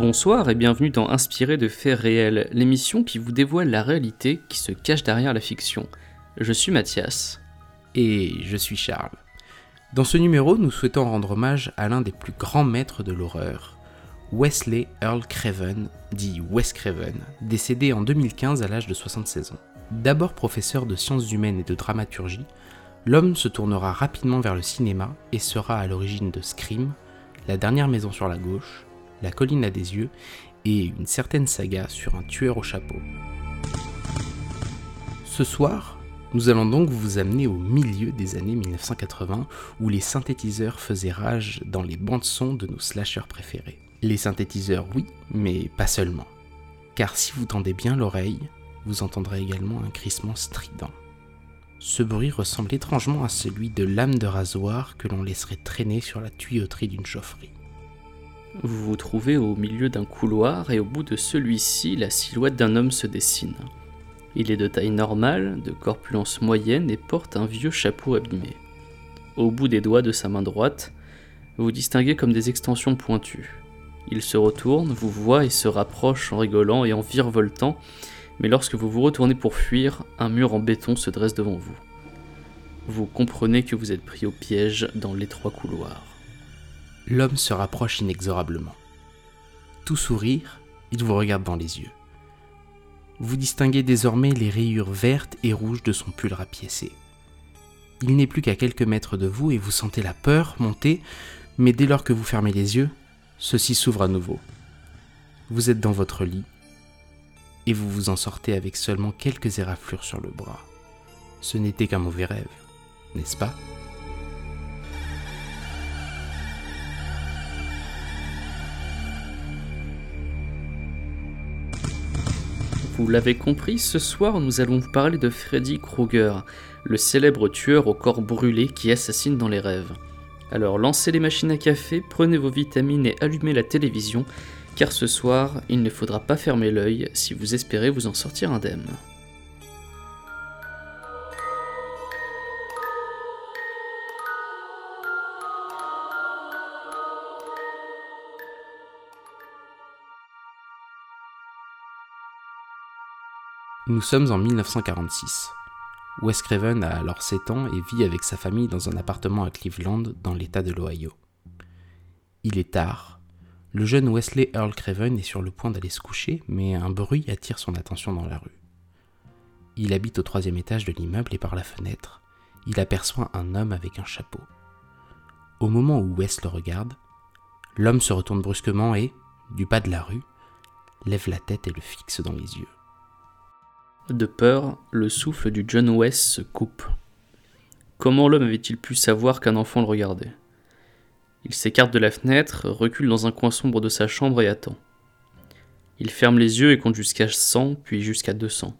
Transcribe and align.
Bonsoir 0.00 0.48
et 0.48 0.54
bienvenue 0.54 0.88
dans 0.88 1.10
Inspiré 1.10 1.58
de 1.58 1.68
faits 1.68 2.00
réels, 2.00 2.48
l'émission 2.52 3.04
qui 3.04 3.18
vous 3.18 3.32
dévoile 3.32 3.68
la 3.68 3.82
réalité 3.82 4.40
qui 4.48 4.58
se 4.58 4.72
cache 4.72 5.02
derrière 5.02 5.34
la 5.34 5.40
fiction. 5.40 5.86
Je 6.38 6.54
suis 6.54 6.72
Mathias. 6.72 7.38
Et 7.94 8.32
je 8.42 8.56
suis 8.56 8.76
Charles. 8.76 9.18
Dans 9.92 10.04
ce 10.04 10.16
numéro, 10.16 10.56
nous 10.56 10.70
souhaitons 10.70 11.04
rendre 11.04 11.32
hommage 11.32 11.74
à 11.76 11.90
l'un 11.90 12.00
des 12.00 12.12
plus 12.12 12.32
grands 12.32 12.64
maîtres 12.64 13.02
de 13.02 13.12
l'horreur, 13.12 13.76
Wesley 14.32 14.88
Earl 15.02 15.26
Craven, 15.26 15.90
dit 16.12 16.40
Wes 16.50 16.72
Craven, 16.72 17.20
décédé 17.42 17.92
en 17.92 18.00
2015 18.00 18.62
à 18.62 18.68
l'âge 18.68 18.86
de 18.86 18.94
76 18.94 19.52
ans. 19.52 19.60
D'abord 19.90 20.32
professeur 20.32 20.86
de 20.86 20.96
sciences 20.96 21.30
humaines 21.30 21.60
et 21.60 21.64
de 21.64 21.74
dramaturgie, 21.74 22.46
l'homme 23.04 23.36
se 23.36 23.48
tournera 23.48 23.92
rapidement 23.92 24.40
vers 24.40 24.54
le 24.54 24.62
cinéma 24.62 25.14
et 25.32 25.38
sera 25.38 25.78
à 25.78 25.86
l'origine 25.86 26.30
de 26.30 26.40
Scream, 26.40 26.94
La 27.48 27.58
dernière 27.58 27.88
maison 27.88 28.12
sur 28.12 28.28
la 28.28 28.38
gauche, 28.38 28.86
La 29.22 29.30
colline 29.30 29.64
à 29.64 29.70
des 29.70 29.94
yeux 29.94 30.10
et 30.64 30.84
une 30.84 31.06
certaine 31.06 31.46
saga 31.46 31.88
sur 31.88 32.14
un 32.14 32.22
tueur 32.22 32.58
au 32.58 32.62
chapeau. 32.62 32.96
Ce 35.24 35.44
soir, 35.44 35.98
nous 36.32 36.48
allons 36.48 36.66
donc 36.66 36.90
vous 36.90 37.18
amener 37.18 37.46
au 37.46 37.54
milieu 37.54 38.12
des 38.12 38.36
années 38.36 38.54
1980 38.54 39.46
où 39.80 39.88
les 39.88 40.00
synthétiseurs 40.00 40.78
faisaient 40.78 41.10
rage 41.10 41.60
dans 41.66 41.82
les 41.82 41.96
bandes 41.96 42.24
son 42.24 42.54
de 42.54 42.66
nos 42.66 42.78
slashers 42.78 43.26
préférés. 43.28 43.78
Les 44.02 44.16
synthétiseurs, 44.16 44.86
oui, 44.94 45.06
mais 45.30 45.70
pas 45.76 45.86
seulement. 45.86 46.26
Car 46.94 47.16
si 47.16 47.32
vous 47.34 47.46
tendez 47.46 47.74
bien 47.74 47.96
l'oreille, 47.96 48.38
vous 48.86 49.02
entendrez 49.02 49.40
également 49.40 49.82
un 49.84 49.90
crissement 49.90 50.36
strident. 50.36 50.90
Ce 51.78 52.02
bruit 52.02 52.30
ressemble 52.30 52.74
étrangement 52.74 53.24
à 53.24 53.28
celui 53.28 53.70
de 53.70 53.84
lames 53.84 54.18
de 54.18 54.26
rasoir 54.26 54.96
que 54.98 55.08
l'on 55.08 55.22
laisserait 55.22 55.56
traîner 55.56 56.00
sur 56.00 56.20
la 56.20 56.30
tuyauterie 56.30 56.88
d'une 56.88 57.06
chaufferie. 57.06 57.52
Vous 58.62 58.84
vous 58.84 58.96
trouvez 58.96 59.36
au 59.36 59.54
milieu 59.54 59.88
d'un 59.88 60.04
couloir 60.04 60.72
et 60.72 60.80
au 60.80 60.84
bout 60.84 61.04
de 61.04 61.14
celui-ci, 61.14 61.94
la 61.94 62.10
silhouette 62.10 62.56
d'un 62.56 62.74
homme 62.74 62.90
se 62.90 63.06
dessine. 63.06 63.54
Il 64.34 64.50
est 64.50 64.56
de 64.56 64.66
taille 64.66 64.90
normale, 64.90 65.60
de 65.62 65.70
corpulence 65.70 66.42
moyenne 66.42 66.90
et 66.90 66.96
porte 66.96 67.36
un 67.36 67.46
vieux 67.46 67.70
chapeau 67.70 68.16
abîmé. 68.16 68.56
Au 69.36 69.52
bout 69.52 69.68
des 69.68 69.80
doigts 69.80 70.02
de 70.02 70.10
sa 70.10 70.28
main 70.28 70.42
droite, 70.42 70.92
vous 71.58 71.70
distinguez 71.70 72.16
comme 72.16 72.32
des 72.32 72.48
extensions 72.48 72.96
pointues. 72.96 73.62
Il 74.10 74.20
se 74.20 74.36
retourne, 74.36 74.92
vous 74.92 75.10
voit 75.10 75.44
et 75.44 75.50
se 75.50 75.68
rapproche 75.68 76.32
en 76.32 76.38
rigolant 76.38 76.84
et 76.84 76.92
en 76.92 77.02
virevoltant, 77.02 77.78
mais 78.40 78.48
lorsque 78.48 78.74
vous 78.74 78.90
vous 78.90 79.02
retournez 79.02 79.36
pour 79.36 79.54
fuir, 79.54 80.02
un 80.18 80.28
mur 80.28 80.54
en 80.54 80.58
béton 80.58 80.96
se 80.96 81.10
dresse 81.10 81.34
devant 81.34 81.56
vous. 81.56 81.78
Vous 82.88 83.06
comprenez 83.06 83.62
que 83.62 83.76
vous 83.76 83.92
êtes 83.92 84.04
pris 84.04 84.26
au 84.26 84.32
piège 84.32 84.88
dans 84.96 85.14
l'étroit 85.14 85.52
couloir. 85.52 86.09
L'homme 87.06 87.36
se 87.36 87.52
rapproche 87.52 88.00
inexorablement. 88.00 88.74
Tout 89.84 89.96
sourire, 89.96 90.60
il 90.92 91.02
vous 91.02 91.14
regarde 91.14 91.42
dans 91.42 91.56
les 91.56 91.80
yeux. 91.80 91.90
Vous 93.18 93.36
distinguez 93.36 93.82
désormais 93.82 94.30
les 94.30 94.50
rayures 94.50 94.90
vertes 94.90 95.36
et 95.42 95.52
rouges 95.52 95.82
de 95.82 95.92
son 95.92 96.10
pull 96.10 96.32
rapiécé. 96.32 96.92
Il 98.02 98.16
n'est 98.16 98.26
plus 98.26 98.40
qu'à 98.40 98.56
quelques 98.56 98.82
mètres 98.82 99.16
de 99.16 99.26
vous 99.26 99.50
et 99.50 99.58
vous 99.58 99.70
sentez 99.70 100.02
la 100.02 100.14
peur 100.14 100.56
monter, 100.58 101.02
mais 101.58 101.72
dès 101.72 101.86
lors 101.86 102.02
que 102.02 102.14
vous 102.14 102.24
fermez 102.24 102.52
les 102.52 102.76
yeux, 102.76 102.88
ceci 103.38 103.74
s'ouvre 103.74 104.02
à 104.02 104.08
nouveau. 104.08 104.38
Vous 105.50 105.68
êtes 105.68 105.80
dans 105.80 105.92
votre 105.92 106.24
lit 106.24 106.44
et 107.66 107.74
vous 107.74 107.90
vous 107.90 108.08
en 108.08 108.16
sortez 108.16 108.54
avec 108.54 108.76
seulement 108.76 109.12
quelques 109.12 109.58
éraflures 109.58 110.04
sur 110.04 110.20
le 110.20 110.30
bras. 110.30 110.64
Ce 111.42 111.58
n'était 111.58 111.88
qu'un 111.88 111.98
mauvais 111.98 112.24
rêve, 112.24 112.48
n'est-ce 113.14 113.36
pas? 113.36 113.54
Vous 122.96 123.08
l'avez 123.08 123.34
compris, 123.34 123.78
ce 123.78 123.98
soir 123.98 124.40
nous 124.40 124.60
allons 124.60 124.78
vous 124.78 124.90
parler 124.90 125.16
de 125.16 125.30
Freddy 125.30 125.78
Krueger, 125.78 126.44
le 126.84 126.96
célèbre 126.96 127.48
tueur 127.48 127.86
au 127.86 127.94
corps 127.94 128.20
brûlé 128.20 128.68
qui 128.68 128.90
assassine 128.90 129.38
dans 129.38 129.48
les 129.48 129.60
rêves. 129.60 129.92
Alors 130.50 130.78
lancez 130.78 131.12
les 131.12 131.20
machines 131.20 131.50
à 131.50 131.56
café, 131.56 132.02
prenez 132.08 132.36
vos 132.36 132.50
vitamines 132.50 133.06
et 133.06 133.16
allumez 133.20 133.52
la 133.52 133.62
télévision, 133.62 134.24
car 134.76 134.92
ce 134.92 135.06
soir 135.06 135.62
il 135.68 135.82
ne 135.82 135.90
faudra 135.90 136.20
pas 136.20 136.36
fermer 136.36 136.70
l'œil 136.70 137.08
si 137.14 137.32
vous 137.32 137.54
espérez 137.54 137.90
vous 137.90 138.06
en 138.06 138.14
sortir 138.14 138.52
indemne. 138.52 138.86
Nous 153.86 154.02
sommes 154.02 154.30
en 154.30 154.36
1946. 154.36 155.50
Wes 156.20 156.42
Craven 156.42 156.84
a 156.84 156.98
alors 156.98 157.22
7 157.22 157.50
ans 157.50 157.66
et 157.66 157.80
vit 157.90 158.04
avec 158.04 158.24
sa 158.24 158.36
famille 158.36 158.68
dans 158.68 158.90
un 158.90 158.96
appartement 158.98 159.44
à 159.44 159.50
Cleveland, 159.50 160.02
dans 160.22 160.34
l'état 160.34 160.62
de 160.62 160.70
l'Ohio. 160.70 161.14
Il 162.44 162.58
est 162.58 162.72
tard. 162.72 163.20
Le 163.72 163.86
jeune 163.86 164.10
Wesley 164.10 164.50
Earl 164.52 164.74
Craven 164.74 165.18
est 165.18 165.22
sur 165.22 165.40
le 165.40 165.50
point 165.50 165.70
d'aller 165.70 165.88
se 165.88 166.00
coucher, 166.00 166.42
mais 166.46 166.74
un 166.74 166.90
bruit 166.90 167.24
attire 167.28 167.58
son 167.58 167.74
attention 167.74 168.12
dans 168.12 168.26
la 168.26 168.36
rue. 168.36 168.60
Il 169.76 169.94
habite 169.94 170.18
au 170.18 170.22
troisième 170.22 170.58
étage 170.58 170.84
de 170.84 170.92
l'immeuble 170.92 171.34
et 171.34 171.38
par 171.38 171.54
la 171.54 171.64
fenêtre, 171.64 172.20
il 172.66 172.78
aperçoit 172.80 173.30
un 173.32 173.54
homme 173.54 173.72
avec 173.72 173.98
un 173.98 174.04
chapeau. 174.04 174.40
Au 175.58 175.68
moment 175.68 176.00
où 176.00 176.14
Wes 176.16 176.42
le 176.42 176.50
regarde, 176.50 176.92
l'homme 177.78 178.02
se 178.02 178.12
retourne 178.12 178.42
brusquement 178.42 178.94
et, 178.94 179.10
du 179.56 179.64
bas 179.64 179.80
de 179.80 179.90
la 179.90 180.02
rue, 180.02 180.22
lève 181.06 181.28
la 181.28 181.38
tête 181.38 181.66
et 181.66 181.72
le 181.72 181.80
fixe 181.80 182.20
dans 182.20 182.32
les 182.32 182.58
yeux. 182.58 182.68
De 184.10 184.26
peur, 184.26 184.76
le 184.90 185.08
souffle 185.08 185.52
du 185.52 185.64
John 185.68 185.88
West 185.90 186.22
se 186.22 186.42
coupe. 186.42 186.82
Comment 187.96 188.28
l'homme 188.28 188.42
avait-il 188.42 188.76
pu 188.76 188.96
savoir 188.96 189.38
qu'un 189.38 189.54
enfant 189.54 189.82
le 189.82 189.86
regardait? 189.86 190.32
Il 191.44 191.54
s'écarte 191.54 191.92
de 191.92 192.00
la 192.00 192.10
fenêtre, 192.10 192.68
recule 192.68 193.08
dans 193.08 193.28
un 193.28 193.30
coin 193.30 193.52
sombre 193.52 193.80
de 193.80 193.88
sa 193.88 194.08
chambre 194.08 194.42
et 194.42 194.48
attend. 194.48 194.76
Il 196.00 196.10
ferme 196.10 196.40
les 196.40 196.58
yeux 196.58 196.72
et 196.72 196.78
compte 196.78 196.96
jusqu'à 196.96 197.28
100, 197.28 197.76
puis 197.84 198.02
jusqu'à 198.02 198.32
200. 198.32 198.76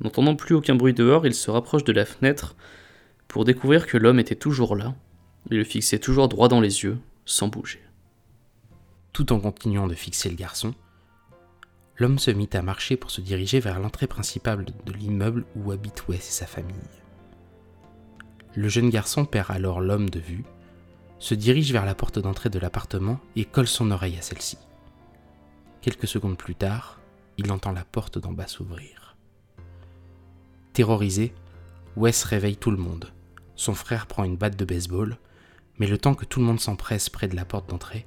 N'entendant 0.00 0.36
plus 0.36 0.54
aucun 0.54 0.74
bruit 0.74 0.94
dehors, 0.94 1.26
il 1.26 1.34
se 1.34 1.50
rapproche 1.50 1.84
de 1.84 1.92
la 1.92 2.06
fenêtre 2.06 2.56
pour 3.28 3.44
découvrir 3.44 3.86
que 3.86 3.98
l'homme 3.98 4.20
était 4.20 4.36
toujours 4.36 4.74
là 4.74 4.94
et 5.50 5.54
le 5.54 5.64
fixait 5.64 5.98
toujours 5.98 6.28
droit 6.28 6.48
dans 6.48 6.62
les 6.62 6.82
yeux, 6.82 6.96
sans 7.26 7.48
bouger. 7.48 7.82
Tout 9.12 9.34
en 9.34 9.40
continuant 9.40 9.86
de 9.86 9.94
fixer 9.94 10.30
le 10.30 10.36
garçon, 10.36 10.74
l'homme 12.00 12.18
se 12.18 12.30
mit 12.30 12.48
à 12.54 12.62
marcher 12.62 12.96
pour 12.96 13.10
se 13.10 13.20
diriger 13.20 13.60
vers 13.60 13.78
l'entrée 13.78 14.06
principale 14.06 14.64
de 14.64 14.92
l'immeuble 14.92 15.44
où 15.54 15.70
habitent 15.70 16.08
Wes 16.08 16.16
et 16.16 16.32
sa 16.32 16.46
famille. 16.46 16.74
Le 18.54 18.68
jeune 18.68 18.88
garçon 18.88 19.26
perd 19.26 19.50
alors 19.50 19.80
l'homme 19.80 20.08
de 20.08 20.18
vue, 20.18 20.44
se 21.18 21.34
dirige 21.34 21.72
vers 21.72 21.84
la 21.84 21.94
porte 21.94 22.18
d'entrée 22.18 22.48
de 22.48 22.58
l'appartement 22.58 23.20
et 23.36 23.44
colle 23.44 23.68
son 23.68 23.90
oreille 23.90 24.16
à 24.16 24.22
celle-ci. 24.22 24.56
Quelques 25.82 26.08
secondes 26.08 26.38
plus 26.38 26.54
tard, 26.54 26.98
il 27.36 27.52
entend 27.52 27.72
la 27.72 27.84
porte 27.84 28.18
d'en 28.18 28.32
bas 28.32 28.46
s'ouvrir. 28.46 29.16
Terrorisé, 30.72 31.34
Wes 31.96 32.24
réveille 32.24 32.56
tout 32.56 32.70
le 32.70 32.78
monde. 32.78 33.12
Son 33.56 33.74
frère 33.74 34.06
prend 34.06 34.24
une 34.24 34.38
batte 34.38 34.56
de 34.56 34.64
baseball, 34.64 35.18
mais 35.78 35.86
le 35.86 35.98
temps 35.98 36.14
que 36.14 36.24
tout 36.24 36.40
le 36.40 36.46
monde 36.46 36.60
s'empresse 36.60 37.10
près 37.10 37.28
de 37.28 37.36
la 37.36 37.44
porte 37.44 37.68
d'entrée, 37.68 38.06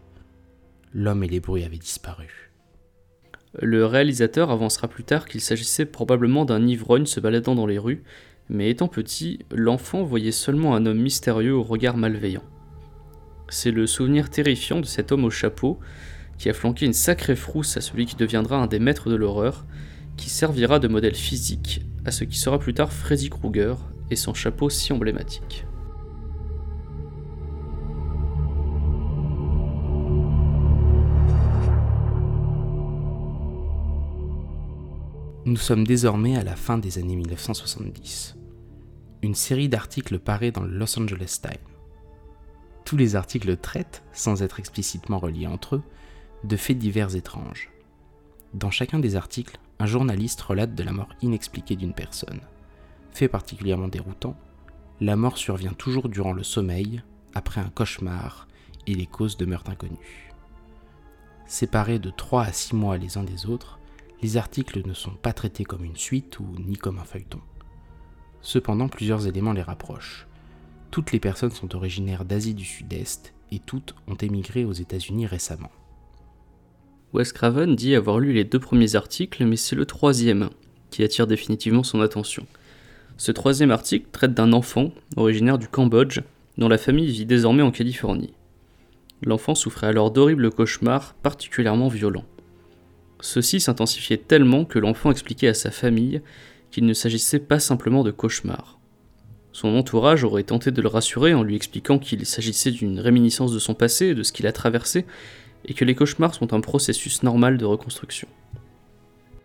l'homme 0.93 1.23
et 1.23 1.27
les 1.27 1.39
bruits 1.39 1.63
avaient 1.63 1.77
disparu. 1.77 2.52
Le 3.59 3.85
réalisateur 3.85 4.49
avancera 4.49 4.87
plus 4.87 5.03
tard 5.03 5.25
qu'il 5.25 5.41
s'agissait 5.41 5.85
probablement 5.85 6.43
d'un 6.43 6.65
ivrogne 6.65 7.05
se 7.05 7.19
baladant 7.19 7.53
dans 7.53 7.67
les 7.67 7.77
rues, 7.77 8.03
mais 8.49 8.69
étant 8.69 8.87
petit, 8.87 9.39
l'enfant 9.51 10.03
voyait 10.03 10.31
seulement 10.31 10.75
un 10.75 10.85
homme 10.85 10.99
mystérieux 10.99 11.53
au 11.53 11.63
regard 11.63 11.95
malveillant. 11.95 12.43
C'est 13.49 13.71
le 13.71 13.85
souvenir 13.85 14.29
terrifiant 14.29 14.79
de 14.79 14.85
cet 14.85 15.11
homme 15.11 15.25
au 15.25 15.29
chapeau 15.29 15.79
qui 16.39 16.49
a 16.49 16.53
flanqué 16.53 16.85
une 16.85 16.93
sacrée 16.93 17.35
frousse 17.35 17.77
à 17.77 17.81
celui 17.81 18.07
qui 18.07 18.15
deviendra 18.15 18.57
un 18.57 18.67
des 18.67 18.79
maîtres 18.79 19.09
de 19.09 19.15
l'horreur, 19.15 19.65
qui 20.17 20.29
servira 20.29 20.79
de 20.79 20.87
modèle 20.87 21.15
physique 21.15 21.81
à 22.05 22.11
ce 22.11 22.23
qui 22.23 22.39
sera 22.39 22.59
plus 22.59 22.73
tard 22.73 22.91
Freddy 22.91 23.29
Krueger 23.29 23.75
et 24.09 24.15
son 24.15 24.33
chapeau 24.33 24.69
si 24.69 24.93
emblématique. 24.93 25.65
Nous 35.53 35.59
sommes 35.59 35.85
désormais 35.85 36.35
à 36.35 36.43
la 36.43 36.55
fin 36.55 36.79
des 36.79 36.97
années 36.97 37.15
1970. 37.15 38.35
Une 39.21 39.35
série 39.35 39.69
d'articles 39.69 40.17
paraît 40.17 40.49
dans 40.49 40.63
le 40.63 40.75
Los 40.75 40.97
Angeles 40.97 41.37
Times. 41.43 41.75
Tous 42.85 42.97
les 42.97 43.15
articles 43.15 43.55
traitent, 43.57 44.03
sans 44.13 44.41
être 44.41 44.59
explicitement 44.59 45.19
reliés 45.19 45.45
entre 45.45 45.75
eux, 45.75 45.83
de 46.43 46.57
faits 46.57 46.79
divers 46.79 47.15
étranges. 47.15 47.69
Dans 48.55 48.71
chacun 48.71 48.97
des 48.97 49.15
articles, 49.15 49.59
un 49.77 49.85
journaliste 49.85 50.41
relate 50.41 50.73
de 50.73 50.81
la 50.81 50.91
mort 50.91 51.13
inexpliquée 51.21 51.75
d'une 51.75 51.93
personne. 51.93 52.41
Fait 53.11 53.27
particulièrement 53.27 53.89
déroutant, 53.89 54.35
la 55.01 55.15
mort 55.15 55.37
survient 55.37 55.73
toujours 55.73 56.09
durant 56.09 56.33
le 56.33 56.41
sommeil, 56.41 57.03
après 57.35 57.61
un 57.61 57.69
cauchemar, 57.69 58.47
et 58.87 58.95
les 58.95 59.05
causes 59.05 59.37
demeurent 59.37 59.69
inconnues. 59.69 60.33
Séparés 61.45 61.99
de 61.99 62.09
3 62.09 62.41
à 62.45 62.51
6 62.51 62.73
mois 62.73 62.97
les 62.97 63.19
uns 63.19 63.23
des 63.23 63.45
autres, 63.45 63.77
les 64.23 64.37
articles 64.37 64.81
ne 64.87 64.93
sont 64.93 65.11
pas 65.11 65.33
traités 65.33 65.65
comme 65.65 65.83
une 65.83 65.97
suite 65.97 66.39
ou 66.39 66.45
ni 66.65 66.77
comme 66.77 66.97
un 66.97 67.03
feuilleton. 67.03 67.41
Cependant, 68.41 68.87
plusieurs 68.87 69.27
éléments 69.27 69.51
les 69.51 69.61
rapprochent. 69.61 70.27
Toutes 70.91 71.11
les 71.11 71.19
personnes 71.19 71.51
sont 71.51 71.75
originaires 71.75 72.23
d'Asie 72.23 72.53
du 72.53 72.63
Sud-Est 72.63 73.33
et 73.51 73.59
toutes 73.59 73.95
ont 74.07 74.15
émigré 74.15 74.63
aux 74.63 74.71
États-Unis 74.71 75.27
récemment. 75.27 75.71
Wes 77.11 77.33
Craven 77.33 77.75
dit 77.75 77.95
avoir 77.95 78.17
lu 78.17 78.31
les 78.31 78.45
deux 78.45 78.59
premiers 78.59 78.95
articles, 78.95 79.45
mais 79.45 79.57
c'est 79.57 79.75
le 79.75 79.85
troisième 79.85 80.49
qui 80.89 81.03
attire 81.03 81.27
définitivement 81.27 81.83
son 81.83 81.99
attention. 81.99 82.47
Ce 83.17 83.31
troisième 83.31 83.71
article 83.71 84.07
traite 84.11 84.33
d'un 84.33 84.53
enfant 84.53 84.91
originaire 85.17 85.57
du 85.57 85.67
Cambodge 85.67 86.21
dont 86.57 86.69
la 86.69 86.77
famille 86.77 87.11
vit 87.11 87.25
désormais 87.25 87.61
en 87.61 87.71
Californie. 87.71 88.33
L'enfant 89.21 89.53
souffrait 89.53 89.87
alors 89.87 90.11
d'horribles 90.11 90.49
cauchemars 90.49 91.13
particulièrement 91.15 91.89
violents. 91.89 92.25
Ceux-ci 93.23 93.61
s'intensifiaient 93.61 94.17
tellement 94.17 94.65
que 94.65 94.79
l'enfant 94.79 95.09
expliquait 95.09 95.47
à 95.47 95.53
sa 95.53 95.71
famille 95.71 96.21
qu'il 96.71 96.85
ne 96.85 96.93
s'agissait 96.93 97.39
pas 97.39 97.57
simplement 97.57 98.03
de 98.03 98.11
cauchemars. 98.11 98.79
Son 99.53 99.77
entourage 99.77 100.25
aurait 100.25 100.43
tenté 100.43 100.71
de 100.71 100.81
le 100.81 100.89
rassurer 100.89 101.33
en 101.33 101.41
lui 101.41 101.55
expliquant 101.55 101.99
qu'il 101.99 102.25
s'agissait 102.25 102.71
d'une 102.71 102.99
réminiscence 102.99 103.53
de 103.53 103.59
son 103.59 103.75
passé 103.75 104.07
et 104.07 104.13
de 104.13 104.23
ce 104.23 104.33
qu'il 104.33 104.45
a 104.45 104.51
traversé, 104.51 105.05
et 105.63 105.73
que 105.73 105.85
les 105.85 105.95
cauchemars 105.95 106.35
sont 106.35 106.53
un 106.53 106.59
processus 106.59 107.23
normal 107.23 107.57
de 107.57 107.63
reconstruction. 107.63 108.27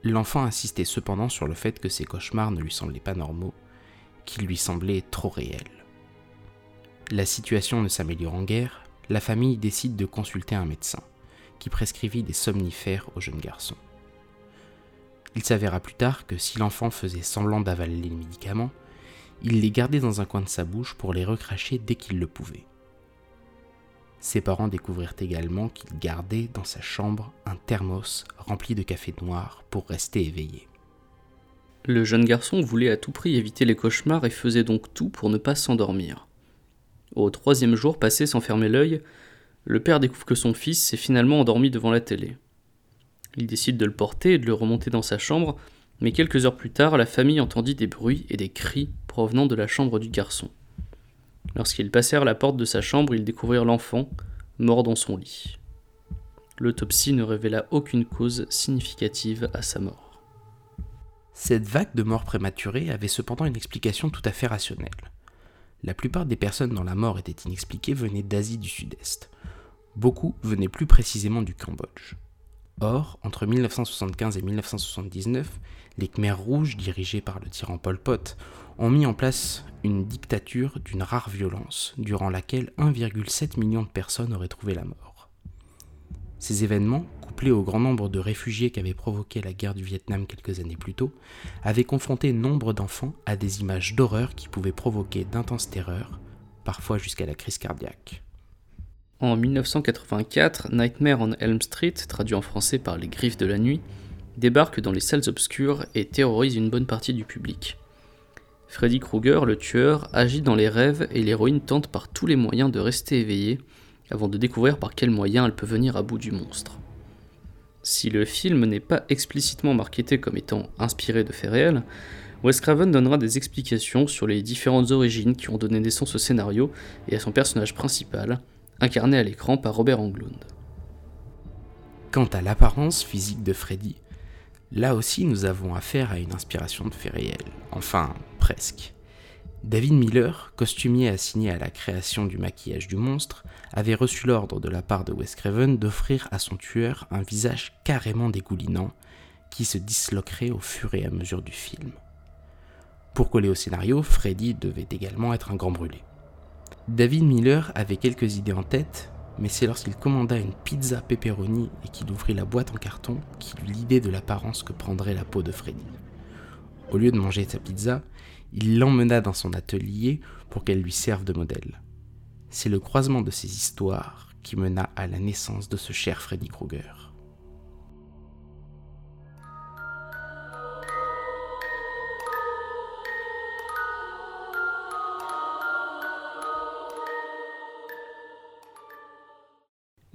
L'enfant 0.03 0.43
insistait 0.43 0.85
cependant 0.85 1.29
sur 1.29 1.47
le 1.47 1.55
fait 1.55 1.79
que 1.79 1.89
ces 1.89 2.05
cauchemars 2.05 2.51
ne 2.51 2.61
lui 2.61 2.73
semblaient 2.73 2.99
pas 2.99 3.15
normaux, 3.15 3.55
qu'ils 4.25 4.45
lui 4.45 4.57
semblaient 4.57 5.05
trop 5.13 5.29
réels. 5.29 5.85
La 7.13 7.27
situation 7.27 7.81
ne 7.81 7.89
s'améliorant 7.89 8.43
guère, 8.43 8.83
la 9.09 9.21
famille 9.21 9.57
décide 9.57 9.95
de 9.95 10.05
consulter 10.05 10.57
un 10.57 10.67
médecin, 10.67 11.01
qui 11.59 11.71
prescrivit 11.71 12.23
des 12.23 12.33
somnifères 12.33 13.09
au 13.17 13.21
jeune 13.21 13.41
garçon. 13.41 13.77
Il 15.37 15.45
s'avéra 15.45 15.81
plus 15.81 15.95
tard 15.95 16.27
que 16.27 16.39
si 16.39 16.59
l'enfant 16.59 16.91
faisait 16.91 17.23
semblant 17.23 17.61
d'avaler 17.61 17.97
les 17.97 18.11
médicaments, 18.11 18.71
il 19.43 19.61
les 19.61 19.71
gardait 19.71 20.01
dans 20.01 20.21
un 20.21 20.25
coin 20.25 20.41
de 20.41 20.49
sa 20.49 20.65
bouche 20.65 20.95
pour 20.95 21.15
les 21.15 21.25
recracher 21.25 21.79
dès 21.79 21.95
qu'il 21.95 22.19
le 22.19 22.27
pouvait. 22.27 22.65
Ses 24.21 24.41
parents 24.41 24.69
découvrirent 24.69 25.15
également 25.21 25.69
qu'il 25.69 25.97
gardait 25.99 26.49
dans 26.53 26.65
sa 26.65 26.81
chambre 26.81 27.33
un 27.47 27.55
thermos 27.55 28.25
rempli 28.37 28.75
de 28.75 28.83
café 28.83 29.15
noir 29.23 29.63
pour 29.71 29.87
rester 29.87 30.27
éveillé. 30.27 30.67
Le 31.85 32.05
jeune 32.05 32.25
garçon 32.25 32.61
voulait 32.61 32.91
à 32.91 32.97
tout 32.97 33.13
prix 33.13 33.37
éviter 33.37 33.65
les 33.65 33.77
cauchemars 33.77 34.25
et 34.25 34.31
faisait 34.31 34.65
donc 34.65 34.93
tout 34.93 35.09
pour 35.09 35.31
ne 35.31 35.39
pas 35.39 35.55
s'endormir. 35.55 36.27
Au 37.15 37.31
troisième 37.31 37.77
jour 37.77 37.99
passé 37.99 38.27
sans 38.27 38.41
fermer 38.41 38.69
l'œil, 38.69 39.03
le 39.69 39.81
père 39.81 40.01
découvre 40.01 40.25
que 40.25 40.35
son 40.35 40.55
fils 40.55 40.83
s'est 40.83 40.97
finalement 40.97 41.41
endormi 41.41 41.71
devant 41.71 41.91
la 41.91 42.01
télé. 42.01 42.39
Il 43.37 43.47
décide 43.47 43.77
de 43.77 43.85
le 43.85 43.93
porter 43.93 44.33
et 44.33 44.39
de 44.39 44.47
le 44.47 44.55
remonter 44.55 44.89
dans 44.89 45.03
sa 45.03 45.19
chambre, 45.19 45.59
mais 46.01 46.11
quelques 46.11 46.47
heures 46.47 46.57
plus 46.57 46.71
tard, 46.71 46.97
la 46.97 47.05
famille 47.05 47.39
entendit 47.39 47.75
des 47.75 47.87
bruits 47.87 48.25
et 48.31 48.39
des 48.39 48.49
cris 48.49 48.89
provenant 49.09 49.45
de 49.45 49.55
la 49.55 49.67
chambre 49.67 49.99
du 49.99 50.09
garçon. 50.09 50.49
Lorsqu'ils 51.55 51.91
passèrent 51.91 52.25
la 52.25 52.35
porte 52.35 52.57
de 52.57 52.65
sa 52.65 52.81
chambre, 52.81 53.15
ils 53.15 53.25
découvrirent 53.25 53.67
l'enfant, 53.67 54.09
mort 54.59 54.85
dans 54.85 54.97
son 54.97 55.19
lit. 55.19 55.59
L'autopsie 56.59 57.13
ne 57.13 57.23
révéla 57.23 57.67
aucune 57.71 58.07
cause 58.07 58.47
significative 58.49 59.51
à 59.53 59.61
sa 59.61 59.81
mort. 59.81 60.19
Cette 61.35 61.69
vague 61.69 61.95
de 61.95 62.03
morts 62.03 62.25
prématurées 62.25 62.91
avait 62.91 63.07
cependant 63.07 63.45
une 63.45 63.57
explication 63.57 64.09
tout 64.09 64.23
à 64.25 64.33
fait 64.33 64.47
rationnelle. 64.47 64.89
La 65.85 65.93
plupart 65.93 66.25
des 66.25 66.37
personnes 66.37 66.75
dont 66.75 66.85
la 66.85 66.95
mort 66.95 67.19
était 67.19 67.45
inexpliquée 67.45 67.93
venaient 67.93 68.23
d'Asie 68.23 68.59
du 68.59 68.69
Sud-Est. 68.69 69.29
Beaucoup 69.99 70.37
venaient 70.45 70.69
plus 70.69 70.87
précisément 70.87 71.43
du 71.43 71.57
Cambodge. 71.57 72.15
Or, 72.81 73.19
entre 73.25 73.47
1975 73.47 74.39
et 74.39 74.43
1979, 74.43 75.59
les 75.99 76.07
Khmers 76.07 76.39
rouges, 76.39 76.77
dirigés 76.77 77.21
par 77.21 77.41
le 77.41 77.51
tyran 77.51 77.79
Pol 77.79 77.99
Pot, 77.99 78.37
ont 78.79 78.91
mis 78.91 79.07
en 79.07 79.13
place 79.13 79.65
une 79.83 80.07
dictature 80.07 80.79
d'une 80.85 81.03
rare 81.03 81.29
violence, 81.29 81.95
durant 81.99 82.31
laquelle 82.31 82.71
1,7 82.79 83.59
million 83.59 83.83
de 83.83 83.89
personnes 83.89 84.33
auraient 84.33 84.47
trouvé 84.47 84.73
la 84.73 84.85
mort. 84.85 85.31
Ces 86.39 86.63
événements, 86.63 87.05
couplés 87.21 87.51
au 87.51 87.65
grand 87.65 87.81
nombre 87.81 88.09
de 88.09 88.21
réfugiés 88.21 88.71
qu'avait 88.71 88.95
provoqué 88.95 89.41
la 89.41 89.53
guerre 89.53 89.75
du 89.75 89.83
Vietnam 89.83 90.29
quelques 90.29 90.61
années 90.61 90.77
plus 90.77 90.95
tôt, 90.95 91.11
avaient 91.65 91.83
confronté 91.83 92.33
nombre 92.33 92.73
d'enfants 92.73 93.15
à 93.27 93.35
des 93.35 93.63
images 93.63 93.97
d'horreur 93.97 94.37
qui 94.37 94.47
pouvaient 94.47 94.71
provoquer 94.71 95.25
d'intenses 95.25 95.71
terreurs, 95.71 96.21
parfois 96.63 96.99
jusqu'à 96.99 97.27
la 97.27 97.35
crise 97.35 97.59
cardiaque. 97.59 98.23
En 99.21 99.35
1984, 99.37 100.69
Nightmare 100.71 101.21
on 101.21 101.33
Elm 101.41 101.61
Street, 101.61 101.95
traduit 102.07 102.37
en 102.37 102.41
français 102.41 102.79
par 102.79 102.99
Les 102.99 103.09
Griffes 103.09 103.37
de 103.37 103.47
la 103.47 103.59
Nuit, 103.59 103.81
débarque 104.37 104.81
dans 104.81 104.93
les 104.93 105.01
salles 105.01 105.29
obscures 105.29 105.87
et 105.97 106.05
terrorise 106.05 106.55
une 106.55 106.71
bonne 106.71 106.87
partie 106.87 107.13
du 107.13 107.25
public. 107.25 107.79
Freddy 108.69 109.01
Krueger, 109.01 109.45
le 109.45 109.57
tueur, 109.57 110.09
agit 110.13 110.41
dans 110.41 110.55
les 110.55 110.69
rêves 110.69 111.09
et 111.11 111.25
l'héroïne 111.25 111.61
tente 111.61 111.89
par 111.89 112.07
tous 112.07 112.27
les 112.27 112.37
moyens 112.37 112.71
de 112.71 112.79
rester 112.79 113.19
éveillée 113.19 113.59
avant 114.09 114.29
de 114.29 114.39
découvrir 114.39 114.79
par 114.79 114.95
quels 114.95 115.11
moyens 115.11 115.47
elle 115.47 115.57
peut 115.57 115.67
venir 115.67 115.97
à 115.97 116.03
bout 116.03 116.19
du 116.19 116.31
monstre. 116.31 116.79
Si 117.83 118.11
le 118.11 118.25
film 118.25 118.67
n'est 118.67 118.79
pas 118.79 119.05
explicitement 119.09 119.75
marketé 119.75 120.21
comme 120.21 120.37
étant 120.37 120.69
inspiré 120.79 121.25
de 121.25 121.33
faits 121.33 121.51
réels, 121.51 121.83
Wes 122.45 122.61
Craven 122.61 122.93
donnera 122.93 123.19
des 123.19 123.37
explications 123.37 124.07
sur 124.07 124.29
les 124.29 124.43
différentes 124.43 124.93
origines 124.93 125.35
qui 125.35 125.51
ont 125.51 125.59
donné 125.59 125.81
naissance 125.81 126.15
au 126.15 126.19
scénario 126.19 126.71
et 127.09 127.17
à 127.17 127.19
son 127.19 127.33
personnage 127.33 127.75
principal, 127.75 128.41
incarné 128.81 129.19
à 129.19 129.23
l'écran 129.23 129.57
par 129.57 129.75
Robert 129.75 130.01
Englund. 130.01 130.45
Quant 132.11 132.27
à 132.27 132.41
l'apparence 132.41 133.03
physique 133.03 133.43
de 133.43 133.53
Freddy, 133.53 133.97
là 134.73 134.95
aussi 134.95 135.25
nous 135.25 135.45
avons 135.45 135.75
affaire 135.75 136.13
à 136.13 136.19
une 136.19 136.33
inspiration 136.33 136.87
de 136.87 136.95
faits 136.95 137.13
réels, 137.13 137.53
enfin 137.73 138.15
presque. 138.39 138.95
David 139.65 139.95
Miller, 139.95 140.53
costumier 140.57 141.09
assigné 141.09 141.51
à 141.51 141.59
la 141.59 141.69
création 141.69 142.25
du 142.27 142.39
maquillage 142.39 142.87
du 142.87 142.97
monstre, 142.97 143.45
avait 143.73 143.97
reçu 143.97 144.27
l'ordre 144.27 144.61
de 144.61 144.69
la 144.69 144.83
part 144.83 145.05
de 145.05 145.13
Wes 145.13 145.35
Craven 145.35 145.77
d'offrir 145.77 146.29
à 146.31 146.39
son 146.39 146.57
tueur 146.57 147.07
un 147.11 147.23
visage 147.23 147.73
carrément 147.85 148.31
dégoulinant 148.31 148.93
qui 149.51 149.65
se 149.65 149.79
disloquerait 149.79 150.51
au 150.51 150.61
fur 150.61 150.95
et 150.95 151.05
à 151.05 151.11
mesure 151.11 151.43
du 151.43 151.53
film. 151.53 151.91
Pour 153.15 153.31
coller 153.31 153.49
au 153.49 153.55
scénario, 153.55 154.03
Freddy 154.03 154.55
devait 154.55 154.87
également 154.91 155.35
être 155.35 155.51
un 155.51 155.57
grand 155.57 155.73
brûlé. 155.73 156.03
David 156.89 157.25
Miller 157.25 157.73
avait 157.75 157.97
quelques 157.97 158.37
idées 158.37 158.53
en 158.53 158.63
tête, 158.63 159.11
mais 159.39 159.49
c'est 159.49 159.67
lorsqu'il 159.67 159.95
commanda 159.95 160.37
une 160.37 160.55
pizza 160.65 161.01
pepperoni 161.01 161.71
et 161.85 161.89
qu'il 161.89 162.11
ouvrit 162.11 162.35
la 162.35 162.45
boîte 162.45 162.73
en 162.73 162.79
carton 162.79 163.19
qu'il 163.39 163.61
eut 163.61 163.73
l'idée 163.73 164.01
de 164.01 164.11
l'apparence 164.11 164.63
que 164.63 164.73
prendrait 164.73 165.15
la 165.15 165.25
peau 165.25 165.43
de 165.43 165.53
Freddy. 165.53 165.85
Au 166.91 166.97
lieu 166.97 167.13
de 167.13 167.19
manger 167.19 167.45
sa 167.45 167.59
pizza, 167.59 168.03
il 168.53 168.79
l'emmena 168.79 169.21
dans 169.21 169.35
son 169.35 169.53
atelier 169.53 170.21
pour 170.49 170.65
qu'elle 170.65 170.81
lui 170.81 170.93
serve 170.93 171.25
de 171.25 171.35
modèle. 171.35 171.83
C'est 172.51 172.71
le 172.71 172.81
croisement 172.81 173.21
de 173.21 173.31
ces 173.31 173.49
histoires 173.49 174.31
qui 174.43 174.57
mena 174.57 174.89
à 174.97 175.07
la 175.07 175.19
naissance 175.19 175.69
de 175.69 175.77
ce 175.77 175.93
cher 175.93 176.23
Freddy 176.23 176.49
Krueger. 176.49 176.98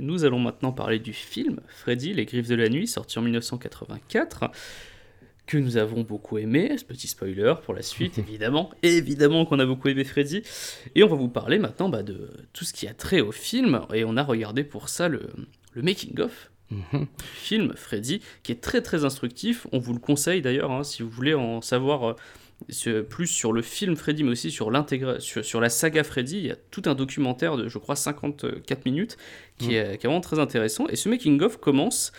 Nous 0.04 0.26
allons 0.26 0.40
maintenant 0.40 0.74
parler 0.74 1.00
du 1.00 1.14
film 1.14 1.62
Freddy, 1.68 2.14
les 2.14 2.26
griffes 2.26 2.50
de 2.50 2.56
la 2.56 2.68
nuit, 2.68 2.88
sorti 2.88 3.18
en 3.20 3.22
1984 3.22 4.52
que 5.46 5.58
nous 5.58 5.78
avons 5.78 6.02
beaucoup 6.02 6.38
aimé, 6.38 6.78
ce 6.78 6.84
petit 6.86 7.08
spoiler 7.08 7.54
pour 7.64 7.74
la 7.74 7.82
suite, 7.82 8.18
évidemment, 8.18 8.70
évidemment 8.82 9.46
qu'on 9.46 9.60
a 9.60 9.66
beaucoup 9.66 9.88
aimé 9.90 10.04
Freddy, 10.04 10.42
et 10.96 11.04
on 11.04 11.08
va 11.08 11.16
vous 11.16 11.28
parler 11.30 11.58
maintenant 11.60 11.90
bah, 11.90 12.04
de 12.04 12.30
tout 12.54 12.64
ce 12.66 12.74
qui 12.74 12.88
a 12.88 12.94
trait 12.94 13.22
au 13.22 13.32
film, 13.32 13.82
et 13.94 14.04
on 14.06 14.16
a 14.18 14.24
regardé 14.24 14.64
pour 14.64 14.90
ça 14.90 15.08
le, 15.08 15.30
le 15.74 15.82
making-of 15.82 16.50
Mhm. 16.72 17.06
film 17.36 17.74
Freddy, 17.76 18.22
qui 18.42 18.52
est 18.52 18.62
très 18.62 18.82
très 18.82 19.06
instructif, 19.06 19.68
on 19.74 19.80
vous 19.80 19.94
le 19.94 20.00
conseille 20.00 20.42
d'ailleurs, 20.42 20.72
hein, 20.72 20.84
si 20.84 21.04
vous 21.04 21.10
voulez 21.10 21.34
en 21.36 21.62
savoir 21.62 22.04
euh, 22.04 22.16
plus 23.10 23.28
sur 23.28 23.54
le 23.54 23.62
film 23.62 23.96
Freddy, 23.96 24.24
mais 24.24 24.32
aussi 24.32 24.52
sur, 24.52 24.72
sur, 25.20 25.46
sur 25.46 25.62
la 25.62 25.70
saga 25.70 26.04
Freddy, 26.04 26.38
il 26.38 26.46
y 26.46 26.52
a 26.52 26.56
tout 26.56 26.84
un 26.86 26.96
documentaire 26.96 27.58
de, 27.58 27.68
je 27.68 27.78
crois, 27.78 27.96
54 27.96 28.86
minutes, 28.86 29.18
qui, 29.58 29.76
est, 29.76 29.98
qui 29.98 30.06
est 30.06 30.10
vraiment 30.10 30.22
très 30.22 30.40
intéressant, 30.40 30.88
et 30.88 30.96
ce 30.96 31.10
making-of 31.10 31.58
commence 31.58 32.12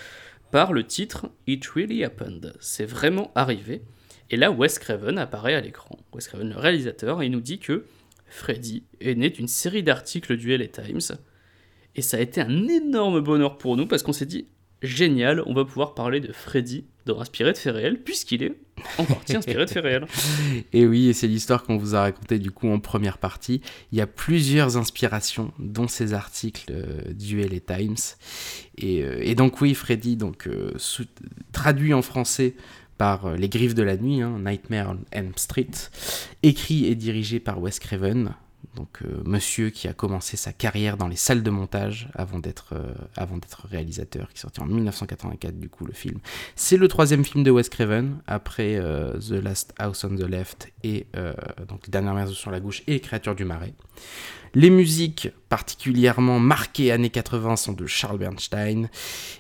par 0.51 0.73
le 0.73 0.85
titre 0.85 1.31
It 1.47 1.67
Really 1.67 2.05
Happened. 2.05 2.55
C'est 2.61 2.87
vraiment 2.87 3.33
arrivé. 3.35 3.83
Et 4.31 4.37
là, 4.37 4.51
Wes 4.51 4.79
Craven 4.79 5.19
apparaît 5.19 5.55
à 5.55 5.61
l'écran. 5.61 5.99
Wes 6.13 6.27
Craven, 6.29 6.51
le 6.51 6.59
réalisateur, 6.59 7.23
et 7.23 7.27
il 7.27 7.33
nous 7.33 7.41
dit 7.41 7.59
que 7.59 7.85
Freddy 8.27 8.85
est 9.01 9.15
né 9.15 9.31
d'une 9.31 9.49
série 9.49 9.83
d'articles 9.83 10.37
du 10.37 10.57
LA 10.57 10.69
Times. 10.69 11.19
Et 11.95 12.03
ça 12.03 12.17
a 12.17 12.21
été 12.21 12.41
un 12.41 12.69
énorme 12.69 13.21
bonheur 13.21 13.59
pour 13.59 13.77
nous 13.77 13.87
parce 13.87 14.03
qu'on 14.03 14.13
s'est 14.13 14.27
dit 14.27 14.49
génial, 14.83 15.43
on 15.47 15.55
va 15.55 15.65
pouvoir 15.65 15.95
parler 15.95 16.21
de 16.21 16.33
Freddy 16.33 16.87
dans 17.07 17.21
Inspiré 17.21 17.53
de 17.53 17.59
faits 17.59 17.75
réels, 17.75 18.03
puisqu'il 18.03 18.43
est 18.43 18.55
en 18.99 19.05
partie 19.05 19.37
inspiré 19.37 19.65
de 19.65 19.71
faits 19.71 19.83
réels. 19.83 20.07
Et 20.73 20.87
oui, 20.87 21.09
et 21.09 21.13
c'est 21.13 21.27
l'histoire 21.27 21.63
qu'on 21.63 21.77
vous 21.77 21.95
a 21.95 22.01
racontée 22.01 22.39
du 22.39 22.51
coup 22.51 22.69
en 22.69 22.81
première 22.81 23.19
partie. 23.19 23.61
Il 23.93 23.99
y 23.99 24.01
a 24.01 24.07
plusieurs 24.07 24.77
inspirations, 24.77 25.53
dont 25.59 25.89
ces 25.89 26.15
articles 26.15 26.73
euh, 26.73 27.13
du 27.13 27.41
LA 27.41 27.61
Times. 27.61 27.97
Et, 28.79 29.03
euh, 29.03 29.19
et, 29.21 29.35
donc 29.35 29.61
oui, 29.61 29.75
Freddy, 29.75 30.17
donc, 30.17 30.47
euh, 30.47 30.73
traduit 31.53 31.95
en 31.95 32.03
français 32.03 32.55
par 32.97 33.35
Les 33.37 33.49
Griffes 33.49 33.75
de 33.75 33.83
la 33.83 33.97
Nuit, 33.97 34.23
hein, 34.23 34.39
Nightmare 34.45 34.91
on 34.93 34.99
Elm 35.11 35.33
Street, 35.37 35.71
écrit 36.43 36.87
et 36.87 36.95
dirigé 36.95 37.41
par 37.41 37.61
Wes 37.61 37.81
Craven, 37.81 38.35
donc 38.77 39.03
euh, 39.03 39.23
monsieur 39.25 39.71
qui 39.71 39.89
a 39.89 39.93
commencé 39.93 40.37
sa 40.37 40.53
carrière 40.53 40.97
dans 40.97 41.09
les 41.09 41.17
salles 41.17 41.43
de 41.43 41.51
montage 41.51 42.09
avant 42.15 42.39
d'être 42.39 42.75
euh, 42.75 42.95
réalisateur, 43.69 44.29
qui 44.29 44.39
est 44.39 44.41
sorti 44.41 44.61
en 44.61 44.67
1984 44.67 45.59
du 45.59 45.69
coup 45.69 45.85
le 45.85 45.93
film. 45.93 46.19
C'est 46.57 46.77
le 46.77 46.89
troisième 46.89 47.25
film 47.25 47.45
de 47.45 47.51
Wes 47.51 47.69
Craven 47.69 48.19
après 48.27 48.77
euh, 48.77 49.19
The 49.19 49.43
Last 49.43 49.75
House 49.79 50.05
on 50.05 50.17
the 50.17 50.29
Left 50.29 50.73
et 50.83 51.07
donc 51.69 51.89
Dernière 51.89 52.15
maison 52.15 52.33
sur 52.33 52.51
la 52.51 52.61
gauche 52.61 52.83
et 52.87 53.01
Créature 53.01 53.35
du 53.35 53.45
marais. 53.45 53.75
Les 54.55 54.71
musiques 54.71 55.31
particulièrement 55.49 56.39
marquées 56.39 56.93
années 56.93 57.11
80 57.11 57.57
sont 57.57 57.73
de 57.73 57.87
Charles 57.87 58.19
Bernstein 58.19 58.89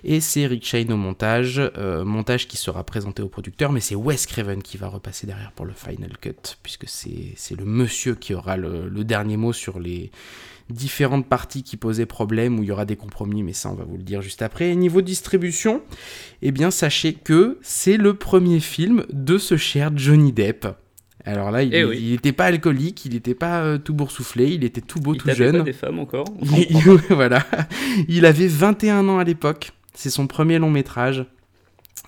et 0.03 0.21
c'est 0.21 0.47
Rick 0.47 0.67
Shane 0.67 0.93
au 0.93 0.97
montage, 0.97 1.61
euh, 1.77 2.05
montage 2.05 2.49
qui 2.49 2.57
sera 2.57 2.83
présenté 2.83 3.23
au 3.23 3.29
producteur, 3.29 3.71
mais 3.71 3.81
c'est 3.81 3.95
Wes 3.95 4.27
Craven 4.27 4.61
qui 4.61 4.77
va 4.77 4.89
repasser 4.89 5.27
derrière 5.29 5.53
pour 5.53 5.67
le 5.67 5.73
final 5.73 6.19
cut, 6.21 6.57
puisque 6.65 6.89
c'est 6.89 7.57
le 7.57 7.65
monsieur 7.65 8.17
qui 8.17 8.35
aura 8.35 8.57
le, 8.57 9.05
dernier 9.05 9.37
mot 9.37 9.53
sur 9.53 9.79
les 9.79 10.11
différentes 10.69 11.29
parties 11.29 11.63
qui 11.63 11.77
posaient 11.77 12.07
problème, 12.07 12.59
où 12.59 12.63
il 12.63 12.69
y 12.69 12.73
aura 12.73 12.85
des 12.85 12.97
compromis, 12.97 13.43
mais 13.45 13.53
ça 13.53 13.71
on 13.71 13.75
va 13.75 13.85
vous 13.85 13.97
le 13.97 14.03
dire 14.03 14.21
juste 14.21 14.43
après. 14.43 14.71
Et 14.71 14.77
niveau 14.77 15.01
distribution, 15.01 15.83
eh 16.43 16.51
bien 16.51 16.73
sachez 16.73 17.13
que 17.13 17.59
c'est 17.63 17.97
le 17.99 18.15
premier 18.15 18.59
film 18.59 19.05
de 19.13 19.39
ce 19.39 19.57
cher 19.57 19.93
Johnny 19.95 20.33
Depp. 20.33 20.67
Alors 21.27 21.51
là, 21.51 21.63
il 21.63 21.71
n'était 21.71 22.29
eh 22.29 22.33
pas 22.33 22.45
alcoolique, 22.47 23.05
il 23.07 23.15
n'était 23.15 23.35
pas 23.35 23.63
euh, 23.63 23.79
tout 23.79 23.95
boursouflé, 23.95 24.49
il 24.49 24.63
était 24.63 24.83
tout 24.83 25.01
beau, 25.01 25.15
il 25.15 25.21
tout 25.21 25.31
jeune. 25.31 25.63
Des 25.63 25.73
femmes 25.73 25.99
encore. 25.99 26.27
voilà. 27.11 27.45
Il 28.09 28.27
avait 28.27 28.47
21 28.47 29.09
ans 29.09 29.19
à 29.19 29.25
l'époque. 29.25 29.73
C'est 29.95 30.11
son 30.11 30.27
premier 30.27 30.59
long 30.59 30.71
métrage. 30.71 31.25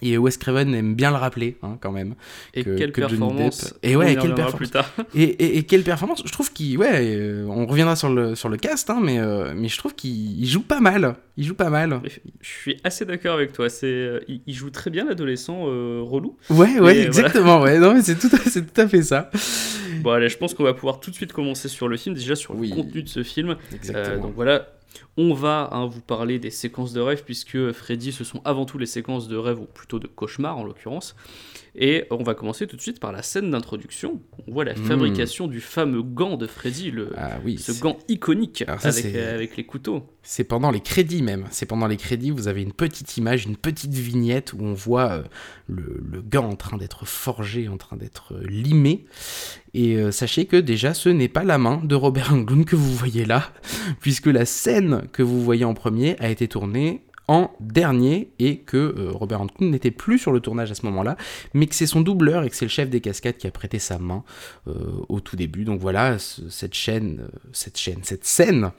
Et 0.03 0.19
Wes 0.19 0.37
Craven 0.37 0.75
aime 0.75 0.95
bien 0.95 1.11
le 1.11 1.17
rappeler, 1.17 1.57
hein, 1.63 1.79
quand 1.81 1.91
même. 1.91 2.15
Et 2.55 2.65
quelle 2.65 2.93
performance 2.93 3.75
Et 3.83 3.97
ouais, 3.97 4.17
quelle 4.17 4.35
performance 4.35 4.73
et, 5.15 5.59
et, 5.59 5.63
quelle 5.63 5.83
performance 5.83 6.23
Je 6.25 6.33
trouve 6.33 6.53
qu'il, 6.53 6.77
ouais, 6.77 7.17
euh, 7.17 7.47
on 7.49 7.67
reviendra 7.67 7.97
sur 7.97 8.11
le 8.11 8.35
sur 8.35 8.49
le 8.49 8.59
cast, 8.59 8.91
hein, 8.91 9.01
mais 9.03 9.19
euh, 9.19 9.55
mais 9.57 9.69
je 9.69 9.79
trouve 9.79 9.95
qu'il 9.95 10.47
joue 10.47 10.63
pas 10.63 10.81
mal. 10.81 11.17
Il 11.39 11.45
joue 11.45 11.55
pas 11.55 11.71
mal. 11.71 12.01
Je 12.41 12.49
suis 12.49 12.77
assez 12.85 13.05
d'accord 13.05 13.35
avec 13.35 13.53
toi. 13.53 13.69
C'est, 13.69 13.87
euh, 13.87 14.21
il, 14.29 14.55
joue 14.55 14.71
très 14.71 14.91
bien 14.91 15.05
l'adolescent 15.05 15.65
relou. 15.65 16.37
Ouais, 16.51 16.79
ouais, 16.79 16.99
exactement. 16.99 17.61
Ouais, 17.61 17.79
non, 17.79 17.95
mais 17.95 18.03
c'est 18.03 18.19
tout, 18.19 18.31
c'est 18.47 18.73
tout 18.73 18.81
à 18.81 18.89
fait 18.89 19.03
ça. 19.03 19.31
Bon, 20.03 20.11
allez, 20.11 20.29
je 20.29 20.37
pense 20.37 20.55
qu'on 20.55 20.65
va 20.65 20.75
pouvoir 20.75 21.01
tout 21.01 21.11
de 21.11 21.17
suite 21.17 21.33
commencer 21.33 21.69
sur 21.69 21.89
le 21.89 21.97
film, 21.97 22.15
déjà 22.15 22.37
sur 22.37 22.55
le 22.55 22.69
contenu 22.69 23.03
de 23.03 23.09
ce 23.09 23.23
film. 23.23 23.57
Exactement. 23.75 24.23
donc 24.23 24.35
voilà, 24.35 24.67
on 25.17 25.35
va 25.35 25.71
hein, 25.73 25.87
vous 25.87 26.01
parler 26.01 26.39
des 26.39 26.51
séquences 26.51 26.93
de 26.93 27.01
rêve, 27.01 27.25
puisque 27.25 27.73
Freddy, 27.73 28.13
ce 28.13 28.25
sont 28.25 28.41
avant 28.45 28.67
tout 28.67 28.79
les 28.79 28.87
séquences 28.87 29.29
de 29.29 29.37
rêve, 29.37 29.61
ou 29.61 29.65
plutôt 29.65 29.99
de 29.99 30.07
cauchemar 30.07 30.59
en 30.59 30.65
l'occurrence. 30.65 31.17
Et 31.79 32.05
on 32.11 32.23
va 32.23 32.35
commencer 32.35 32.67
tout 32.67 32.77
de 32.77 32.81
suite 32.81 33.01
par 33.01 33.13
la 33.13 33.23
scène 33.23 33.51
d'introduction. 33.51 34.23
On 34.47 34.53
voit 34.53 34.65
la 34.65 34.73
hmm. 34.73 34.85
fabrication 34.85 35.47
du 35.47 35.61
fameux 35.61 36.03
gant 36.03 36.37
de 36.39 36.47
Freddy, 36.47 36.91
le, 36.91 37.13
ah 37.17 37.39
ce 37.59 37.73
gant 37.81 37.99
iconique 38.09 38.65
avec, 38.67 39.57
les 39.57 39.67
couteaux. 39.67 40.03
C'est 40.23 40.45
pendant 40.45 40.71
les 40.71 40.81
crédits 40.81 41.23
même. 41.23 41.45
C'est 41.51 41.67
pendant 41.67 41.87
les 41.87 41.99
crédits, 41.99 42.31
vous 42.31 42.49
avez 42.49 42.63
une 42.63 42.73
petite 42.73 43.19
image, 43.19 43.45
une 43.45 43.57
petite 43.57 43.93
vignette 43.93 44.55
où 44.55 44.59
on 44.63 44.73
voit 44.73 45.13
euh, 45.13 45.23
le, 45.69 46.23
gant 46.23 46.49
en 46.49 46.57
train 46.57 46.79
d'être 46.79 47.07
forgé, 47.07 47.69
en 47.69 47.77
train 47.77 47.97
d'être 47.97 48.35
euh, 48.35 48.47
limé. 48.47 49.05
Et 49.75 49.97
euh, 49.97 50.11
sachez 50.11 50.47
que 50.47 50.57
déjà, 50.57 50.95
ce 50.95 51.11
n'est 51.11 51.29
pas 51.29 51.45
la 51.45 51.59
main 51.59 51.83
de 51.85 51.95
Robert 51.95 52.33
Englund 52.33 52.65
que 52.65 52.77
vous 52.77 52.95
voyez 52.95 53.27
là, 53.27 53.53
puisque 54.01 54.27
la 54.27 54.47
scène 54.47 55.03
que 55.13 55.23
vous 55.23 55.43
voyez 55.43 55.65
en 55.65 55.75
premier 55.75 56.17
a 56.19 56.29
été 56.29 56.49
tournée 56.49 57.03
en 57.29 57.51
dernier 57.61 58.31
et 58.39 58.59
que 58.59 58.77
euh, 58.77 59.11
Robert 59.11 59.41
Englund 59.41 59.73
n'était 59.73 59.91
plus 59.91 60.19
sur 60.19 60.33
le 60.33 60.41
tournage 60.41 60.71
à 60.71 60.75
ce 60.75 60.87
moment-là, 60.87 61.17
mais 61.55 61.67
que 61.67 61.75
c'est 61.75 61.87
son 61.87 62.01
doubleur 62.01 62.45
et 62.45 62.51
que 62.51 62.57
c'est 62.57 62.65
le 62.65 62.71
chef 62.71 62.89
des 62.89 63.01
cascades 63.01 63.37
qui 63.37 63.47
a 63.47 63.51
prêté 63.51 63.79
sa 63.79 63.99
main 63.99 64.23
euh, 64.69 64.75
au 65.09 65.21
tout 65.21 65.37
début. 65.37 65.65
Donc 65.65 65.81
voilà, 65.81 66.19
cette 66.19 66.75
chaîne, 66.75 67.21
euh, 67.23 67.39
cette 67.53 67.79
chaîne, 67.79 68.01
cette 68.03 68.25
scène 68.25 68.71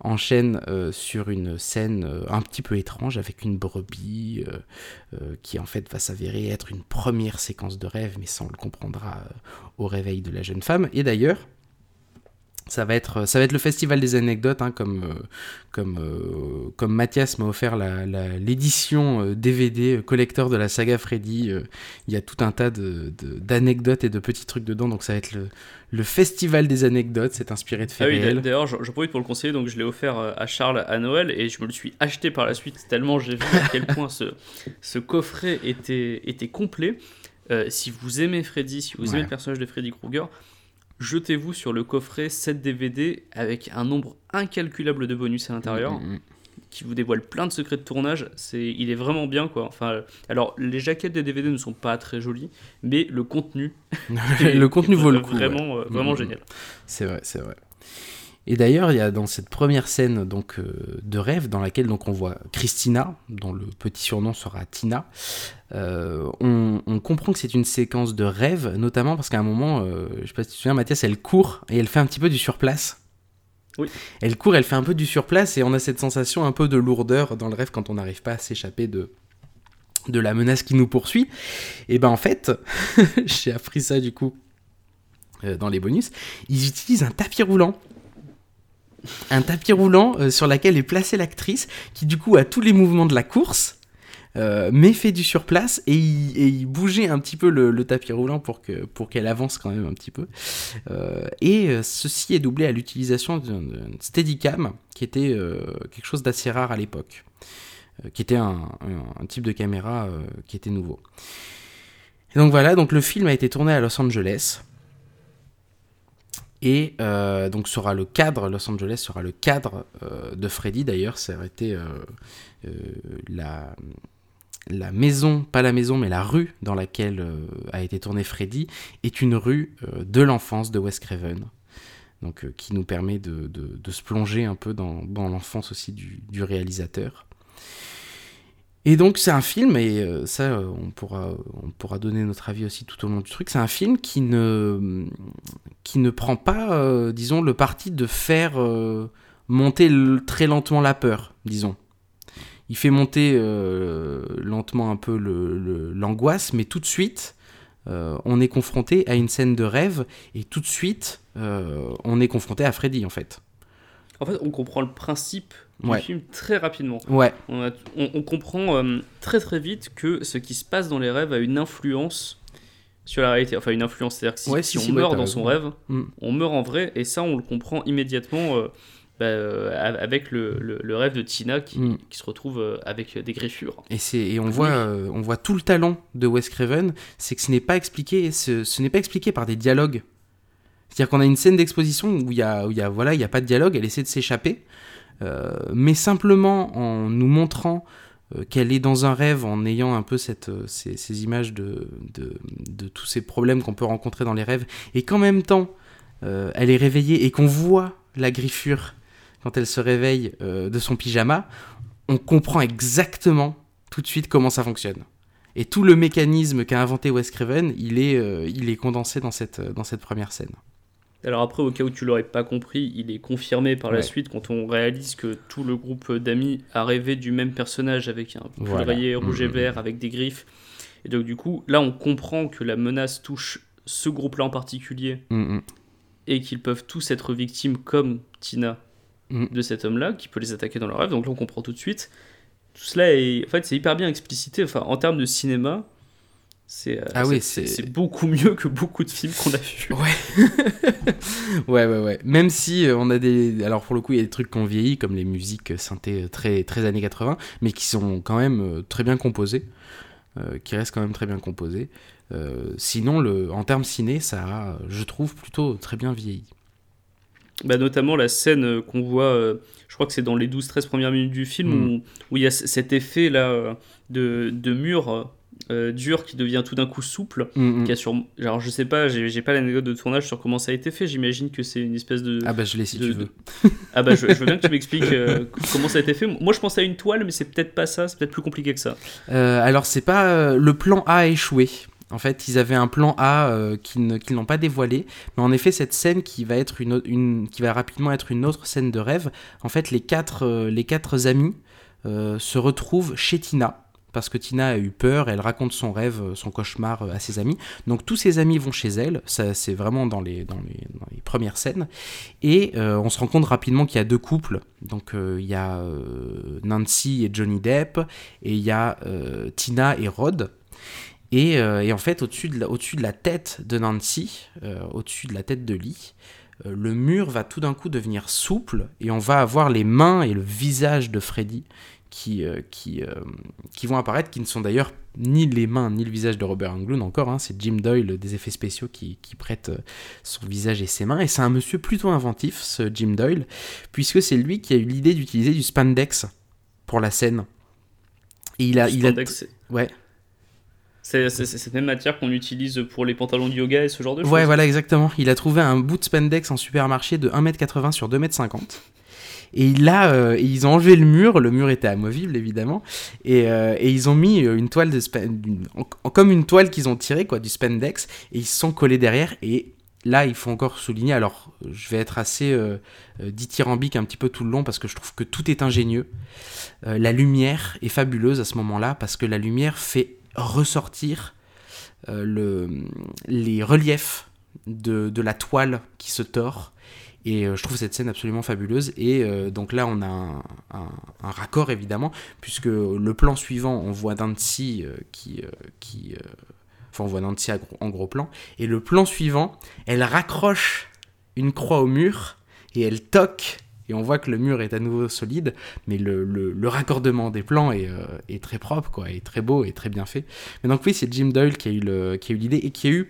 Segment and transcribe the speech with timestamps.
[0.00, 0.60] enchaîne
[0.92, 4.44] sur une scène un petit peu étrange avec une brebis
[5.42, 8.56] qui en fait va s'avérer être une première séquence de rêve, mais ça on le
[8.56, 9.18] comprendra
[9.78, 10.88] au réveil de la jeune femme.
[10.92, 11.38] Et d'ailleurs,
[12.68, 15.14] ça va être ça va être le festival des anecdotes hein, comme euh,
[15.70, 21.52] comme euh, comme Mathias m'a offert l'édition la, DVD euh, collector de la saga Freddy.
[22.08, 24.88] Il y a tout un tas de, d'anecdotes et de petits trucs dedans.
[24.88, 25.48] Donc ça va être le,
[25.92, 27.34] le festival des anecdotes.
[27.34, 29.52] C'est inspiré de faits ah oui, d'ailleurs j'en profite pour le conseiller.
[29.52, 32.46] Donc je l'ai offert à Charles à Noël et je me le suis acheté par
[32.46, 34.34] la suite tellement j'ai vu à quel point ce,
[34.80, 36.98] ce coffret était était complet.
[37.68, 40.28] Si vous aimez Freddy si vous aimez le personnage de Freddy Krueger
[40.98, 45.92] jetez-vous sur le coffret 7 DVD avec un nombre incalculable de bonus à l'intérieur.
[46.00, 46.20] Mm, mm, mm.
[46.70, 49.64] qui vous dévoile plein de secrets de tournage, c'est il est vraiment bien quoi.
[49.64, 52.50] Enfin alors les jaquettes des DVD ne sont pas très jolies,
[52.82, 53.72] mais le contenu
[54.10, 55.34] le contenu vaut le coup.
[55.34, 56.40] Vraiment euh, vraiment génial.
[56.86, 57.56] C'est vrai, c'est vrai.
[58.46, 61.88] Et d'ailleurs, il y a dans cette première scène donc euh, de rêve dans laquelle
[61.88, 65.06] donc on voit Christina, dont le petit surnom sera Tina.
[65.74, 70.08] Euh, on, comprend que c'est une séquence de rêve, notamment parce qu'à un moment, euh,
[70.22, 72.20] je sais pas si tu te souviens, Mathias, elle court et elle fait un petit
[72.20, 73.00] peu du surplace.
[73.78, 73.88] Oui.
[74.22, 76.68] Elle court, elle fait un peu du surplace et on a cette sensation un peu
[76.68, 79.10] de lourdeur dans le rêve quand on n'arrive pas à s'échapper de
[80.08, 81.28] de la menace qui nous poursuit.
[81.88, 82.52] Et ben en fait,
[83.26, 84.36] j'ai appris ça du coup
[85.58, 86.12] dans les bonus,
[86.48, 87.78] ils utilisent un tapis roulant
[89.30, 92.72] un tapis roulant euh, sur lequel est placée l'actrice, qui du coup a tous les
[92.72, 93.78] mouvements de la course,
[94.36, 98.60] euh, mais fait du surplace et il, bougeait un petit peu le, tapis roulant pour
[98.60, 100.28] que pour qu'elle avance quand même un petit peu.
[100.90, 105.34] Euh, et ceci est doublé à l'utilisation d'une Steadicam, qui était
[105.90, 107.24] quelque chose d'assez rare à l'époque,
[108.12, 108.68] qui était un,
[109.28, 110.08] type de caméra
[110.46, 111.00] qui était nouveau.
[112.34, 114.60] Donc voilà, donc le film a été tourné à Los Angeles.
[116.66, 121.16] Et euh, donc sera le cadre, Los Angeles sera le cadre euh, de Freddy d'ailleurs,
[121.16, 121.84] ça aurait été euh,
[123.28, 123.76] la,
[124.66, 127.24] la maison, pas la maison, mais la rue dans laquelle
[127.72, 128.66] a été tourné Freddy,
[129.04, 131.46] est une rue de l'enfance de Wes Craven.
[132.22, 137.26] Donc, qui nous permet de, de, se plonger un peu dans, l'enfance aussi du réalisateur.
[138.88, 142.48] Et donc c'est un film, et euh, ça euh, on pourra, on pourra donner notre
[142.48, 145.06] avis aussi tout au long du truc, c'est un film qui ne,
[145.82, 148.52] qui ne prend pas, euh, disons, le parti de faire
[149.48, 149.90] monter
[150.24, 151.74] très lentement la peur, disons.
[152.68, 153.36] il fait monter
[154.40, 155.16] lentement un peu
[155.92, 157.34] l'angoisse, mais tout de suite,
[157.86, 162.64] on est confronté à une scène de rêve et tout de suite, on est confronté
[162.64, 163.40] à Freddy en fait.
[164.20, 165.52] En fait, on comprend le principe
[165.82, 166.98] du film très rapidement.
[167.08, 167.32] Ouais.
[167.48, 168.82] On, on, comprend
[169.20, 172.40] très très vite que ce qui se passe dans les rêves a une influence
[173.04, 173.56] sur la réalité.
[173.56, 174.16] Enfin, une influence.
[174.16, 176.02] C'est-à-dire que si, on meurt dans son rêve, mm.
[176.20, 178.68] on meurt en vrai et ça, on le comprend immédiatement.
[179.18, 181.98] Bah, euh, avec le, le, rêve de Tina qui, mm.
[182.10, 183.82] qui se retrouve euh, avec des griffures.
[183.88, 187.40] Et, et on, voit, euh, on voit tout le talent de Wes Craven, c'est que
[187.40, 190.02] ce n'est pas expliqué, ce, ce n'est pas expliqué par des dialogues.
[190.90, 193.20] C'est-à-dire qu'on a une scène d'exposition où il y a, où y a, voilà, il
[193.20, 194.64] y a pas de dialogue, elle essaie de s'échapper,
[195.72, 197.84] mais simplement en nous montrant
[198.50, 201.88] qu'elle est dans un rêve, en ayant un peu cette, ces, images de,
[202.92, 205.70] tous ces problèmes qu'on peut rencontrer dans les rêves, et qu'en même temps,
[206.22, 208.94] elle est réveillée et qu'on voit la griffure
[209.46, 211.48] quand elle se réveille euh, de son pyjama,
[212.08, 213.54] on comprend exactement
[213.92, 215.04] tout de suite comment ça fonctionne.
[215.54, 220.32] Et tout le mécanisme qu'a inventé Wes Craven, il est, euh, condensé dans cette première
[220.32, 220.50] scène.
[221.26, 224.28] Alors après, au cas où tu l'aurais pas compris, il est confirmé par la suite
[224.28, 228.48] quand on réalise que tout le groupe d'amis a rêvé du même personnage avec un
[228.56, 229.78] poudrier rouge et mm, mm, vert, mm.
[229.78, 230.46] avec des griffes.
[231.04, 235.18] Et donc du coup, là, on comprend que la menace touche ce groupe-là en particulier
[236.26, 238.78] et qu'ils peuvent tous être victimes comme Tina
[239.30, 239.46] Mm.
[239.50, 241.10] de cet homme-là qui peut les attaquer dans leur rêve.
[241.10, 242.10] Donc là, on comprend tout de suite.
[242.74, 244.62] Tout cela est, en fait, c'est hyper bien explicité.
[244.62, 245.84] Enfin, en termes de cinéma,
[246.66, 249.88] c'est euh, ah oui, c'est beaucoup mieux que beaucoup de films qu'on a vus.
[249.92, 251.64] Ouais.
[251.68, 252.18] ouais, ouais, ouais.
[252.24, 253.62] Même si euh, on a des.
[253.62, 256.28] Alors pour le coup, il y a des trucs qu'on vieillit, comme les musiques synthé
[256.28, 259.64] très, très années 80, mais qui sont quand même euh, très bien composées.
[260.64, 261.88] qui restent quand même très bien composées.
[262.76, 266.44] sinon, le, en termes ciné, ça a, je trouve, plutôt très bien vieilli.
[267.64, 269.56] Bah, notamment la scène euh, qu'on voit, euh,
[269.88, 272.02] je crois que c'est dans les 12-13 premières minutes du film, mm.
[272.30, 273.74] où, il y a cet effet là euh,
[274.10, 275.30] de, de mur
[275.70, 277.48] dur qui devient tout d'un coup souple.
[277.54, 277.84] Mm, mm.
[277.84, 278.14] Qui a sur...
[278.40, 281.06] Alors je sais pas, j'ai pas l'anecdote de tournage sur comment ça a été fait,
[281.06, 282.38] j'imagine que c'est une espèce de...
[282.46, 283.28] Ah bah je l'ai si tu veux.
[283.94, 285.04] Ah bah je, veux bien que tu m'expliques
[285.72, 286.26] comment ça a été fait.
[286.26, 288.74] Moi je pensais à une toile, mais c'est peut-être pas ça, c'est peut-être plus compliqué
[288.74, 288.96] que ça.
[289.28, 290.56] alors c'est pas...
[290.56, 291.68] le plan A a échoué.
[292.10, 295.72] En fait, ils avaient un plan A euh, qu'ils n'ont pas dévoilé, mais en effet,
[295.72, 299.30] cette scène qui va, être une, qui va rapidement être une autre scène de rêve,
[299.62, 301.54] en fait, les quatre, euh, les quatre amis
[302.04, 303.85] euh, se retrouvent chez Tina,
[304.16, 307.58] parce que Tina a eu peur, elle raconte son rêve, son cauchemar à ses amis.
[307.86, 310.46] Donc tous ses amis vont chez elle, ça c'est vraiment dans les,
[311.24, 311.86] premières scènes,
[312.42, 315.82] et on se rend compte rapidement qu'il y a deux couples, donc il y a
[316.62, 318.00] Nancy et Johnny Depp,
[318.42, 318.96] et il y a
[319.54, 320.50] Tina et Rod.
[321.34, 325.42] Euh, et, en fait, au-dessus de, de la tête de Nancy, euh, au-dessus de la
[325.42, 326.14] tête de Lee,
[326.64, 330.22] euh, le mur va tout d'un coup devenir souple et on va avoir les mains
[330.22, 331.64] et le visage de Freddy
[332.10, 333.02] qui, qui,
[333.74, 336.72] qui vont apparaître, qui ne sont d'ailleurs ni les mains ni le visage de Robert
[336.72, 339.70] Englund encore, hein, c'est Jim Doyle des effets spéciaux qui, qui prête
[340.22, 343.46] son visage et ses mains, et c'est un monsieur plutôt inventif, ce Jim Doyle,
[343.92, 346.26] puisque c'est lui qui a eu l'idée d'utiliser du spandex
[346.86, 347.44] pour la scène.
[348.58, 348.88] Et il a...
[348.88, 349.12] il a...
[349.70, 349.88] Ouais.
[351.02, 354.24] C'est cette même matière qu'on utilise pour les pantalons de yoga et ce genre de
[354.24, 354.32] choses.
[354.32, 355.12] Ouais, voilà, exactement.
[355.18, 358.80] Il a trouvé un bout de spandex en supermarché de 1m80 sur 2m50.
[359.54, 362.82] Et là, euh, ils ont enlevé le mur, le mur était amovible évidemment,
[363.24, 365.00] et, euh, ils ont mis une toile de
[366.12, 369.34] comme une toile qu'ils ont tirée quoi, du spandex, et ils se sont collés derrière.
[369.42, 372.78] Et là, il faut encore souligner, alors je vais être assez euh,
[373.20, 376.06] dithyrambique un petit peu tout le long parce que je trouve que tout est ingénieux.
[376.82, 381.34] la lumière est fabuleuse à ce moment-là parce que la lumière fait ressortir
[382.08, 382.84] euh, le,
[383.26, 384.28] les reliefs
[384.66, 386.72] de, la toile qui se tord.
[387.26, 388.92] Et euh, je trouve cette scène absolument fabuleuse.
[388.96, 390.88] Et euh, donc là, on a un,
[391.20, 395.42] raccord, évidemment, puisque le plan suivant, on voit Nancy qui...
[395.80, 396.14] qui
[396.90, 398.30] enfin, on voit Nancy en gros plan.
[398.58, 399.52] Et le plan suivant,
[399.84, 400.88] elle raccroche
[401.36, 402.38] une croix au mur
[402.74, 403.58] et elle toque
[403.88, 405.54] et on voit que le mur est à nouveau solide,
[405.86, 409.88] mais le, raccordement des plans est, euh, très propre, quoi, est très beau et très
[409.88, 410.24] bien fait.
[410.62, 411.80] Mais donc oui, c'est Jim Doyle qui a eu
[412.36, 413.04] l'idée et qui a eu euh,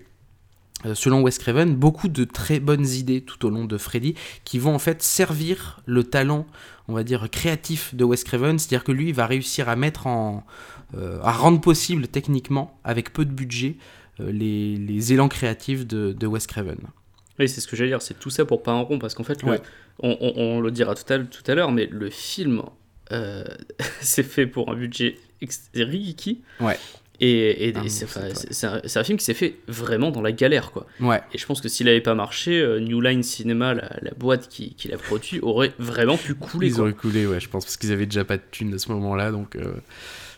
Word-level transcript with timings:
selon 0.95 1.23
Wes 1.23 1.39
Craven, 1.39 1.75
beaucoup 1.75 2.09
de 2.09 2.25
très 2.25 2.61
bonnes 2.61 2.87
idées 2.87 3.23
tout 3.23 3.45
au 3.47 3.51
long 3.51 3.65
de 3.65 3.79
Freddy 3.79 4.15
qui 4.45 4.59
vont 4.59 4.75
en 4.75 4.79
fait 4.79 5.03
servir 5.03 5.81
le 5.87 6.05
talent, 6.05 6.47
on 6.89 6.95
va 6.95 7.03
dire, 7.03 7.29
créatif 7.31 7.95
de 7.95 8.05
Wes 8.05 8.23
Craven, 8.23 8.59
c'est-à-dire 8.59 8.85
que 8.85 8.93
lui 8.93 9.12
va 9.12 9.27
réussir 9.27 9.69
à 9.69 9.77
mettre 9.77 10.07
en. 10.07 10.45
Euh, 10.95 11.19
à 11.23 11.33
rendre 11.33 11.61
possible 11.61 12.07
techniquement, 12.07 12.79
avec 12.85 13.12
peu 13.12 13.25
de 13.25 13.33
budget, 13.33 13.75
les, 14.21 14.77
les, 14.77 15.12
élans 15.12 15.29
créatifs 15.29 15.85
de, 15.85 16.12
de 16.12 16.27
Wes 16.29 16.47
Craven. 16.47 16.79
Oui, 17.39 17.49
c'est 17.49 17.61
ce 17.61 17.67
que 17.67 17.77
j'allais 17.77 17.91
dire, 17.91 18.03
c'est 18.03 18.19
tout 18.19 18.31
ça 18.31 18.45
pour 18.45 18.62
pas 18.62 18.73
un 18.73 18.81
rond, 18.81 18.99
parce 18.99 19.15
qu'en 19.15 19.25
fait, 19.25 19.43
on, 19.99 20.61
le 20.61 20.71
dira 20.71 20.95
tout 20.95 21.12
à, 21.12 21.19
tout 21.19 21.43
à 21.47 21.55
l'heure, 21.55 21.73
mais 21.73 21.89
le 21.91 22.11
film, 22.11 22.62
euh, 23.12 23.45
c'est 24.01 24.23
fait 24.23 24.47
pour 24.47 24.71
un 24.71 24.77
budget. 24.77 25.19
Ouais. 26.61 26.79
Et, 27.20 27.68
et- 27.68 27.72
Ah, 27.74 27.79
et 27.81 27.83
mais 27.85 27.88
c'est 27.88 28.05
enfin, 28.05 29.00
un, 29.00 29.05
film 29.05 29.16
qui 29.18 29.24
s'est 29.24 29.33
fait 29.35 29.57
vraiment 29.68 30.11
dans 30.11 30.20
la 30.20 30.33
galère, 30.33 30.70
quoi. 30.72 30.87
Ouais. 31.00 31.22
Et 31.33 31.38
je 31.38 31.46
pense 31.46 31.61
que 31.62 31.68
s'il 31.68 31.88
avait 31.88 32.00
pas 32.02 32.14
marché, 32.14 32.61
euh, 32.61 32.79
New 32.81 33.00
Line 33.00 33.22
Cinema, 33.22 33.72
la, 33.74 33.90
la 34.02 34.11
boîte 34.16 34.48
qui, 34.48 34.74
qui 34.74 34.88
l'a 34.88 34.98
produit, 34.98 35.40
aurait 35.40 35.72
vraiment 35.79 36.18
pu 36.18 36.35
couler, 36.35 36.68
Ils 36.68 36.74
quoi. 36.74 36.83
auraient 36.83 36.92
coulé, 36.92 37.26
ouais, 37.26 37.40
je 37.40 37.48
pense, 37.48 37.64
parce 37.64 37.76
qu'ils 37.79 37.92
avaient 37.92 38.05
déjà 38.07 38.24
pas 38.24 38.37
de 38.37 38.42
thunes 38.50 38.74
à 38.74 38.79
ce 38.79 38.92
moment-là, 38.92 39.31
donc 39.31 39.57
euh, 39.57 39.72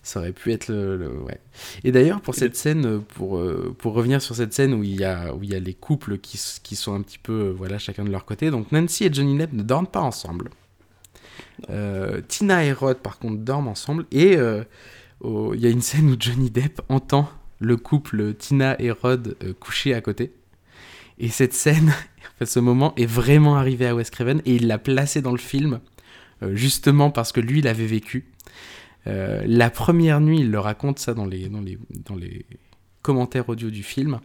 ça 0.05 0.21
aurait 0.21 0.33
pu 0.33 0.53
être 0.53 0.69
le. 0.69 0.97
le- 0.97 1.09
ouais. 1.19 1.41
Et 1.83 1.91
d'ailleurs, 1.91 2.21
pour 2.21 2.35
Et 2.35 2.39
cette 2.39 2.55
scène, 2.55 2.87
euh, 2.87 2.99
pour, 3.01 3.39
euh, 3.39 3.75
pour 3.77 3.95
revenir 3.95 4.23
sur 4.23 4.37
cette 4.37 4.53
scène 4.55 4.73
où 4.73 4.85
il 4.85 4.95
y 5.01 5.05
a, 5.05 5.35
où 5.35 5.43
il 5.43 5.51
y 5.51 5.57
a 5.57 5.59
les 5.61 5.75
couples 5.75 6.19
qui, 6.19 6.41
qui 6.63 6.77
sont 6.77 6.95
un 6.95 7.03
petit 7.03 7.19
peu, 7.19 7.53
voilà, 7.57 7.79
chacun 7.79 8.05
de 8.05 8.11
leur 8.11 8.25
côté, 8.25 8.51
donc 8.53 8.71
Nancy 8.71 9.05
et 9.05 9.13
Johnny 9.13 9.37
Depp 9.37 9.53
ne 9.53 9.65
dorment 9.65 9.89
pas 9.89 10.01
ensemble. 10.01 10.51
Tina 12.29 12.65
et 12.65 12.73
Rod, 12.73 12.99
par 12.99 13.19
contre, 13.19 13.39
dorment 13.39 13.69
ensemble, 13.69 14.07
et 14.13 14.37
il 15.25 15.61
y 15.61 15.67
a 15.67 15.71
une 15.71 15.83
scène 15.83 16.11
où 16.11 16.17
Johnny 16.19 16.51
Depp 16.51 16.81
entend 16.89 17.29
le 17.61 17.77
couple 17.77 18.35
Tina 18.35 18.81
et 18.81 18.91
Rod 18.91 19.37
euh, 19.43 19.53
coucher 19.53 19.95
à 19.95 20.01
côté. 20.01 20.33
Et 21.19 21.29
cette 21.29 21.55
scène, 21.55 21.93
ce 22.45 22.61
moment 22.61 22.95
est 22.97 23.07
vraiment 23.07 23.57
arrivé 23.57 23.87
à 23.87 23.95
Wes 23.95 24.11
Craven 24.11 24.41
et 24.45 24.55
il 24.55 24.67
l'a 24.67 24.79
placé 24.79 25.23
dans 25.23 25.33
le 25.33 25.39
film 25.39 25.81
euh, 26.43 26.55
justement 26.55 27.11
parce 27.11 27.33
que 27.33 27.41
lui, 27.41 27.61
il 27.61 27.69
avait 27.69 27.87
vécu. 27.87 28.27
Euh, 29.07 29.43
la 29.47 29.71
première 29.71 30.21
nuit, 30.21 30.41
il 30.41 30.51
le 30.51 30.61
raconte 30.61 30.99
ça 30.99 31.15
dans 31.15 31.27
les, 31.27 31.49
dans 31.49 31.61
les, 31.61 31.79
dans 32.05 32.17
les 32.17 32.45
commentaires 33.03 33.49
audio 33.49 33.71
du 33.71 33.83
film. 33.83 34.21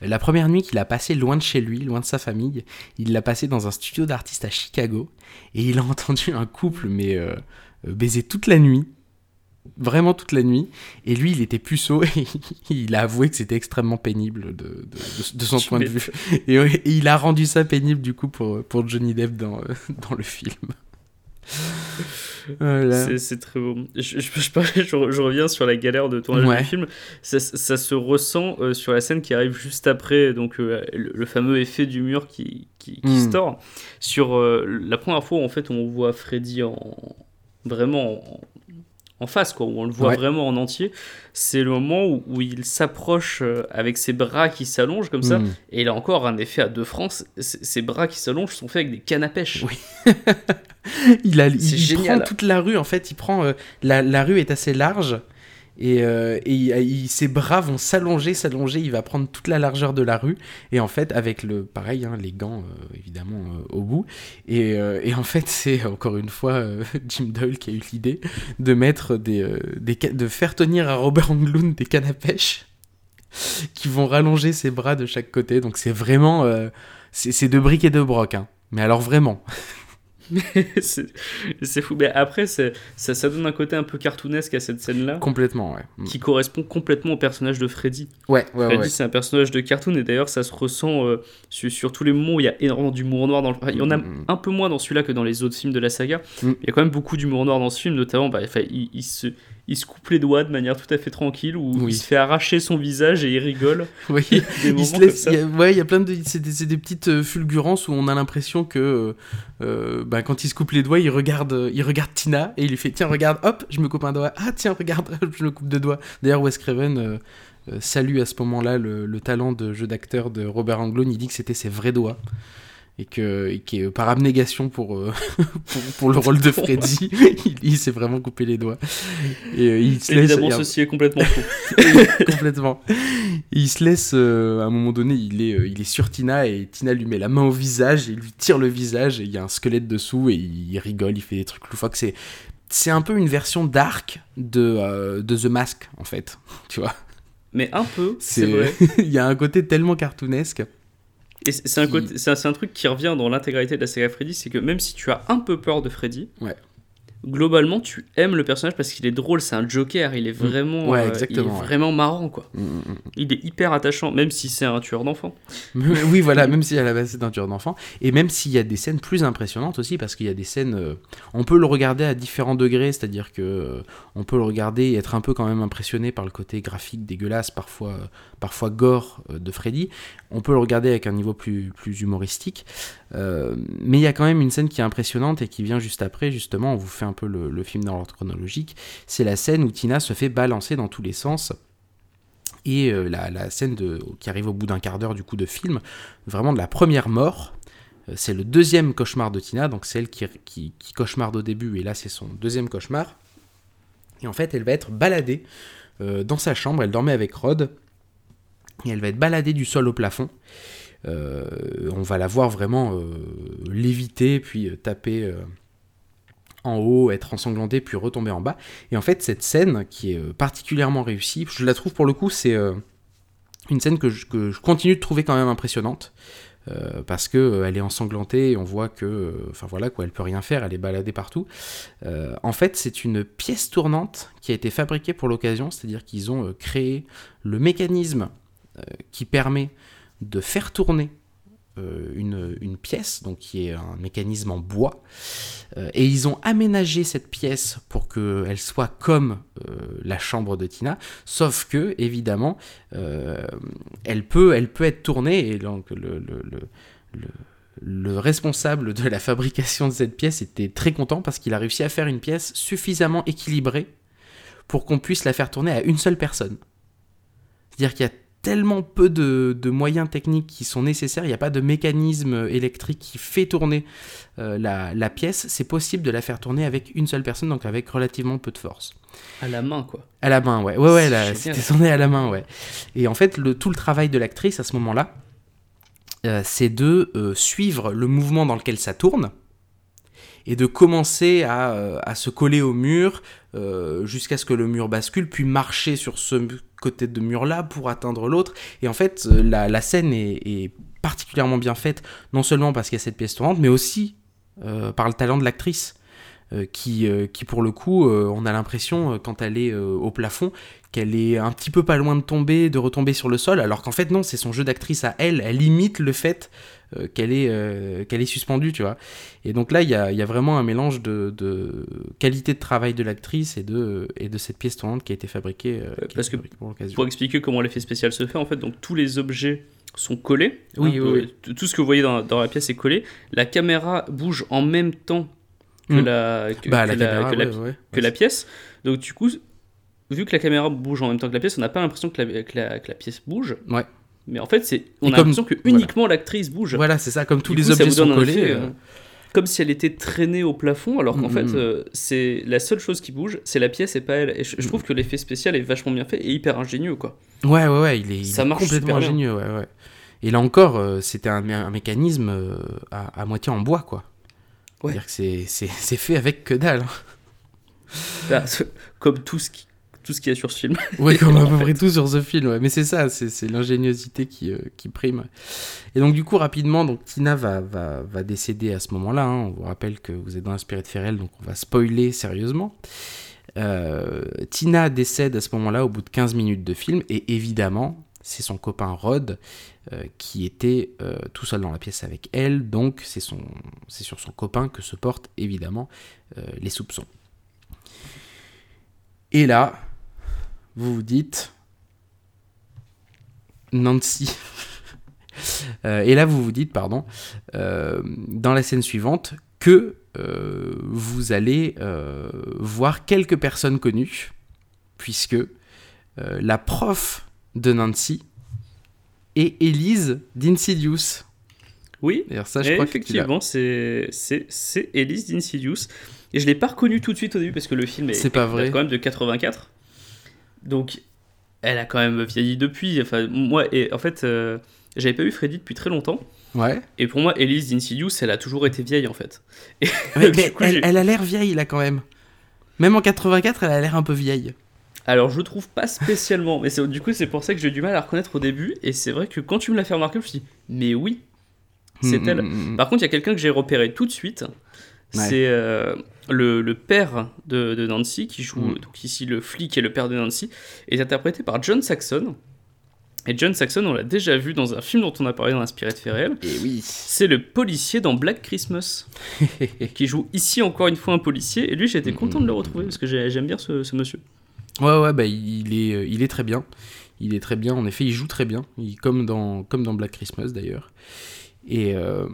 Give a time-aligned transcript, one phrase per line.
[0.00, 2.64] La première nuit qu'il a passé loin de chez lui, loin de sa famille,
[2.98, 5.08] il l'a passé dans un studio d'artistes à Chicago
[5.54, 7.36] et il a entendu un couple mais euh,
[7.84, 8.86] baiser toute la nuit,
[9.76, 10.68] vraiment toute la nuit.
[11.04, 12.26] Et lui, il était puceau et
[12.70, 14.74] il a avoué que c'était extrêmement pénible de, de-
[15.32, 16.10] de- de son point de vue.
[16.48, 19.60] Et, il a rendu ça pénible du coup pour, pour Johnny Depp dans,
[20.08, 20.54] dans le film.
[22.60, 23.18] Voilà.
[23.18, 23.74] C'est- très beau.
[23.94, 26.58] Je, je, je parlais- je- je reviens sur la galère de tournage Ouais.
[26.58, 26.86] du film.
[27.22, 31.12] Ça, ça se ressent euh, sur la scène qui arrive juste après, donc euh, le,
[31.14, 33.24] le fameux effet du mur qui, qui, qui Mm.
[33.24, 33.60] se tord.
[34.00, 36.76] Sur euh, la première fois, en fait, on voit Freddy en
[37.64, 38.40] vraiment en,
[39.20, 40.16] en face, quoi, où on le voit Ouais.
[40.16, 40.90] vraiment en entier.
[41.32, 45.38] C'est le moment où, où il s'approche euh, avec ses bras qui s'allongent comme ça.
[45.38, 45.54] Mm.
[45.70, 47.24] Et il a encore un effet à deux francs.
[47.38, 49.64] Ses bras qui s'allongent sont faits avec des cannes à pêche.
[49.68, 49.78] Oui.
[51.24, 53.44] il a, il, prend toute la rue, en fait, il prend.
[53.44, 55.18] euh, la, la rue est assez large.
[55.78, 60.36] Et, ses bras vont s'allonger, s'allonger, il va prendre toute la largeur de la rue,
[60.72, 64.06] et en fait, avec le pareil, hein, les gants euh, évidemment euh, au bout,
[64.46, 66.64] et, euh, en fait, c'est encore une fois
[67.08, 68.20] Jim Doyle qui a eu l'idée
[68.58, 69.44] de mettre des,
[69.80, 72.66] de faire tenir à Robert Englund des cannes à pêche
[73.74, 76.44] qui vont rallonger ses bras de chaque côté, donc c'est vraiment,
[77.12, 78.46] c'est c'est de briques et de broc, hein.
[78.70, 79.42] mais alors vraiment.
[80.80, 81.96] c'est fou.
[81.98, 85.16] Mais après, ça, ça donne un côté un peu cartoonesque à cette scène-là.
[85.16, 85.82] Complètement, ouais.
[85.98, 86.04] Mm.
[86.04, 88.08] Qui correspond complètement au personnage de Freddy.
[88.28, 88.88] Ouais, ouais, Freddy, ouais.
[88.88, 92.12] c'est un personnage de cartoon, et d'ailleurs, ça se ressent euh, sur, sur tous les
[92.12, 93.56] moments où il y a énormément d'humour noir dans le.
[93.56, 94.24] enfin, Il y en a Mm, mm.
[94.28, 96.20] un peu moins dans celui-là que dans les autres films de la saga.
[96.42, 96.52] Mm.
[96.62, 99.28] Il y a quand même beaucoup d'humour noir dans ce film, notamment, bah, il se.
[99.66, 101.84] Il se coupe les doigts de manière tout à fait tranquille, Oui.
[101.88, 103.86] il se fait arracher son visage et il rigole.
[104.10, 104.26] Oui,
[104.62, 105.24] Il se laisse.
[105.24, 106.14] y a- ouais, il y a plein de.
[106.26, 109.12] C'est des, petites euh, fulgurances où on a l'impression que euh,
[109.62, 112.64] euh, bah, quand il se coupe les doigts, il regarde, euh, il regarde Tina et
[112.64, 114.34] il lui fait Tiens, regarde, hop, je me coupe un doigt.
[114.36, 115.98] Ah, tiens, regarde, je me coupe deux doigts.
[116.22, 120.44] D'ailleurs, Wes Craven euh, salue à ce moment-là le, le talent de jeu d'acteur de
[120.44, 121.10] Robert Englund.
[121.10, 122.18] Il dit que c'était ses vrais doigts.
[122.96, 125.12] Et que, et que, par abnégation pour, euh,
[125.66, 127.10] pour, pour le rôle de Freddy,
[127.44, 128.78] il, il s'est vraiment coupé les doigts.
[129.56, 131.40] Et euh, il se laisse- Évidemment, il y a- ceci est complètement faux.
[132.30, 132.80] complètement.
[132.88, 132.94] Et
[133.58, 136.46] il se laisse, euh, à un moment donné, il est, euh, il est sur Tina
[136.46, 139.30] et Tina lui met la main au visage et lui tire le visage et il
[139.32, 141.96] y a un squelette dessous et il rigole, il fait des trucs loufoques.
[141.96, 142.14] C'est,
[142.68, 146.94] c'est un peu une version dark de, de The Mask en fait, tu vois.
[147.52, 148.72] Mais un peu, C'est, vrai.
[148.98, 150.64] il y a un côté tellement cartoonesque.
[151.46, 154.50] Et c'est un, qui- un, truc qui revient dans l'intégralité de la saga Freddy, c'est
[154.50, 156.56] que même si tu as un peu peur de Freddy, Ouais.
[157.26, 160.84] Globalement tu aimes le personnage parce qu'il est drôle, c'est un Joker, il est vraiment,
[160.84, 160.88] Mm.
[160.88, 161.66] Ouais, euh, il exactement, est ouais.
[161.66, 162.48] vraiment marrant quoi.
[162.54, 162.82] Mm, mm.
[163.16, 165.34] Il est hyper attachant, même si c'est un tueur d'enfants.
[165.74, 168.58] Oui, voilà, même si à la base c'est un tueur d'enfant, et même s'il y
[168.58, 170.94] a des scènes plus impressionnantes aussi, parce qu'il y a des scènes, euh,
[171.32, 173.82] on peut le regarder à différents degrés, c'est-à-dire que euh,
[174.14, 177.06] on peut le regarder et être un peu quand même impressionné par le côté graphique
[177.06, 177.94] dégueulasse, parfois,
[178.40, 179.88] parfois gore de Freddy.
[180.30, 182.66] On peut le regarder avec un niveau plus, plus humoristique,
[183.12, 186.02] mais il y a quand même une scène qui est impressionnante et qui vient juste
[186.02, 188.76] après, justement, on vous fait un peu le, film dans l'ordre chronologique.
[189.06, 191.52] C'est la scène où Tina se fait balancer dans tous les sens.
[192.64, 193.76] Et euh, la, scène
[194.20, 195.80] qui arrive au bout d'un quart d'heure du coup de film,
[196.26, 197.54] vraiment de la première mort.
[198.08, 201.78] Euh, C'est le deuxième cauchemar de Tina, donc celle qui, qui, qui cauchemarde au début,
[201.78, 203.16] et là c'est son deuxième cauchemar.
[204.22, 205.44] Et en fait, elle va être baladée
[206.00, 207.70] euh, dans sa chambre, elle dormait avec Rod,
[208.86, 210.28] et elle va être baladée du sol au plafond.
[211.06, 212.98] On va la voir vraiment
[213.66, 215.34] léviter, puis taper
[216.64, 218.56] en haut, être ensanglantée, puis retomber en bas.
[218.90, 222.14] Et en fait, cette scène, qui est euh, particulièrement réussie, je la trouve pour le
[222.14, 222.72] coup, c'est euh,
[223.70, 224.26] une scène que je,
[224.60, 226.12] continue de trouver quand même impressionnante.
[226.68, 230.22] euh, parce que elle est ensanglantée et on voit que, enfin voilà quoi, elle peut
[230.22, 231.46] rien faire, elle est baladée partout.
[232.42, 236.54] En fait, c'est une pièce tournante qui a été fabriquée pour l'occasion, c'est-à-dire qu'ils ont
[236.58, 237.04] créé
[237.42, 238.30] le mécanisme
[239.10, 239.68] qui permet
[240.22, 241.10] de faire tourner
[241.76, 245.02] une, une, pièce, donc qui est un mécanisme en bois,
[245.76, 250.66] euh, et ils ont aménagé cette pièce pour qu'elle soit comme euh, la chambre de
[250.66, 252.56] Tina, sauf que évidemment,
[254.04, 257.28] elle peut, elle peut être tournée, et donc le, le, le,
[257.80, 261.82] le responsable de la fabrication de cette pièce était très content parce qu'il a réussi
[261.82, 263.94] à faire une pièce suffisamment équilibrée
[264.68, 266.56] pour qu'on puisse la faire tourner à une seule personne.
[267.70, 268.12] C'est-à-dire qu'il y a
[268.44, 272.98] tellement peu de, moyens techniques qui sont nécessaires, il n'y a pas de mécanisme électrique
[273.00, 273.84] qui fait tourner
[274.38, 277.88] euh, la, pièce, c'est possible de la faire tourner avec une seule personne, donc avec
[277.88, 278.94] relativement peu de force.
[279.40, 280.06] À la main, quoi.
[280.20, 280.76] À la main, ouais.
[280.76, 282.44] Ouais, ouais, c'était tourné à la main, ouais.
[282.94, 285.14] Et en fait, le, tout le travail de l'actrice à ce moment-là,
[286.26, 289.30] euh, c'est de euh, suivre le mouvement dans lequel ça tourne
[290.46, 293.22] et de commencer à, à se coller au mur
[294.02, 296.46] jusqu'à ce que le mur bascule, puis marcher sur ce
[296.84, 298.52] côté de mur-là pour atteindre l'autre.
[298.82, 300.70] Et en fait, euh, la, scène est,
[301.00, 304.16] particulièrement bien faite, non seulement parce qu'il y a cette pièce tournante, mais aussi
[304.64, 305.94] euh, par le talent de l'actrice.
[306.52, 310.52] Euh, qui, qui pour le coup, on a l'impression, quand elle est au plafond,
[310.92, 313.80] qu'elle est un petit peu pas loin de tomber, de retomber sur le sol, alors
[313.80, 316.50] qu'en fait non, c'est son jeu d'actrice à elle, elle imite le fait
[316.96, 318.96] euh, qu'elle est, euh, qu'elle est suspendue, tu vois.
[319.44, 321.86] Et donc là, il y a, y a, vraiment un mélange de, de,
[322.18, 325.26] qualité de travail de l'actrice et de, et de cette pièce tournante qui a été
[325.26, 328.74] fabriquée, euh, Parce que pour, pour, expliquer comment l'effet spécial se fait, en fait, donc
[328.80, 329.64] tous les objets
[329.96, 330.60] sont collés.
[330.76, 333.04] Oui, oui, Tout ce que vous voyez dans, dans, la pièce est collé.
[333.32, 335.28] La caméra bouge en même temps
[335.88, 336.00] que
[338.00, 338.46] la pièce.
[338.84, 339.30] Donc du coup,
[340.10, 342.10] vu que la caméra bouge en même temps que la pièce, on n'a pas l'impression
[342.10, 343.56] que la, que la, que la pièce bouge.
[343.68, 343.84] Ouais.
[344.26, 346.74] Mais en fait, c'est on a l'impression que uniquement l'actrice bouge.
[346.74, 348.52] Voilà, c'est ça, comme tous les objets sont collés.
[348.52, 348.68] Euh.
[349.32, 351.56] Comme si elle était traînée au plafond, alors qu'en mm, fait, mm.
[351.56, 354.30] Euh, c'est la seule chose qui bouge, c'est la pièce et pas elle.
[354.30, 357.18] Et je, trouve que l'effet spécial est vachement bien fait et hyper ingénieux, quoi.
[357.42, 359.66] Ouais, ouais, ouais, il est, ça marche complètement ingénieux, ouais, ouais.
[360.22, 362.56] Et là encore, euh, c'était un, un, mécanisme
[362.92, 364.04] à, à, moitié en bois, quoi.
[364.84, 364.92] Ouais.
[364.92, 366.82] C'est-à-dire que c'est fait avec que dalle.
[366.82, 367.14] Hein.
[368.30, 368.44] Bah,
[369.00, 369.66] comme tout ce qui
[370.04, 370.76] tout ce qu'il y a sur ce film.
[370.98, 372.60] Oui, comme à peu près tout sur ce film, ouais.
[372.60, 375.24] mais c'est ça, c'est l'ingéniosité qui, euh, qui, prime.
[375.94, 379.24] Et donc du coup, rapidement, donc, Tina va, va, va décéder à ce moment-là.
[379.24, 379.46] Hein.
[379.46, 382.76] On vous rappelle que vous êtes dans Inspiré de Ferrel, donc on va spoiler sérieusement.
[383.56, 388.04] Euh, Tina décède à ce moment-là au bout de 15 minutes de film, et évidemment,
[388.20, 389.38] c'est son copain Rod
[389.92, 390.90] euh, qui était
[391.32, 395.28] tout seul dans la pièce avec elle, donc c'est sur son copain que se portent
[395.36, 395.88] évidemment
[396.60, 397.06] les soupçons.
[399.34, 399.74] Et là,
[400.76, 401.52] vous vous dites
[403.72, 404.34] Nancy.
[405.84, 407.04] Euh, et là, vous vous dites, pardon,
[407.56, 411.74] euh, dans la scène suivante, que euh, vous allez
[412.60, 414.30] voir quelques personnes connues,
[414.96, 415.36] puisque
[416.16, 418.22] la prof de Nancy
[419.34, 421.24] est Elise d'Insidious.
[422.00, 424.08] Oui, ça, je crois effectivement, c'est
[424.94, 425.88] Elise d'Insidious.
[426.32, 428.30] Et je l'ai pas reconnue tout de suite au début parce que le film est,
[428.30, 428.70] pas vrai.
[428.70, 429.70] quand même de 84.
[430.64, 431.00] Donc,
[431.62, 433.00] elle a quand même vieilli depuis.
[433.00, 434.58] Enfin, moi, et en fait, euh,
[434.96, 436.20] j'avais pas vu Freddy depuis très longtemps.
[436.54, 436.80] Ouais.
[436.98, 439.42] Et pour moi, Elise d'Insidious, elle a toujours été vieille en fait.
[440.16, 442.00] mais, elle, a l'air vieille là quand même.
[442.78, 444.54] Même en 84, elle a l'air un peu vieille.
[445.06, 447.94] Alors je trouve pas spécialement, mais du coup c'est pour ça que j'ai du mal
[447.94, 448.74] à reconnaître au début.
[448.82, 450.94] Et c'est vrai que quand tu me l'as fait remarquer, je me suis dit, mais
[450.94, 451.20] oui,
[452.02, 452.42] c'est mm, elle.
[452.42, 454.44] Mm, mm, Par contre, il y a quelqu'un que j'ai repéré tout de suite.
[455.10, 455.94] C'est euh,
[456.28, 458.78] le, père de, Nancy, qui joue mm.
[458.78, 460.50] donc ici le flic et le père de Nancy,
[460.88, 462.36] est interprété par John Saxon.
[463.26, 465.60] Et John Saxon, on l'a déjà vu dans un film dont on a parlé dans
[465.60, 466.36] Inspiré de Ferrel.
[466.42, 466.80] Et oui.
[466.82, 469.06] C'est le policier dans Black Christmas,
[469.94, 471.72] qui joue ici encore une fois un policier.
[471.72, 474.20] Et lui, j'étais mm, content de le mm, retrouver parce que j'aime bien ce, monsieur.
[474.80, 476.64] Ouais, ouais, bah, il, est, il est très bien.
[477.20, 479.94] Il est très bien, en effet, il joue très bien, il, comme, dans, comme dans
[479.94, 480.90] Black Christmas d'ailleurs.
[481.66, 482.26] Et, euh,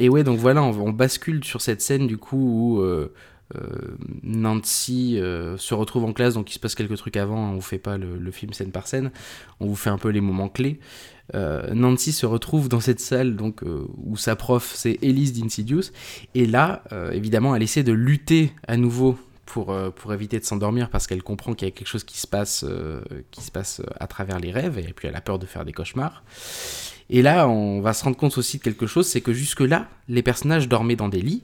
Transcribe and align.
et 0.00 0.08
ouais, 0.08 0.24
donc 0.24 0.38
voilà, 0.38 0.62
on, 0.62 0.92
bascule 0.92 1.44
sur 1.44 1.60
cette 1.60 1.82
scène 1.82 2.06
du 2.06 2.16
coup 2.16 2.38
où 2.38 2.80
euh, 2.80 3.12
euh, 3.54 3.98
Nancy 4.22 5.18
euh, 5.18 5.58
se 5.58 5.74
retrouve 5.74 6.04
en 6.04 6.14
classe, 6.14 6.34
donc 6.34 6.50
il 6.50 6.54
se 6.54 6.58
passe 6.58 6.74
quelques 6.74 6.96
trucs 6.96 7.18
avant, 7.18 7.50
on 7.50 7.54
vous 7.56 7.60
fait 7.60 7.78
pas 7.78 7.98
le, 7.98 8.30
film 8.30 8.54
scène 8.54 8.72
par 8.72 8.86
scène, 8.86 9.10
on 9.60 9.66
vous 9.66 9.76
fait 9.76 9.90
un 9.90 9.98
peu 9.98 10.08
les 10.08 10.22
moments 10.22 10.48
clés. 10.48 10.80
Nancy 11.34 12.10
se 12.10 12.26
retrouve 12.26 12.68
dans 12.68 12.80
cette 12.80 12.98
salle 12.98 13.36
donc 13.36 13.62
où 13.62 14.16
sa 14.16 14.34
prof 14.34 14.72
c'est 14.74 14.98
Elise 15.00 15.38
d'Insidious, 15.38 15.92
et 16.34 16.46
là, 16.46 16.82
évidemment, 17.12 17.54
elle 17.54 17.62
essaie 17.62 17.84
de 17.84 17.92
lutter 17.92 18.52
à 18.66 18.76
nouveau 18.76 19.16
pour, 19.44 19.76
pour, 19.94 20.14
éviter 20.14 20.40
de 20.40 20.44
s'endormir 20.44 20.90
parce 20.90 21.06
qu'elle 21.06 21.22
comprend 21.22 21.54
qu'il 21.54 21.68
y 21.68 21.70
a 21.70 21.74
quelque 21.74 21.88
chose 21.88 22.04
qui 22.04 22.18
se 22.18 22.26
passe, 22.26 22.64
qui 23.30 23.42
se 23.42 23.52
passe 23.52 23.82
à 24.00 24.08
travers 24.08 24.40
les 24.40 24.50
rêves 24.50 24.78
et 24.78 24.92
puis 24.92 25.06
elle 25.06 25.14
a 25.14 25.20
peur 25.20 25.38
de 25.38 25.46
faire 25.46 25.64
des 25.64 25.72
cauchemars. 25.72 26.24
Et 27.12 27.22
là, 27.22 27.48
on 27.48 27.80
va 27.80 27.92
se 27.92 28.04
rendre 28.04 28.16
compte 28.16 28.38
aussi 28.38 28.58
de 28.58 28.62
quelque 28.62 28.86
chose, 28.86 29.08
c'est 29.08 29.20
que 29.20 29.32
jusque-là, 29.32 29.88
les 30.08 30.22
personnages 30.22 30.68
dormaient 30.68 30.94
dans 30.94 31.08
des 31.08 31.20
lits. 31.20 31.42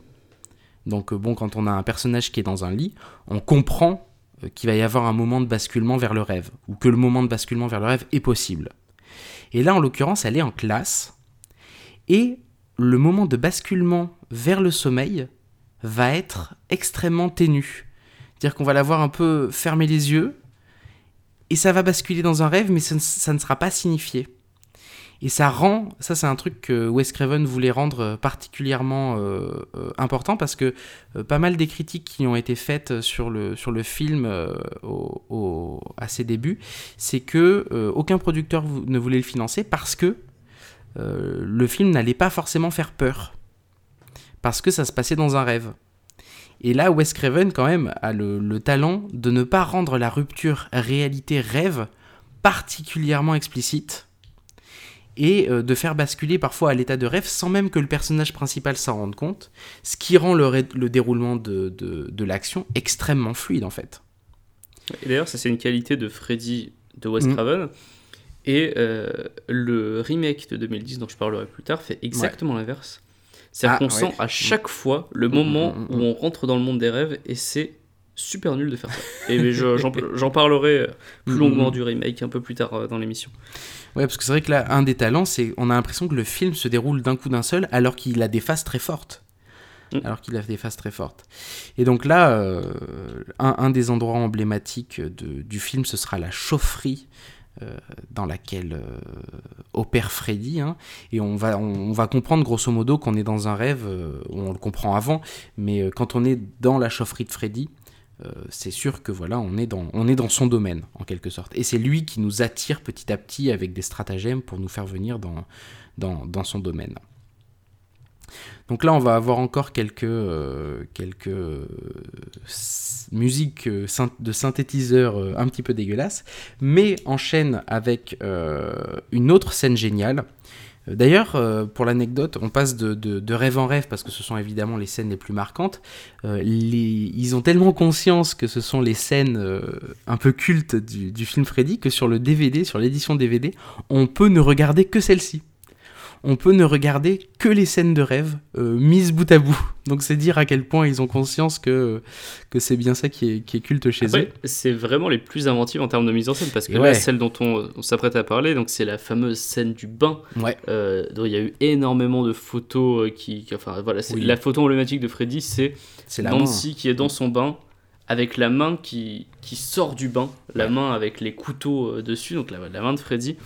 Donc 0.87 1.13
euh, 1.13 1.19
bon, 1.19 1.35
quand 1.35 1.57
on 1.57 1.67
a 1.67 1.73
un 1.73 1.83
personnage 1.83 2.31
qui 2.31 2.39
est 2.39 2.45
dans 2.45 2.65
un 2.65 2.71
lit, 2.71 2.95
on 3.27 3.41
comprend 3.41 4.09
euh, 4.45 4.49
qu'il 4.49 4.71
va 4.71 4.77
y 4.77 4.83
avoir 4.83 5.07
un 5.07 5.13
moment 5.13 5.41
de 5.41 5.47
basculement 5.47 5.97
vers 5.97 6.15
le 6.15 6.23
rêve, 6.23 6.51
ou 6.69 6.77
que 6.77 6.89
le 6.89 6.97
moment 6.97 7.25
de 7.25 7.29
basculement 7.29 7.67
vers 7.67 7.81
le 7.81 7.87
rêve 7.87 8.07
est 8.13 8.21
possible. 8.21 8.71
Et 9.53 9.65
là, 9.65 9.75
en 9.75 9.81
l'occurrence, 9.81 10.25
elle 10.25 10.37
est 10.37 10.43
en 10.43 10.53
classe, 10.53 11.19
et 12.07 12.39
le 12.79 12.99
moment 12.99 13.27
de 13.27 13.37
basculement 13.37 14.17
vers 14.31 14.61
le 14.61 14.71
sommeil 14.71 15.27
va 15.83 16.15
être 16.15 16.55
extrêmement 16.71 17.29
ténu. 17.29 17.89
C'est-à-dire 18.39 18.55
qu'on 18.55 18.65
va 18.65 18.73
la 18.73 18.85
voir 18.85 19.01
un 19.01 19.09
peu 19.09 19.51
fermer 19.51 19.89
les 19.89 20.13
yeux, 20.13 20.39
et 21.51 21.57
ça 21.57 21.73
va 21.73 21.83
basculer 21.83 22.23
dans 22.23 22.45
un 22.45 22.49
rêve, 22.49 22.71
mais 22.71 22.81
ça 22.81 23.33
ne 23.33 23.39
sera 23.39 23.57
pas 23.57 23.73
signifié. 23.73 24.29
Et 25.23 25.29
ça 25.29 25.49
rend, 25.49 25.89
ça 25.99 26.15
c'est 26.15 26.27
un 26.27 26.37
truc 26.37 26.61
que 26.61 26.89
Wes 26.89 27.11
Craven 27.13 27.45
voulait 27.45 27.71
rendre 27.71 28.17
particulièrement 28.17 29.17
euh, 29.17 29.67
euh, 29.75 29.91
important 29.97 30.37
parce 30.37 30.57
que 30.57 30.75
euh, 31.17 31.25
pas 31.25 31.39
mal 31.39 31.57
des 31.57 31.67
critiques 31.67 32.05
qui 32.05 32.27
ont 32.27 32.37
été 32.37 32.55
faites 32.55 33.01
sur 33.01 33.31
le, 33.31 33.55
film 33.83 34.27
à 35.97 36.09
ses 36.09 36.25
débuts, 36.25 36.59
c'est 36.97 37.21
que 37.21 37.67
aucun 37.95 38.19
producteur 38.19 38.65
ne 38.65 38.99
voulait 38.99 39.19
le 39.19 39.23
financer 39.23 39.65
parce 39.65 39.95
que 39.95 40.17
le 40.97 41.67
film 41.67 41.91
n'allait 41.91 42.15
pas 42.15 42.31
forcément 42.31 42.71
faire 42.71 42.93
peur. 42.93 43.35
Parce 44.43 44.61
que 44.61 44.71
ça 44.71 44.85
se 44.85 44.93
passait 44.93 45.17
dans 45.17 45.37
un 45.37 45.45
rêve. 45.45 45.73
Et 46.61 46.73
là, 46.73 46.91
Wes 46.91 47.13
Craven, 47.13 47.53
quand 47.53 47.67
même, 47.67 47.93
a 48.01 48.13
le, 48.13 48.39
le 48.39 48.61
talent 48.61 49.03
de 49.13 49.31
ne 49.31 49.43
pas 49.43 49.65
rendre 49.65 49.99
la 49.99 50.09
rupture 50.09 50.69
réalité-rêve 50.73 51.87
particulièrement 52.43 53.35
explicite 53.35 54.07
et 55.17 55.49
euh, 55.51 55.63
de 55.63 55.75
faire 55.75 55.95
basculer 55.95 56.39
parfois 56.39 56.71
à 56.71 56.75
l'état 56.75 56.97
de 56.97 57.07
rêve 57.07 57.27
sans 57.27 57.49
même 57.49 57.71
que 57.71 57.79
le 57.79 57.87
personnage 57.87 58.33
principal 58.33 58.77
s'en 58.77 58.97
rende 58.97 59.15
compte, 59.15 59.51
ce 59.83 59.97
qui 59.97 60.17
rend 60.17 60.35
le, 60.35 60.65
le 60.75 60.91
déroulement 60.91 61.37
de, 61.37 61.69
de, 61.69 62.25
l'action 62.25 62.67
extrêmement 62.75 63.35
fluide 63.35 63.65
en 63.65 63.71
fait. 63.71 64.03
Et 65.03 65.09
d'ailleurs, 65.09 65.29
ça 65.29 65.39
c'est 65.39 65.49
une 65.49 65.59
qualité 65.59 65.97
de 65.97 66.09
Freddy 66.09 66.73
de 66.99 67.09
Wes 67.09 67.25
mm. 67.25 67.35
Craven. 67.35 67.69
Et 68.45 68.75
euh, 68.77 69.09
le 69.49 70.01
remake 70.01 70.49
de 70.49 70.57
2010 70.57 71.01
dont 71.01 71.09
je 71.09 71.17
parlerai 71.17 71.47
plus 71.47 71.65
tard 71.65 71.83
fait 71.83 71.99
exactement 72.03 72.55
l'inverse. 72.55 73.03
C'est-à-dire 73.51 73.77
ah, 73.77 73.79
qu'on 73.79 73.91
sent 73.91 74.15
à 74.19 74.29
chaque 74.29 74.69
fois 74.69 75.09
le 75.13 75.29
mm, 75.29 75.33
moment 75.33 75.73
mm, 75.75 75.87
où 75.91 76.03
on 76.03 76.15
rentre 76.15 76.47
dans 76.47 76.57
le 76.57 76.63
monde 76.63 76.79
des 76.79 76.91
rêves 76.91 77.19
et 77.27 77.35
c'est 77.35 77.73
super 78.17 78.57
nul 78.57 78.71
de 78.71 78.77
faire 78.77 78.91
ça. 78.91 79.01
Et 79.33 79.53
j'en 79.53 80.31
parlerai 80.31 80.79
euh, 80.81 80.87
plus 81.25 81.37
longuement 81.37 81.71
du 81.71 81.83
remake 81.83 82.23
un 82.23 82.29
peu 82.29 82.41
plus 82.41 82.57
tard 82.57 82.89
dans 82.89 82.99
l'émission. 82.99 83.31
Ouais, 83.95 84.03
parce 84.03 84.17
que 84.17 84.25
c'est 84.25 84.33
vrai 84.33 84.41
que 84.43 84.51
là, 84.51 84.73
un 84.73 84.83
des 84.83 84.95
talents, 84.95 85.25
c'est 85.25 85.55
on 85.57 85.71
a 85.71 85.75
l'impression 85.75 86.09
que 86.09 86.15
le 86.15 86.25
film 86.25 86.55
se 86.55 86.67
déroule 86.69 87.03
d'un 87.03 87.17
coup 87.17 87.29
d'un 87.29 87.43
seul, 87.43 87.69
alors 87.71 87.95
qu'il 87.95 88.23
a 88.23 88.29
des 88.29 88.41
phases 88.41 88.65
très 88.65 88.79
fortes. 88.81 89.23
Mm. 89.93 89.99
Alors 90.05 90.21
qu'il 90.21 90.37
a 90.37 90.43
des 90.43 90.57
phases 90.57 90.77
très 90.77 90.91
fortes. 90.91 91.25
Et 91.79 91.85
donc 91.85 92.05
là, 92.05 92.31
euh, 92.31 92.73
un, 93.39 93.71
des 93.71 93.91
endroits 93.91 94.15
emblématiques 94.15 95.01
de, 95.01 95.43
du 95.43 95.61
film, 95.61 95.85
ce 95.85 95.97
sera 95.97 96.19
la 96.19 96.31
chaufferie. 96.31 97.09
Euh, 97.63 97.75
dans 98.11 98.27
laquelle 98.27 98.75
euh, 98.75 98.99
opère 99.73 100.13
Freddy, 100.13 100.61
hein. 100.61 100.77
et 101.11 101.23
on 101.23 101.37
va, 101.37 101.57
on, 101.57 101.91
va 101.93 102.07
comprendre 102.07 102.45
grosso 102.45 102.71
modo 102.71 102.99
qu'on 102.99 103.15
est 103.15 103.23
dans 103.23 103.49
un 103.49 103.55
rêve, 103.55 103.89
on 104.29 104.53
le 104.53 104.59
comprend 104.59 104.95
avant, 104.95 105.23
mais 105.57 105.91
quand 105.97 106.15
on 106.15 106.27
est 106.27 106.39
dans 106.61 106.77
la 106.77 106.91
chaufferie 106.91 107.25
de 107.25 107.33
Freddy, 107.33 107.71
euh, 108.25 108.31
c'est 108.49 108.71
sûr 108.71 109.03
que 109.03 109.13
voilà, 109.13 109.39
on 109.39 109.57
est, 109.59 109.67
dans, 109.67 110.29
son 110.29 110.47
domaine, 110.47 110.83
en 110.95 111.05
quelque 111.05 111.31
sorte. 111.31 111.57
Et 111.57 111.63
c'est 111.63 111.79
lui 111.79 112.05
qui 112.05 112.21
nous 112.21 112.43
attire 112.43 112.81
petit 112.81 113.13
à 113.13 113.17
petit 113.17 113.51
avec 113.51 113.73
des 113.73 113.83
stratagèmes 113.83 114.43
pour 114.43 114.59
nous 114.59 114.69
faire 114.69 114.87
venir 114.87 115.19
dans, 115.19 116.45
son 116.45 116.59
domaine. 116.59 116.95
Donc 118.69 118.83
là, 118.83 118.93
on 118.93 118.99
va 118.99 119.15
avoir 119.15 119.39
encore 119.39 119.73
quelques, 119.73 120.03
euh, 120.05 120.85
quelques 120.95 121.29
euh, 121.29 121.67
musiques 123.13 123.69
de 123.69 124.33
synthétiseurs 124.33 125.39
un 125.39 125.47
petit 125.49 125.63
peu 125.63 125.75
dégueulasses, 125.75 126.25
mais 126.61 126.97
enchaîne 127.05 127.63
avec 127.67 128.19
une 129.13 129.31
autre 129.31 129.53
scène 129.53 129.77
géniale 129.77 130.25
D'ailleurs, 130.87 131.35
euh, 131.35 131.67
pour 131.67 131.85
l'anecdote, 131.85 132.39
on 132.41 132.49
passe 132.49 132.77
de, 132.77 133.35
rêve 133.35 133.59
en 133.59 133.67
rêve 133.67 133.89
parce 133.89 134.03
que 134.03 134.11
ce 134.11 134.23
sont 134.23 134.37
évidemment 134.37 134.77
les 134.77 134.87
scènes 134.87 135.11
les 135.11 135.17
plus 135.17 135.33
marquantes. 135.33 135.83
Euh, 136.25 136.41
ils 136.43 137.35
ont 137.35 137.43
tellement 137.43 137.73
conscience 137.73 138.35
que 138.35 138.47
ce 138.47 138.61
sont 138.61 138.81
les 138.81 138.95
scènes 138.95 139.37
euh, 139.37 139.61
un 140.07 140.17
peu 140.17 140.33
cultes 140.33 140.77
du, 140.77 141.13
du, 141.13 141.27
film 141.27 141.45
Freddy 141.45 141.79
que 141.79 141.91
sur 141.91 142.09
le 142.09 142.19
DVD, 142.19 142.65
sur 142.65 142.79
l'édition 142.79 143.15
DVD, 143.17 143.53
on 143.91 144.07
peut 144.07 144.29
ne 144.29 144.41
regarder 144.41 144.85
que 144.85 145.01
celle-ci 145.01 145.43
on 146.27 146.35
peut 146.35 146.53
ne 146.53 146.65
regarder 146.65 147.21
que 147.39 147.49
les 147.49 147.67
scènes 147.67 147.95
de 147.95 148.03
rêve 148.03 148.37
euh, 148.59 148.77
mises 148.77 149.13
bout 149.13 149.31
à 149.31 149.39
bout. 149.39 149.59
Donc 149.87 150.03
c'est 150.03 150.17
dire 150.17 150.39
à 150.39 150.45
quel 150.45 150.65
point 150.65 150.87
ils 150.89 151.01
ont 151.01 151.07
conscience 151.07 151.61
que, 151.61 152.03
que 152.51 152.59
c'est 152.59 152.77
bien 152.77 152.95
ça 152.95 153.09
qui 153.09 153.31
est, 153.31 153.41
qui 153.41 153.59
est 153.59 153.61
culte 153.61 153.93
chez 153.93 154.07
eux. 154.07 154.29
C'est 154.43 154.73
vraiment 154.73 155.09
les 155.09 155.19
plus 155.19 155.47
inventives 155.47 155.81
en 155.81 155.87
termes 155.87 156.05
de 156.05 156.11
mise 156.11 156.29
en 156.29 156.35
scène, 156.35 156.49
parce 156.53 156.67
que 156.67 156.77
là, 156.77 156.95
celle 156.95 157.19
dont 157.19 157.33
on, 157.41 157.81
s'apprête 157.81 158.17
à 158.17 158.25
parler, 158.25 158.55
donc 158.55 158.69
c'est 158.69 158.85
la 158.85 158.99
fameuse 158.99 159.39
scène 159.39 159.73
du 159.73 159.87
bain, 159.87 160.21
ouais. 160.43 160.57
euh, 160.69 161.07
dont 161.15 161.25
il 161.25 161.33
y 161.33 161.37
a 161.37 161.41
eu 161.41 161.55
énormément 161.61 162.25
de 162.25 162.33
photos 162.33 163.07
euh, 163.07 163.11
qui, 163.11 163.47
enfin 163.55 163.81
voilà, 163.83 164.01
la 164.17 164.37
photo 164.37 164.63
emblématique 164.63 164.99
de 164.99 165.09
Freddy, 165.09 165.41
c'est 165.41 165.75
Nancy 166.19 166.75
qui 166.75 166.89
est 166.89 166.95
dans 166.95 167.09
son 167.09 167.29
bain 167.29 167.57
avec 168.09 168.37
la 168.37 168.51
main 168.51 168.77
qui, 168.83 169.27
qui 169.43 169.55
sort 169.55 169.95
du 169.95 170.09
bain, 170.09 170.31
la 170.55 170.69
main 170.69 170.93
avec 170.93 171.21
les 171.21 171.35
couteaux 171.35 172.03
dessus, 172.03 172.35
donc 172.35 172.51
la, 172.51 172.59
la 172.69 172.81
main 172.81 172.95
de 172.95 173.01
Freddy. 173.01 173.37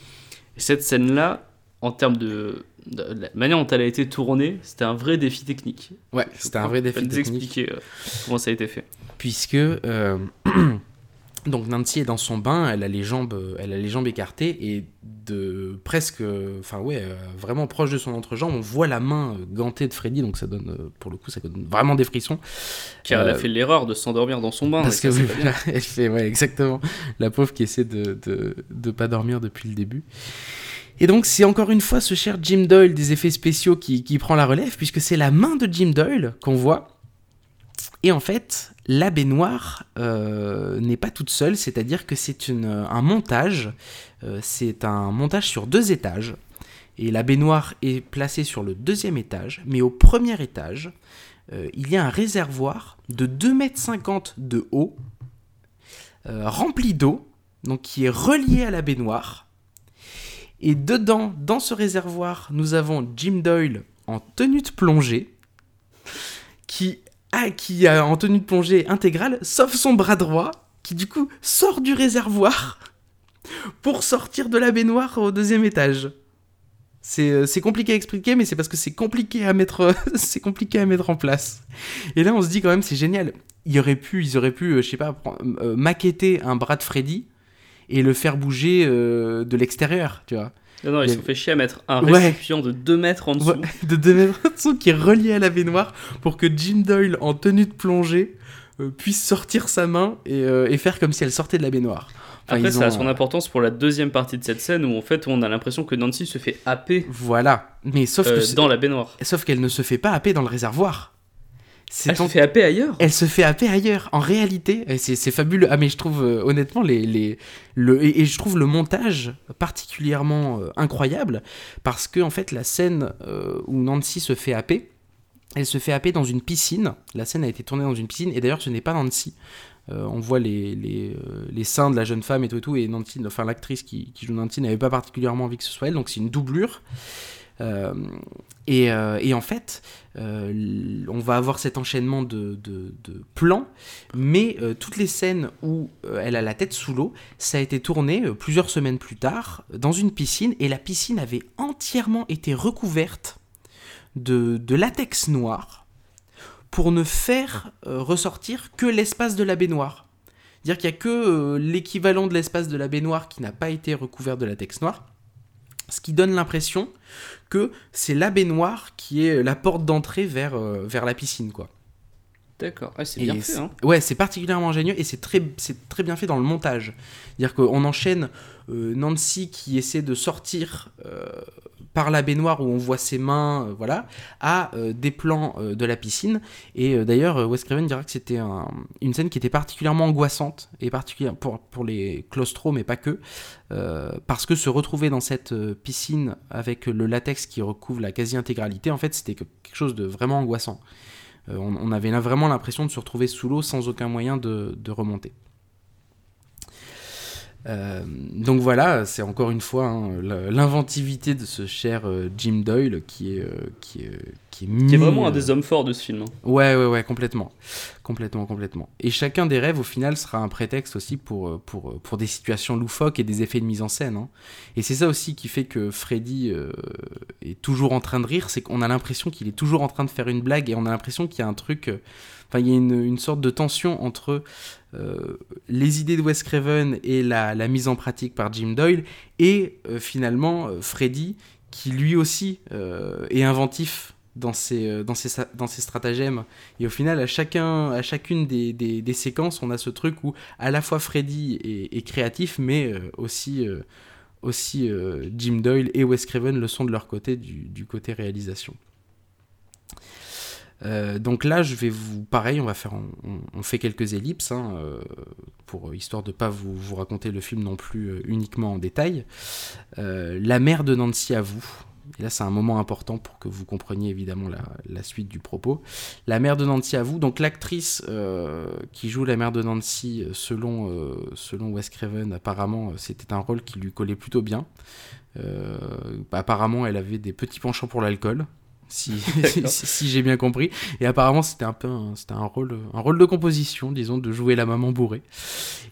Et 0.56 0.60
cette 0.60 0.82
scène-là, 0.82 1.46
en 1.82 1.92
termes 1.92 2.16
de, 2.16 2.64
la 2.86 3.28
manière 3.34 3.58
dont 3.58 3.66
elle 3.66 3.80
a 3.80 3.86
été 3.86 4.08
tournée, 4.08 4.58
c'était 4.62 4.84
un 4.84 4.94
vrai 4.94 5.16
défi 5.16 5.44
technique. 5.44 5.92
Ouais, 6.12 6.26
c'était 6.34 6.58
un 6.58 6.68
vrai 6.68 6.82
défi 6.82 7.06
technique. 7.06 7.18
expliquer 7.18 7.72
euh, 7.72 7.78
comment 8.24 8.38
ça 8.38 8.50
a 8.50 8.54
été 8.54 8.66
fait. 8.66 8.84
Puisque 9.18 9.54
euh, 9.54 10.18
donc 11.46 11.66
Nancy 11.66 12.00
est 12.00 12.04
dans 12.04 12.16
son 12.16 12.38
bain, 12.38 12.70
elle 12.70 12.82
a 12.82 12.88
les 12.88 13.02
jambes, 13.02 13.56
elle 13.58 13.72
a 13.72 13.76
les 13.76 13.88
jambes 13.88 14.06
écartées 14.06 14.74
et 14.74 14.84
de 15.02 15.78
presque, 15.84 16.22
enfin 16.58 16.78
ouais, 16.78 16.98
euh, 17.00 17.14
vraiment 17.38 17.66
proche 17.66 17.90
de 17.90 17.98
son 17.98 18.12
entrejambe, 18.14 18.52
on 18.54 18.60
voit 18.60 18.86
la 18.86 19.00
main 19.00 19.36
gantée 19.50 19.86
de 19.86 19.94
Freddy, 19.94 20.22
donc 20.22 20.36
ça 20.36 20.46
donne, 20.46 20.90
pour 20.98 21.10
le 21.10 21.16
coup, 21.16 21.30
ça 21.30 21.40
donne 21.40 21.66
vraiment 21.68 21.94
des 21.94 22.04
frissons. 22.04 22.38
Car 23.04 23.22
elle 23.22 23.30
a 23.30 23.34
fait 23.34 23.48
l'erreur 23.48 23.86
de 23.86 23.94
s'endormir 23.94 24.40
dans 24.40 24.52
son 24.52 24.68
bain. 24.68 24.82
Parce 24.82 25.00
que 25.00 25.08
elle 25.66 25.80
fait, 25.80 26.08
ouais, 26.08 26.26
exactement, 26.26 26.80
la 27.18 27.30
pauvre 27.30 27.52
qui 27.52 27.62
essaie 27.62 27.84
de, 27.84 28.18
de, 28.24 28.56
de 28.70 28.90
pas 28.90 29.08
dormir 29.08 29.40
depuis 29.40 29.68
le 29.68 29.74
début. 29.74 30.02
Et 31.00 31.06
donc 31.06 31.24
c'est 31.24 31.44
encore 31.44 31.70
une 31.70 31.80
fois 31.80 32.02
ce 32.02 32.14
cher 32.14 32.36
Jim 32.42 32.66
Doyle 32.68 32.92
des 32.92 33.12
effets 33.12 33.30
spéciaux 33.30 33.74
qui, 33.74 34.18
prend 34.18 34.34
la 34.34 34.44
relève, 34.44 34.76
puisque 34.76 35.00
c'est 35.00 35.16
la 35.16 35.30
main 35.30 35.56
de 35.56 35.66
Jim 35.70 35.92
Doyle 35.94 36.34
qu'on 36.42 36.54
voit. 36.54 36.88
Et 38.02 38.12
en 38.12 38.20
fait, 38.20 38.72
la 38.86 39.10
baignoire 39.10 39.84
euh, 39.98 40.78
n'est 40.80 40.98
pas 40.98 41.10
toute 41.10 41.30
seule, 41.30 41.56
c'est-à-dire 41.56 42.06
que 42.06 42.14
c'est 42.14 42.50
un 42.50 43.02
montage, 43.02 43.72
euh, 44.24 44.40
c'est 44.42 44.84
un 44.84 45.10
montage 45.10 45.48
sur 45.48 45.66
deux 45.66 45.90
étages. 45.90 46.34
Et 46.98 47.10
la 47.10 47.22
baignoire 47.22 47.74
est 47.80 48.02
placée 48.02 48.44
sur 48.44 48.62
le 48.62 48.74
deuxième 48.74 49.16
étage, 49.16 49.62
mais 49.64 49.80
au 49.80 49.88
premier 49.88 50.40
étage, 50.42 50.92
euh, 51.52 51.68
il 51.72 51.90
y 51.90 51.96
a 51.96 52.04
un 52.04 52.10
réservoir 52.10 52.98
de 53.08 53.26
2,50 53.26 54.10
m 54.10 54.20
de 54.36 54.68
haut, 54.70 54.96
rempli 56.26 56.92
d'eau, 56.92 57.26
donc 57.64 57.80
qui 57.80 58.04
est 58.04 58.10
relié 58.10 58.64
à 58.64 58.70
la 58.70 58.82
baignoire 58.82 59.49
et 60.60 60.74
dedans, 60.74 61.34
dans 61.38 61.60
ce 61.60 61.74
réservoir, 61.74 62.48
nous 62.50 62.74
avons 62.74 63.08
Jim 63.16 63.40
Doyle 63.42 63.82
en 64.06 64.20
tenue 64.20 64.62
de 64.62 64.70
plongée, 64.70 65.34
qui 66.66 66.98
a, 67.32 67.50
qui 67.50 67.86
a 67.86 68.04
en 68.04 68.16
tenue 68.16 68.40
de 68.40 68.44
plongée 68.44 68.86
intégrale, 68.88 69.38
sauf 69.42 69.74
son 69.74 69.94
bras 69.94 70.16
droit, 70.16 70.50
qui 70.82 70.94
du 70.94 71.06
coup 71.06 71.28
sort 71.40 71.80
du 71.80 71.94
réservoir 71.94 72.78
pour 73.82 74.02
sortir 74.02 74.48
de 74.48 74.58
la 74.58 74.70
baignoire 74.70 75.16
au 75.18 75.30
deuxième 75.30 75.64
étage. 75.64 76.10
C'est 77.02 77.30
euh, 77.30 77.60
compliqué 77.62 77.92
à 77.92 77.96
expliquer, 77.96 78.36
mais 78.36 78.44
c'est 78.44 78.56
parce 78.56 78.68
que 78.68 78.76
c'est 78.76 78.92
compliqué 78.92 79.46
à 79.46 79.54
mettre, 79.54 79.94
c'est 80.14 80.40
compliqué 80.40 80.78
à 80.78 80.86
mettre 80.86 81.08
en 81.08 81.16
place. 81.16 81.62
Et 82.16 82.24
là, 82.24 82.34
on 82.34 82.42
se 82.42 82.48
dit 82.48 82.60
quand 82.60 82.68
même, 82.68 82.82
c'est 82.82 82.96
génial. 82.96 83.32
Il 83.64 83.78
aurait 83.78 83.96
pu, 83.96 84.22
ils 84.22 84.36
auraient 84.36 84.52
pu, 84.52 84.72
euh, 84.72 84.82
je 84.82 84.90
sais 84.90 84.96
pas, 84.98 85.22
euh, 85.62 85.76
maqueter 85.76 86.42
un 86.42 86.56
bras 86.56 86.76
de 86.76 86.82
Freddy 86.82 87.26
et 87.90 88.02
le 88.02 88.14
faire 88.14 88.36
bouger 88.36 88.86
euh, 88.86 89.44
de 89.44 89.56
l'extérieur, 89.56 90.22
tu 90.26 90.36
vois. 90.36 90.52
Non, 90.84 90.92
non, 90.92 91.02
ils 91.02 91.10
se 91.10 91.16
sont 91.16 91.22
fait 91.22 91.34
chier 91.34 91.52
à 91.52 91.56
mettre 91.56 91.82
un 91.88 92.00
récipient 92.00 92.60
de 92.60 92.72
2 92.72 92.96
mètres 92.96 93.28
en 93.28 93.34
dessous. 93.34 93.52
de 93.82 93.96
2 93.96 94.14
mètres 94.14 94.40
en 94.46 94.50
dessous 94.50 94.78
qui 94.78 94.90
est 94.90 94.94
relié 94.94 95.34
à 95.34 95.38
la 95.38 95.50
baignoire 95.50 95.92
pour 96.22 96.38
que 96.38 96.46
Jim 96.54 96.82
Doyle, 96.86 97.18
en 97.20 97.34
tenue 97.34 97.66
de 97.66 97.72
plongée, 97.72 98.38
euh, 98.80 98.88
puisse 98.88 99.22
sortir 99.22 99.68
sa 99.68 99.86
main 99.86 100.16
euh, 100.28 100.68
et, 100.70 100.78
faire 100.78 100.98
comme 100.98 101.12
si 101.12 101.22
elle 101.22 101.32
sortait 101.32 101.58
de 101.58 101.62
la 101.62 101.70
baignoire. 101.70 102.08
Après, 102.48 102.70
ça 102.70 102.86
a 102.86 102.90
son 102.90 103.06
importance 103.06 103.46
pour 103.46 103.60
la 103.60 103.70
deuxième 103.70 104.10
partie 104.10 104.38
de 104.38 104.42
cette 104.42 104.60
scène 104.60 104.84
où 104.84 104.96
en 104.96 105.02
fait 105.02 105.28
on 105.28 105.42
a 105.42 105.48
l'impression 105.48 105.84
que 105.84 105.94
Nancy 105.94 106.26
se 106.26 106.38
fait 106.38 106.58
happer. 106.66 107.06
Voilà, 107.10 107.76
mais 107.84 108.06
sauf 108.06 108.26
que 108.26 108.54
dans 108.54 108.66
la 108.66 108.76
baignoire. 108.76 109.16
Sauf 109.22 109.44
qu'elle 109.44 109.60
ne 109.60 109.68
se 109.68 109.82
fait 109.82 109.98
pas 109.98 110.12
happer 110.12 110.32
dans 110.32 110.42
le 110.42 110.48
réservoir. 110.48 111.12
Elle 112.06 112.16
se 112.16 112.28
fait 112.28 112.40
happer 112.40 112.62
ailleurs 112.62 112.94
Elle 112.98 113.12
se 113.12 113.24
fait 113.24 113.42
happer 113.42 113.68
ailleurs. 113.68 114.08
En 114.12 114.20
réalité, 114.20 114.84
c'est 114.98 115.30
fabuleux. 115.30 115.66
Ah, 115.70 115.76
mais 115.76 115.88
je 115.88 115.96
trouve, 115.96 116.22
euh, 116.22 116.42
honnêtement, 116.44 116.82
les, 116.82 117.04
les, 117.04 117.38
le, 117.74 118.02
et, 118.02 118.24
je 118.24 118.38
trouve 118.38 118.58
le 118.58 118.66
montage 118.66 119.34
particulièrement 119.58 120.60
euh, 120.60 120.70
incroyable 120.76 121.42
parce 121.82 122.06
que, 122.06 122.20
en 122.20 122.30
fait, 122.30 122.52
la 122.52 122.64
scène 122.64 123.12
euh, 123.26 123.60
où 123.66 123.76
Nancy 123.76 124.20
se 124.20 124.34
fait 124.34 124.52
happer, 124.52 124.90
elle 125.56 125.66
se 125.66 125.78
fait 125.78 125.92
happer 125.92 126.12
dans 126.12 126.22
une 126.22 126.40
piscine. 126.40 126.94
La 127.14 127.24
scène 127.24 127.42
a 127.42 127.48
été 127.48 127.64
tournée 127.64 127.84
dans 127.84 127.94
une 127.94 128.06
piscine, 128.06 128.30
et 128.34 128.40
d'ailleurs, 128.40 128.62
ce 128.62 128.70
n'est 128.70 128.80
pas 128.80 128.94
Nancy. 128.94 129.34
on 129.88 130.20
voit 130.20 130.38
les, 130.38 130.76
les, 130.76 131.16
les, 131.50 131.64
seins 131.64 131.90
de 131.90 131.96
la 131.96 132.04
jeune 132.04 132.22
femme 132.22 132.44
et 132.44 132.48
tout 132.48 132.58
et 132.58 132.60
tout, 132.60 132.76
et 132.76 132.86
Nancy, 132.86 133.20
enfin 133.26 133.44
l'actrice 133.44 133.82
qui, 133.82 134.12
qui, 134.12 134.26
joue 134.26 134.34
Nancy 134.34 134.60
n'avait 134.60 134.76
pas 134.76 134.90
particulièrement 134.90 135.46
envie 135.46 135.56
que 135.56 135.64
ce 135.64 135.72
soit 135.72 135.88
elle, 135.88 135.94
donc 135.94 136.08
c'est 136.08 136.20
une 136.20 136.30
doublure. 136.30 136.82
Et, 138.68 138.84
et, 138.86 139.34
en 139.34 139.40
fait, 139.40 139.82
on 140.16 141.18
va 141.18 141.36
avoir 141.36 141.58
cet 141.58 141.78
enchaînement 141.78 142.22
de, 142.22 142.58
plans, 143.34 143.66
mais 144.14 144.56
toutes 144.78 144.96
les 144.96 145.06
scènes 145.06 145.50
où 145.62 145.88
elle 146.20 146.36
a 146.36 146.42
la 146.42 146.54
tête 146.54 146.72
sous 146.72 146.94
l'eau, 146.94 147.12
ça 147.38 147.58
a 147.58 147.60
été 147.60 147.80
tourné 147.80 148.22
plusieurs 148.32 148.70
semaines 148.70 148.98
plus 148.98 149.16
tard 149.16 149.64
dans 149.72 149.92
une 149.92 150.10
piscine, 150.10 150.54
et 150.58 150.68
la 150.68 150.78
piscine 150.78 151.18
avait 151.18 151.42
entièrement 151.58 152.24
été 152.28 152.54
recouverte 152.54 153.38
de, 154.16 154.74
latex 154.74 155.28
noir 155.28 155.86
pour 156.70 156.92
ne 156.92 157.04
faire 157.04 157.72
ressortir 157.84 158.70
que 158.76 158.86
l'espace 158.86 159.36
de 159.36 159.44
la 159.44 159.56
baignoire. 159.56 160.06
Dire 160.64 160.76
qu'il 160.76 160.90
n'y 160.90 160.94
a 160.94 160.98
que 160.98 161.08
euh, 161.08 161.58
l'équivalent 161.58 162.26
de 162.26 162.34
l'espace 162.34 162.68
de 162.68 162.76
la 162.76 162.88
baignoire 162.88 163.28
qui 163.28 163.40
n'a 163.40 163.52
pas 163.52 163.70
été 163.70 163.94
recouvert 163.94 164.36
de 164.36 164.44
latex 164.44 164.82
noir. 164.82 165.09
Ce 165.90 166.00
qui 166.00 166.12
donne 166.12 166.34
l'impression 166.34 166.88
que 167.48 167.72
c'est 167.92 168.14
la 168.14 168.30
baignoire 168.30 168.96
qui 168.96 169.26
est 169.26 169.42
la 169.42 169.56
porte 169.56 169.84
d'entrée 169.84 170.24
vers, 170.24 170.54
euh, 170.54 170.86
vers 170.86 171.04
la 171.04 171.14
piscine, 171.14 171.52
quoi. 171.52 171.68
D'accord, 172.58 172.92
c'est 173.04 173.20
bien 173.20 173.40
fait. 173.40 173.56
Hein. 173.56 173.70
Ouais, 173.82 174.02
c'est 174.02 174.14
particulièrement 174.14 174.68
ingénieux 174.68 174.94
et 174.98 175.02
c'est 175.02 175.20
très, 175.20 175.40
très 175.88 176.02
bien 176.02 176.14
fait 176.14 176.26
dans 176.26 176.36
le 176.36 176.42
montage. 176.42 176.92
C'est-à-dire 177.38 177.54
qu'on 177.54 177.84
enchaîne 177.84 178.28
euh, 178.68 178.94
Nancy 178.94 179.50
qui 179.50 179.78
essaie 179.78 180.02
de 180.02 180.14
sortir 180.14 180.90
par 181.94 182.10
la 182.10 182.22
baignoire 182.22 182.60
où 182.60 182.64
on 182.64 182.76
voit 182.76 182.98
ses 182.98 183.18
mains, 183.18 183.66
euh, 183.66 183.74
voilà, 183.76 184.06
à 184.40 184.74
euh, 184.76 184.92
des 184.92 185.10
plans 185.10 185.54
euh, 185.58 185.74
de 185.74 185.84
la 185.84 185.96
piscine. 185.96 186.40
Et 186.74 187.04
d'ailleurs, 187.04 187.48
Wes 187.48 187.64
Craven 187.64 187.86
dira 187.86 188.04
que 188.04 188.10
c'était 188.10 188.38
une 189.00 189.14
scène 189.14 189.28
qui 189.28 189.38
était 189.38 189.50
particulièrement 189.50 190.04
angoissante, 190.06 190.70
et 190.80 190.90
particulièrement 190.90 191.60
pour, 191.70 191.84
les 191.84 192.26
claustros, 192.30 192.72
mais 192.72 192.84
pas 192.84 192.96
que, 192.96 193.20
parce 194.26 194.46
que 194.46 194.54
se 194.54 194.68
retrouver 194.68 195.10
dans 195.10 195.20
cette 195.20 195.54
piscine 195.74 196.36
avec 196.50 196.86
le 196.86 197.06
latex 197.06 197.46
qui 197.46 197.62
recouvre 197.62 198.00
la 198.00 198.12
quasi-intégralité, 198.12 198.90
en 198.90 198.98
fait, 198.98 199.14
c'était 199.14 199.34
quelque 199.34 199.74
chose 199.74 199.94
de 199.94 200.04
vraiment 200.04 200.38
angoissant. 200.38 200.80
On, 201.48 201.90
avait 201.90 202.10
vraiment 202.10 202.48
l'impression 202.48 202.84
de 202.84 202.90
se 202.90 203.00
retrouver 203.00 203.26
sous 203.26 203.48
l'eau 203.48 203.62
sans 203.62 203.88
aucun 203.88 204.08
moyen 204.08 204.36
de 204.36 204.90
remonter. 204.90 205.32
Euh, 207.66 208.02
donc 208.06 208.60
voilà, 208.60 209.04
c'est 209.04 209.22
encore 209.22 209.50
une 209.50 209.60
fois 209.60 209.86
hein, 209.86 210.12
l'inventivité 210.22 211.34
de 211.34 211.44
ce 211.44 211.66
cher 211.66 212.02
euh, 212.06 212.30
Jim 212.36 212.62
Doyle 212.64 213.02
qui 213.06 213.36
est, 213.36 213.40
euh, 213.40 213.50
qui 213.80 214.00
est, 214.00 214.18
qui 214.50 214.64
est, 214.64 214.96
vraiment 214.96 215.26
un 215.26 215.30
des 215.30 215.50
hommes 215.50 215.62
forts 215.62 215.84
de 215.84 215.92
ce 215.92 216.02
film. 216.02 216.22
Hein. 216.22 216.32
Ouais, 216.42 216.74
ouais, 216.74 216.86
ouais, 216.86 217.04
complètement. 217.04 217.52
Complètement, 218.10 218.46
complètement. 218.46 218.88
Et 218.98 219.10
chacun 219.10 219.46
des 219.46 219.58
rêves, 219.58 219.78
au 219.78 219.84
final, 219.84 220.16
sera 220.16 220.38
un 220.38 220.48
prétexte 220.48 220.96
aussi 220.96 221.16
pour, 221.16 221.60
pour, 221.62 222.00
pour 222.00 222.18
des 222.18 222.26
situations 222.26 222.76
loufoques 222.76 223.20
et 223.20 223.24
des 223.24 223.42
effets 223.42 223.60
de 223.60 223.64
mise 223.64 223.82
en 223.82 223.88
scène. 223.88 224.16
Hein. 224.16 224.28
Et 224.76 224.82
c'est 224.82 224.96
ça 224.96 225.08
aussi 225.08 225.34
qui 225.34 225.48
fait 225.48 225.64
que 225.64 225.90
Freddy 225.90 226.52
est 227.42 227.60
toujours 227.62 227.92
en 227.92 228.00
train 228.00 228.20
de 228.20 228.26
rire, 228.26 228.50
c'est 228.50 228.62
qu'on 228.62 228.82
a 228.82 228.88
l'impression 228.88 229.30
qu'il 229.30 229.48
est 229.48 229.52
toujours 229.52 229.82
en 229.82 229.88
train 229.88 230.04
de 230.04 230.10
faire 230.10 230.28
une 230.28 230.40
blague 230.40 230.70
et 230.70 230.74
on 230.74 230.86
a 230.86 230.90
l'impression 230.90 231.28
qu'il 231.28 231.40
y 231.40 231.42
a 231.42 231.48
un 231.48 231.54
truc 231.54 231.90
Enfin, 232.50 232.58
il 232.58 232.68
y 232.68 232.72
a 232.72 232.76
une, 232.76 233.18
sorte 233.18 233.40
de 233.40 233.50
tension 233.50 234.02
entre 234.02 234.42
euh, 234.94 235.38
les 235.68 236.00
idées 236.00 236.16
de 236.16 236.22
Wes 236.22 236.42
Craven 236.42 236.98
et 237.04 237.22
la, 237.22 237.54
mise 237.68 237.86
en 237.86 237.94
pratique 237.94 238.34
par 238.34 238.52
Jim 238.52 238.74
Doyle, 238.76 239.04
et 239.38 239.78
euh, 239.88 240.00
finalement 240.00 240.66
euh, 240.66 240.80
Freddy, 240.80 241.36
qui 241.70 241.92
lui 241.92 242.16
aussi 242.16 242.58
est 243.30 243.44
inventif 243.44 244.14
dans 244.36 244.52
ses, 244.52 245.04
dans, 245.04 245.14
ses, 245.14 245.42
dans 245.54 245.66
ses 245.66 245.82
stratagèmes. 245.82 246.44
Et 246.78 246.86
au 246.86 246.90
final, 246.90 247.18
à, 247.20 247.26
chacun, 247.26 247.90
à 247.90 248.02
chacune 248.02 248.46
des, 248.46 248.72
des, 248.72 249.12
séquences, 249.12 249.62
on 249.62 249.70
a 249.70 249.78
ce 249.78 249.90
truc 249.90 250.22
où 250.24 250.34
à 250.58 250.70
la 250.70 250.82
fois 250.82 250.98
Freddy 250.98 251.58
est, 251.92 252.02
créatif, 252.06 252.58
mais 252.58 252.94
aussi, 253.16 253.66
aussi 254.42 254.90
Jim 255.36 255.56
Doyle 255.56 255.90
et 255.94 256.04
Wes 256.04 256.24
Craven 256.26 256.58
le 256.58 256.68
sont 256.68 256.84
de 256.84 256.92
leur 256.92 257.06
côté, 257.06 257.36
du, 257.36 257.68
du 257.68 257.86
côté 257.86 258.12
réalisation. 258.12 258.74
Euh, 260.84 261.18
donc 261.18 261.44
là, 261.44 261.62
je 261.62 261.74
vais 261.74 261.90
vous, 261.90 262.24
pareil, 262.24 262.60
on 262.60 262.64
va 262.64 262.74
faire, 262.74 262.92
on, 263.54 263.62
fait 263.62 263.78
quelques 263.78 264.14
ellipses, 264.14 264.52
hein, 264.52 264.74
euh, 264.76 265.00
pour 265.66 265.94
histoire 265.94 266.22
de 266.22 266.32
pas 266.32 266.48
vous, 266.48 266.74
vous, 266.74 266.94
raconter 266.94 267.30
le 267.30 267.40
film 267.40 267.62
non 267.62 267.76
plus 267.76 268.08
euh, 268.08 268.22
uniquement 268.26 268.74
en 268.74 268.78
détail. 268.78 269.24
la 269.96 270.58
mère 270.58 270.84
de 270.84 270.94
Nancy 270.94 271.34
à 271.34 271.42
vous. 271.42 271.64
Et 272.18 272.22
là, 272.22 272.30
c'est 272.30 272.44
un 272.44 272.50
moment 272.50 272.78
important 272.78 273.18
pour 273.18 273.38
que 273.38 273.48
vous 273.48 273.64
compreniez 273.64 274.10
évidemment 274.10 274.48
la, 274.48 275.02
suite 275.02 275.28
du 275.28 275.38
propos. 275.38 275.82
La 276.26 276.38
mère 276.38 276.56
de 276.56 276.64
Nancy 276.64 276.96
à 276.96 277.02
vous. 277.02 277.18
Donc 277.18 277.38
l'actrice 277.38 278.04
qui 278.92 279.08
joue 279.08 279.24
la 279.24 279.36
mère 279.36 279.52
de 279.52 279.62
Nancy, 279.62 280.26
selon, 280.32 281.16
selon 281.34 281.72
Wes 281.72 281.88
Craven, 281.88 282.32
apparemment, 282.32 282.92
c'était 282.96 283.32
un 283.32 283.38
rôle 283.38 283.62
qui 283.62 283.78
lui 283.78 283.92
collait 283.92 284.16
plutôt 284.16 284.42
bien. 284.42 284.66
apparemment, 286.32 286.86
elle 286.86 286.96
avait 286.96 287.18
des 287.18 287.32
petits 287.32 287.60
penchants 287.60 287.86
pour 287.86 288.02
l'alcool 288.02 288.46
si, 288.92 289.12
si, 289.66 290.08
j'ai 290.08 290.22
bien 290.22 290.36
compris. 290.36 290.70
Et 291.00 291.06
apparemment, 291.06 291.42
c'était 291.42 291.64
un 291.64 291.72
peu 291.72 291.88
un, 291.88 292.14
c'était 292.14 292.34
un 292.34 292.44
rôle, 292.44 292.78
un 292.92 293.00
rôle 293.00 293.18
de 293.18 293.24
composition, 293.24 293.92
disons, 293.92 294.18
de 294.18 294.32
jouer 294.32 294.56
la 294.56 294.66
maman 294.66 294.92
bourrée. 294.92 295.22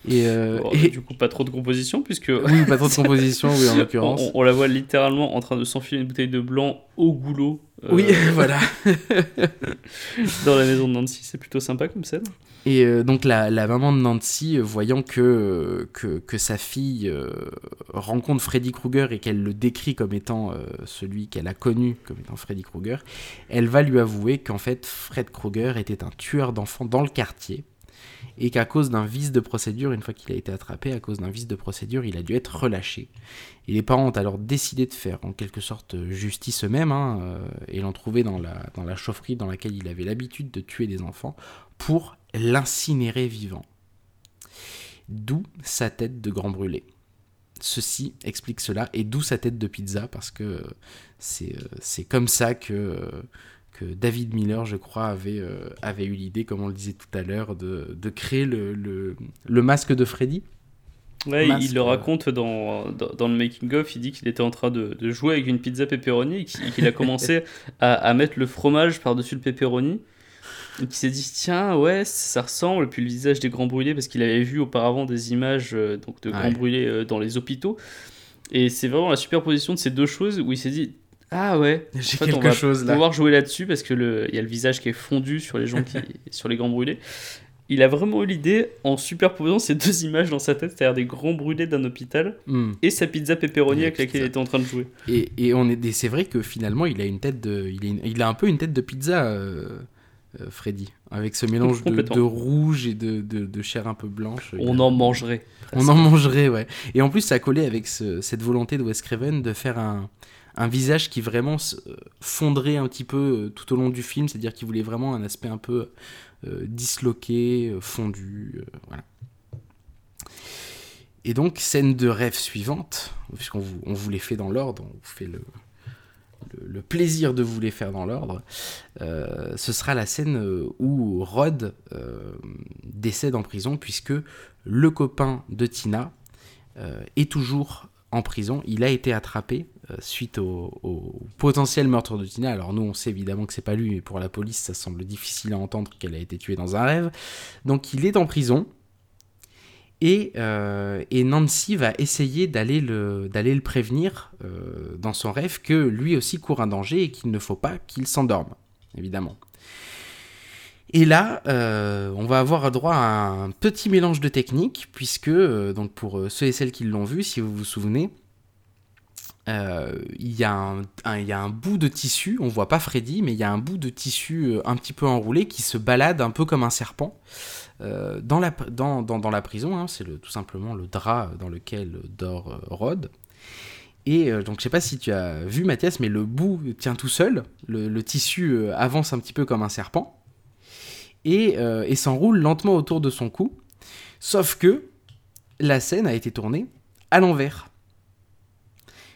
Et, 0.08 0.26
euh, 0.26 0.60
et... 0.72 0.88
du 0.88 1.00
coup, 1.00 1.14
pas 1.14 1.28
trop 1.28 1.44
de 1.44 1.50
composition, 1.50 2.02
puisque. 2.02 2.32
Oui, 2.48 2.64
pas 2.66 2.76
trop 2.76 2.88
de 2.88 2.94
composition, 2.94 3.50
oui, 3.54 3.68
en 3.68 3.76
l'occurrence. 3.76 4.22
On, 4.34 4.42
la 4.42 4.52
voit 4.52 4.68
littéralement 4.68 5.36
en 5.36 5.40
train 5.40 5.56
de 5.56 5.64
s'enfiler 5.64 6.00
une 6.00 6.06
bouteille 6.06 6.28
de 6.28 6.40
blanc 6.40 6.80
au 6.96 7.12
goulot. 7.12 7.60
Euh, 7.84 7.88
oui, 7.92 8.06
voilà. 8.32 8.58
dans 10.46 10.56
la 10.56 10.64
maison 10.64 10.88
de 10.88 10.94
Nancy, 10.94 11.20
c'est 11.22 11.38
plutôt 11.38 11.60
sympa 11.60 11.88
comme 11.88 12.04
scène. 12.04 12.24
Et 12.68 12.84
euh, 12.84 13.02
donc 13.02 13.24
la, 13.24 13.50
maman 13.66 13.94
de 13.94 13.98
Nancy, 13.98 14.58
euh, 14.58 14.62
voyant 14.62 15.02
que, 15.02 15.88
que, 15.94 16.36
sa 16.36 16.58
fille 16.58 17.08
euh, 17.08 17.30
rencontre 17.94 18.42
Freddy 18.42 18.72
Krueger 18.72 19.10
et 19.10 19.20
qu'elle 19.20 19.42
le 19.42 19.54
décrit 19.54 19.94
comme 19.94 20.12
étant 20.12 20.52
celui 20.84 21.28
qu'elle 21.28 21.48
a 21.48 21.54
connu 21.54 21.96
comme 22.04 22.18
étant 22.18 22.36
Freddy 22.36 22.62
Krueger, 22.62 23.02
elle 23.48 23.68
va 23.68 23.80
lui 23.80 23.98
avouer 23.98 24.36
qu'en 24.36 24.58
fait 24.58 24.84
Fred 24.84 25.30
Krueger 25.30 25.78
était 25.78 26.04
un 26.04 26.10
tueur 26.10 26.52
d'enfants 26.52 26.84
dans 26.84 27.00
le 27.00 27.08
quartier 27.08 27.64
et 28.36 28.50
qu'à 28.50 28.66
cause 28.66 28.90
d'un 28.90 29.06
vice 29.06 29.32
de 29.32 29.40
procédure, 29.40 29.92
une 29.92 30.02
fois 30.02 30.12
qu'il 30.12 30.30
a 30.34 30.36
été 30.36 30.52
attrapé, 30.52 30.92
à 30.92 31.00
cause 31.00 31.20
d'un 31.20 31.30
vice 31.30 31.46
de 31.46 31.56
procédure, 31.56 32.04
il 32.04 32.18
a 32.18 32.22
dû 32.22 32.34
être 32.34 32.54
relâché. 32.54 33.08
Et 33.66 33.72
les 33.72 33.82
parents 33.82 34.06
ont 34.06 34.10
alors 34.10 34.36
décidé 34.36 34.84
de 34.84 34.94
faire 34.94 35.18
en 35.22 35.32
quelque 35.32 35.62
sorte 35.62 35.96
justice 36.10 36.64
eux-mêmes 36.64 36.92
hein, 36.92 37.40
et 37.66 37.80
l'ont 37.80 37.92
trouvé 37.92 38.22
dans 38.22 38.38
la, 38.38 38.66
dans 38.74 38.84
la 38.84 38.94
chaufferie 38.94 39.36
dans 39.36 39.46
laquelle 39.46 39.74
il 39.74 39.88
avait 39.88 40.04
l'habitude 40.04 40.50
de 40.50 40.60
tuer 40.60 40.86
des 40.86 41.00
enfants 41.00 41.34
pour 41.78 42.17
l'incinérer 42.34 43.28
vivant. 43.28 43.64
D'où 45.08 45.42
sa 45.62 45.90
tête 45.90 46.20
de 46.20 46.30
grand 46.30 46.50
brûlé. 46.50 46.84
Ceci 47.60 48.14
explique 48.24 48.60
cela, 48.60 48.88
et 48.92 49.04
d'où 49.04 49.20
sa 49.20 49.38
tête 49.38 49.58
de 49.58 49.66
pizza, 49.66 50.06
parce 50.06 50.30
que 50.30 50.62
c'est 51.18 51.56
euh, 51.56 52.04
comme 52.08 52.28
ça 52.28 52.54
que, 52.54 53.10
que 53.72 53.84
David 53.84 54.34
Miller, 54.34 54.64
je 54.64 54.76
crois, 54.76 55.06
avait, 55.06 55.40
euh, 55.40 55.70
avait 55.82 56.04
eu 56.04 56.12
l'idée, 56.12 56.44
comme 56.44 56.62
on 56.62 56.68
le 56.68 56.74
disait 56.74 56.92
tout 56.92 57.18
à 57.18 57.22
l'heure, 57.22 57.56
de, 57.56 57.96
de, 58.00 58.10
créer 58.10 58.44
le, 58.44 58.74
le, 58.74 59.16
le, 59.44 59.62
masque 59.62 59.92
de 59.92 60.04
Freddy. 60.04 60.42
Ouais, 61.26 61.48
il 61.60 61.74
le 61.74 61.80
euh, 61.80 61.84
raconte 61.84 62.28
dans, 62.28 62.92
dans, 62.92 63.26
le 63.26 63.34
making-of, 63.34 63.96
il 63.96 64.00
dit 64.00 64.12
qu'il 64.12 64.28
était 64.28 64.42
en 64.42 64.50
train 64.50 64.70
de, 64.70 64.94
de, 64.94 65.10
jouer 65.10 65.34
avec 65.34 65.48
une 65.48 65.58
pizza 65.58 65.84
pepperoni 65.84 66.42
et 66.42 66.44
qu'il 66.44 66.86
a 66.86 66.92
commencé 66.92 67.42
à, 67.80 67.94
à, 67.94 68.14
mettre 68.14 68.38
le 68.38 68.46
fromage 68.46 69.00
par-dessus 69.00 69.34
le 69.34 69.40
pepperoni 69.40 70.00
donc 70.78 70.88
il 70.90 70.96
s'est 70.96 71.10
dit 71.10 71.30
tiens 71.34 71.76
ouais 71.76 72.04
ça 72.04 72.42
ressemble 72.42 72.84
et 72.84 72.86
puis 72.86 73.02
le 73.02 73.08
visage 73.08 73.40
des 73.40 73.48
grands 73.48 73.66
brûlés 73.66 73.94
parce 73.94 74.08
qu'il 74.08 74.22
avait 74.22 74.42
vu 74.42 74.58
auparavant 74.60 75.04
des 75.04 75.32
images 75.32 75.70
euh, 75.74 75.96
donc 75.96 76.20
de 76.22 76.30
grands 76.30 76.52
brûlés 76.52 76.86
euh, 76.86 77.04
dans 77.04 77.18
les 77.18 77.36
hôpitaux 77.36 77.76
et 78.50 78.68
c'est 78.68 78.88
vraiment 78.88 79.10
la 79.10 79.16
superposition 79.16 79.74
de 79.74 79.78
ces 79.78 79.90
deux 79.90 80.06
choses 80.06 80.40
où 80.40 80.52
il 80.52 80.58
s'est 80.58 80.70
dit 80.70 80.92
ah 81.30 81.58
ouais 81.58 81.88
j'ai 81.94 82.18
quelque 82.18 82.36
on 82.36 82.40
va 82.40 82.52
chose 82.52 82.84
là 82.84 82.92
pouvoir 82.92 83.12
jouer 83.12 83.30
là-dessus 83.30 83.66
parce 83.66 83.82
que 83.82 83.94
le 83.94 84.26
il 84.28 84.34
y 84.34 84.38
a 84.38 84.42
le 84.42 84.48
visage 84.48 84.80
qui 84.80 84.88
est 84.88 84.94
fondu 84.94 85.40
sur 85.40 85.58
les 85.58 85.66
gens 85.66 85.82
qui 85.82 85.98
sur 86.30 86.48
les 86.48 86.56
grands 86.56 86.70
brûlés 86.70 86.98
il 87.70 87.82
a 87.82 87.88
vraiment 87.88 88.22
eu 88.22 88.26
l'idée 88.26 88.68
en 88.82 88.96
superposant 88.96 89.58
ces 89.58 89.74
deux 89.74 90.04
images 90.04 90.30
dans 90.30 90.38
sa 90.38 90.54
tête, 90.54 90.72
c'est-à-dire 90.74 90.94
des 90.94 91.04
grands 91.04 91.34
brûlés 91.34 91.66
d'un 91.66 91.84
hôpital 91.84 92.38
hmm. 92.46 92.72
et 92.80 92.90
sa 92.90 93.06
pizza 93.06 93.36
pepperoni 93.36 93.82
avec 93.82 93.98
laquelle 93.98 94.22
il 94.22 94.26
était 94.26 94.38
en 94.38 94.44
train 94.44 94.58
de 94.58 94.64
jouer. 94.64 94.86
Et, 95.06 95.28
et 95.36 95.52
on 95.52 95.68
est, 95.68 95.92
c'est 95.92 96.08
vrai 96.08 96.24
que 96.24 96.40
finalement 96.40 96.86
il 96.86 96.98
a 97.00 97.04
une 97.04 97.20
tête 97.20 97.40
de, 97.40 97.68
il, 97.68 98.00
il 98.04 98.22
a 98.22 98.28
un 98.28 98.34
peu 98.34 98.48
une 98.48 98.56
tête 98.58 98.72
de 98.72 98.80
pizza. 98.80 99.26
Euh, 99.26 99.80
Freddy, 100.50 100.92
avec 101.10 101.34
ce 101.34 101.46
mélange 101.46 101.82
de, 101.84 102.20
rouge 102.20 102.86
et 102.86 102.94
de, 102.94 103.62
chair 103.62 103.88
un 103.88 103.94
peu 103.94 104.08
blanche. 104.08 104.54
On 104.58 104.78
en 104.78 104.90
mangerait. 104.90 105.44
On 105.72 105.88
en 105.88 105.94
mangerait, 105.94 106.48
ouais. 106.48 106.66
Et 106.94 107.02
en 107.02 107.10
plus, 107.10 107.22
ça 107.22 107.38
collé 107.38 107.64
avec 107.64 107.86
cette 107.86 108.42
volonté 108.42 108.78
de 108.78 108.82
Wes 108.82 109.00
Craven 109.02 109.42
de 109.42 109.52
faire 109.52 109.78
un, 109.78 110.08
visage 110.68 111.08
qui 111.08 111.20
vraiment 111.20 111.56
euh, 111.56 111.96
fondrait 112.20 112.76
un 112.76 112.88
petit 112.88 113.04
peu 113.04 113.16
euh, 113.16 113.48
tout 113.50 113.72
au 113.72 113.76
long 113.76 113.90
du 113.90 114.02
film, 114.02 114.28
c'est-à-dire 114.28 114.52
qu'il 114.52 114.66
voulait 114.66 114.82
vraiment 114.82 115.14
un 115.14 115.22
aspect 115.22 115.48
un 115.48 115.58
peu 115.58 115.90
disloqué, 116.44 117.76
fondu, 117.80 118.62
voilà. 118.86 119.02
Et 121.24 121.34
donc, 121.34 121.58
scène 121.58 121.94
de 121.94 122.08
rêve 122.08 122.34
suivante, 122.34 123.12
puisqu'on 123.34 123.58
vous, 123.58 123.80
on 123.84 123.92
vous 123.92 124.08
les 124.08 124.18
fait 124.18 124.36
dans 124.36 124.50
l'ordre, 124.50 124.84
on 124.84 124.94
vous 124.94 125.00
fait 125.02 125.26
le, 125.26 125.42
le, 126.60 126.82
plaisir 126.82 127.34
de 127.34 127.42
vous 127.42 127.60
les 127.60 127.70
faire 127.70 127.92
dans 127.92 128.06
l'ordre, 128.06 128.42
euh, 129.00 129.56
ce 129.56 129.72
sera 129.72 129.94
la 129.94 130.06
scène 130.06 130.36
euh, 130.36 130.68
où 130.78 131.24
Rod 131.24 131.74
euh, 131.92 132.32
décède 132.84 133.34
en 133.34 133.42
prison 133.42 133.76
puisque 133.76 134.12
le 134.64 134.90
copain 134.90 135.44
de 135.48 135.66
Tina 135.66 136.12
est 137.16 137.28
toujours 137.28 137.88
en 138.12 138.22
prison. 138.22 138.62
Il 138.64 138.84
a 138.84 138.88
été 138.88 139.12
attrapé 139.12 139.66
suite 139.98 140.38
au, 140.38 141.20
potentiel 141.38 141.88
meurtre 141.88 142.16
de 142.16 142.24
Tina. 142.24 142.52
Alors 142.52 142.72
nous, 142.72 142.82
on 142.82 142.94
sait 142.94 143.10
évidemment 143.10 143.46
que 143.46 143.52
c'est 143.52 143.62
pas 143.62 143.74
lui, 143.74 143.90
mais 143.90 144.00
pour 144.00 144.20
la 144.20 144.28
police, 144.28 144.58
ça 144.58 144.74
semble 144.74 145.04
difficile 145.04 145.52
à 145.54 145.58
entendre 145.58 145.90
qu'elle 145.98 146.14
a 146.14 146.18
été 146.18 146.38
tuée 146.38 146.54
dans 146.54 146.76
un 146.76 146.84
rêve. 146.84 147.10
Donc 147.64 147.94
il 147.94 148.06
est 148.06 148.16
en 148.16 148.26
prison. 148.26 148.68
Et, 150.00 150.32
et 151.10 151.24
Nancy 151.24 151.74
va 151.74 151.92
essayer 151.98 152.46
d'aller 152.46 152.80
le, 152.80 153.60
prévenir 153.60 154.32
dans 154.98 155.12
son 155.12 155.32
rêve 155.32 155.60
que 155.60 155.74
lui 155.74 156.16
aussi 156.16 156.38
court 156.38 156.60
un 156.60 156.68
danger 156.68 157.02
et 157.02 157.10
qu'il 157.10 157.30
ne 157.30 157.38
faut 157.38 157.56
pas 157.56 157.78
qu'il 157.78 158.06
s'endorme, 158.06 158.54
évidemment. 158.96 159.36
Et 160.90 161.04
là, 161.04 161.42
euh, 161.46 162.10
on 162.16 162.24
va 162.24 162.38
avoir 162.38 162.70
droit 162.70 162.94
à 162.94 163.26
un 163.28 163.50
petit 163.50 163.90
mélange 163.90 164.20
de 164.20 164.28
techniques, 164.28 164.88
puisque, 164.92 165.28
euh, 165.28 165.72
donc 165.72 165.92
pour 165.92 166.18
euh, 166.18 166.28
ceux 166.30 166.46
et 166.46 166.52
celles 166.52 166.72
qui 166.72 166.84
l'ont 166.84 167.04
vu, 167.04 167.22
si 167.22 167.40
vous 167.40 167.54
vous 167.54 167.64
souvenez, 167.64 168.10
il 169.46 170.32
y, 170.32 170.44
a 170.44 170.52
un, 171.06 171.48
bout 171.48 171.78
de 171.78 171.88
tissu, 171.88 172.36
on 172.38 172.48
voit 172.48 172.68
pas 172.68 172.78
Freddy, 172.78 173.22
mais 173.22 173.32
il 173.32 173.38
y 173.38 173.44
a 173.44 173.50
un 173.50 173.56
bout 173.56 173.78
de 173.78 173.88
tissu 173.88 174.58
un 174.66 174.76
petit 174.76 174.92
peu 174.92 175.06
enroulé 175.06 175.48
qui 175.48 175.62
se 175.62 175.78
balade 175.78 176.20
un 176.20 176.28
peu 176.28 176.44
comme 176.44 176.62
un 176.62 176.68
serpent 176.68 177.18
dans, 177.80 178.40
la, 178.40 178.50
dans, 178.50 179.30
la 179.30 179.42
prison. 179.42 179.76
Hein. 179.76 179.86
c'est 179.86 180.20
tout 180.20 180.30
simplement 180.30 180.74
le 180.74 180.86
drap 180.86 181.30
dans 181.38 181.48
lequel 181.48 182.00
dort 182.08 182.60
Rod. 182.68 183.10
Et 184.06 184.32
donc 184.42 184.58
je 184.58 184.62
sais 184.64 184.70
pas 184.70 184.80
si 184.80 184.98
tu 184.98 185.12
as 185.12 185.44
vu 185.44 185.64
Mathias, 185.64 186.00
mais 186.00 186.08
le 186.08 186.24
bout 186.24 186.60
tient 186.78 186.94
tout 186.94 187.08
seul, 187.08 187.44
le 187.68 188.02
tissu 188.02 188.70
avance 188.72 189.12
un 189.12 189.18
petit 189.18 189.32
peu 189.32 189.44
comme 189.44 189.62
un 189.62 189.68
serpent. 189.68 190.18
Euh, 191.26 191.84
et, 191.86 191.94
s'enroule 191.94 192.38
lentement 192.38 192.74
autour 192.74 193.00
de 193.00 193.10
son 193.10 193.30
cou. 193.30 193.52
Sauf 194.20 194.56
que 194.56 194.84
la 195.60 195.80
scène 195.80 196.06
a 196.06 196.14
été 196.14 196.30
tournée 196.30 196.66
à 197.10 197.20
l'envers. 197.20 197.68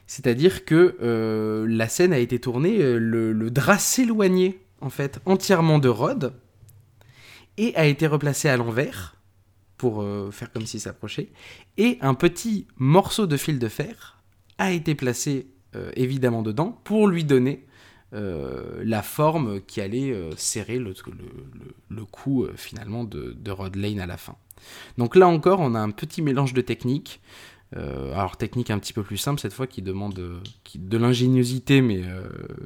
C'est-à-dire 0.07 0.65
que 0.65 0.97
euh, 1.03 1.67
la 1.69 1.89
scène 1.89 2.13
a 2.13 2.19
été 2.19 2.39
tournée, 2.39 2.83
euh, 2.83 2.99
le, 2.99 3.51
drap 3.51 3.79
s'éloignait 3.79 4.59
en 4.81 4.91
fait 4.91 5.21
entièrement 5.25 5.79
de 5.79 5.89
Rod 5.89 6.35
et 7.59 7.75
a 7.77 7.87
été 7.87 8.07
replacé 8.07 8.49
à 8.49 8.57
l'envers 8.57 9.17
pour 9.77 10.05
faire 10.31 10.53
comme 10.53 10.65
s'il 10.65 10.79
s'approchait. 10.79 11.33
Et 11.77 11.99
un 12.01 12.15
petit 12.15 12.69
morceau 12.77 13.27
de 13.27 13.37
fil 13.37 13.59
de 13.59 13.67
fer 13.69 14.19
a 14.59 14.71
été 14.71 14.95
placé 14.95 15.49
évidemment 15.97 16.43
dedans 16.43 16.81
pour 16.85 17.09
lui 17.09 17.25
donner 17.25 17.67
euh, 18.15 18.83
la 18.85 19.01
forme 19.01 19.63
qui 19.63 19.81
allait 19.81 20.13
euh, 20.13 20.33
serrer 20.37 20.79
le, 20.79 20.93
le, 21.89 22.05
cou 22.05 22.45
euh, 22.45 22.53
finalement 22.57 23.05
de, 23.05 23.51
Rod 23.51 23.75
Lane 23.75 24.01
à 24.01 24.07
la 24.07 24.19
fin. 24.19 24.37
Donc 24.99 25.17
là 25.17 25.29
encore, 25.29 25.61
on 25.61 25.75
a 25.75 25.79
un 25.79 25.91
petit 25.91 26.21
mélange 26.21 26.53
de 26.53 26.61
techniques. 26.61 27.21
alors 27.75 28.37
technique 28.37 28.71
un 28.71 28.79
petit 28.79 28.93
peu 28.93 29.03
plus 29.03 29.17
simple 29.17 29.41
cette 29.41 29.55
fois 29.55 29.67
qui 29.67 29.81
demande 29.81 30.13
de 30.13 30.97
l'ingéniosité 30.99 31.81
mais, 31.81 32.03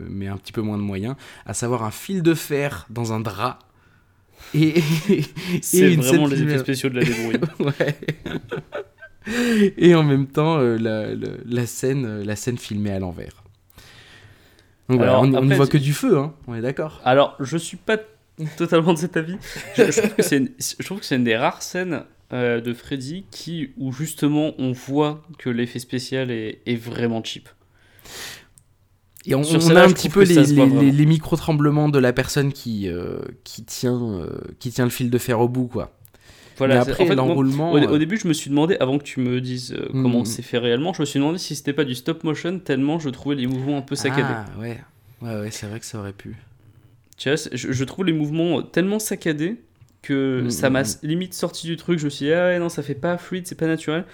mais 0.08 0.26
un 0.26 0.36
petit 0.36 0.52
peu 0.52 0.62
moins 0.62 0.78
de 0.78 0.82
moyens, 0.82 1.14
à 1.44 1.54
savoir 1.54 1.84
un 1.84 1.92
fil 1.92 2.22
de 2.22 2.34
fer 2.34 2.86
dans 2.90 3.12
un 3.12 3.20
drap 3.20 3.60
et, 4.54 4.82
c'est 5.62 5.96
vraiment 5.96 6.26
les 6.26 6.42
effets 6.42 6.58
spéciaux 6.58 6.88
de 6.88 7.00
la 7.00 7.04
débrouille. 7.04 7.38
et 9.76 9.94
en 9.94 10.02
même 10.02 10.26
temps 10.26 10.58
la, 10.58 11.08
la, 11.44 11.66
scène, 11.66 12.22
la 12.22 12.36
scène 12.36 12.58
filmée 12.58 12.92
à 12.92 12.98
l'envers 12.98 13.42
on 14.88 15.26
ne 15.26 15.54
voit 15.54 15.66
que 15.66 15.78
du 15.78 15.92
feu, 15.92 16.18
hein. 16.18 16.34
on 16.46 16.54
est 16.54 16.60
d'accord. 16.60 17.00
Alors, 17.04 17.36
je 17.40 17.56
suis 17.56 17.76
pas 17.76 17.98
totalement 18.56 18.92
de 18.92 18.98
cet 18.98 19.16
avis. 19.16 19.36
Je, 19.76 20.00
trouve 20.00 20.14
que 21.00 21.06
c'est 21.06 21.16
une, 21.16 21.24
des 21.24 21.36
rares 21.36 21.62
scènes 21.62 22.04
euh, 22.32 22.60
de 22.60 22.72
Freddy 22.74 23.24
qui, 23.30 23.70
où 23.76 23.92
justement 23.92 24.52
on 24.58 24.72
voit 24.72 25.22
que 25.38 25.50
l'effet 25.50 25.78
spécial 25.78 26.30
est, 26.30 26.76
vraiment 26.76 27.22
cheap. 27.24 27.48
Et 29.26 29.34
on, 29.34 29.42
a 29.42 29.82
un 29.82 29.92
petit 29.92 30.08
peu 30.08 30.22
les, 30.22 31.06
micro-tremblements 31.06 31.88
de 31.88 31.98
la 31.98 32.12
personne 32.12 32.52
qui, 32.52 32.88
euh, 32.88 33.18
qui, 33.44 33.64
tient, 33.64 34.00
euh, 34.00 34.28
qui 34.60 34.70
tient 34.70 34.84
le 34.84 34.90
fil 34.90 35.10
de 35.10 35.18
fer 35.18 35.40
au 35.40 35.48
bout, 35.48 35.66
quoi. 35.66 35.96
Voilà, 36.58 36.80
après, 36.80 37.14
l'enroulement. 37.14 37.72
Au, 37.72 37.76
euh, 37.76 37.98
début, 37.98 38.16
je 38.16 38.26
me 38.26 38.32
suis 38.32 38.50
demandé, 38.50 38.76
avant 38.80 38.98
que 38.98 39.04
tu 39.04 39.20
me 39.20 39.40
dises 39.40 39.74
euh, 39.74 39.88
comment 39.90 40.20
mm. 40.20 40.26
c'est 40.26 40.42
fait 40.42 40.58
réellement, 40.58 40.92
je 40.92 41.02
me 41.02 41.06
suis 41.06 41.18
demandé 41.18 41.38
si 41.38 41.54
c'était 41.54 41.72
pas 41.72 41.84
du 41.84 41.94
stop 41.94 42.24
motion, 42.24 42.58
tellement 42.58 42.98
je 42.98 43.10
trouvais 43.10 43.34
les 43.34 43.46
mouvements 43.46 43.78
un 43.78 43.82
peu 43.82 43.94
saccadés. 43.94 44.22
Ah, 44.28 44.46
ouais, 44.58 44.80
ouais, 45.22 45.40
ouais 45.40 45.50
c'est 45.50 45.66
vrai 45.66 45.80
que 45.80 45.86
ça 45.86 45.98
aurait 45.98 46.12
pu. 46.12 46.36
Tu 47.18 47.30
vois, 47.30 47.36
je, 47.52 47.84
trouve 47.84 48.04
les 48.04 48.12
mouvements 48.12 48.62
tellement 48.62 48.98
saccadés 48.98 49.56
que 50.06 50.42
mm, 50.44 50.50
ça 50.50 50.70
m'a 50.70 50.82
mm, 50.82 50.86
limite 51.02 51.34
sorti 51.34 51.66
du 51.66 51.76
truc. 51.76 51.98
Je 51.98 52.04
me 52.04 52.10
suis 52.10 52.26
dit, 52.26 52.32
ah 52.32 52.46
ouais, 52.46 52.58
non, 52.58 52.68
ça 52.68 52.82
fait 52.82 52.94
pas 52.94 53.18
fluide, 53.18 53.46
c'est 53.46 53.54
pas 53.54 53.66
naturel. 53.66 54.04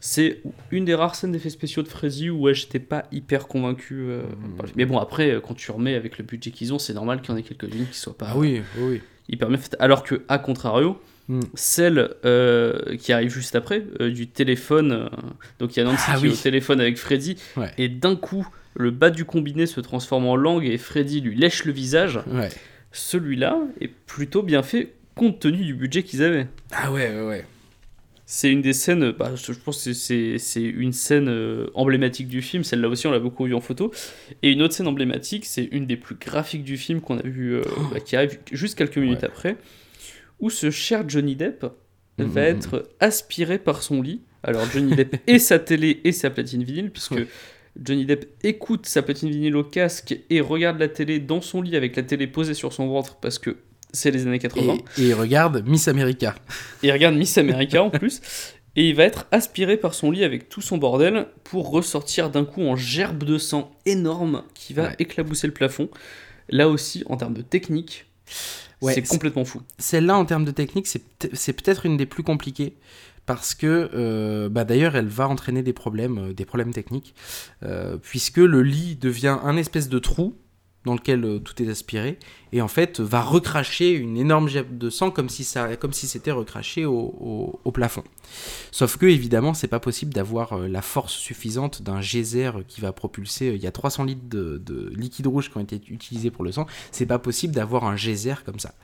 C'est 0.00 0.42
une 0.70 0.84
des 0.84 0.94
rares 0.94 1.14
scènes 1.14 1.32
d'effets 1.32 1.50
spéciaux 1.50 1.82
de 1.82 1.88
Freddy 1.88 2.28
où 2.28 2.42
ouais, 2.42 2.54
j'étais 2.54 2.78
pas 2.78 3.04
hyper 3.10 3.46
convaincu. 3.48 3.94
Euh, 4.00 4.22
mais 4.76 4.84
bon, 4.84 4.98
après, 4.98 5.40
quand 5.46 5.54
tu 5.54 5.70
remets 5.70 5.94
avec 5.94 6.18
le 6.18 6.24
budget 6.24 6.50
qu'ils 6.50 6.74
ont, 6.74 6.78
c'est 6.78 6.94
normal 6.94 7.22
qu'il 7.22 7.30
y 7.30 7.32
en 7.32 7.36
ait 7.38 7.42
quelques-unes 7.42 7.86
qui 7.90 7.98
soient 7.98 8.16
pas. 8.16 8.28
Ah 8.30 8.36
oui, 8.36 8.60
oui. 8.78 9.00
Hyper 9.28 9.48
bien 9.48 9.56
faites. 9.56 9.76
Alors 9.78 10.02
que, 10.02 10.22
à 10.28 10.38
contrario. 10.38 11.00
Celle 11.54 12.10
euh, 12.24 12.96
qui 12.98 13.12
arrive 13.12 13.30
juste 13.30 13.56
après, 13.56 13.84
euh, 14.00 14.10
du 14.10 14.26
téléphone. 14.26 14.92
Euh, 14.92 15.08
donc 15.58 15.74
il 15.74 15.80
y 15.80 15.82
a 15.82 15.84
Nancy 15.84 16.04
ah 16.08 16.16
qui 16.18 16.26
est 16.26 16.30
au 16.30 16.36
téléphone 16.36 16.80
avec 16.80 16.98
Freddy. 16.98 17.36
Et 17.78 17.88
d'un 17.88 18.16
coup, 18.16 18.46
le 18.74 18.90
bas 18.90 19.10
du 19.10 19.24
combiné 19.24 19.66
se 19.66 19.80
transforme 19.80 20.26
en 20.26 20.36
langue 20.36 20.66
et 20.66 20.76
Freddy 20.76 21.20
lui 21.20 21.36
lèche 21.36 21.64
le 21.64 21.72
visage. 21.72 22.20
Celui-là 22.92 23.58
est 23.80 23.88
plutôt 23.88 24.42
bien 24.42 24.62
fait 24.62 24.92
compte 25.14 25.40
tenu 25.40 25.64
du 25.64 25.74
budget 25.74 26.02
qu'ils 26.02 26.22
avaient. 26.22 26.46
Ah 26.72 26.92
ouais, 26.92 27.14
ouais, 27.14 27.26
ouais. 27.26 27.44
C'est 28.26 28.50
une 28.50 28.62
des 28.62 28.72
scènes, 28.72 29.10
bah, 29.10 29.32
je 29.36 29.52
pense 29.52 29.84
que 29.84 29.92
c'est 29.92 30.62
une 30.62 30.94
scène 30.94 31.66
emblématique 31.74 32.26
du 32.26 32.40
film, 32.40 32.64
celle-là 32.64 32.88
aussi 32.88 33.06
on 33.06 33.10
l'a 33.10 33.18
beaucoup 33.18 33.44
vu 33.44 33.54
en 33.54 33.60
photo. 33.60 33.92
Et 34.42 34.50
une 34.50 34.62
autre 34.62 34.72
scène 34.72 34.86
emblématique, 34.86 35.44
c'est 35.44 35.64
une 35.64 35.84
des 35.86 35.96
plus 35.96 36.14
graphiques 36.14 36.64
du 36.64 36.78
film 36.78 37.02
qu'on 37.02 37.18
a 37.18 37.22
vu, 37.22 37.60
bah, 37.92 38.00
qui 38.00 38.16
arrive 38.16 38.38
juste 38.50 38.78
quelques 38.78 38.96
minutes 38.96 39.24
après 39.24 39.58
où 40.40 40.50
ce 40.50 40.70
cher 40.70 41.08
Johnny 41.08 41.36
Depp 41.36 41.66
va 42.18 42.40
mhm. 42.42 42.56
être 42.56 42.88
aspiré 43.00 43.58
par 43.58 43.82
son 43.82 44.02
lit. 44.02 44.22
Alors 44.42 44.66
Johnny 44.70 44.94
Depp 44.94 45.16
et 45.26 45.38
sa 45.38 45.58
télé 45.58 46.00
et 46.04 46.12
sa 46.12 46.30
platine 46.30 46.62
vinyle, 46.62 46.90
puisque 46.90 47.26
Johnny 47.82 48.04
Depp 48.04 48.26
écoute 48.42 48.86
sa 48.86 49.02
platine 49.02 49.30
vinyle 49.30 49.56
au 49.56 49.64
casque 49.64 50.18
et 50.28 50.40
regarde 50.40 50.78
la 50.78 50.88
télé 50.88 51.18
dans 51.18 51.40
son 51.40 51.62
lit 51.62 51.76
avec 51.76 51.96
la 51.96 52.02
télé 52.02 52.26
posée 52.26 52.54
sur 52.54 52.72
son 52.72 52.88
ventre 52.88 53.16
parce 53.16 53.38
que 53.38 53.56
c'est 53.94 54.10
les 54.10 54.26
années 54.26 54.38
80. 54.38 54.74
Et, 54.98 55.02
il 55.02 55.14
regarde 55.14 55.66
Miss 55.66 55.88
America. 55.88 56.34
Et 56.82 56.88
il 56.88 56.92
regarde 56.92 57.14
Miss 57.14 57.38
America 57.38 57.82
en 57.82 57.90
plus. 57.90 58.20
Et 58.76 58.88
il 58.88 58.96
va 58.96 59.04
être 59.04 59.26
aspiré 59.30 59.76
par 59.76 59.94
son 59.94 60.10
lit 60.10 60.24
avec 60.24 60.48
tout 60.48 60.60
son 60.60 60.78
bordel 60.78 61.28
pour 61.44 61.70
ressortir 61.70 62.30
d'un 62.30 62.44
coup 62.44 62.62
en 62.62 62.74
gerbe 62.74 63.22
de 63.22 63.38
sang 63.38 63.70
énorme 63.86 64.42
qui 64.52 64.74
va 64.74 64.90
éclabousser 64.98 65.46
le 65.46 65.52
plafond. 65.52 65.88
Là 66.48 66.68
aussi, 66.68 67.04
en 67.06 67.16
termes 67.16 67.34
de 67.34 67.42
technique, 67.42 68.06
c'est 68.82 69.06
complètement 69.06 69.44
fou. 69.44 69.62
Celle-là, 69.78 70.16
en 70.16 70.24
termes 70.24 70.44
de 70.44 70.50
technique, 70.50 70.88
c'est 70.88 71.52
peut-être 71.52 71.86
une 71.86 71.96
des 71.96 72.06
plus 72.06 72.24
compliquées. 72.24 72.76
Parce 73.26 73.54
que, 73.54 73.90
euh, 73.94 74.50
bah 74.50 74.64
d'ailleurs, 74.64 74.96
elle 74.96 75.06
va 75.06 75.28
entraîner 75.28 75.62
des 75.62 75.72
problèmes, 75.72 76.18
euh, 76.18 76.32
des 76.34 76.44
problèmes 76.44 76.74
techniques, 76.74 77.14
euh, 77.62 77.96
puisque 77.96 78.36
le 78.36 78.62
lit 78.62 78.96
devient 78.96 79.38
un 79.42 79.56
espèce 79.56 79.88
de 79.88 79.98
trou 79.98 80.36
dans 80.84 80.94
lequel 80.94 81.24
euh, 81.24 81.38
tout 81.38 81.62
est 81.62 81.68
aspiré, 81.68 82.18
et 82.52 82.60
en 82.60 82.68
fait 82.68 83.00
va 83.00 83.22
recracher 83.22 83.90
une 83.92 84.16
énorme 84.16 84.48
gemme 84.48 84.78
de 84.78 84.90
sang 84.90 85.10
comme 85.10 85.28
si 85.28 85.44
ça, 85.44 85.76
comme 85.76 85.92
si 85.92 86.06
c'était 86.06 86.30
recraché 86.30 86.84
au, 86.84 87.60
plafond. 87.72 88.04
Sauf 88.70 88.96
que 88.96 89.06
évidemment 89.06 89.54
c'est 89.54 89.68
pas 89.68 89.80
possible 89.80 90.12
d'avoir 90.12 90.52
euh, 90.52 90.68
la 90.68 90.82
force 90.82 91.14
suffisante 91.14 91.82
d'un 91.82 92.00
geyser 92.00 92.50
qui 92.68 92.80
va 92.80 92.92
propulser. 92.92 93.50
Euh, 93.50 93.56
il 93.56 93.62
y 93.62 93.66
a 93.66 93.72
300 93.72 94.04
litres 94.04 94.28
de, 94.28 94.92
liquide 94.94 95.26
rouge 95.26 95.50
qui 95.50 95.56
ont 95.56 95.60
été 95.60 95.80
utilisés 95.88 96.30
pour 96.30 96.44
le 96.44 96.52
sang. 96.52 96.66
C'est 96.92 97.06
pas 97.06 97.18
possible 97.18 97.54
d'avoir 97.54 97.84
un 97.84 97.96
geyser 97.96 98.34
comme 98.44 98.58
ça. 98.58 98.74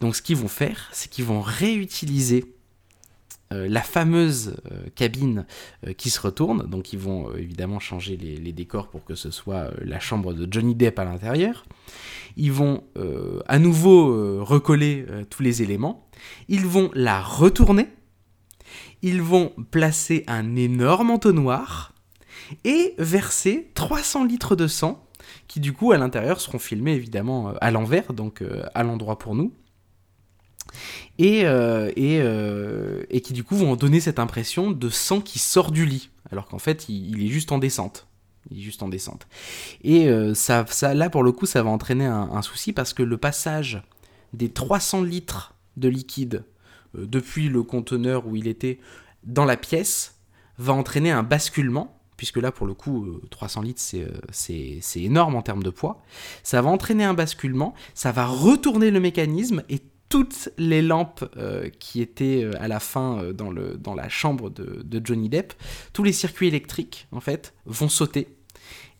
Donc 0.00 0.16
ce 0.16 0.22
qu'ils 0.22 0.36
vont 0.36 0.48
faire, 0.48 0.88
c'est 0.92 1.10
qu'ils 1.10 1.24
vont 1.24 1.40
réutiliser 1.40 2.55
euh, 3.52 3.68
la 3.68 3.82
fameuse 3.82 4.56
euh, 4.72 4.86
cabine 4.96 5.46
euh, 5.86 5.92
qui 5.92 6.10
se 6.10 6.20
retourne, 6.20 6.68
donc 6.68 6.92
ils 6.92 6.98
vont 6.98 7.32
évidemment 7.36 7.78
changer 7.78 8.16
les, 8.16 8.52
décors 8.52 8.88
pour 8.88 9.04
que 9.04 9.14
ce 9.14 9.30
soit 9.30 9.70
la 9.84 10.00
chambre 10.00 10.32
de 10.32 10.48
Johnny 10.50 10.74
Depp 10.74 10.98
à 10.98 11.04
l'intérieur. 11.04 11.64
Ils 12.36 12.52
vont 12.52 12.84
à 13.46 13.58
nouveau 13.58 14.42
recoller 14.44 15.06
tous 15.30 15.42
les 15.42 15.62
éléments. 15.62 16.08
Ils 16.48 16.64
vont 16.66 16.90
la 16.94 17.20
retourner. 17.20 17.88
Ils 19.02 19.20
vont 19.20 19.52
placer 19.70 20.24
un 20.26 20.56
énorme 20.56 21.10
entonnoir 21.10 21.92
et 22.64 22.94
verser 22.98 23.70
300 23.74 24.24
litres 24.24 24.56
de 24.56 24.66
sang 24.66 25.06
qui 25.48 25.60
du 25.60 25.72
coup 25.72 25.92
à 25.92 25.98
l'intérieur 25.98 26.40
seront 26.40 26.58
filmés 26.58 26.94
évidemment 26.94 27.52
à 27.60 27.70
l'envers, 27.70 28.12
donc 28.12 28.42
à 28.74 28.82
l'endroit 28.82 29.18
pour 29.18 29.34
nous 29.34 29.52
et, 31.18 31.44
euh, 31.44 31.90
euh, 31.98 33.04
et, 33.10 33.20
qui 33.20 33.32
du 33.32 33.44
coup 33.44 33.56
vont 33.56 33.76
donner 33.76 34.00
cette 34.00 34.18
impression 34.18 34.70
de 34.70 34.88
sang 34.88 35.20
qui 35.20 35.38
sort 35.38 35.70
du 35.70 35.86
lit, 35.86 36.10
alors 36.30 36.46
qu'en 36.46 36.58
fait 36.58 36.88
il, 36.88 37.24
est 37.24 37.28
juste 37.28 37.52
en 37.52 37.58
descente. 37.58 38.06
Juste 38.54 38.82
en 38.84 38.88
descente. 38.88 39.26
Et 39.82 40.08
euh, 40.08 40.32
ça, 40.34 40.64
ça, 40.68 40.94
là 40.94 41.10
pour 41.10 41.24
le 41.24 41.32
coup 41.32 41.46
ça 41.46 41.62
va 41.62 41.70
entraîner 41.70 42.06
un, 42.06 42.42
souci 42.42 42.72
parce 42.72 42.92
que 42.92 43.02
le 43.02 43.16
passage 43.16 43.82
des 44.32 44.50
300 44.50 45.02
litres 45.02 45.54
de 45.76 45.88
liquide 45.88 46.44
depuis 46.94 47.48
le 47.48 47.62
conteneur 47.64 48.26
où 48.26 48.36
il 48.36 48.46
était 48.46 48.78
dans 49.24 49.44
la 49.44 49.56
pièce 49.56 50.20
va 50.58 50.74
entraîner 50.74 51.10
un 51.10 51.24
basculement 51.24 51.98
puisque 52.16 52.36
là 52.36 52.52
pour 52.52 52.68
le 52.68 52.74
coup 52.74 53.20
300 53.30 53.62
litres 53.62 53.82
c'est 54.30 55.02
énorme 55.02 55.34
en 55.34 55.42
termes 55.42 55.64
de 55.64 55.70
poids. 55.70 56.02
Ça 56.44 56.62
va 56.62 56.70
entraîner 56.70 57.02
un 57.02 57.14
basculement, 57.14 57.74
ça 57.94 58.12
va 58.12 58.26
retourner 58.26 58.92
le 58.92 59.00
mécanisme 59.00 59.64
et 59.68 59.80
toutes 60.08 60.50
les 60.58 60.82
lampes 60.82 61.24
qui 61.78 62.00
étaient 62.00 62.48
à 62.58 62.68
la 62.68 62.80
fin 62.80 63.32
dans, 63.32 63.50
le, 63.50 63.76
dans 63.76 63.94
la 63.94 64.08
chambre 64.08 64.50
de, 64.50 65.00
Johnny 65.02 65.28
Depp, 65.28 65.52
tous 65.92 66.04
les 66.04 66.12
circuits 66.12 66.48
électriques 66.48 67.08
en 67.12 67.20
fait 67.20 67.54
vont 67.64 67.88
sauter. 67.88 68.28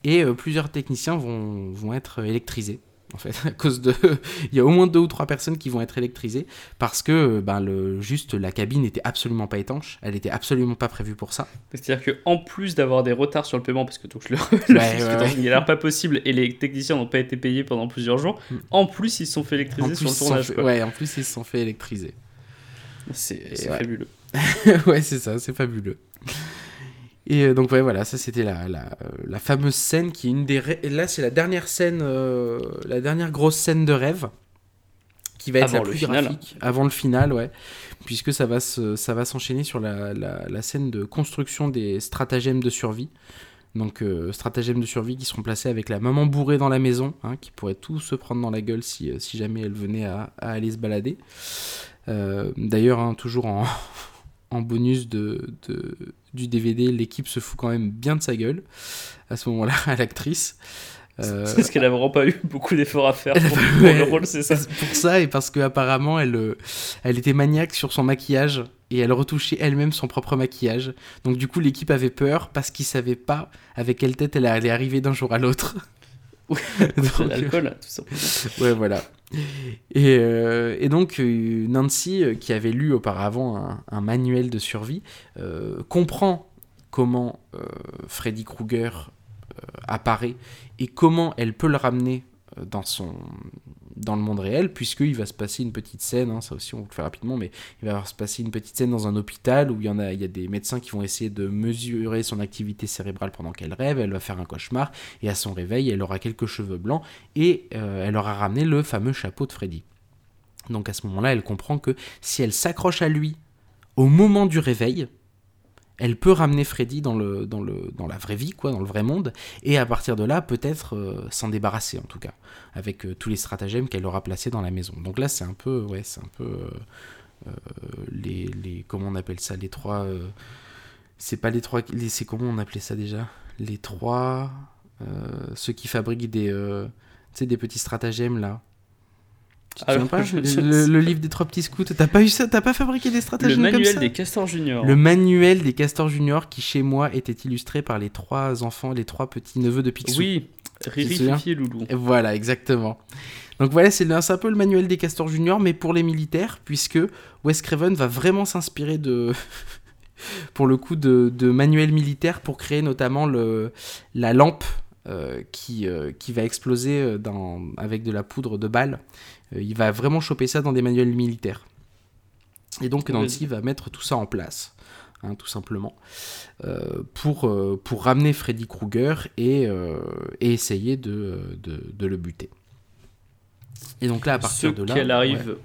Et 0.05 0.25
plusieurs 0.25 0.71
techniciens 0.71 1.17
vont 1.17 1.93
être 1.93 2.25
électrisés 2.25 2.81
en 3.15 3.19
fait, 3.19 3.35
à 3.47 3.51
cause 3.51 3.81
de, 3.81 3.95
il 4.53 4.57
y 4.57 4.61
a 4.61 4.65
au 4.65 4.69
moins 4.69 4.87
deux 4.87 4.99
ou 4.99 5.07
trois 5.07 5.27
personnes 5.27 5.59
qui 5.59 5.69
vont 5.69 5.81
être 5.81 5.99
électrisées 5.99 6.47
parce 6.79 7.03
que, 7.03 7.41
ben, 7.41 7.61
le, 7.61 8.01
juste 8.01 8.35
la 8.35 8.53
cabine 8.53 8.83
n'était 8.83 9.01
absolument 9.05 9.47
pas 9.47 9.59
étanche, 9.59 9.99
elle 10.03 10.17
était 10.17 10.31
absolument 10.31 10.75
pas 10.75 10.89
prévue 10.89 11.15
pour 11.15 11.33
ça. 11.33 11.49
C'est-à-dire 11.73 12.05
que 12.05 12.19
en 12.25 12.39
plus 12.39 12.75
d'avoir 12.75 13.03
des 13.03 13.13
retards 13.13 13.47
sur 13.47 13.57
le 13.57 13.63
paiement 13.63 13.85
parce 13.85 13.99
que 13.99 14.07
donc 14.07 14.29
le, 14.31 14.37
le 14.69 15.39
il 15.39 15.49
a 15.49 15.51
l'air 15.51 15.65
pas 15.65 15.77
possible 15.77 16.21
et 16.25 16.33
les 16.33 16.57
techniciens 16.57 16.97
n'ont 16.97 17.07
pas 17.07 17.19
été 17.19 17.37
payés 17.37 17.65
pendant 17.65 17.89
plusieurs 17.89 18.19
jours, 18.19 18.41
mm. 18.51 18.57
en 18.71 18.87
plus 18.87 19.21
ils 19.21 19.27
se 19.27 19.33
sont 19.33 19.45
fait 19.45 19.57
électriser 19.57 19.95
sur 19.95 20.09
le 20.09 20.15
tournage. 20.15 20.51
Ouais, 20.59 20.83
en 20.83 20.91
plus 20.91 21.17
ils 21.17 21.25
se 21.25 21.33
sont 21.33 21.45
fait 21.45 21.61
électriser. 21.61 22.15
C'est 23.13 23.69
fabuleux. 23.69 24.09
ouais, 24.87 25.03
c'est 25.03 25.19
ça, 25.19 25.39
c'est 25.39 25.55
fabuleux. 25.55 25.99
Et 27.27 27.43
euh, 27.43 27.55
donc 27.55 27.73
ouais, 27.73 27.81
voilà, 27.81 28.05
ça 28.05 28.19
c'était 28.19 28.45
la, 28.45 28.69
la, 28.69 28.85
euh, 28.85 29.09
la, 29.27 29.39
fameuse 29.39 29.75
scène 29.75 30.13
qui 30.13 30.29
est 30.29 30.31
une 30.31 30.47
des... 30.47 30.61
Là 30.85 31.09
c'est 31.09 31.23
la 31.23 31.31
dernière 31.31 31.67
scène, 31.67 32.01
euh, 32.03 32.61
la 32.85 33.01
dernière 33.01 33.33
grosse 33.33 33.57
scène 33.57 33.85
de 33.85 33.93
rêve, 33.93 34.29
qui 35.39 35.51
va 35.51 35.61
être 35.61 35.73
la 35.73 35.81
plus 35.81 36.01
graphique, 36.01 36.57
avant 36.61 36.85
le 36.85 36.91
final, 36.91 37.33
ouais, 37.33 37.51
puisque 38.05 38.33
ça 38.33 38.47
va, 38.47 38.61
se, 38.61 38.95
ça 38.95 39.15
va 39.15 39.25
s'enchaîner 39.25 39.65
sur 39.65 39.81
la, 39.81 40.15
la, 40.15 40.63
scène 40.63 40.91
de 40.91 41.05
construction 41.05 41.69
des 41.69 42.01
stratagèmes 42.01 42.63
de 42.63 42.71
survie. 42.71 43.09
Donc 43.75 44.03
stratagèmes 44.33 44.81
de 44.81 44.87
survie 44.87 45.17
qui 45.17 45.27
seront 45.27 45.43
placés 45.43 45.69
avec 45.69 45.91
la 45.91 46.01
maman 46.01 46.25
bourrée 46.25 46.57
dans 46.57 46.71
la 46.71 46.79
maison, 46.79 47.13
hein, 47.23 47.37
qui 47.37 47.51
pourrait 47.51 47.75
tout 47.75 48.01
se 48.01 48.15
prendre 48.15 48.41
dans 48.41 48.51
la 48.51 48.63
gueule 48.63 48.83
si, 48.83 49.13
si 49.19 49.37
jamais 49.37 49.61
elle 49.63 49.75
venait 49.75 50.07
à, 50.07 50.33
à 50.39 50.53
aller 50.53 50.71
se 50.71 50.79
balader. 50.79 51.19
D'ailleurs, 52.07 53.01
hein, 53.01 53.15
toujours 53.15 53.47
en, 53.47 53.65
en 54.51 54.63
bonus 54.63 55.09
de, 55.09 55.51
de, 55.69 55.97
du 56.37 56.49
DVD, 56.49 56.93
l'équipe 56.93 57.27
se 57.27 57.41
fout 57.41 57.59
quand 57.59 57.69
même 57.69 57.91
bien 57.91 58.17
de 58.17 58.23
sa 58.23 58.37
gueule 58.37 58.63
à 59.31 59.37
ce 59.37 59.49
moment-là 59.49 59.75
à 59.87 59.97
l'actrice. 59.97 60.57
Euh, 61.19 61.47
parce 61.57 61.71
qu'elle 61.71 61.85
a 61.85 61.89
vraiment 61.89 62.11
pas 62.11 62.27
eu 62.27 62.39
beaucoup 62.45 62.77
d'efforts 62.77 63.09
à 63.09 63.15
faire 63.15 63.35
pour, 63.79 63.87
le 63.87 64.03
rôle, 64.03 64.27
c'est 64.27 64.43
ça. 64.43 64.57
Pour 64.57 64.95
ça 64.95 65.19
et 65.19 65.27
parce 65.27 65.49
qu'apparemment 65.49 66.21
elle, 66.21 66.37
euh, 66.37 66.59
elle 67.05 67.17
était 67.17 67.33
maniaque 67.33 67.75
sur 67.75 67.91
son 67.91 68.03
maquillage 68.03 68.65
et 68.91 68.99
elle 68.99 69.13
retouchait 69.13 69.57
elle-même 69.59 69.93
son 69.93 70.09
propre 70.09 70.37
maquillage. 70.37 70.93
Donc 71.25 71.39
du 71.39 71.49
coup 71.49 71.61
l'équipe 71.61 71.91
avait 71.91 72.11
peur 72.11 72.51
parce 72.51 72.71
qu'ils 72.71 72.85
savaient 72.85 73.17
pas 73.17 73.51
avec 73.77 73.99
quelle 73.99 74.15
tête 74.15 74.37
elle 74.37 74.45
allait 74.45 74.69
arriver 74.69 75.01
d'un 75.01 75.15
jour 75.15 75.33
à 75.33 75.39
l'autre. 75.39 75.77
l'alcool, 77.29 77.77
tout 77.81 77.89
simplement. 77.89 78.19
Ouais, 78.61 78.73
voilà. 78.73 79.03
Et, 79.91 80.19
euh, 80.19 80.77
et 80.79 80.89
donc, 80.89 81.19
euh, 81.19 81.67
Nancy, 81.69 82.23
euh, 82.23 82.35
qui 82.35 82.53
avait 82.53 82.71
lu 82.71 82.93
auparavant 82.93 83.81
un, 83.91 84.01
manuel 84.01 84.51
de 84.51 84.59
survie, 84.59 85.03
comprend 85.89 86.51
comment 86.91 87.41
Freddy 88.07 88.45
Krueger 88.45 89.11
apparaît 89.89 90.37
et 90.79 90.87
comment 90.87 91.35
elle 91.37 91.55
peut 91.55 91.67
le 91.67 91.77
ramener 91.77 92.25
dans 92.65 92.83
son, 92.83 93.15
dans 93.97 94.17
le 94.17 94.23
monde 94.23 94.41
réel, 94.41 94.73
puisqu'il 94.73 95.15
va 95.15 95.27
se 95.27 95.33
passer 95.33 95.63
une 95.63 95.73
petite 95.73 96.03
scène, 96.03 96.31
hein, 96.31 96.41
ça 96.41 96.55
aussi 96.55 96.75
on 96.75 96.79
vous 96.79 96.87
le 96.89 96.95
fait 96.95 97.03
rapidement, 97.03 97.37
mais 97.37 97.51
il 97.83 97.89
va 97.89 98.05
se 98.05 98.15
passer 98.15 98.43
une 98.43 98.51
petite 98.51 98.77
scène 98.77 98.91
dans 98.91 99.07
un 99.07 99.17
hôpital 99.17 99.71
où 99.71 99.81
il 99.81 99.87
y, 99.87 99.89
en 99.89 99.99
a, 99.99 100.13
il 100.13 100.21
y 100.21 100.25
a 100.25 100.29
des 100.29 100.49
médecins 100.49 100.81
qui 100.81 100.91
vont 100.91 101.03
essayer 101.03 101.31
de 101.31 101.49
mesurer 101.49 102.23
son 102.23 102.41
activité 102.41 102.87
cérébrale 102.87 103.33
pendant 103.33 103.53
qu'elle 103.53 103.75
rêve, 103.75 103.99
elle 103.99 104.13
va 104.13 104.21
faire 104.21 104.39
un 104.39 104.45
cauchemar, 104.45 104.93
et 105.23 105.29
à 105.29 105.35
son 105.35 105.53
réveil, 105.53 105.91
elle 105.91 106.03
aura 106.03 106.19
quelques 106.19 106.47
cheveux 106.47 106.79
blancs, 106.79 107.03
et 107.35 107.69
euh, 107.75 108.07
elle 108.07 108.17
aura 108.17 108.35
ramené 108.35 108.65
le 108.65 108.83
fameux 108.83 109.13
chapeau 109.13 109.47
de 109.47 109.53
Freddy. 109.53 109.83
Donc 110.71 110.89
à 110.89 110.93
ce 110.93 111.07
moment-là, 111.07 111.33
elle 111.33 111.43
comprend 111.43 111.79
que 111.79 111.95
si 112.21 112.43
elle 112.43 112.53
s'accroche 112.53 113.03
à 113.03 113.09
lui 113.09 113.37
au 113.97 114.07
moment 114.07 114.47
du 114.47 114.59
réveil, 114.59 115.09
elle 115.99 116.17
peut 116.17 116.33
ramener 116.33 116.65
Freddy 116.65 117.01
dans, 117.01 117.17
la 117.17 118.19
vraie 118.19 118.37
vie, 118.37 118.51
quoi, 118.51 118.71
dans 118.71 118.81
le 118.81 118.87
vrai 118.87 119.03
monde, 119.03 119.33
et 119.63 119.79
à 119.79 119.87
partir 119.87 120.17
de 120.17 120.25
là, 120.25 120.43
peut-être 120.43 120.95
euh, 120.97 121.27
s'en 121.31 121.49
débarrasser 121.49 121.99
en 121.99 122.03
tout 122.03 122.19
cas, 122.19 122.35
avec 122.75 123.07
euh, 123.07 123.15
tous 123.15 123.29
les 123.29 123.37
stratagèmes 123.37 123.89
qu'elle 123.89 124.05
aura 124.05 124.23
placés 124.23 124.51
dans 124.51 124.61
la 124.61 124.71
maison. 124.71 124.95
Donc 125.01 125.19
là, 125.19 125.29
c'est 125.29 125.45
un 125.45 125.55
peu, 125.55 125.83
ouais, 125.83 126.03
c'est 126.03 126.21
un 126.21 126.29
peu 126.37 126.69
euh, 127.47 127.51
les, 128.11 128.47
les, 128.47 128.85
comment 128.87 129.09
on 129.09 129.15
appelle 129.15 129.41
ça, 129.41 129.57
les 129.57 129.69
trois, 129.69 130.07
c'est 131.19 131.39
pas 131.39 131.51
les 131.51 131.61
trois, 131.61 131.81
c'est 132.09 132.25
comment 132.25 132.51
on 132.51 132.59
appelait 132.59 132.81
ça 132.81 132.95
déjà, 132.95 133.29
les 133.59 133.79
trois, 133.79 134.51
ceux 135.55 135.73
qui 135.73 135.89
fabriquent 135.89 136.31
des, 136.31 136.53
des 137.41 137.57
petits 137.57 137.79
stratagèmes 137.79 138.39
là. 138.39 138.63
Alors, 139.87 140.09
pas 140.09 140.23
le, 140.23 141.01
livre 141.01 141.21
des 141.21 141.29
trois 141.29 141.47
petits 141.47 141.63
scouts, 141.63 141.85
t'as 141.85 142.07
pas 142.07 142.23
eu 142.23 142.29
ça 142.29 142.49
T'as 142.49 142.61
pas 142.61 142.73
fabriqué 142.73 143.11
des 143.11 143.21
stratagèmes 143.21 143.57
comme 143.57 143.65
ça 143.65 143.71
Le 143.71 143.79
manuel 143.79 143.99
des 143.99 144.13
castors 144.13 144.47
juniors. 144.47 144.85
Le 144.87 144.97
manuel 144.97 145.63
des 145.63 145.73
castors 145.73 146.09
juniors 146.09 146.49
qui 146.49 146.63
chez 146.63 146.83
moi 146.83 147.15
était 147.15 147.33
illustré 147.33 147.83
par 147.83 147.99
les 147.99 148.11
trois 148.11 148.63
enfants, 148.63 148.93
les 148.93 149.05
trois 149.05 149.29
petits 149.29 149.59
neveux 149.59 149.83
de 149.83 149.91
Picsou. 149.91 150.19
Oui, 150.19 150.47
Riri, 150.87 151.17
Fifi 151.17 151.51
et 151.51 151.55
Loulou. 151.55 151.85
voilà, 151.93 152.35
exactement. 152.35 152.99
Donc 153.61 153.73
voilà, 153.73 153.91
c'est 153.91 154.11
un 154.11 154.39
peu 154.39 154.51
le 154.51 154.57
manuel 154.57 154.87
des 154.87 154.97
castors 154.97 155.29
juniors, 155.29 155.61
mais 155.61 155.73
pour 155.73 155.93
les 155.93 156.03
militaires, 156.03 156.59
puisque 156.65 156.99
Wes 157.45 157.63
Craven 157.63 157.95
va 157.95 158.07
vraiment 158.07 158.45
s'inspirer 158.45 158.99
de... 158.99 159.33
pour 160.55 160.67
le 160.67 160.77
coup 160.77 160.97
de, 160.97 161.31
de 161.35 161.51
manuels 161.51 161.93
militaires 161.93 162.41
pour 162.41 162.57
créer 162.57 162.83
notamment 162.83 163.27
le, 163.27 163.73
la 164.15 164.33
lampe 164.33 164.65
euh, 165.09 165.43
qui, 165.53 165.87
euh, 165.87 166.11
qui 166.11 166.33
va 166.33 166.43
exploser 166.43 167.01
euh, 167.01 167.17
dans, 167.17 167.61
avec 167.77 168.03
de 168.03 168.11
la 168.11 168.25
poudre 168.25 168.59
de 168.59 168.67
balles. 168.67 168.99
Il 169.53 169.75
va 169.77 169.91
vraiment 169.91 170.21
choper 170.21 170.47
ça 170.47 170.63
dans 170.63 170.73
des 170.73 170.83
manuels 170.83 171.15
militaires. 171.15 171.67
Et 172.83 172.89
donc 172.89 173.09
Nancy 173.09 173.47
va 173.47 173.61
mettre 173.61 173.91
tout 173.91 174.03
ça 174.03 174.17
en 174.17 174.27
place. 174.27 174.75
Hein, 175.23 175.35
tout 175.35 175.47
simplement, 175.47 175.97
pour, 177.15 177.51
pour 177.83 178.05
ramener 178.05 178.35
Freddy 178.35 178.67
Krueger 178.67 179.29
et, 179.39 179.63
et 179.63 180.53
essayer 180.53 180.99
de, 180.99 181.59
de, 181.63 181.83
de, 181.91 182.07
le 182.07 182.19
buter. 182.19 182.51
Et 184.03 184.09
donc 184.09 184.27
là, 184.27 184.35
à 184.35 184.39
partir 184.39 184.75
de 184.75 184.83
là... 184.83 184.95
qu'elle 184.95 185.11
arrive 185.11 185.57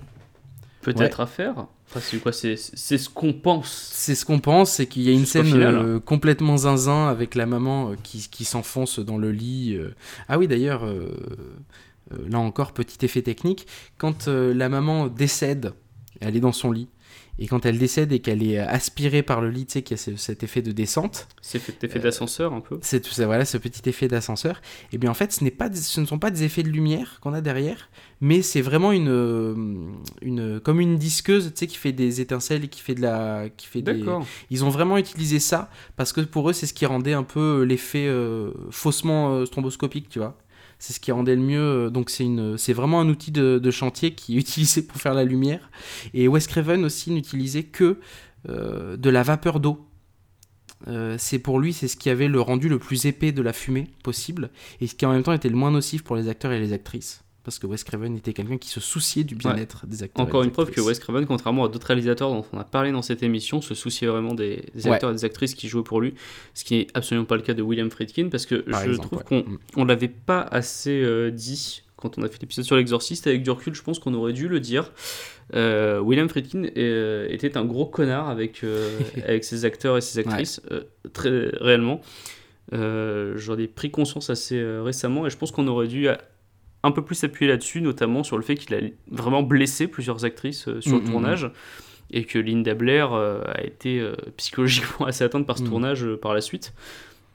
peut-être 0.81 1.19
à 1.19 1.27
faire 1.27 1.67
c'est 1.99 2.19
quoi 2.19 2.31
C'est 2.31 2.55
ce 2.55 3.09
qu'on 3.09 3.33
pense. 3.33 3.89
C'est 3.91 4.15
ce 4.15 4.25
qu'on 4.25 4.39
pense, 4.39 4.71
c'est 4.71 4.87
qu'il 4.87 5.01
y 5.01 5.09
a 5.09 5.11
une 5.11 5.25
scène 5.25 5.53
euh, 5.55 5.99
complètement 5.99 6.57
zinzin 6.57 7.07
avec 7.07 7.35
la 7.35 7.45
maman 7.45 7.91
euh, 7.91 7.95
qui, 8.01 8.27
qui 8.29 8.45
s'enfonce 8.45 8.99
dans 8.99 9.17
le 9.17 9.31
lit. 9.31 9.75
Euh. 9.75 9.93
Ah 10.29 10.37
oui, 10.37 10.47
d'ailleurs, 10.47 10.85
là 12.29 12.39
encore, 12.39 12.73
petit 12.73 13.03
effet 13.05 13.21
technique. 13.21 13.67
Quand 13.97 14.27
la 14.27 14.69
maman 14.69 15.07
décède, 15.07 15.73
elle 16.19 16.35
est 16.35 16.41
dans 16.41 16.51
son 16.51 16.71
lit. 16.71 16.89
Et 17.39 17.47
quand 17.47 17.65
elle 17.65 17.79
décède 17.79 18.11
et 18.11 18.19
qu'elle 18.19 18.43
est 18.43 18.59
aspirée 18.59 19.23
par 19.23 19.41
le 19.41 19.49
lit, 19.49 19.65
tu 19.65 19.73
sais 19.73 19.81
qu'il 19.81 19.97
y 19.97 19.99
a 19.99 20.17
cet 20.17 20.43
effet 20.43 20.61
de 20.61 20.71
descente. 20.71 21.27
Cet 21.41 21.83
effet 21.83 21.97
d'ascenseur 21.97 22.53
un 22.53 22.59
peu. 22.59 22.77
C'est 22.81 23.01
tout 23.01 23.09
ça, 23.11 23.25
voilà, 23.25 23.45
ce 23.45 23.57
petit 23.57 23.87
effet 23.89 24.07
d'ascenseur. 24.07 24.61
Et 24.91 24.99
bien 24.99 25.09
en 25.09 25.15
fait, 25.15 25.31
ce, 25.31 25.43
pas, 25.49 25.73
ce 25.73 26.01
ne 26.01 26.05
sont 26.05 26.19
pas 26.19 26.29
des 26.29 26.43
effets 26.43 26.61
de 26.61 26.69
lumière 26.69 27.19
qu'on 27.19 27.33
a 27.33 27.41
derrière, 27.41 27.89
mais 28.19 28.43
c'est 28.43 28.61
vraiment 28.61 28.91
une, 28.91 29.09
euh, 29.09 29.55
une, 30.21 30.59
comme 30.59 30.79
une 30.79 30.97
disqueuse, 30.97 31.51
tu 31.53 31.59
sais, 31.59 31.67
qui 31.67 31.77
fait 31.77 31.93
des 31.93 32.21
étincelles 32.21 32.65
et 32.65 32.67
qui 32.67 32.81
fait 32.81 32.95
de 32.95 33.01
la, 33.01 33.49
qui 33.57 33.65
fait 33.65 33.81
des. 33.81 34.03
Ils 34.51 34.63
ont 34.63 34.69
vraiment 34.69 34.97
utilisé 34.97 35.39
ça 35.39 35.71
parce 35.95 36.13
que 36.13 36.21
pour 36.21 36.49
eux, 36.49 36.53
c'est 36.53 36.67
ce 36.67 36.73
qui 36.75 36.85
rendait 36.85 37.13
un 37.13 37.23
peu 37.23 37.63
l'effet 37.63 38.05
euh, 38.07 38.51
faussement 38.69 39.33
euh, 39.33 39.45
stromboscopique, 39.45 40.09
tu 40.09 40.19
vois. 40.19 40.37
C'est 40.81 40.93
ce 40.93 40.99
qui 40.99 41.11
rendait 41.11 41.35
le 41.35 41.41
mieux. 41.41 41.91
Donc 41.91 42.09
c'est 42.09 42.73
vraiment 42.73 42.99
un 42.99 43.07
outil 43.07 43.31
de, 43.31 43.71
chantier 43.71 44.13
qui 44.13 44.35
est 44.35 44.39
utilisé 44.41 44.81
pour 44.81 44.97
faire 44.97 45.13
la 45.13 45.23
lumière. 45.23 45.69
Et 46.13 46.27
Wes 46.27 46.45
Craven 46.47 46.83
aussi 46.83 47.11
n'utilisait 47.11 47.63
que 47.63 47.99
de 48.47 49.09
la 49.09 49.21
vapeur 49.21 49.59
d'eau. 49.59 49.87
c'est 51.17 51.37
pour 51.37 51.59
lui, 51.59 51.71
c'est 51.73 51.87
ce 51.87 51.95
qui 51.95 52.09
avait 52.09 52.27
le 52.27 52.41
rendu 52.41 52.67
le 52.67 52.79
plus 52.79 53.05
épais 53.05 53.31
de 53.31 53.43
la 53.43 53.53
fumée 53.53 53.89
possible 54.03 54.49
et 54.79 54.87
ce 54.87 54.95
qui 54.95 55.05
en 55.05 55.11
même 55.11 55.21
temps 55.21 55.33
était 55.33 55.49
le 55.49 55.55
moins 55.55 55.69
nocif 55.69 56.03
pour 56.03 56.15
les 56.15 56.27
acteurs 56.27 56.51
et 56.51 56.59
les 56.59 56.73
actrices 56.73 57.23
parce 57.43 57.57
que 57.57 57.65
Wes 57.65 57.83
Craven 57.83 58.15
était 58.15 58.33
quelqu'un 58.33 58.57
qui 58.57 58.69
se 58.69 58.79
souciait 58.79 59.23
du 59.23 59.35
bien-être 59.35 59.87
des 59.87 60.03
acteurs. 60.03 60.23
Encore 60.23 60.43
une 60.43 60.51
preuve 60.51 60.69
que 60.69 60.79
Wes 60.79 60.99
Craven, 60.99 61.25
contrairement 61.25 61.65
à 61.65 61.69
d'autres 61.69 61.87
réalisateurs 61.87 62.29
dont 62.29 62.45
on 62.53 62.59
a 62.59 62.63
parlé 62.63 62.91
dans 62.91 63.01
cette 63.01 63.23
émission, 63.23 63.61
se 63.61 63.73
souciait 63.73 64.07
vraiment 64.07 64.35
des, 64.35 64.63
acteurs 64.85 65.09
et 65.09 65.13
des 65.13 65.25
actrices 65.25 65.55
qui 65.55 65.67
jouaient 65.67 65.83
pour 65.83 66.01
lui, 66.01 66.13
ce 66.53 66.63
qui 66.63 66.77
n'est 66.77 66.87
absolument 66.93 67.25
pas 67.25 67.35
le 67.35 67.41
cas 67.41 67.55
de 67.55 67.63
William 67.63 67.89
Friedkin, 67.89 68.29
parce 68.29 68.45
que 68.45 68.63
je 68.67 68.91
trouve 68.93 69.23
qu'on 69.23 69.43
ne 69.77 69.85
l'avait 69.85 70.07
pas 70.07 70.41
assez 70.41 71.01
euh, 71.01 71.31
dit 71.31 71.83
quand 71.95 72.17
on 72.17 72.23
a 72.23 72.27
fait 72.27 72.41
l'épisode 72.41 72.65
sur 72.65 72.75
l'exorciste. 72.75 73.27
Avec 73.27 73.43
du 73.43 73.49
recul, 73.49 73.73
je 73.73 73.83
pense 73.83 73.99
qu'on 73.99 74.13
aurait 74.13 74.33
dû 74.33 74.47
le 74.47 74.59
dire. 74.59 74.91
Euh, 75.55 75.99
William 75.99 76.29
Friedkin 76.29 76.65
euh, 76.77 77.27
était 77.29 77.57
un 77.57 77.65
gros 77.65 77.85
connard 77.85 78.29
avec, 78.29 78.63
avec 79.27 79.43
ses 79.43 79.65
acteurs 79.65 79.97
et 79.97 80.01
ses 80.01 80.19
actrices, 80.19 80.61
très 81.13 81.49
réellement. 81.59 82.01
J'en 82.71 83.57
ai 83.57 83.67
pris 83.67 83.89
conscience 83.89 84.29
assez 84.29 84.63
récemment 84.63 85.25
et 85.25 85.31
je 85.31 85.37
pense 85.37 85.51
qu'on 85.51 85.67
aurait 85.67 85.87
dû 85.87 86.07
un 86.83 86.91
peu 86.91 87.03
plus 87.03 87.23
appuyé 87.23 87.49
là-dessus, 87.49 87.81
notamment 87.81 88.23
sur 88.23 88.37
le 88.37 88.43
fait 88.43 88.55
qu'il 88.55 88.73
a 88.75 88.79
vraiment 89.09 89.43
blessé 89.43 89.87
plusieurs 89.87 90.25
actrices 90.25 90.67
euh, 90.67 90.81
sur 90.81 90.93
le 90.93 90.97
mm, 90.97 91.01
mm, 91.01 91.07
mm. 91.07 91.11
tournage. 91.11 91.51
Et 92.13 92.25
que 92.25 92.37
Linda 92.37 92.73
Blair 92.73 93.13
euh, 93.13 93.41
a 93.45 93.63
été 93.63 93.99
euh, 93.99 94.15
psychologiquement 94.37 95.05
assez 95.05 95.23
atteinte 95.23 95.47
par 95.47 95.57
ce 95.57 95.63
tournage 95.63 96.05
par 96.21 96.33
la 96.33 96.41
suite. 96.41 96.73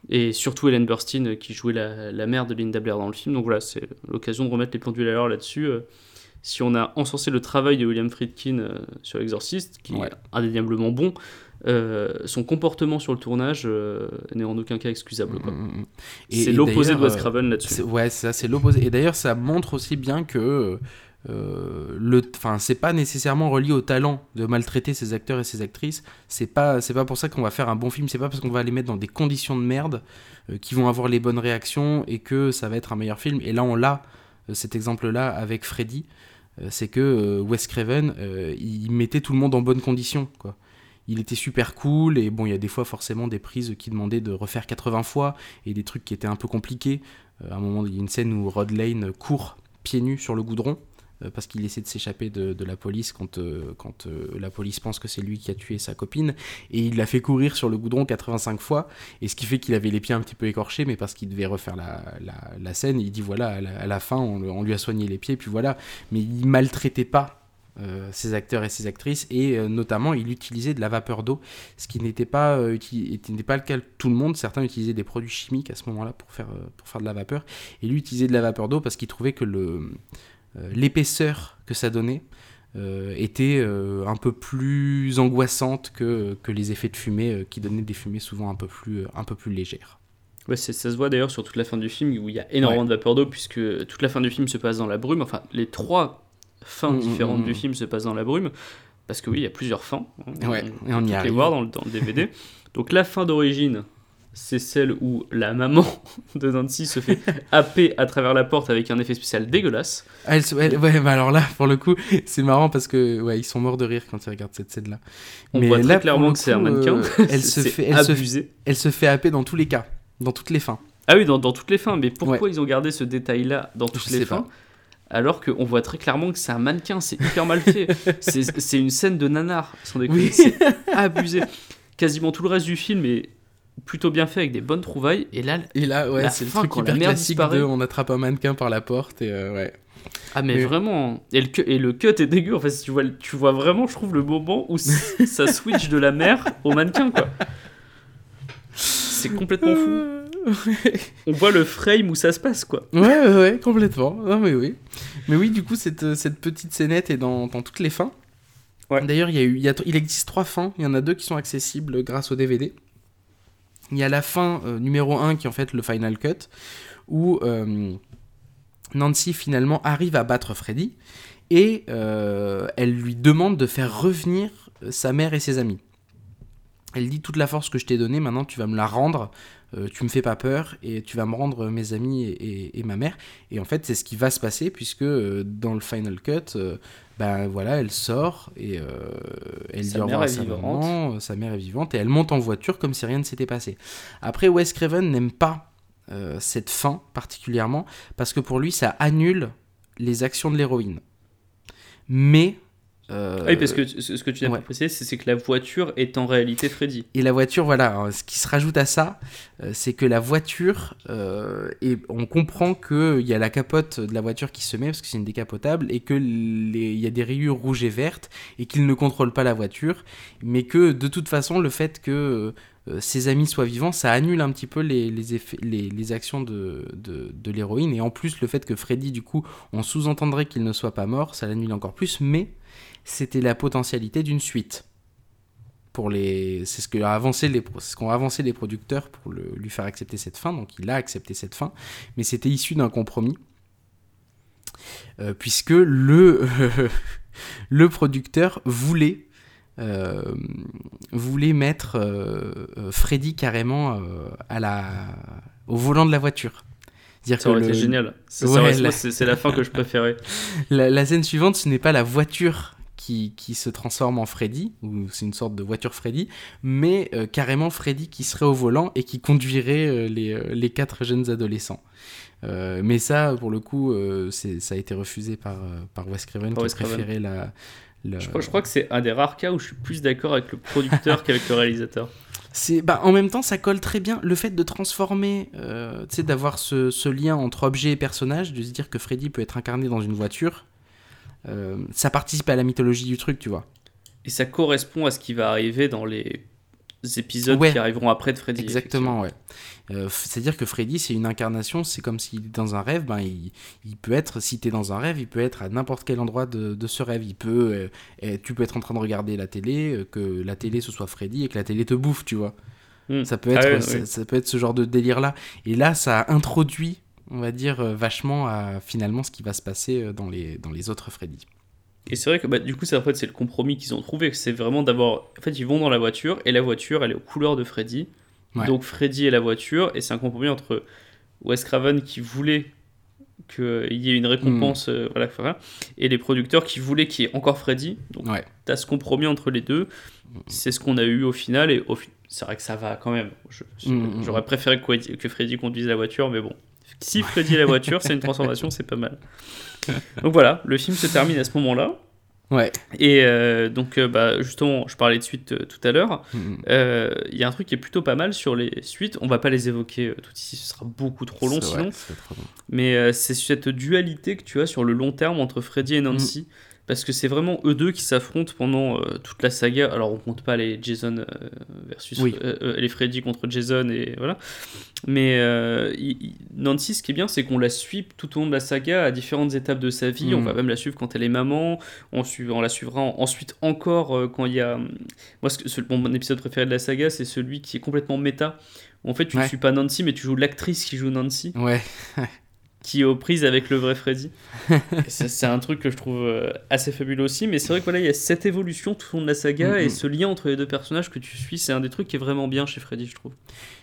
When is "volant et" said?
268.52-269.04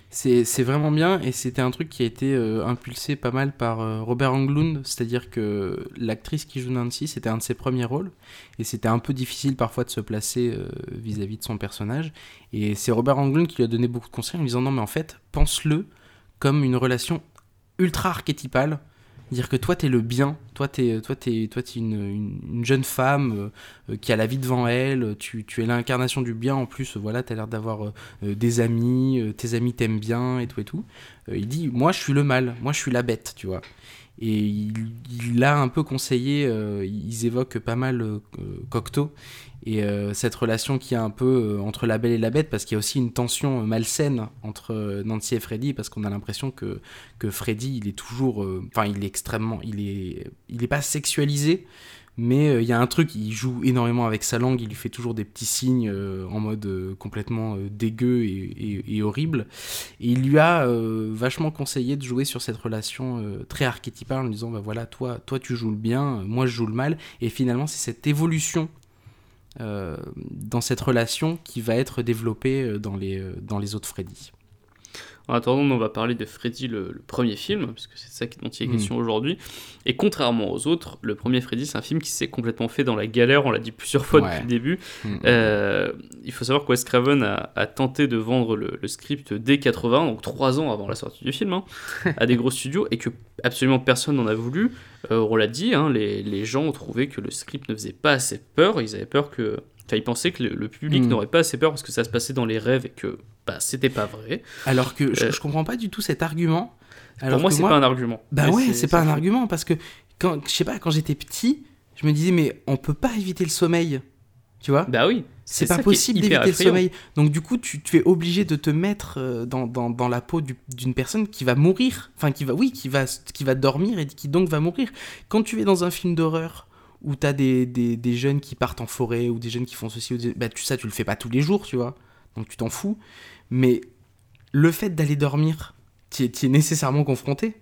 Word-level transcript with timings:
C'est 0.10 0.64
vraiment 0.64 0.91
bien 0.91 1.20
et 1.22 1.32
c'était 1.34 1.62
un 1.62 1.72
truc 1.72 1.89
qui 1.89 2.04
a 2.04 2.06
été 2.06 2.34
euh, 2.34 2.66
impulsé 2.66 3.16
pas 3.18 3.32
mal 3.32 3.51
par 3.51 3.82
euh, 3.82 4.01
Robert 4.04 4.32
Englund, 4.34 4.80
c'est-à-dire 4.86 5.30
que 5.32 5.86
l'actrice 5.97 6.45
qui 6.45 6.62
joue 6.62 6.72
Nancy, 6.72 7.08
c'était 7.08 7.30
un 7.30 7.38
de 7.38 7.41
ses 7.41 7.56
premiers 7.56 7.84
rôles 7.84 8.12
et 8.60 8.64
c'était 8.64 8.88
un 8.88 8.99
peu 8.99 9.12
difficile 9.14 9.56
parfois 9.58 9.84
de 9.84 9.89
se 9.89 9.99
placer 9.99 10.54
euh, 10.56 10.68
vis-à-vis 10.91 11.39
de 11.39 11.43
son 11.43 11.58
personnage. 11.58 12.14
Et 12.54 12.76
c'est 12.76 12.91
Robert 12.91 13.18
Englund 13.18 13.47
qui 13.47 13.58
lui 13.58 13.64
a 13.64 13.68
donné 13.68 13.88
beaucoup 13.88 14.08
de 14.08 14.14
conseils 14.14 14.38
en 14.38 14.43
lui 14.43 14.49
disant 14.49 14.62
non 14.62 14.72
mais 14.72 14.82
en 14.82 14.88
fait, 14.88 15.20
pense-le 15.34 15.88
comme 16.39 16.64
une 16.64 16.76
relation 16.78 17.22
ultra 17.80 18.10
archétypale. 18.10 18.80
Dire 19.32 19.50
que 19.50 19.56
toi 19.56 19.76
t'es 19.76 19.90
le 19.90 20.02
bien, 20.02 20.38
toi 20.54 20.68
t'es 20.68 21.02
toi 21.02 21.16
t'es 21.16 21.48
toi 21.50 21.64
t'es 21.64 21.80
une, 21.80 21.94
une, 21.94 22.40
une 22.54 22.66
jeune 22.66 22.84
femme 22.84 23.34
euh, 23.36 23.94
euh, 23.94 23.98
qui 23.98 24.12
a 24.12 24.16
la 24.16 24.28
vie 24.28 24.38
devant 24.38 24.68
elle, 24.68 25.16
tu, 25.18 25.46
es 25.58 25.66
l'incarnation 25.66 26.22
du 26.22 26.34
bien 26.34 26.56
en 26.56 26.66
plus, 26.66 26.98
voilà 26.98 27.24
t'as 27.24 27.34
l'air 27.34 27.48
d'avoir 27.48 27.88
euh, 27.88 28.36
des 28.36 28.60
amis, 28.60 29.34
tes 29.36 29.56
amis 29.56 29.74
t'aiment 29.74 30.00
bien 30.00 30.40
et 30.40 30.48
tout 30.48 30.60
et 30.60 30.66
tout. 30.66 30.84
Il 31.32 31.48
dit 31.48 31.70
moi 31.74 31.92
je 31.92 32.00
suis 32.00 32.14
le 32.14 32.24
mal, 32.24 32.56
moi 32.62 32.74
je 32.74 32.80
suis 32.80 32.92
la 32.92 33.02
bête, 33.02 33.34
tu 33.36 33.48
vois. 33.48 33.62
Et 34.20 34.38
il, 34.38 34.92
il 35.10 35.44
a 35.44 35.58
un 35.58 35.68
peu 35.68 35.82
conseillé, 35.82 36.48
ils 36.84 37.26
évoquent 37.26 37.58
pas 37.58 37.76
mal 37.76 38.20
Cocteau 38.70 39.12
et 39.66 39.84
euh, 39.84 40.14
cette 40.14 40.36
relation 40.36 40.78
qui 40.78 40.93
est 40.93 40.97
un 40.97 41.09
peu 41.09 41.57
euh, 41.57 41.61
entre 41.61 41.88
la 41.88 41.97
belle 41.97 42.11
et 42.11 42.18
la 42.18 42.30
bête 42.30 42.49
parce 42.49 42.66
qu'il 42.66 42.76
y 42.76 42.78
a 42.78 42.80
aussi 42.80 42.97
une 42.97 43.14
tension 43.14 43.61
euh, 43.61 43.64
malsaine 43.64 44.28
entre 44.41 45.01
Nancy 45.05 45.36
et 45.36 45.39
Freddy 45.39 45.74
parce 45.74 45.89
qu'on 45.89 46.03
a 46.03 46.09
l'impression 46.09 46.51
que, 46.51 46.82
que 47.18 47.30
Freddy 47.30 47.78
il 47.78 47.88
est 47.88 47.97
toujours, 47.97 48.45
enfin 48.68 48.86
il 48.86 49.03
est 49.03 49.07
extrêmement, 49.07 49.59
il 49.64 49.80
est, 49.80 50.32
il 50.49 50.64
est 50.64 50.68
pas 50.68 50.82
sexualisé 50.82 51.66
mais 52.16 52.61
il 52.61 52.68
y 52.68 52.72
a 52.72 52.80
un 52.80 52.86
truc, 52.86 53.16
il 53.16 53.32
joue 53.32 53.64
énormément 53.64 54.05
avec 54.05 54.24
sa 54.24 54.38
langue, 54.38 54.61
il 54.61 54.68
lui 54.68 54.76
fait 54.76 54.89
toujours 54.89 55.16
des 55.16 55.26
petits 55.26 55.47
signes 55.47 55.91
en 55.91 56.39
mode 56.39 56.95
complètement 56.99 57.57
dégueu 57.72 58.24
et, 58.24 59.01
horrible. 59.01 59.47
Et 59.99 60.09
il 60.09 60.22
lui 60.22 60.38
a 60.38 60.68
vachement 61.09 61.49
conseillé 61.49 61.95
de 61.97 62.03
jouer 62.03 62.24
sur 62.24 62.39
cette 62.39 62.57
relation 62.57 63.26
très 63.49 63.66
archétypale 63.66 64.20
en 64.20 64.24
lui 64.26 64.34
disant 64.34 64.51
bah 64.51 64.61
voilà, 64.64 64.86
toi, 64.86 65.18
toi 65.26 65.39
tu 65.39 65.55
joues 65.55 65.72
le 65.72 65.76
bien, 65.76 66.22
moi 66.28 66.45
je 66.45 66.51
joue 66.51 66.68
le 66.68 66.76
mal. 66.76 66.99
Et 67.20 67.30
finalement, 67.30 67.66
c'est 67.66 67.80
cette 67.80 68.05
évolution 68.05 68.70
dans 69.60 70.62
cette 70.62 70.82
relation 70.82 71.38
qui 71.43 71.62
va 71.62 71.76
être 71.76 72.01
développée 72.01 72.64
euh, 72.64 72.80
dans 72.80 72.95
les, 72.95 73.20
euh, 73.20 73.36
dans 73.41 73.60
les 73.60 73.76
autres 73.76 73.88
Freddy. 73.88 74.33
En 75.30 75.36
attendant, 75.36 75.62
on 75.74 75.78
va 75.78 75.88
parler 75.88 76.16
de 76.16 76.26
Freddy, 76.26 76.68
le, 76.68 76.92
le 76.92 77.02
premier 77.06 77.38
film, 77.38 77.68
parce 77.68 77.88
que 77.88 77.94
c'est 77.96 78.10
ça 78.12 78.26
dont 78.42 78.50
il 78.50 78.64
est 78.64 78.68
Mm. 78.68 78.72
question 78.74 78.98
aujourd'hui. 78.98 79.38
Et 79.86 79.96
contrairement 79.96 80.52
aux 80.52 80.68
autres, 80.68 80.98
le 81.02 81.16
premier 81.16 81.40
Freddy, 81.40 81.66
c'est 81.66 81.78
un 81.78 81.82
film 81.82 82.02
qui 82.02 82.10
s'est 82.12 82.28
complètement 82.28 82.68
fait 82.68 82.84
dans 82.84 82.96
la 82.98 83.08
galère, 83.08 83.46
on 83.46 83.52
l'a 83.52 83.60
dit 83.60 83.72
plusieurs 83.72 84.06
fois 84.06 84.22
Ouais. 84.22 84.30
depuis 84.32 84.44
le 84.44 84.50
début. 84.50 84.80
Mm. 85.06 85.16
Euh, 85.26 85.94
il 86.26 86.32
faut 86.34 86.44
savoir 86.44 86.66
que 86.66 86.72
Wes 86.72 86.84
Craven 86.84 87.24
a, 87.24 87.52
a 87.56 87.66
tenté 87.68 88.08
de 88.08 88.18
vendre 88.18 88.58
le, 88.58 88.78
le 88.82 88.88
script 88.90 89.34
dès 89.34 89.60
80, 89.60 90.08
donc 90.08 90.22
trois 90.22 90.60
ans 90.60 90.72
avant 90.74 90.88
la 90.90 90.96
sortie 90.96 91.24
du 91.24 91.32
film, 91.32 91.54
hein, 91.54 91.64
à 92.18 92.26
des 92.26 92.36
gros 92.36 92.52
studios, 92.52 92.86
et 92.92 92.98
que 92.98 93.10
absolument 93.44 93.80
personne 93.80 94.18
n'en 94.18 94.28
a 94.28 94.34
voulu. 94.36 94.72
Euh, 95.12 95.20
on 95.30 95.36
l'a 95.38 95.48
dit, 95.48 95.74
hein, 95.74 95.90
les, 95.90 96.22
les 96.22 96.44
gens 96.46 96.64
ont 96.64 96.72
trouvé 96.74 97.08
que 97.08 97.22
le 97.22 97.32
script 97.32 97.70
ne 97.70 97.74
faisait 97.76 97.94
pas 97.94 98.12
assez 98.12 98.42
peur, 98.56 98.82
ils 98.82 98.94
avaient 98.96 99.06
peur 99.06 99.30
que... 99.32 99.60
Enfin, 99.86 99.98
ils 99.98 100.04
pensaient 100.04 100.32
que 100.32 100.44
le, 100.44 100.50
le 100.56 100.68
public 100.70 101.04
Mm. 101.04 101.08
n'aurait 101.08 101.28
pas 101.28 101.40
assez 101.40 101.58
peur 101.58 101.72
parce 101.72 101.84
que 101.84 101.92
ça 101.92 102.04
se 102.04 102.10
passait 102.10 102.34
dans 102.34 102.46
les 102.46 102.58
rêves 102.58 102.86
et 102.86 102.90
que 102.90 103.18
bah, 103.46 103.60
c'était 103.60 103.90
pas 103.90 104.06
vrai. 104.06 104.42
Alors 104.66 104.96
que 104.96 105.14
je, 105.14 105.26
Euh, 105.26 105.32
je 105.32 105.40
comprends 105.42 105.64
pas 105.66 105.76
du 105.76 105.90
tout 105.90 106.02
cet 106.02 106.22
argument. 106.24 106.76
Alors 107.20 107.36
Pour 107.36 107.42
moi, 107.42 107.52
c'est 107.52 107.62
pas 107.62 107.76
un 107.76 107.84
argument. 107.84 108.22
Bah 108.32 108.48
Mais 108.48 108.54
ouais, 108.54 108.74
c'est 108.74 108.88
pas 108.88 109.02
un 109.02 109.08
argument 109.08 109.48
parce 109.48 109.64
que 109.66 109.74
quand 110.20 110.40
je 110.48 110.52
sais 110.52 110.64
pas 110.64 110.80
quand 110.80 110.90
j'étais 110.92 111.16
petit, 111.16 111.64
je 111.96 112.08
me 112.08 112.12
disais 112.14 112.32
mais 112.32 112.62
on 112.68 112.78
peut 112.78 112.94
pas 112.94 113.12
éviter 113.18 113.44
le 113.44 113.50
sommeil. 113.50 114.02
Tu 114.62 114.72
vois? 114.72 114.84
Bah 114.86 115.06
oui. 115.08 115.26
C'est 115.46 115.68
pas 115.68 115.78
possible 115.80 116.22
d'éviter 116.22 116.48
le 116.48 116.54
sommeil. 116.54 116.90
Donc 117.18 117.30
du 117.30 117.42
coup, 117.42 117.58
tu, 117.58 117.82
tu 117.82 117.98
es 117.98 118.04
obligé 118.06 118.46
de 118.46 118.56
te 118.56 118.70
mettre 118.70 119.16
euh, 119.18 119.46
dans, 119.46 119.68
dans, 119.68 119.90
dans 119.90 120.08
la 120.08 120.22
peau 120.22 120.40
du- 120.40 120.56
d'une 120.74 120.94
personne 120.94 121.28
qui 121.28 121.44
va 121.44 121.54
mourir, 121.56 122.12
enfin 122.16 122.32
qui 122.32 122.46
va 122.46 122.54
oui, 122.54 122.72
qui 122.72 122.88
va 122.88 123.04
qui 123.06 123.44
va 123.44 123.54
dormir 123.54 124.00
et 124.00 124.06
qui 124.08 124.30
donc 124.30 124.48
va 124.48 124.62
mourir. 124.62 124.90
Quand 125.28 125.44
tu 125.44 125.60
es 125.60 125.66
dans 125.66 125.84
un 125.84 125.92
film 125.92 126.16
d'horreur 126.16 126.70
où 127.04 127.16
t'as 127.16 127.34
des, 127.34 127.66
des, 127.66 127.97
des 127.97 128.16
jeunes 128.16 128.39
qui 128.39 128.56
partent 128.56 128.82
en 128.82 128.88
forêt 128.88 129.30
ou 129.30 129.38
des 129.39 129.49
jeunes 129.49 129.66
qui 129.66 129.76
font 129.76 129.89
ceci 129.89 130.14
ou 130.14 130.18
des- 130.18 130.34
bah 130.34 130.49
tu 130.49 130.64
ça 130.64 130.78
tu 130.78 130.88
le 130.88 130.93
fais 130.93 131.04
pas 131.04 131.16
tous 131.16 131.30
les 131.30 131.41
jours, 131.41 131.66
tu 131.66 131.76
vois. 131.76 131.95
Donc 132.36 132.47
tu 132.49 132.58
t'en 132.58 132.70
fous. 132.70 132.97
Mais 133.49 133.82
le 134.51 134.72
fait 134.72 134.89
d'aller 134.95 135.16
dormir, 135.16 135.76
tu 136.10 136.24
es 136.26 136.47
nécessairement 136.49 137.04
confronté. 137.04 137.56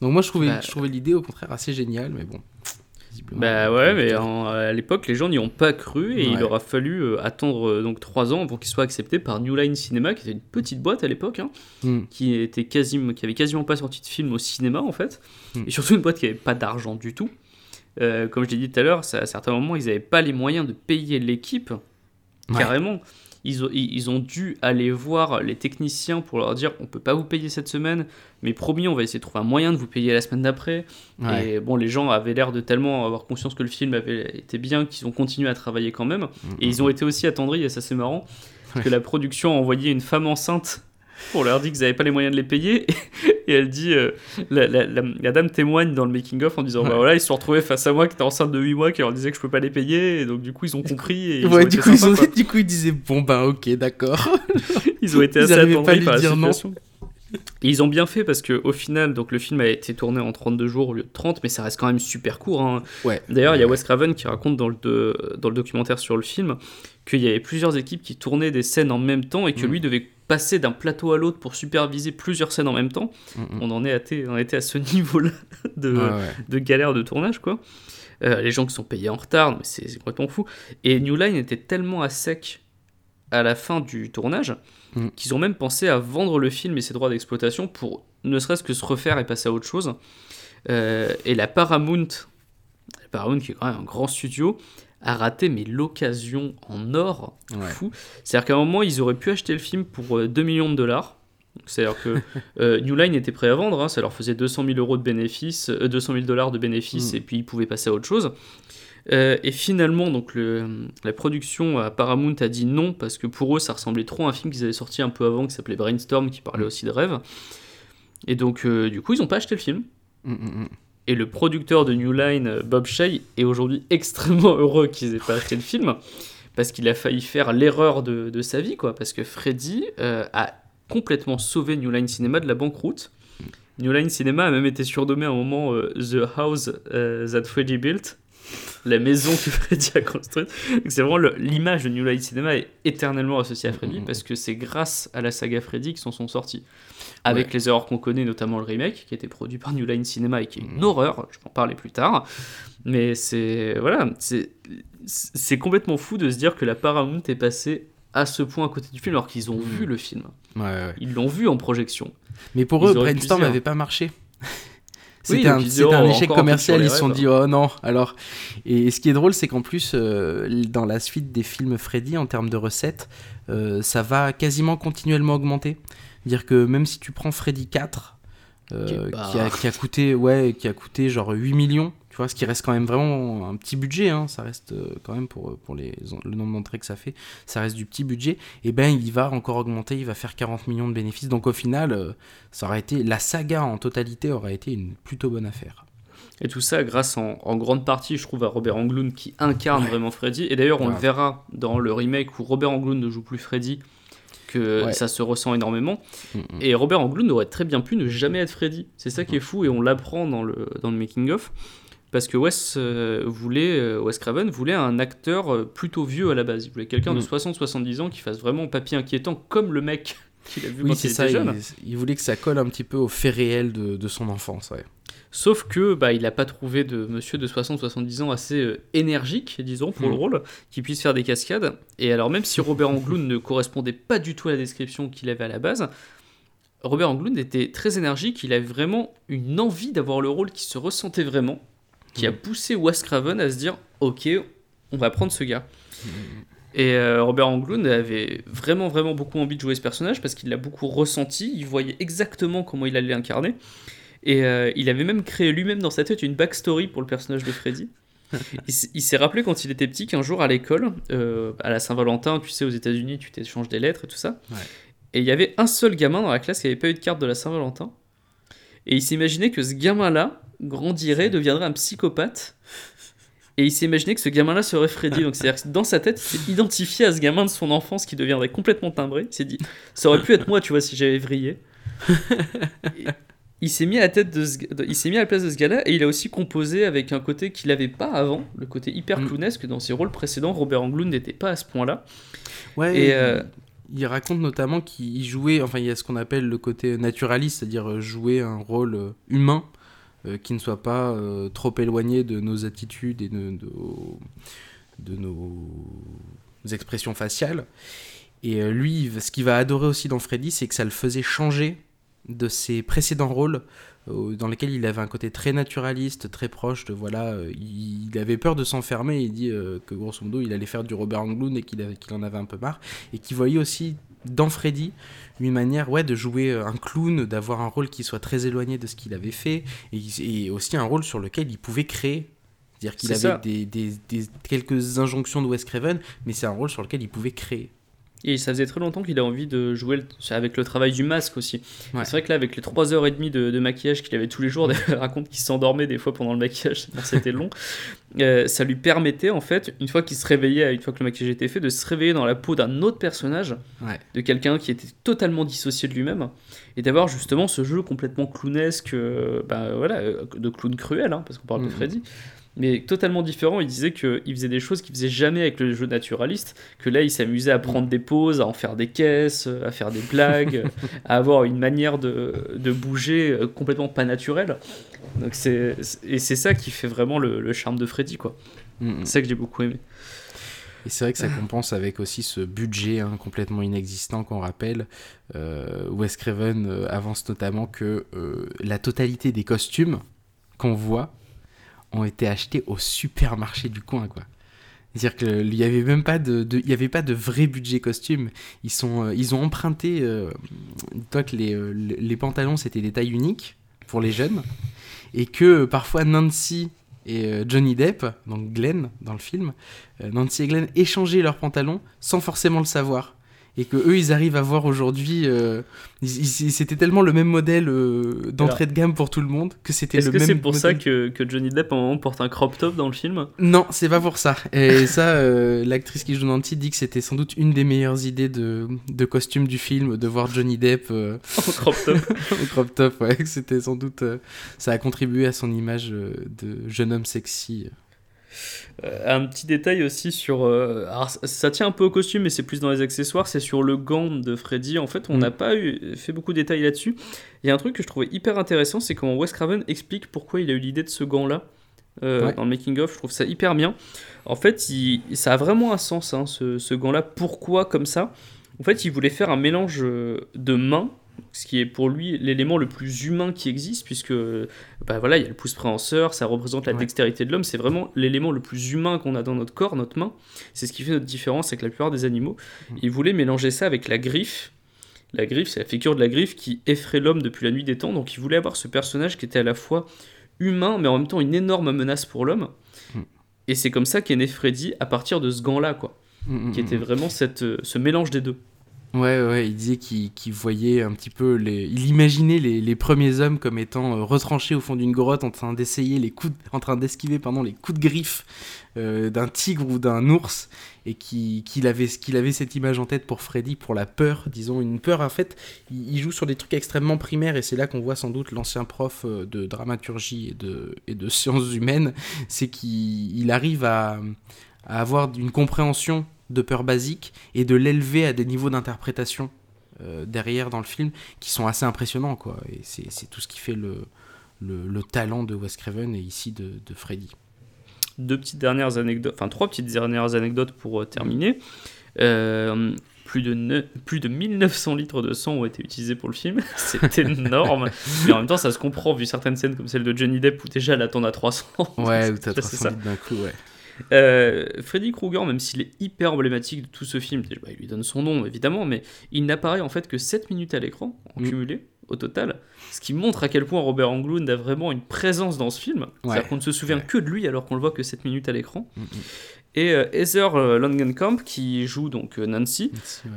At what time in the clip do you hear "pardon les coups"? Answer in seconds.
497.18-497.80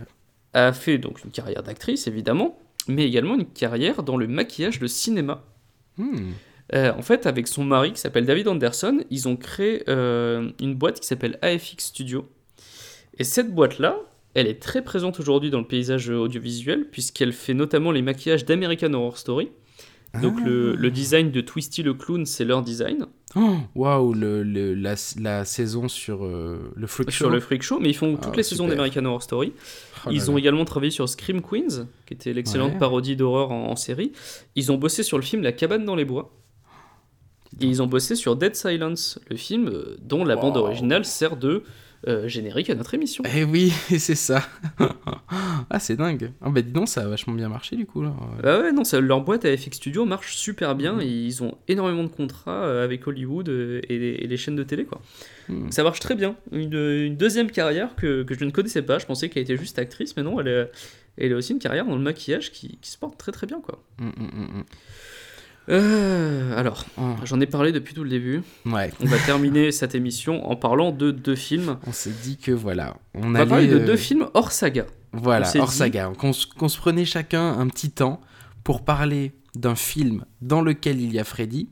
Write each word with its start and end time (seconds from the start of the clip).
a 0.54 0.74
fait 0.74 0.98
donc 0.98 1.24
une 1.24 1.32
carrière 1.32 1.64
d'actrice 1.64 2.08
évidemment, 2.08 2.60
mais 2.88 3.06
également 3.08 3.36
une 3.36 3.46
carrière 3.46 4.04
dans 4.04 4.18
le 4.18 4.28
maquillage 4.28 4.80
de 4.80 4.88
cinéma. 4.88 5.44
Hmm. 5.98 6.32
Euh, 6.76 6.92
en 6.98 7.02
fait, 7.02 7.26
avec 7.26 7.48
son 7.48 7.64
mari 7.64 7.94
qui 7.94 8.00
s'appelle 8.02 8.26
David 8.26 8.48
Anderson, 8.48 9.00
ils 9.10 9.28
ont 9.28 9.38
créé 9.38 9.84
euh, 9.88 10.50
une 10.62 10.76
boîte 10.76 11.00
qui 11.00 11.08
s'appelle 11.08 11.40
AFX 11.42 11.78
Studio. 11.86 12.28
Et 13.18 13.24
cette 13.24 13.54
boîte-là, 13.54 13.98
elle 14.34 14.48
est 14.48 14.62
très 14.62 14.84
présente 14.84 15.20
aujourd'hui 15.20 15.50
dans 15.50 15.60
le 15.60 15.66
paysage 15.68 16.10
audiovisuel, 16.10 16.88
puisqu'elle 16.92 17.32
fait 17.34 17.54
notamment 17.54 17.92
les 17.92 18.02
maquillages 18.02 18.46
d'American 18.46 18.94
Horror 18.94 19.18
Story. 19.18 19.50
Donc 20.22 20.36
Ah. 20.40 20.46
le, 20.46 20.76
le 20.76 20.92
design 20.92 21.32
de 21.32 21.42
Twisty 21.42 21.84
le 21.84 21.94
clown, 21.94 22.26
c'est 22.26 22.46
leur 22.46 22.62
design. 22.64 23.06
Oh, 23.36 23.56
waouh 23.76 24.14
le, 24.14 24.42
le- 24.44 24.74
la, 24.74 24.96
la 25.20 25.44
saison 25.46 25.88
sur 25.90 26.24
euh, 26.26 26.72
le 26.76 26.88
freak 26.88 27.12
Sur 27.12 27.26
show. 27.28 27.32
le 27.34 27.40
Freak 27.42 27.62
Show, 27.62 27.80
mais 27.80 27.90
ils 27.90 27.94
font 27.96 28.16
toutes 28.16 28.32
Ah, 28.34 28.38
les 28.38 28.44
saisons 28.44 28.68
d'American 28.68 29.04
Horror 29.06 29.22
Story. 29.22 29.52
Oh 30.06 30.10
Ils 30.12 30.30
ont 30.32 30.36
là. 30.36 30.40
également 30.40 30.64
travaillé 30.66 30.92
sur 30.92 31.08
Scream 31.10 31.42
Queens, 31.42 31.88
qui 32.06 32.14
était 32.14 32.32
l'excellente 32.34 32.74
Ouais. 32.74 32.80
parodie 32.80 33.16
d'horreur 33.18 33.52
en, 33.52 33.70
en 33.70 33.76
série. 33.76 34.12
Ils 34.56 34.72
ont 34.72 34.78
bossé 34.78 35.04
sur 35.04 35.18
le 35.18 35.24
film 35.24 35.44
La 35.44 35.52
cabane 35.52 35.84
dans 35.86 35.96
les 35.96 36.06
bois. 36.06 36.34
Et 37.62 37.66
ils 37.66 37.82
ont 37.82 37.88
bossé 37.88 38.16
sur 38.16 38.36
Dead 38.36 38.56
Silence, 38.56 39.20
le 39.30 39.36
film 39.36 39.68
euh, 39.68 39.98
dont 40.02 40.24
la 40.26 40.36
bande 40.36 40.58
originale 40.58 41.06
sert 41.06 41.38
de 41.38 41.64
euh, 42.08 42.28
générique 42.28 42.70
à 42.70 42.76
notre 42.76 42.94
émission. 42.94 43.24
Eh 43.36 43.44
oui, 43.44 43.74
c'est 43.98 44.14
ça. 44.16 44.48
ah, 45.70 45.80
c'est 45.80 45.96
dingue. 45.96 46.32
Ah, 46.42 46.52
bah 46.52 46.62
dis 46.62 46.72
donc, 46.72 46.88
ça 46.88 47.02
a 47.02 47.08
vachement 47.08 47.34
bien 47.34 47.50
marché 47.50 47.76
du 47.76 47.88
coup 47.88 48.04
là. 48.04 48.14
Ah 48.44 48.60
ouais, 48.60 48.72
non, 48.72 48.84
ça- 48.84 49.02
leur 49.02 49.22
boîte 49.22 49.46
à 49.46 49.58
FX 49.58 49.78
Studio 49.78 50.06
marche 50.06 50.36
super 50.36 50.76
bien 50.76 51.00
et 51.00 51.08
ils 51.08 51.42
ont 51.44 51.58
énormément 51.68 52.04
de 52.04 52.10
contrats 52.10 52.66
euh, 52.66 52.84
avec 52.84 53.08
Hollywood 53.08 53.50
et 53.50 53.82
les, 53.98 54.10
et 54.20 54.28
les 54.28 54.38
chaînes 54.38 54.56
de 54.56 54.64
télé. 54.64 54.86
Quoi. 54.86 55.02
Donc 55.50 55.74
ça 55.74 55.82
marche 55.84 56.00
très 56.00 56.14
bien. 56.16 56.36
Une, 56.52 56.74
une 56.76 57.18
deuxième 57.18 57.50
carrière 57.50 57.96
que, 57.96 58.22
que 58.22 58.36
je 58.36 58.46
ne 58.46 58.52
connaissais 58.52 58.84
pas. 58.84 59.00
Je 59.00 59.08
pensais 59.08 59.30
qu'elle 59.30 59.44
était 59.44 59.58
juste 59.58 59.80
actrice, 59.80 60.16
mais 60.16 60.24
non, 60.24 60.40
elle, 60.40 61.34
a 61.34 61.36
aussi 61.36 61.54
une 61.54 61.60
carrière 61.60 61.86
dans 61.88 61.96
le 61.96 62.04
maquillage 62.04 62.52
qui, 62.52 62.78
qui 62.80 62.92
se 62.92 62.98
porte 63.00 63.18
très 63.18 63.32
très 63.32 63.48
bien. 63.48 63.60
Quoi. 63.60 63.82
Hmm. 63.98 64.12
Euh, 65.70 66.58
alors, 66.58 66.86
Oh, 66.98 67.16
j'en 67.26 67.40
ai 67.42 67.46
parlé 67.46 67.72
depuis 67.72 67.94
tout 67.94 68.04
le 68.04 68.10
début. 68.10 68.42
Ouais, 68.66 68.92
On 69.02 69.06
va 69.06 69.18
terminer 69.26 69.72
cette 69.72 69.96
émission 69.96 70.50
en 70.50 70.56
parlant 70.56 70.92
de 70.92 71.12
deux 71.12 71.36
films. 71.36 71.78
on 71.86 71.92
s'est 71.92 72.14
dit 72.24 72.38
que 72.38 72.52
voilà, 72.52 72.98
on 73.14 73.24
On 73.24 73.32
va 73.32 73.40
allait. 73.42 73.50
parler 73.50 73.68
de 73.68 73.80
euh, 73.80 73.86
deux 73.86 73.98
films 73.98 74.28
hors 74.34 74.52
saga. 74.52 74.86
Voilà, 75.14 75.50
hors 75.60 75.68
dit- 75.70 75.76
saga. 75.76 76.12
Qu'on 76.18 76.34
se 76.34 76.78
prenait 76.78 77.06
chacun 77.06 77.58
un 77.60 77.68
petit 77.68 77.92
temps 77.92 78.22
pour 78.64 78.84
parler 78.86 79.34
d'un 79.56 79.76
film 79.76 80.24
dans 80.42 80.62
lequel 80.62 81.02
il 81.02 81.12
y 81.14 81.20
a 81.20 81.24
Freddy, 81.24 81.70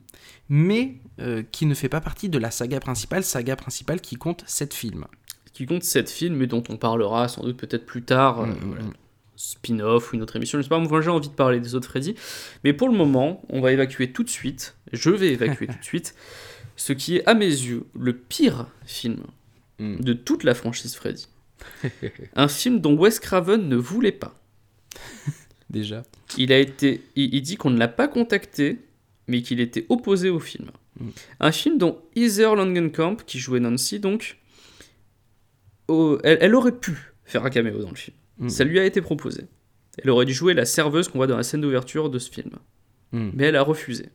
mais 0.50 0.96
euh, 1.22 1.44
qui 1.52 1.66
ne 1.66 1.74
fait 1.74 1.90
pas 1.90 2.02
partie 2.02 2.30
de 2.30 2.38
la 2.38 2.52
saga 2.52 2.80
principale, 2.80 3.24
saga 3.24 3.56
principale 3.56 4.02
qui 4.02 4.16
compte 4.16 4.44
7 4.48 4.74
films. 4.74 5.06
qui 5.54 5.66
compte 5.66 5.84
7 5.84 6.10
films 6.10 6.42
et 6.42 6.48
dont 6.48 6.64
on 6.70 6.76
parlera 6.78 7.28
sans 7.30 7.42
doute 7.44 7.56
peut-être 7.58 7.86
plus 7.86 8.02
tard. 8.04 8.42
euh, 8.42 8.46
Mm, 8.48 8.50
mm, 8.50 8.58
voilà. 8.68 8.84
Spin-off 9.36 10.12
ou 10.12 10.16
une 10.16 10.22
autre 10.22 10.36
émission, 10.36 10.58
je 10.58 10.64
sais 10.64 10.70
pas, 10.70 10.80
moi 10.80 11.02
j'ai 11.02 11.10
envie 11.10 11.30
de 11.30 11.34
parler 11.34 11.60
des 11.60 11.76
autres 11.76 11.90
Freddy. 11.90 12.16
Mais 12.64 12.74
pour 12.74 12.90
le 12.90 12.96
moment, 12.96 13.44
on 13.50 13.62
va 13.62 13.72
évacuer 13.72 14.12
tout 14.12 14.24
de 14.24 14.30
suite, 14.30 14.76
je 14.94 15.10
vais 15.10 15.34
évacuer 15.34 15.68
tout 15.68 15.78
de 15.80 15.84
suite, 15.84 16.16
ce 16.76 16.94
qui 16.94 17.18
est 17.18 17.28
à 17.28 17.34
mes 17.34 17.46
yeux 17.46 17.86
le 17.94 18.14
pire 18.14 18.68
film 18.86 19.18
Mm. 19.80 19.98
de 20.00 20.14
toute 20.14 20.44
la 20.44 20.56
franchise 20.56 20.96
Freddy. 20.96 21.28
Un 22.36 22.48
film 22.48 22.80
dont 22.80 22.96
Wes 22.96 23.20
Craven 23.20 23.68
ne 23.68 23.76
voulait 23.76 24.12
pas. 24.12 24.40
Déjà. 25.70 26.04
Il 26.38 26.54
a 26.54 26.60
été, 26.60 27.04
il, 27.16 27.34
il 27.34 27.42
dit 27.42 27.58
qu'on 27.58 27.72
ne 27.72 27.78
l'a 27.78 27.88
pas 27.88 28.08
contacté, 28.08 28.80
mais 29.28 29.42
qu'il 29.42 29.60
était 29.60 29.86
opposé 29.90 30.30
au 30.30 30.40
film. 30.40 30.72
Mm. 31.00 31.10
Un 31.42 31.52
film 31.52 31.78
dont 31.78 32.02
Heather 32.16 32.56
Langenkamp, 32.56 33.18
qui 33.26 33.40
jouait 33.40 33.60
Nancy, 33.60 34.00
donc, 34.00 34.38
elle, 35.90 36.38
elle 36.42 36.56
aurait 36.56 36.78
pu 36.78 36.96
faire 37.26 37.46
un 37.46 37.50
caméo 37.50 37.82
dans 37.82 37.90
le 37.90 37.96
film. 37.96 38.16
Mm. 38.38 38.50
Ça 38.50 38.64
lui 38.64 38.80
a 38.80 38.86
été 38.86 39.02
proposé. 39.02 39.44
Elle 39.98 40.10
aurait 40.10 40.26
dû 40.26 40.34
jouer 40.34 40.54
la 40.54 40.66
serveuse 40.66 41.08
qu'on 41.08 41.20
voit 41.20 41.28
dans 41.28 41.38
la 41.38 41.44
scène 41.44 41.62
d'ouverture 41.62 42.10
de 42.10 42.20
ce 42.20 42.30
film. 42.30 42.52
Mm. 43.12 43.30
Mais 43.34 43.46
elle 43.46 43.56
a 43.56 43.62
refusé. 43.62 44.10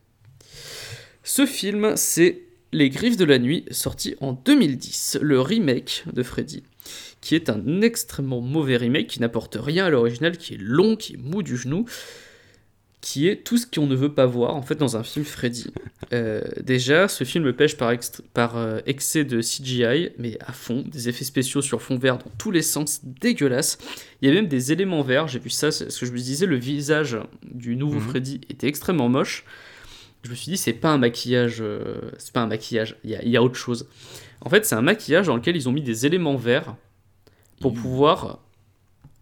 Ce 1.22 1.46
film, 1.46 1.94
c'est 1.96 2.42
Les 2.72 2.88
Griffes 2.90 3.16
de 3.16 3.24
la 3.24 3.38
Nuit, 3.38 3.64
sorti 3.70 4.14
en 4.20 4.32
2010, 4.32 5.18
le 5.20 5.40
remake 5.40 6.04
de 6.12 6.22
Freddy, 6.22 6.62
qui 7.20 7.34
est 7.34 7.50
un 7.50 7.82
extrêmement 7.82 8.40
mauvais 8.40 8.76
remake 8.76 9.06
qui 9.06 9.20
n'apporte 9.20 9.56
rien 9.60 9.86
à 9.86 9.90
l'original, 9.90 10.36
qui 10.36 10.54
est 10.54 10.60
long, 10.60 10.96
qui 10.96 11.14
est 11.14 11.18
mou 11.18 11.42
du 11.42 11.56
genou, 11.56 11.84
qui 13.00 13.28
est 13.28 13.36
tout 13.44 13.56
ce 13.56 13.66
qu'on 13.66 13.86
ne 13.86 13.94
veut 13.94 14.12
pas 14.12 14.26
voir 14.26 14.54
en 14.54 14.60
fait 14.62 14.74
dans 14.74 14.96
un 14.98 15.02
film 15.02 15.24
Freddy. 15.24 15.72
Euh, 16.12 16.42
déjà, 16.62 17.08
ce 17.08 17.24
film 17.24 17.50
pêche 17.54 17.76
par, 17.76 18.56
euh, 18.58 18.80
excès 18.84 19.24
de 19.24 19.40
CGI, 19.40 20.10
mais 20.18 20.36
à 20.40 20.52
fond, 20.52 20.84
des 20.86 21.08
effets 21.08 21.24
spéciaux 21.24 21.62
sur 21.62 21.80
fond 21.80 21.96
vert 21.96 22.18
dans 22.18 22.30
tous 22.36 22.50
les 22.50 22.60
sens, 22.62 23.00
dégueulasse. 23.04 23.78
Il 24.20 24.28
y 24.28 24.30
a 24.30 24.34
même 24.34 24.48
des 24.48 24.70
éléments 24.72 25.02
verts, 25.02 25.28
j'ai 25.28 25.38
vu 25.38 25.48
ça, 25.48 25.70
c'est 25.70 25.90
ce 25.90 26.00
que 26.00 26.06
je 26.06 26.12
me 26.12 26.18
disais, 26.18 26.44
le 26.44 26.56
visage 26.56 27.16
du 27.50 27.74
nouveau 27.76 28.00
Mhm. 28.00 28.08
Freddy 28.08 28.40
était 28.50 28.66
extrêmement 28.68 29.08
moche. 29.08 29.44
Je 30.22 30.28
me 30.30 30.34
suis 30.34 30.50
dit, 30.52 30.58
c'est 30.58 30.74
pas 30.74 30.90
un 30.90 30.98
maquillage, 30.98 31.58
euh, 31.62 31.94
c'est 32.18 32.32
pas 32.34 32.40
un 32.42 32.46
maquillage, 32.46 32.96
il 33.04 33.10
y 33.10 33.14
a, 33.16 33.22
il 33.22 33.30
y 33.30 33.36
a 33.38 33.42
autre 33.42 33.56
chose. 33.56 33.88
En 34.42 34.50
fait, 34.50 34.66
c'est 34.66 34.74
un 34.74 34.82
maquillage 34.82 35.28
dans 35.28 35.36
lequel 35.36 35.56
ils 35.56 35.68
ont 35.70 35.72
mis 35.72 35.80
des 35.82 36.04
éléments 36.04 36.36
verts 36.36 36.76
pour 37.60 37.72
Mmh. 37.72 37.76
pouvoir, 37.80 38.40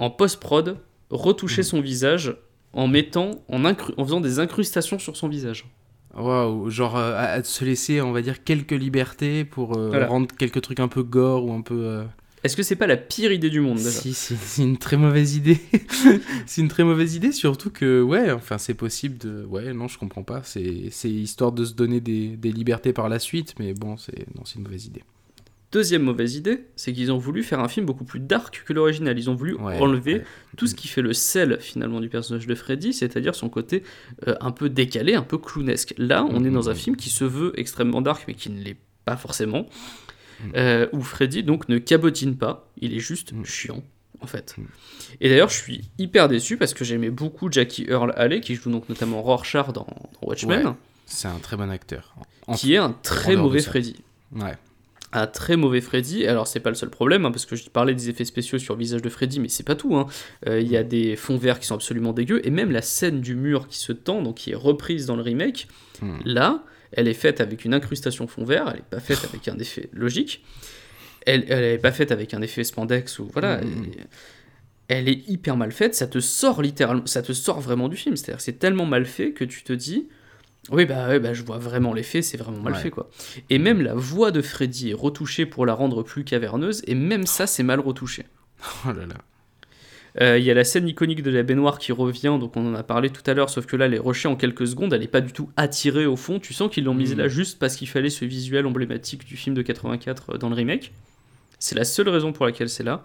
en 0.01 0.11
post-prod, 0.11 0.77
retoucher 1.11 1.61
Mhm. 1.63 1.67
son 1.69 1.81
visage 1.81 2.37
en 2.73 2.87
mettant, 2.89 3.31
en, 3.49 3.63
incru- 3.65 3.95
en 3.97 4.05
faisant 4.05 4.21
des 4.21 4.39
incrustations 4.39 4.99
sur 4.99 5.17
son 5.17 5.29
visage. 5.29 5.67
Waouh, 6.17 6.69
genre 6.71 6.97
euh, 6.97 7.15
à, 7.15 7.25
à 7.33 7.43
se 7.45 7.65
laisser, 7.65 8.01
on 8.01 8.13
va 8.13 8.23
dire, 8.23 8.43
quelques 8.43 8.73
libertés 8.73 9.45
pour 9.45 9.77
euh, 9.77 9.89
Voilà. 9.91 10.07
rendre 10.09 10.29
quelques 10.37 10.61
trucs 10.63 10.81
un 10.81 10.89
peu 10.89 11.03
gore 11.03 11.45
ou 11.45 11.53
un 11.53 11.61
peu. 11.61 11.75
euh, 11.85 12.05
Est-ce 12.43 12.57
que 12.57 12.63
c'est 12.63 12.77
pas 12.77 12.87
la 12.87 12.97
pire 12.97 13.31
idée 13.31 13.51
du 13.51 13.61
monde 13.61 13.77
déjà? 13.79 13.91
Si, 13.91 14.15
si, 14.15 14.37
c'est 14.37 14.63
une 14.63 14.79
très 14.79 14.97
mauvaise 14.97 15.37
idée. 15.37 15.61
c'est 16.47 16.61
une 16.63 16.69
très 16.69 16.83
mauvaise 16.85 17.15
idée, 17.15 17.31
surtout 17.31 17.71
que, 17.71 18.03
ouais, 18.03 18.33
enfin, 18.33 18.59
c'est 18.59 18.75
possible 18.75 19.19
de. 19.19 19.45
Ouais, 19.45 19.73
non, 19.75 19.87
je 19.87 19.99
comprends 19.99 20.25
pas. 20.25 20.43
C'est 20.43 20.61
histoire 21.05 21.53
de 21.53 21.65
se 21.65 21.75
donner 21.75 22.01
des, 22.01 22.37
des 22.37 22.51
libertés 22.53 22.93
par 22.93 23.09
la 23.09 23.19
suite, 23.19 23.55
mais 23.61 23.73
bon, 23.75 23.97
c'est 23.97 24.27
une 24.57 24.63
mauvaise 24.63 24.87
idée. 24.87 25.05
Deuxième 25.71 26.03
mauvaise 26.03 26.35
idée, 26.37 26.65
c'est 26.77 26.95
qu'ils 26.95 27.13
ont 27.13 27.19
voulu 27.19 27.43
faire 27.43 27.61
un 27.61 27.69
film 27.69 27.85
beaucoup 27.85 28.05
plus 28.05 28.21
dark 28.21 28.63
que 28.65 28.73
l'original. 28.73 29.19
Ils 29.19 29.29
ont 29.29 29.35
voulu 29.35 29.55
Ouais, 29.55 29.79
enlever 29.79 30.15
ouais. 30.15 30.25
tout 30.57 30.67
ce 30.67 30.75
qui 30.75 30.89
fait 30.89 31.03
le 31.03 31.13
sel 31.13 31.59
finalement 31.61 32.01
du 32.01 32.09
personnage 32.09 32.47
de 32.47 32.55
Freddy, 32.55 32.95
c'est-à-dire 32.95 33.35
son 33.35 33.51
côté 33.51 33.83
euh, 34.27 34.35
un 34.41 34.51
peu 34.51 34.71
décalé, 34.71 35.15
un 35.15 35.23
peu 35.23 35.37
clownesque. 35.37 35.93
Là, 35.99 36.25
on 36.31 36.43
est 36.45 36.51
dans 36.51 36.71
un 36.71 36.73
Mhm. 36.73 36.79
film 36.79 36.97
qui 36.97 37.11
se 37.11 37.25
veut 37.25 37.53
extrêmement 37.57 38.01
dark, 38.01 38.25
mais 38.27 38.33
qui 38.35 38.49
ne 38.49 38.63
l'est 38.63 38.77
pas 39.05 39.17
forcément. 39.17 39.67
Mhm. 40.45 40.53
euh, 40.55 40.87
où 40.93 41.03
Freddy 41.03 41.43
donc 41.43 41.69
ne 41.69 41.79
cabotine 41.79 42.37
pas, 42.37 42.71
il 42.81 42.95
est 42.95 43.01
juste 43.01 43.33
Mhm. 43.33 43.45
chiant 43.45 43.83
en 44.21 44.27
fait. 44.29 44.55
Et 45.21 45.29
d'ailleurs, 45.29 45.49
je 45.49 45.57
suis 45.57 45.91
hyper 45.99 46.29
déçu 46.29 46.57
parce 46.57 46.75
que 46.75 46.85
j'aimais 46.85 47.11
beaucoup 47.11 47.51
Jackie 47.51 47.85
Earl 47.89 48.13
Haley, 48.17 48.41
qui 48.41 48.55
joue 48.55 48.71
donc 48.71 48.89
notamment 48.89 49.21
Rorschach 49.21 49.73
dans, 49.73 49.85
dans 49.85 50.29
Watchmen, 50.29 50.65
Ouais, 50.67 50.73
C'est 51.07 51.27
un 51.29 51.39
très 51.41 51.57
bon 51.57 51.69
acteur. 51.71 52.15
En- 52.47 52.55
qui 52.55 52.75
est 52.75 52.77
un 52.79 52.93
très 53.03 53.35
mauvais. 53.37 53.61
Freddy. 53.61 53.97
Ouais. 54.33 54.57
Un 55.13 55.27
très 55.27 55.57
mauvais 55.57 55.81
Freddy. 55.81 56.27
Alors 56.27 56.47
c'est 56.47 56.61
pas 56.61 56.71
le 56.71 56.77
seul 56.77 56.91
problème, 56.91 57.25
hein, 57.25 57.31
parce 57.31 57.47
que 57.47 57.57
je 57.57 57.69
parlais 57.71 57.95
des 57.95 58.11
effets 58.11 58.25
spéciaux 58.25 58.59
sur 58.59 58.75
le 58.75 58.81
visage 58.81 59.03
de 59.03 59.09
Freddy, 59.09 59.41
mais 59.41 59.49
c'est 59.49 59.63
pas 59.67 59.75
tout. 59.75 59.97
hein. 59.97 60.07
Euh, 60.47 60.61
Il 60.61 60.69
y 60.69 60.77
a 60.77 60.83
des 60.85 61.17
fonds 61.17 61.37
verts 61.39 61.59
qui 61.59 61.67
sont 61.67 61.75
absolument 61.75 62.13
dégueux, 62.13 62.41
et 62.47 62.51
même 62.51 62.71
la 62.71 62.83
scène 62.83 63.21
du 63.21 63.35
mur 63.35 63.69
qui 63.69 63.79
se 63.79 63.93
tend, 63.93 64.23
donc 64.23 64.37
qui 64.37 64.51
est 64.53 64.55
reprise 64.55 65.07
dans 65.07 65.17
le 65.17 65.23
remake, 65.23 65.69
Hmm. 66.01 66.19
là, 66.25 66.63
elle 66.93 67.09
est 67.09 67.15
faite 67.15 67.41
avec 67.41 67.65
une 67.65 67.75
incrustation 67.75 68.27
fond 68.29 68.45
vert, 68.45 68.69
elle 68.73 68.79
est 68.81 68.91
pas 68.91 69.01
faite 69.01 69.25
avec 69.29 69.49
un 69.49 69.59
effet 69.59 69.89
logique. 69.93 70.45
Elle, 71.27 71.45
elle 71.49 71.65
est 71.65 71.79
pas 71.79 71.91
faite 71.93 72.13
avec 72.13 72.33
un 72.35 72.41
effet 72.43 72.63
spandex 72.65 73.19
ou 73.19 73.29
voilà. 73.33 73.59
Mm, 73.61 73.65
mm, 73.67 73.85
elle- 73.99 74.07
Elle 74.91 75.09
est 75.11 75.29
hyper 75.29 75.57
mal 75.59 75.71
faite, 75.73 75.95
ça 75.95 76.07
te 76.07 76.19
sort 76.19 76.63
littéralement, 76.63 77.05
ça 77.05 77.21
te 77.21 77.33
sort 77.35 77.61
vraiment 77.61 77.89
du 77.91 77.97
film. 77.97 78.17
C'est-à-dire 78.17 78.41
c'est 78.41 78.59
tellement 78.59 78.87
mal 78.87 79.05
fait 79.05 79.33
que 79.33 79.45
tu 79.45 79.63
te 79.63 79.73
dis, 79.75 80.09
oui 80.71 80.85
bah, 80.87 81.09
ouais, 81.09 81.19
bah 81.21 81.35
je 81.35 81.43
vois 81.43 81.59
vraiment 81.59 81.93
l'effet, 81.95 82.23
c'est 82.23 82.37
vraiment 82.37 82.61
mal 82.61 82.75
Ouais. 82.75 82.79
fait 82.79 82.91
quoi. 82.91 83.09
Et 83.51 83.59
même 83.59 83.81
la 83.83 83.95
voix 83.95 84.31
de 84.31 84.43
Freddy 84.43 84.91
est 84.91 84.95
retouchée 84.95 85.47
pour 85.47 85.65
la 85.67 85.75
rendre 85.75 86.03
plus 86.03 86.25
caverneuse, 86.25 86.83
et 86.87 86.95
même 86.95 87.27
ça 87.27 87.47
c'est 87.47 87.63
mal 87.63 87.81
retouché. 87.81 88.25
Oh 88.87 88.93
là 88.93 89.07
là. 89.07 89.15
Euh, 90.21 90.39
Il 90.39 90.45
y 90.45 90.51
a 90.51 90.55
la 90.55 90.65
scène 90.65 90.89
iconique 90.89 91.23
de 91.23 91.31
la 91.31 91.43
baignoire 91.43 91.79
qui 91.79 91.93
revient, 91.93 92.37
donc 92.41 92.57
on 92.57 92.67
en 92.67 92.75
a 92.75 92.83
parlé 92.83 93.11
tout 93.11 93.23
à 93.31 93.35
l'heure, 93.35 93.51
sauf 93.51 93.67
que 93.67 93.77
là, 93.77 93.87
elle 93.87 93.95
est 93.95 93.99
rushée 94.01 94.27
en 94.27 94.35
quelques 94.37 94.67
secondes, 94.67 94.93
elle 94.93 95.01
n'est 95.03 95.07
pas 95.07 95.21
du 95.21 95.33
tout 95.33 95.51
attirée 95.57 96.07
au 96.07 96.17
fond. 96.17 96.41
Tu 96.41 96.53
sens 96.55 96.71
qu'ils 96.73 96.85
l'ont 96.85 96.95
mise 96.95 97.13
Mhm. 97.13 97.19
là 97.19 97.29
juste 97.29 97.59
parce 97.59 97.77
qu'il 97.77 97.89
fallait 97.89 98.11
ce 98.11 98.25
visuel 98.25 98.67
emblématique 98.67 99.25
du 99.27 99.37
film 99.37 99.55
de 99.55 99.63
84 99.63 100.31
euh, 100.35 100.39
dans 100.39 100.49
le 100.49 100.55
remake. 100.57 100.93
C'est 101.61 101.75
la 101.77 101.85
seule 101.85 102.09
raison 102.09 102.33
pour 102.33 102.47
laquelle 102.47 102.69
c'est 102.69 102.83
là. 102.85 103.05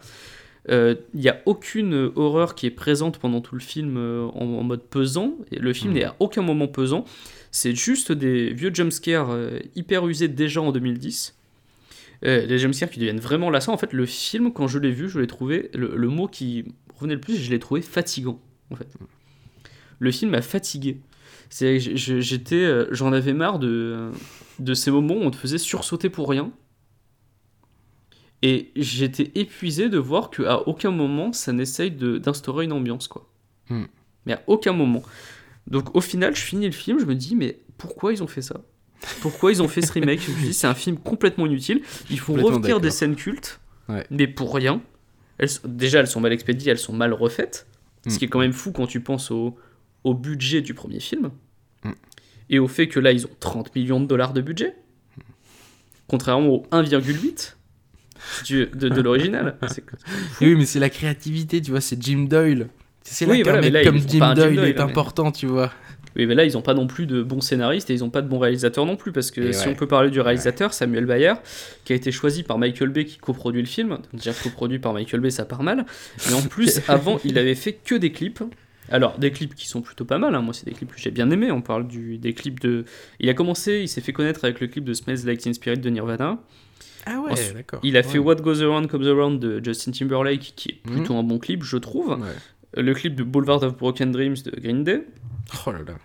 Euh, 0.69 0.95
Il 1.13 1.19
n'y 1.19 1.29
a 1.29 1.41
aucune 1.45 1.93
euh, 1.93 2.11
horreur 2.15 2.55
qui 2.55 2.65
est 2.65 2.71
présente 2.71 3.17
pendant 3.19 3.41
tout 3.41 3.55
le 3.55 3.61
film 3.61 3.97
euh, 3.97 4.25
en, 4.33 4.45
en 4.45 4.63
mode 4.63 4.81
pesant. 4.83 5.35
Et 5.51 5.59
le 5.59 5.73
film 5.73 5.91
Mhm. 5.91 5.97
n'est 5.99 6.05
à 6.05 6.15
aucun 6.19 6.41
moment 6.41 6.67
pesant. 6.67 7.03
C'est 7.51 7.75
juste 7.75 8.11
des 8.11 8.53
vieux 8.53 8.71
jumpscares 8.73 9.29
euh, 9.31 9.59
hyper 9.75 10.07
usés 10.07 10.27
déjà 10.29 10.61
en 10.61 10.71
2010. 10.71 11.35
Euh, 12.25 12.47
des 12.47 12.57
jumpscares 12.57 12.89
qui 12.89 12.99
deviennent 12.99 13.19
vraiment 13.19 13.49
lassants. 13.49 13.73
En 13.73 13.77
fait, 13.77 13.91
le 13.91 14.05
film, 14.05 14.53
quand 14.53 14.67
je 14.67 14.79
l'ai 14.79 14.91
vu, 14.91 15.09
je 15.09 15.19
l'ai 15.19 15.27
trouvé, 15.27 15.69
le, 15.73 15.93
le 15.97 16.07
mot 16.07 16.27
qui 16.27 16.63
revenait 16.95 17.15
le 17.15 17.19
plus, 17.21 17.35
je 17.35 17.51
l'ai 17.51 17.59
trouvé 17.59 17.81
fatigant. 17.81 18.39
En 18.71 18.75
fait. 18.77 18.87
Le 19.99 20.11
film 20.11 20.31
m'a 20.31 20.41
fatigué. 20.41 20.99
J'étais, 21.51 22.55
euh, 22.55 22.87
j'en 22.91 23.13
avais 23.13 23.33
marre 23.33 23.59
de, 23.59 24.09
de 24.59 24.73
ces 24.73 24.89
moments 24.91 25.15
où 25.15 25.21
on 25.21 25.31
te 25.31 25.35
faisait 25.35 25.57
sursauter 25.57 26.09
pour 26.09 26.29
rien. 26.29 26.51
Et 28.45 28.71
j'étais 28.75 29.31
épuisé 29.35 29.87
de 29.89 29.97
voir 29.97 30.29
qu'à 30.29 30.67
aucun 30.67 30.91
moment 30.91 31.31
ça 31.31 31.53
n'essaye 31.53 31.91
d'instaurer 31.91 32.65
une 32.65 32.73
ambiance, 32.73 33.07
quoi. 33.07 33.29
Hmm. 33.69 33.85
Mais 34.25 34.33
à 34.33 34.43
aucun 34.47 34.73
moment. 34.73 35.01
Donc 35.67 35.95
au 35.95 36.01
final, 36.01 36.35
je 36.35 36.41
finis 36.41 36.65
le 36.65 36.73
film, 36.73 36.99
je 36.99 37.05
me 37.05 37.15
dis, 37.15 37.35
mais 37.37 37.59
pourquoi 37.77 38.11
ils 38.11 38.21
ont 38.21 38.27
fait 38.27 38.41
ça? 38.41 38.59
Pourquoi 39.21 39.51
ils 39.53 39.61
ont 39.61 39.67
fait 39.69 39.81
ce 39.81 39.91
remake? 39.93 40.19
Je 40.21 40.31
me 40.31 40.37
dis, 40.41 40.53
c'est 40.53 40.67
un 40.67 40.73
film 40.75 40.97
complètement 40.97 41.45
inutile. 41.45 41.81
Il 42.09 42.19
faut 42.19 42.33
retenir 42.33 42.79
des 42.81 42.91
scènes 42.91 43.15
cultes, 43.15 43.59
Ouais. 43.89 44.05
mais 44.11 44.27
pour 44.27 44.53
rien. 44.53 44.81
Elles 45.37 45.49
déjà, 45.65 45.99
elles 45.99 46.07
sont 46.07 46.19
mal 46.21 46.31
expédiées, 46.33 46.71
elles 46.71 46.77
sont 46.77 46.93
mal 46.93 47.13
refaites. 47.13 47.65
Ce 48.05 48.13
Hmm. 48.15 48.17
qui 48.17 48.25
est 48.25 48.27
quand 48.27 48.39
même 48.39 48.51
fou 48.53 48.73
quand 48.73 48.87
tu 48.87 48.99
penses 48.99 49.31
au, 49.31 49.55
au 50.03 50.13
budget 50.13 50.61
du 50.61 50.73
premier 50.73 50.99
film. 50.99 51.31
Hmm. 51.85 51.91
Et 52.49 52.59
au 52.59 52.67
fait 52.67 52.89
que 52.89 52.99
là, 52.99 53.13
ils 53.13 53.25
ont 53.25 53.35
30 53.39 53.73
millions 53.75 54.01
de 54.01 54.05
dollars 54.05 54.33
de 54.33 54.41
budget. 54.41 54.75
Contrairement 56.07 56.49
au 56.49 56.63
1,8 56.71 57.55
du- 58.45 58.67
de, 58.67 58.89
de 58.89 59.01
l'original. 59.01 59.55
Oui, 60.41 60.55
mais 60.55 60.65
c'est 60.65 60.79
la 60.79 60.89
créativité, 60.89 61.61
tu 61.61 61.71
vois, 61.71 61.81
c'est 61.81 62.01
Jim 62.01 62.25
Doyle. 62.29 62.67
C'est 63.03 63.25
là 63.25 63.33
Oui, 63.33 63.43
qu'un 63.43 63.51
voilà, 63.51 63.69
là, 63.69 63.83
comme 63.83 63.97
Jim 63.99 64.33
Doyle 64.33 64.55
Doyle, 64.55 64.69
est 64.69 64.73
mais- 64.75 64.79
important, 64.81 65.31
tu 65.31 65.45
vois. 65.47 65.71
Oui, 66.15 66.27
mais 66.27 66.35
là, 66.35 66.45
ils 66.45 66.53
n'ont 66.53 66.61
pas 66.61 66.75
non 66.75 66.85
plus 66.85 67.07
de 67.07 67.23
bons 67.23 67.41
scénaristes 67.41 67.89
et 67.89 67.95
ils 67.95 68.01
n'ont 68.01 68.11
pas 68.11 68.21
de 68.21 68.27
bons 68.27 68.37
réalisateurs 68.37 68.85
non 68.85 68.95
plus. 68.95 69.11
Parce 69.11 69.31
que 69.31 69.41
Et 69.41 69.51
si 69.53 69.65
ouais. 69.65 69.73
on 69.73 69.75
peut 69.75 69.87
parler 69.87 70.11
du 70.11 70.21
réalisateur, 70.21 70.71
Samuel 70.71 71.05
Bayer, 71.07 71.33
qui 71.85 71.93
a 71.93 71.95
été 71.95 72.11
choisi 72.11 72.43
par 72.43 72.59
Michael 72.59 72.89
Bay, 72.89 73.05
qui 73.05 73.17
coproduit 73.17 73.61
le 73.61 73.67
film. 73.67 73.89
Donc, 73.89 74.01
déjà, 74.13 74.31
coproduit 74.31 74.77
par 74.77 74.93
Michael 74.93 75.21
Bay, 75.21 75.31
ça 75.31 75.43
part 75.45 75.63
mal. 75.63 75.85
Mais 76.27 76.35
en 76.35 76.43
plus, 76.43 76.81
avant, 76.87 77.19
il 77.25 77.39
avait 77.39 77.55
fait 77.55 77.73
que 77.73 77.95
des 77.95 78.11
clips. 78.11 78.43
Alors, 78.91 79.17
des 79.17 79.31
clips 79.31 79.55
qui 79.55 79.67
sont 79.67 79.81
plutôt 79.81 80.05
pas 80.05 80.19
mal. 80.19 80.35
hein. 80.35 80.41
Moi, 80.41 80.53
c'est 80.53 80.65
des 80.67 80.73
clips 80.73 80.93
que 80.93 80.99
j'ai 81.01 81.09
bien 81.09 81.31
aimés. 81.31 81.51
On 81.51 81.61
parle 81.63 81.87
du, 81.87 82.19
des 82.19 82.33
clips 82.33 82.59
de. 82.59 82.85
Il 83.19 83.27
a 83.27 83.33
commencé, 83.33 83.79
il 83.81 83.87
s'est 83.87 84.01
fait 84.01 84.13
connaître 84.13 84.43
avec 84.43 84.59
le 84.59 84.67
clip 84.67 84.83
de 84.85 84.93
Smells 84.93 85.25
Like 85.25 85.39
Teen 85.39 85.55
Spirit 85.55 85.79
de 85.79 85.89
Nirvana. 85.89 86.37
Ah 87.05 87.19
ouais, 87.21 87.31
Ensuite, 87.31 87.53
d'accord. 87.53 87.79
Il 87.83 87.97
a 87.97 88.03
fait. 88.03 88.17
What 88.19 88.35
Goes 88.35 88.61
Around 88.61 88.87
Comes 88.87 89.07
Around 89.07 89.39
de 89.39 89.63
Justin 89.63 89.91
Timberlake, 89.91 90.53
qui 90.55 90.69
est 90.69 90.89
Mhm. 90.89 90.95
plutôt 90.97 91.15
un 91.15 91.23
bon 91.23 91.39
clip, 91.39 91.63
je 91.63 91.77
trouve. 91.77 92.09
Ouais. 92.19 92.81
Le 92.81 92.93
clip 92.93 93.15
de 93.15 93.23
Boulevard 93.23 93.61
of 93.63 93.77
Broken 93.77 94.11
Dreams 94.11 94.35
de 94.45 94.51
Green 94.59 94.83
Day. 94.83 95.03
Oh 95.67 95.71
là 95.71 95.79
là. 95.85 95.95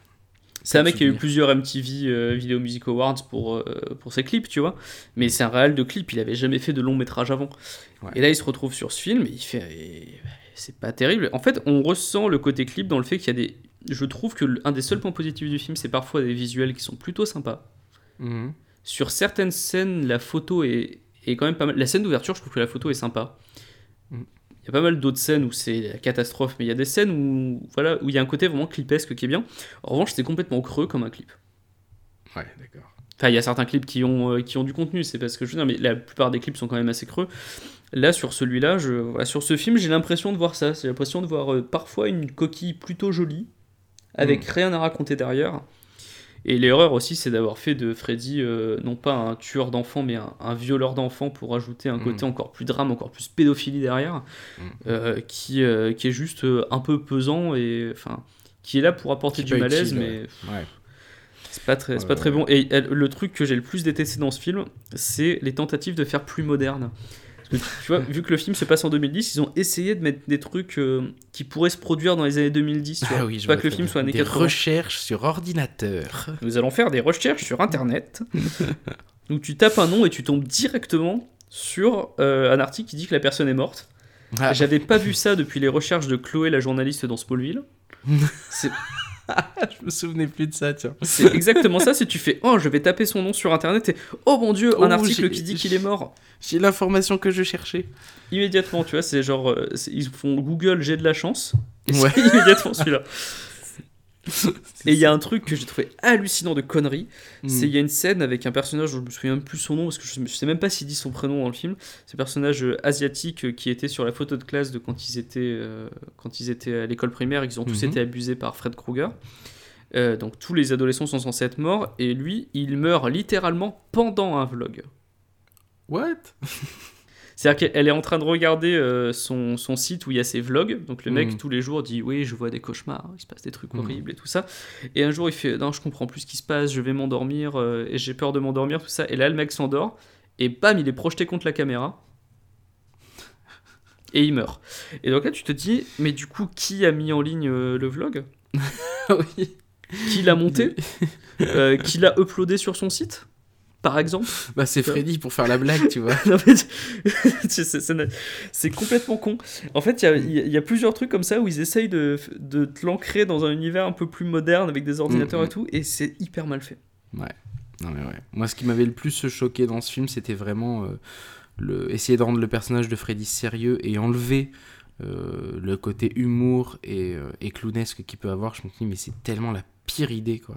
C'est 0.64 0.76
un 0.78 0.82
mec 0.82 0.96
qui 0.96 1.04
a 1.04 1.06
eu 1.06 1.14
plusieurs 1.14 1.48
MTV 1.48 2.08
euh, 2.08 2.34
Video 2.34 2.60
Music 2.60 2.86
Awards 2.88 3.26
pour, 3.30 3.56
euh, 3.56 3.64
pour 4.00 4.12
ses 4.12 4.22
clips, 4.22 4.48
tu 4.48 4.60
vois. 4.60 4.74
Mais 5.16 5.30
c'est 5.30 5.42
un 5.44 5.48
réel 5.48 5.74
de 5.74 5.82
clip, 5.82 6.12
il 6.12 6.18
avait 6.20 6.34
jamais 6.34 6.58
fait 6.58 6.74
de 6.74 6.82
long 6.82 6.94
métrage 6.94 7.30
avant. 7.30 7.48
Ouais. 8.02 8.10
Et 8.16 8.20
là, 8.20 8.28
il 8.28 8.36
se 8.36 8.42
retrouve 8.44 8.74
sur 8.74 8.92
ce 8.92 9.00
film 9.00 9.22
et 9.22 9.30
il 9.30 9.38
fait. 9.38 9.66
et- 9.72 10.20
c'est 10.54 10.74
pas 10.78 10.92
terrible. 10.92 11.30
En 11.32 11.38
fait, 11.38 11.62
on 11.66 11.82
ressent 11.82 12.26
le 12.28 12.38
côté 12.38 12.66
clip 12.66 12.88
dans 12.88 12.98
le 12.98 13.04
fait 13.04 13.16
qu'il 13.18 13.28
y 13.28 13.30
a 13.30 13.32
des. 13.46 13.56
Je 13.88 14.04
trouve 14.04 14.34
que 14.34 14.44
un 14.64 14.72
des 14.72 14.82
seuls 14.82 14.98
points 15.00 15.12
positifs 15.12 15.48
du 15.48 15.58
film, 15.58 15.76
c'est 15.76 15.88
parfois 15.88 16.20
des 16.20 16.34
visuels 16.34 16.74
qui 16.74 16.82
sont 16.82 16.96
plutôt 16.96 17.24
sympas. 17.24 17.70
Mhm. 18.18 18.52
Sur 18.88 19.10
certaines 19.10 19.50
scènes, 19.50 20.06
la 20.06 20.18
photo 20.18 20.64
est, 20.64 21.02
est 21.26 21.36
quand 21.36 21.44
même 21.44 21.56
pas 21.56 21.66
mal. 21.66 21.76
La 21.76 21.86
scène 21.86 22.02
d'ouverture, 22.02 22.34
je 22.34 22.40
trouve 22.40 22.54
que 22.54 22.58
la 22.58 22.66
photo 22.66 22.88
est 22.88 22.94
sympa. 22.94 23.36
Mm. 24.10 24.22
Il 24.62 24.64
y 24.64 24.68
a 24.70 24.72
pas 24.72 24.80
mal 24.80 24.98
d'autres 24.98 25.18
scènes 25.18 25.44
où 25.44 25.52
c'est 25.52 25.92
la 25.92 25.98
catastrophe, 25.98 26.56
mais 26.58 26.64
il 26.64 26.68
y 26.68 26.70
a 26.70 26.74
des 26.74 26.86
scènes 26.86 27.10
où 27.10 27.68
voilà 27.74 28.02
où 28.02 28.08
il 28.08 28.14
y 28.14 28.18
a 28.18 28.22
un 28.22 28.26
côté 28.26 28.48
vraiment 28.48 28.66
clipesque 28.66 29.14
qui 29.14 29.26
est 29.26 29.28
bien. 29.28 29.44
En 29.82 29.92
revanche, 29.92 30.12
c'est 30.14 30.22
complètement 30.22 30.62
creux 30.62 30.86
comme 30.86 31.02
un 31.02 31.10
clip. 31.10 31.30
Ouais, 32.34 32.46
d'accord. 32.58 32.90
Enfin, 33.18 33.28
il 33.28 33.34
y 33.34 33.38
a 33.38 33.42
certains 33.42 33.66
clips 33.66 33.84
qui 33.84 34.04
ont, 34.04 34.32
euh, 34.32 34.40
qui 34.40 34.56
ont 34.56 34.64
du 34.64 34.72
contenu, 34.72 35.04
c'est 35.04 35.18
parce 35.18 35.36
que 35.36 35.44
je 35.44 35.50
veux 35.50 35.56
dire, 35.58 35.66
mais 35.66 35.76
la 35.76 35.94
plupart 35.94 36.30
des 36.30 36.40
clips 36.40 36.56
sont 36.56 36.66
quand 36.66 36.76
même 36.76 36.88
assez 36.88 37.04
creux. 37.04 37.28
Là, 37.92 38.14
sur 38.14 38.32
celui-là, 38.32 38.78
je, 38.78 38.94
voilà, 38.94 39.26
sur 39.26 39.42
ce 39.42 39.58
film, 39.58 39.76
j'ai 39.76 39.90
l'impression 39.90 40.32
de 40.32 40.38
voir 40.38 40.54
ça. 40.54 40.72
J'ai 40.72 40.88
l'impression 40.88 41.20
de 41.20 41.26
voir 41.26 41.52
euh, 41.52 41.60
parfois 41.60 42.08
une 42.08 42.32
coquille 42.32 42.72
plutôt 42.72 43.12
jolie, 43.12 43.48
avec 44.14 44.46
rien 44.46 44.72
à 44.72 44.78
raconter 44.78 45.14
derrière. 45.14 45.60
Et 46.44 46.56
l'erreur 46.58 46.92
aussi, 46.92 47.16
c'est 47.16 47.30
d'avoir 47.30 47.58
fait 47.58 47.74
de 47.74 47.92
Freddy 47.94 48.40
euh, 48.40 48.78
non 48.84 48.96
pas 48.96 49.12
un 49.14 49.34
tueur 49.34 49.70
d'enfants, 49.70 50.02
mais 50.02 50.16
un, 50.16 50.32
un 50.40 50.54
violeur 50.54 50.94
d'enfants 50.94 51.30
pour 51.30 51.54
ajouter 51.56 51.88
un 51.88 51.98
côté 51.98 52.24
encore 52.24 52.52
plus 52.52 52.64
drame, 52.64 52.90
encore 52.90 53.10
plus 53.10 53.28
pédophilie 53.28 53.80
derrière, 53.80 54.22
Mm. 54.58 54.62
euh, 54.86 55.20
qui, 55.20 55.62
euh, 55.62 55.92
qui 55.92 56.08
est 56.08 56.12
juste 56.12 56.46
un 56.70 56.78
peu 56.78 57.02
pesant 57.02 57.54
et 57.54 57.90
enfin 57.92 58.22
qui 58.62 58.78
est 58.78 58.82
là 58.82 58.92
pour 58.92 59.12
apporter 59.12 59.42
du 59.42 59.56
malaise, 59.56 59.92
utile, 59.92 59.98
mais 59.98 60.52
Ouais. 60.52 60.64
c'est 61.50 61.62
pas 61.64 61.76
très, 61.76 61.98
c'est 61.98 62.06
pas 62.06 62.14
très 62.16 62.30
bon. 62.30 62.44
Et 62.48 62.66
elle- 62.70 62.88
le 62.88 63.08
truc 63.08 63.32
que 63.32 63.44
j'ai 63.44 63.56
le 63.56 63.62
plus 63.62 63.82
détesté 63.82 64.20
dans 64.20 64.30
ce 64.30 64.40
film, 64.40 64.64
c'est 64.94 65.38
les 65.42 65.54
tentatives 65.54 65.94
de 65.94 66.04
faire 66.04 66.24
plus 66.24 66.42
moderne. 66.42 66.90
Parce 67.50 67.62
que, 67.62 67.68
tu 67.82 67.86
vois, 67.88 67.98
vu 68.00 68.22
que 68.22 68.30
le 68.30 68.36
film 68.36 68.54
se 68.54 68.64
passe 68.64 68.84
en 68.84 68.90
2010, 68.90 69.34
ils 69.36 69.40
ont 69.40 69.52
essayé 69.56 69.94
de 69.94 70.02
mettre 70.02 70.20
des 70.28 70.38
trucs 70.40 70.78
euh, 70.78 71.14
qui 71.32 71.44
pourraient 71.44 71.70
se 71.70 71.78
produire 71.78 72.16
dans 72.16 72.24
les 72.24 72.38
années 72.38 72.50
2010. 72.50 73.00
Tu 73.00 73.06
vois. 73.06 73.16
Ah 73.20 73.24
oui, 73.26 73.38
je 73.40 73.46
pas 73.46 73.56
que 73.56 73.66
le 73.66 73.74
film 73.74 73.88
soit 73.88 74.02
années 74.02 74.12
Des 74.12 74.18
80. 74.18 74.44
recherches 74.44 74.98
sur 74.98 75.24
ordinateur. 75.24 76.26
Nous 76.42 76.58
allons 76.58 76.70
faire 76.70 76.90
des 76.90 77.00
recherches 77.00 77.44
sur 77.44 77.60
Internet. 77.60 78.22
Donc 79.30 79.42
tu 79.42 79.56
tapes 79.56 79.78
un 79.78 79.86
nom 79.86 80.06
et 80.06 80.10
tu 80.10 80.22
tombes 80.22 80.44
directement 80.44 81.28
sur 81.50 82.10
euh, 82.20 82.52
un 82.54 82.60
article 82.60 82.90
qui 82.90 82.96
dit 82.96 83.06
que 83.06 83.14
la 83.14 83.20
personne 83.20 83.48
est 83.48 83.54
morte. 83.54 83.88
Ah, 84.38 84.52
J'avais 84.52 84.78
pas 84.78 84.98
vu 84.98 85.14
ça 85.14 85.36
depuis 85.36 85.58
les 85.60 85.68
recherches 85.68 86.06
de 86.06 86.16
Chloé, 86.16 86.50
la 86.50 86.60
journaliste 86.60 87.06
dans 87.06 87.16
Smallville. 87.16 87.62
C'est 88.50 88.70
je 89.80 89.84
me 89.84 89.90
souvenais 89.90 90.26
plus 90.26 90.46
de 90.46 90.54
ça, 90.54 90.72
tiens. 90.74 90.94
c'est 91.02 91.34
exactement 91.34 91.78
ça. 91.78 91.94
Si 91.94 92.06
tu 92.06 92.18
fais 92.18 92.38
Oh, 92.42 92.58
je 92.58 92.68
vais 92.68 92.80
taper 92.80 93.04
son 93.06 93.22
nom 93.22 93.32
sur 93.32 93.52
Internet 93.52 93.88
et 93.90 93.96
Oh 94.26 94.38
mon 94.38 94.52
dieu, 94.52 94.74
un 94.82 94.88
Oh, 94.88 94.92
article 94.92 95.28
qui 95.30 95.42
dit 95.42 95.54
qu'il 95.54 95.74
est 95.74 95.78
mort. 95.78 96.14
J'ai 96.40 96.58
l'information 96.58 97.18
que 97.18 97.30
je 97.30 97.42
cherchais. 97.42 97.86
Immédiatement, 98.32 98.84
tu 98.84 98.92
vois, 98.92 99.02
c'est 99.02 99.22
genre. 99.22 99.50
euh, 99.50 99.68
ils 99.90 100.08
font 100.08 100.34
Google, 100.36 100.80
j'ai 100.82 100.96
de 100.96 101.04
la 101.04 101.12
chance. 101.12 101.52
Et 101.86 101.92
Ouais. 101.98 102.10
c'est 102.14 102.20
immédiatement 102.34 102.72
celui-là. 102.74 103.02
Et 104.86 104.92
il 104.92 104.98
y 104.98 105.04
a 105.06 105.12
un 105.12 105.18
truc 105.18 105.44
que 105.44 105.56
j'ai 105.56 105.64
trouvé 105.64 105.88
hallucinant 106.02 106.54
de 106.54 106.60
conneries. 106.60 107.08
Hmm. 107.42 107.48
C'est 107.48 107.66
il 107.66 107.72
y 107.74 107.76
a 107.78 107.80
une 107.80 107.88
scène 107.88 108.20
avec 108.20 108.44
un 108.46 108.52
personnage, 108.52 108.90
je 108.90 108.98
me 108.98 109.08
souviens 109.10 109.34
même 109.36 109.44
plus 109.44 109.58
son 109.58 109.76
nom 109.76 109.84
parce 109.84 109.96
que 109.98 110.04
je, 110.04 110.20
je 110.20 110.34
sais 110.34 110.44
même 110.46 110.58
pas 110.58 110.68
s'il 110.68 110.86
dit 110.86 110.94
son 110.94 111.10
prénom 111.10 111.40
dans 111.42 111.48
le 111.48 111.54
film. 111.54 111.76
C'est 112.06 112.16
un 112.16 112.18
personnage 112.18 112.62
euh, 112.64 112.76
asiatique 112.82 113.44
euh, 113.46 113.52
qui 113.52 113.70
était 113.70 113.88
sur 113.88 114.04
la 114.04 114.12
photo 114.12 114.36
de 114.36 114.44
classe 114.44 114.70
de 114.70 114.78
quand 114.78 115.08
ils 115.08 115.18
étaient, 115.18 115.40
euh, 115.40 115.88
quand 116.16 116.40
ils 116.40 116.50
étaient 116.50 116.74
à 116.80 116.86
l'école 116.86 117.10
primaire. 117.10 117.44
Ils 117.44 117.58
ont 117.60 117.64
tous 117.64 117.82
Mhm. 117.84 117.88
été 117.90 118.00
abusés 118.00 118.34
par 118.36 118.54
Fred 118.56 118.74
Krueger. 118.76 119.10
Euh, 119.94 120.16
donc 120.18 120.38
tous 120.38 120.52
les 120.52 120.72
adolescents 120.74 121.06
sont 121.06 121.18
censés 121.18 121.46
être 121.46 121.56
morts 121.58 121.94
et 121.98 122.12
lui, 122.12 122.48
il 122.52 122.76
meurt 122.76 123.08
littéralement 123.08 123.86
pendant 123.92 124.36
un 124.36 124.44
vlog. 124.44 124.82
What? 125.88 126.16
C'est-à-dire 127.40 127.70
qu'elle 127.72 127.86
est 127.86 127.92
en 127.92 128.00
train 128.00 128.18
de 128.18 128.24
regarder 128.24 128.74
euh, 128.74 129.12
son, 129.12 129.56
son 129.56 129.76
site 129.76 130.08
où 130.08 130.10
il 130.10 130.16
y 130.16 130.20
a 130.20 130.24
ses 130.24 130.40
vlogs. 130.40 130.84
Donc 130.86 131.04
le 131.04 131.12
mec, 131.12 131.28
Mhm. 131.28 131.36
tous 131.36 131.48
les 131.48 131.62
jours, 131.62 131.84
dit 131.84 132.02
Oui, 132.02 132.24
je 132.24 132.34
vois 132.34 132.50
des 132.50 132.58
cauchemars, 132.58 133.08
il 133.16 133.20
se 133.20 133.26
passe 133.28 133.42
des 133.42 133.52
trucs 133.52 133.74
Mhm. 133.74 133.80
horribles 133.80 134.10
et 134.10 134.14
tout 134.16 134.26
ça. 134.26 134.44
Et 134.96 135.04
un 135.04 135.12
jour, 135.12 135.28
il 135.28 135.32
fait 135.32 135.56
Non, 135.56 135.70
je 135.70 135.80
comprends 135.80 136.08
plus 136.08 136.22
ce 136.22 136.26
qui 136.26 136.36
se 136.36 136.42
passe, 136.42 136.72
je 136.72 136.80
vais 136.80 136.92
m'endormir 136.92 137.52
euh, 137.54 137.86
et 137.90 137.96
j'ai 137.96 138.12
peur 138.14 138.32
de 138.32 138.40
m'endormir, 138.40 138.82
tout 138.82 138.88
ça. 138.88 139.06
Et 139.08 139.14
là, 139.14 139.28
le 139.28 139.36
mec 139.36 139.52
s'endort 139.52 139.96
et 140.40 140.48
bam, 140.48 140.80
il 140.80 140.88
est 140.88 140.92
projeté 140.92 141.26
contre 141.26 141.46
la 141.46 141.52
caméra. 141.52 142.04
Et 144.14 144.24
il 144.24 144.34
meurt. 144.34 144.60
Et 145.04 145.10
donc 145.12 145.24
là, 145.24 145.30
tu 145.30 145.44
te 145.44 145.52
dis 145.52 145.86
Mais 146.00 146.10
du 146.10 146.26
coup, 146.26 146.48
qui 146.56 146.84
a 146.86 146.90
mis 146.90 147.12
en 147.12 147.20
ligne 147.20 147.48
euh, 147.48 147.78
le 147.78 147.86
vlog? 147.86 148.24
Oui. 149.38 149.56
Qui 150.10 150.22
l'a 150.22 150.34
monté? 150.34 150.74
Qui 151.84 151.98
l'a 151.98 152.14
uploadé 152.18 152.56
sur 152.56 152.74
son 152.76 152.90
site? 152.90 153.26
Par 153.88 153.98
exemple 153.98 154.26
Bah, 154.54 154.66
c'est 154.66 154.82
Freddy 154.82 155.16
pour 155.18 155.32
faire 155.32 155.48
la 155.48 155.56
blague, 155.56 155.88
tu 155.88 156.00
vois. 156.00 156.14
C'est 158.52 158.70
complètement 158.70 159.16
con. 159.16 159.38
En 159.72 159.80
fait, 159.80 160.02
il 160.02 160.04
y 160.04 160.38
a- 160.40 160.58
y, 160.58 160.60
plusieurs 160.60 160.92
trucs 160.92 161.10
comme 161.10 161.22
ça 161.22 161.40
où 161.40 161.48
ils 161.48 161.60
essayent 161.60 161.88
de, 161.88 162.16
de 162.38 162.66
te 162.66 162.84
l'ancrer 162.84 163.24
dans 163.24 163.44
un 163.46 163.50
univers 163.50 163.86
un 163.86 163.92
peu 163.92 164.08
plus 164.10 164.26
moderne 164.26 164.68
avec 164.68 164.84
des 164.84 165.00
ordinateurs 165.00 165.40
Mm, 165.40 165.44
et 165.44 165.48
tout, 165.48 165.66
et 165.72 165.82
c'est 165.82 166.14
hyper 166.20 166.46
mal 166.46 166.60
fait. 166.60 166.76
Non 167.14 167.90
mais 167.94 168.02
ouais. 168.04 168.20
Moi, 168.32 168.46
ce 168.46 168.54
qui 168.54 168.66
m'avait 168.66 168.84
le 168.84 168.92
plus 168.92 169.26
choqué 169.28 169.66
dans 169.66 169.80
ce 169.80 169.90
film, 169.90 170.08
c'était 170.08 170.34
vraiment 170.34 170.84
euh, 170.84 170.88
le 171.56 171.90
essayer 171.92 172.18
de 172.18 172.22
rendre 172.22 172.40
le 172.40 172.48
personnage 172.48 172.88
de 172.88 172.96
Freddy 172.96 173.24
sérieux 173.24 173.78
et 173.86 173.96
enlever 173.98 174.50
euh, 175.02 175.58
le 175.62 175.76
côté 175.76 176.12
humour 176.16 176.78
et, 176.84 177.14
euh, 177.14 177.30
et 177.40 177.50
clownesque 177.52 178.04
qu'il 178.04 178.18
peut 178.18 178.30
avoir. 178.30 178.54
Je 178.54 178.62
me 178.64 178.68
dis 178.78 178.84
mais 178.84 178.96
c'est 178.96 179.14
tellement 179.22 179.52
la 179.52 179.62
pire 179.86 180.10
idée 180.10 180.40
quoi. 180.40 180.56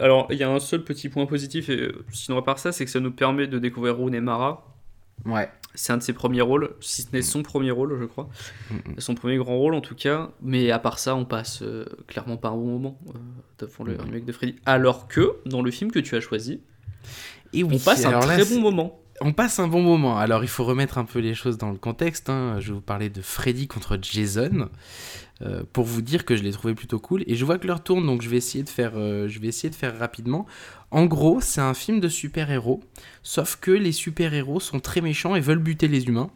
Alors, 0.00 0.26
il 0.30 0.36
y 0.38 0.42
a 0.42 0.50
un 0.50 0.60
seul 0.60 0.84
petit 0.84 1.08
point 1.08 1.26
positif, 1.26 1.68
et 1.68 1.80
euh, 1.80 2.04
sinon 2.12 2.38
à 2.38 2.42
part 2.42 2.58
ça, 2.58 2.72
c'est 2.72 2.84
que 2.84 2.90
ça 2.90 3.00
nous 3.00 3.12
permet 3.12 3.46
de 3.46 3.58
découvrir 3.58 3.96
Rune 3.98 4.14
et 4.14 4.20
Mara. 4.20 4.66
Ouais. 5.24 5.48
C'est 5.74 5.92
un 5.92 5.96
de 5.96 6.02
ses 6.02 6.12
premiers 6.12 6.42
rôles, 6.42 6.74
si 6.80 7.02
ce 7.02 7.08
n'est 7.12 7.22
son 7.22 7.42
premier 7.42 7.70
rôle, 7.70 7.96
je 7.98 8.04
crois. 8.04 8.28
Mm, 8.70 8.76
Son 8.98 9.14
premier 9.14 9.36
grand 9.38 9.56
rôle 9.56 9.74
en 9.74 9.80
tout 9.80 9.94
cas. 9.94 10.30
Mais 10.42 10.70
à 10.70 10.78
part 10.78 10.98
ça, 10.98 11.14
on 11.16 11.24
passe 11.24 11.62
euh, 11.62 11.86
clairement 12.08 12.36
pas 12.36 12.48
un 12.48 12.56
bon 12.56 12.66
moment 12.78 12.98
euh, 13.08 13.12
devant 13.58 13.84
le 13.84 13.94
Mm. 13.94 14.00
remake 14.02 14.24
de 14.26 14.32
Freddy. 14.32 14.56
Alors 14.66 15.08
que, 15.08 15.36
dans 15.46 15.62
le 15.62 15.70
film 15.70 15.90
que 15.90 15.98
tu 16.00 16.14
as 16.16 16.20
choisi, 16.20 16.60
Et 17.54 17.62
oui, 17.62 17.76
on 17.76 17.78
passe 17.78 18.04
un 18.04 18.10
là, 18.10 18.20
très 18.20 18.44
bon 18.44 18.60
moment. 18.60 19.00
On 19.24 19.32
passe 19.32 19.60
un 19.60 19.68
bon 19.68 19.82
moment. 19.82 20.18
Alors, 20.18 20.42
il 20.42 20.48
faut 20.48 20.64
remettre 20.64 20.98
un 20.98 21.04
peu 21.04 21.20
les 21.20 21.34
choses 21.34 21.56
dans 21.56 21.70
le 21.70 21.78
contexte. 21.78 22.28
hein. 22.28 22.56
Je 22.58 22.68
vais 22.68 22.74
vous 22.74 22.80
parler 22.80 23.08
de 23.08 23.22
Freddy 23.22 23.68
contre 23.68 23.96
Jason 24.02 24.68
euh, 25.42 25.62
pour 25.72 25.84
vous 25.84 26.02
dire 26.02 26.24
que 26.24 26.34
je 26.34 26.42
l'ai 26.42 26.50
trouvé 26.50 26.74
plutôt 26.74 26.98
cool. 26.98 27.22
Et 27.28 27.36
je 27.36 27.44
vois 27.44 27.58
que 27.58 27.68
l'heure 27.68 27.84
tourne, 27.84 28.04
donc 28.04 28.22
je 28.22 28.28
vais 28.28 28.36
essayer 28.38 28.64
de 28.64 28.68
faire, 28.68 28.92
euh, 28.96 29.28
je 29.28 29.38
vais 29.38 29.46
essayer 29.46 29.70
de 29.70 29.76
faire 29.76 29.96
rapidement. 29.96 30.44
En 30.90 31.06
gros, 31.06 31.40
c'est 31.40 31.60
un 31.60 31.72
film 31.72 32.00
de 32.00 32.08
super-héros, 32.08 32.80
sauf 33.22 33.56
que 33.60 33.70
les 33.70 33.92
super-héros 33.92 34.58
sont 34.58 34.80
très 34.80 35.00
méchants 35.00 35.36
et 35.36 35.40
veulent 35.40 35.58
buter 35.58 35.86
les 35.86 36.06
humains. 36.06 36.30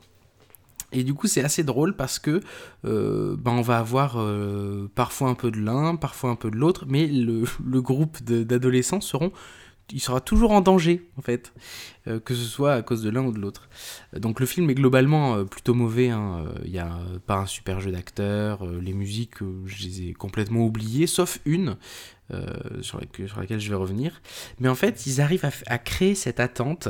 Et 0.92 1.02
du 1.02 1.12
coup, 1.12 1.26
c'est 1.26 1.42
assez 1.42 1.64
drôle 1.64 1.96
parce 1.96 2.20
que 2.20 2.40
euh, 2.84 3.34
ben, 3.36 3.50
on 3.50 3.62
va 3.62 3.78
avoir 3.78 4.24
parfois 4.94 5.28
un 5.28 5.34
peu 5.34 5.50
de 5.50 5.58
l'un, 5.58 5.96
parfois 5.96 6.30
un 6.30 6.36
peu 6.36 6.52
de 6.52 6.56
l'autre, 6.56 6.84
mais 6.88 7.08
le, 7.08 7.42
le 7.64 7.82
groupe 7.82 8.22
d'adolescents 8.22 9.00
seront, 9.00 9.32
il 9.92 10.00
sera 10.00 10.20
toujours 10.20 10.50
en 10.50 10.60
danger 10.60 11.08
en 11.16 11.22
fait, 11.22 11.52
euh, 12.08 12.18
que 12.18 12.34
ce 12.34 12.44
soit 12.44 12.74
à 12.74 12.82
cause 12.82 13.02
de 13.02 13.10
l'un 13.10 13.24
ou 13.24 13.32
de 13.32 13.38
l'autre. 13.38 13.68
Donc 14.14 14.40
le 14.40 14.46
film 14.46 14.68
est 14.70 14.74
globalement 14.74 15.36
euh, 15.36 15.44
plutôt 15.44 15.74
mauvais. 15.74 16.10
hein. 16.10 16.44
Il 16.64 16.72
n'y 16.72 16.78
a 16.78 16.98
pas 17.26 17.36
un 17.36 17.46
super 17.46 17.80
jeu 17.80 17.92
d'acteurs, 17.92 18.66
euh, 18.66 18.80
les 18.80 18.92
musiques, 18.92 19.38
je 19.66 19.84
les 19.84 20.08
ai 20.08 20.12
complètement 20.12 20.64
oubliées, 20.64 21.06
sauf 21.06 21.38
une 21.44 21.76
sur, 22.80 22.98
laquelle, 22.98 23.60
je 23.60 23.68
vais 23.70 23.76
revenir. 23.76 24.20
Mais 24.58 24.68
en 24.68 24.74
fait, 24.74 25.06
ils 25.06 25.20
arrivent 25.20 25.48
à, 25.66 25.78
créer 25.78 26.16
cette 26.16 26.40
attente. 26.40 26.88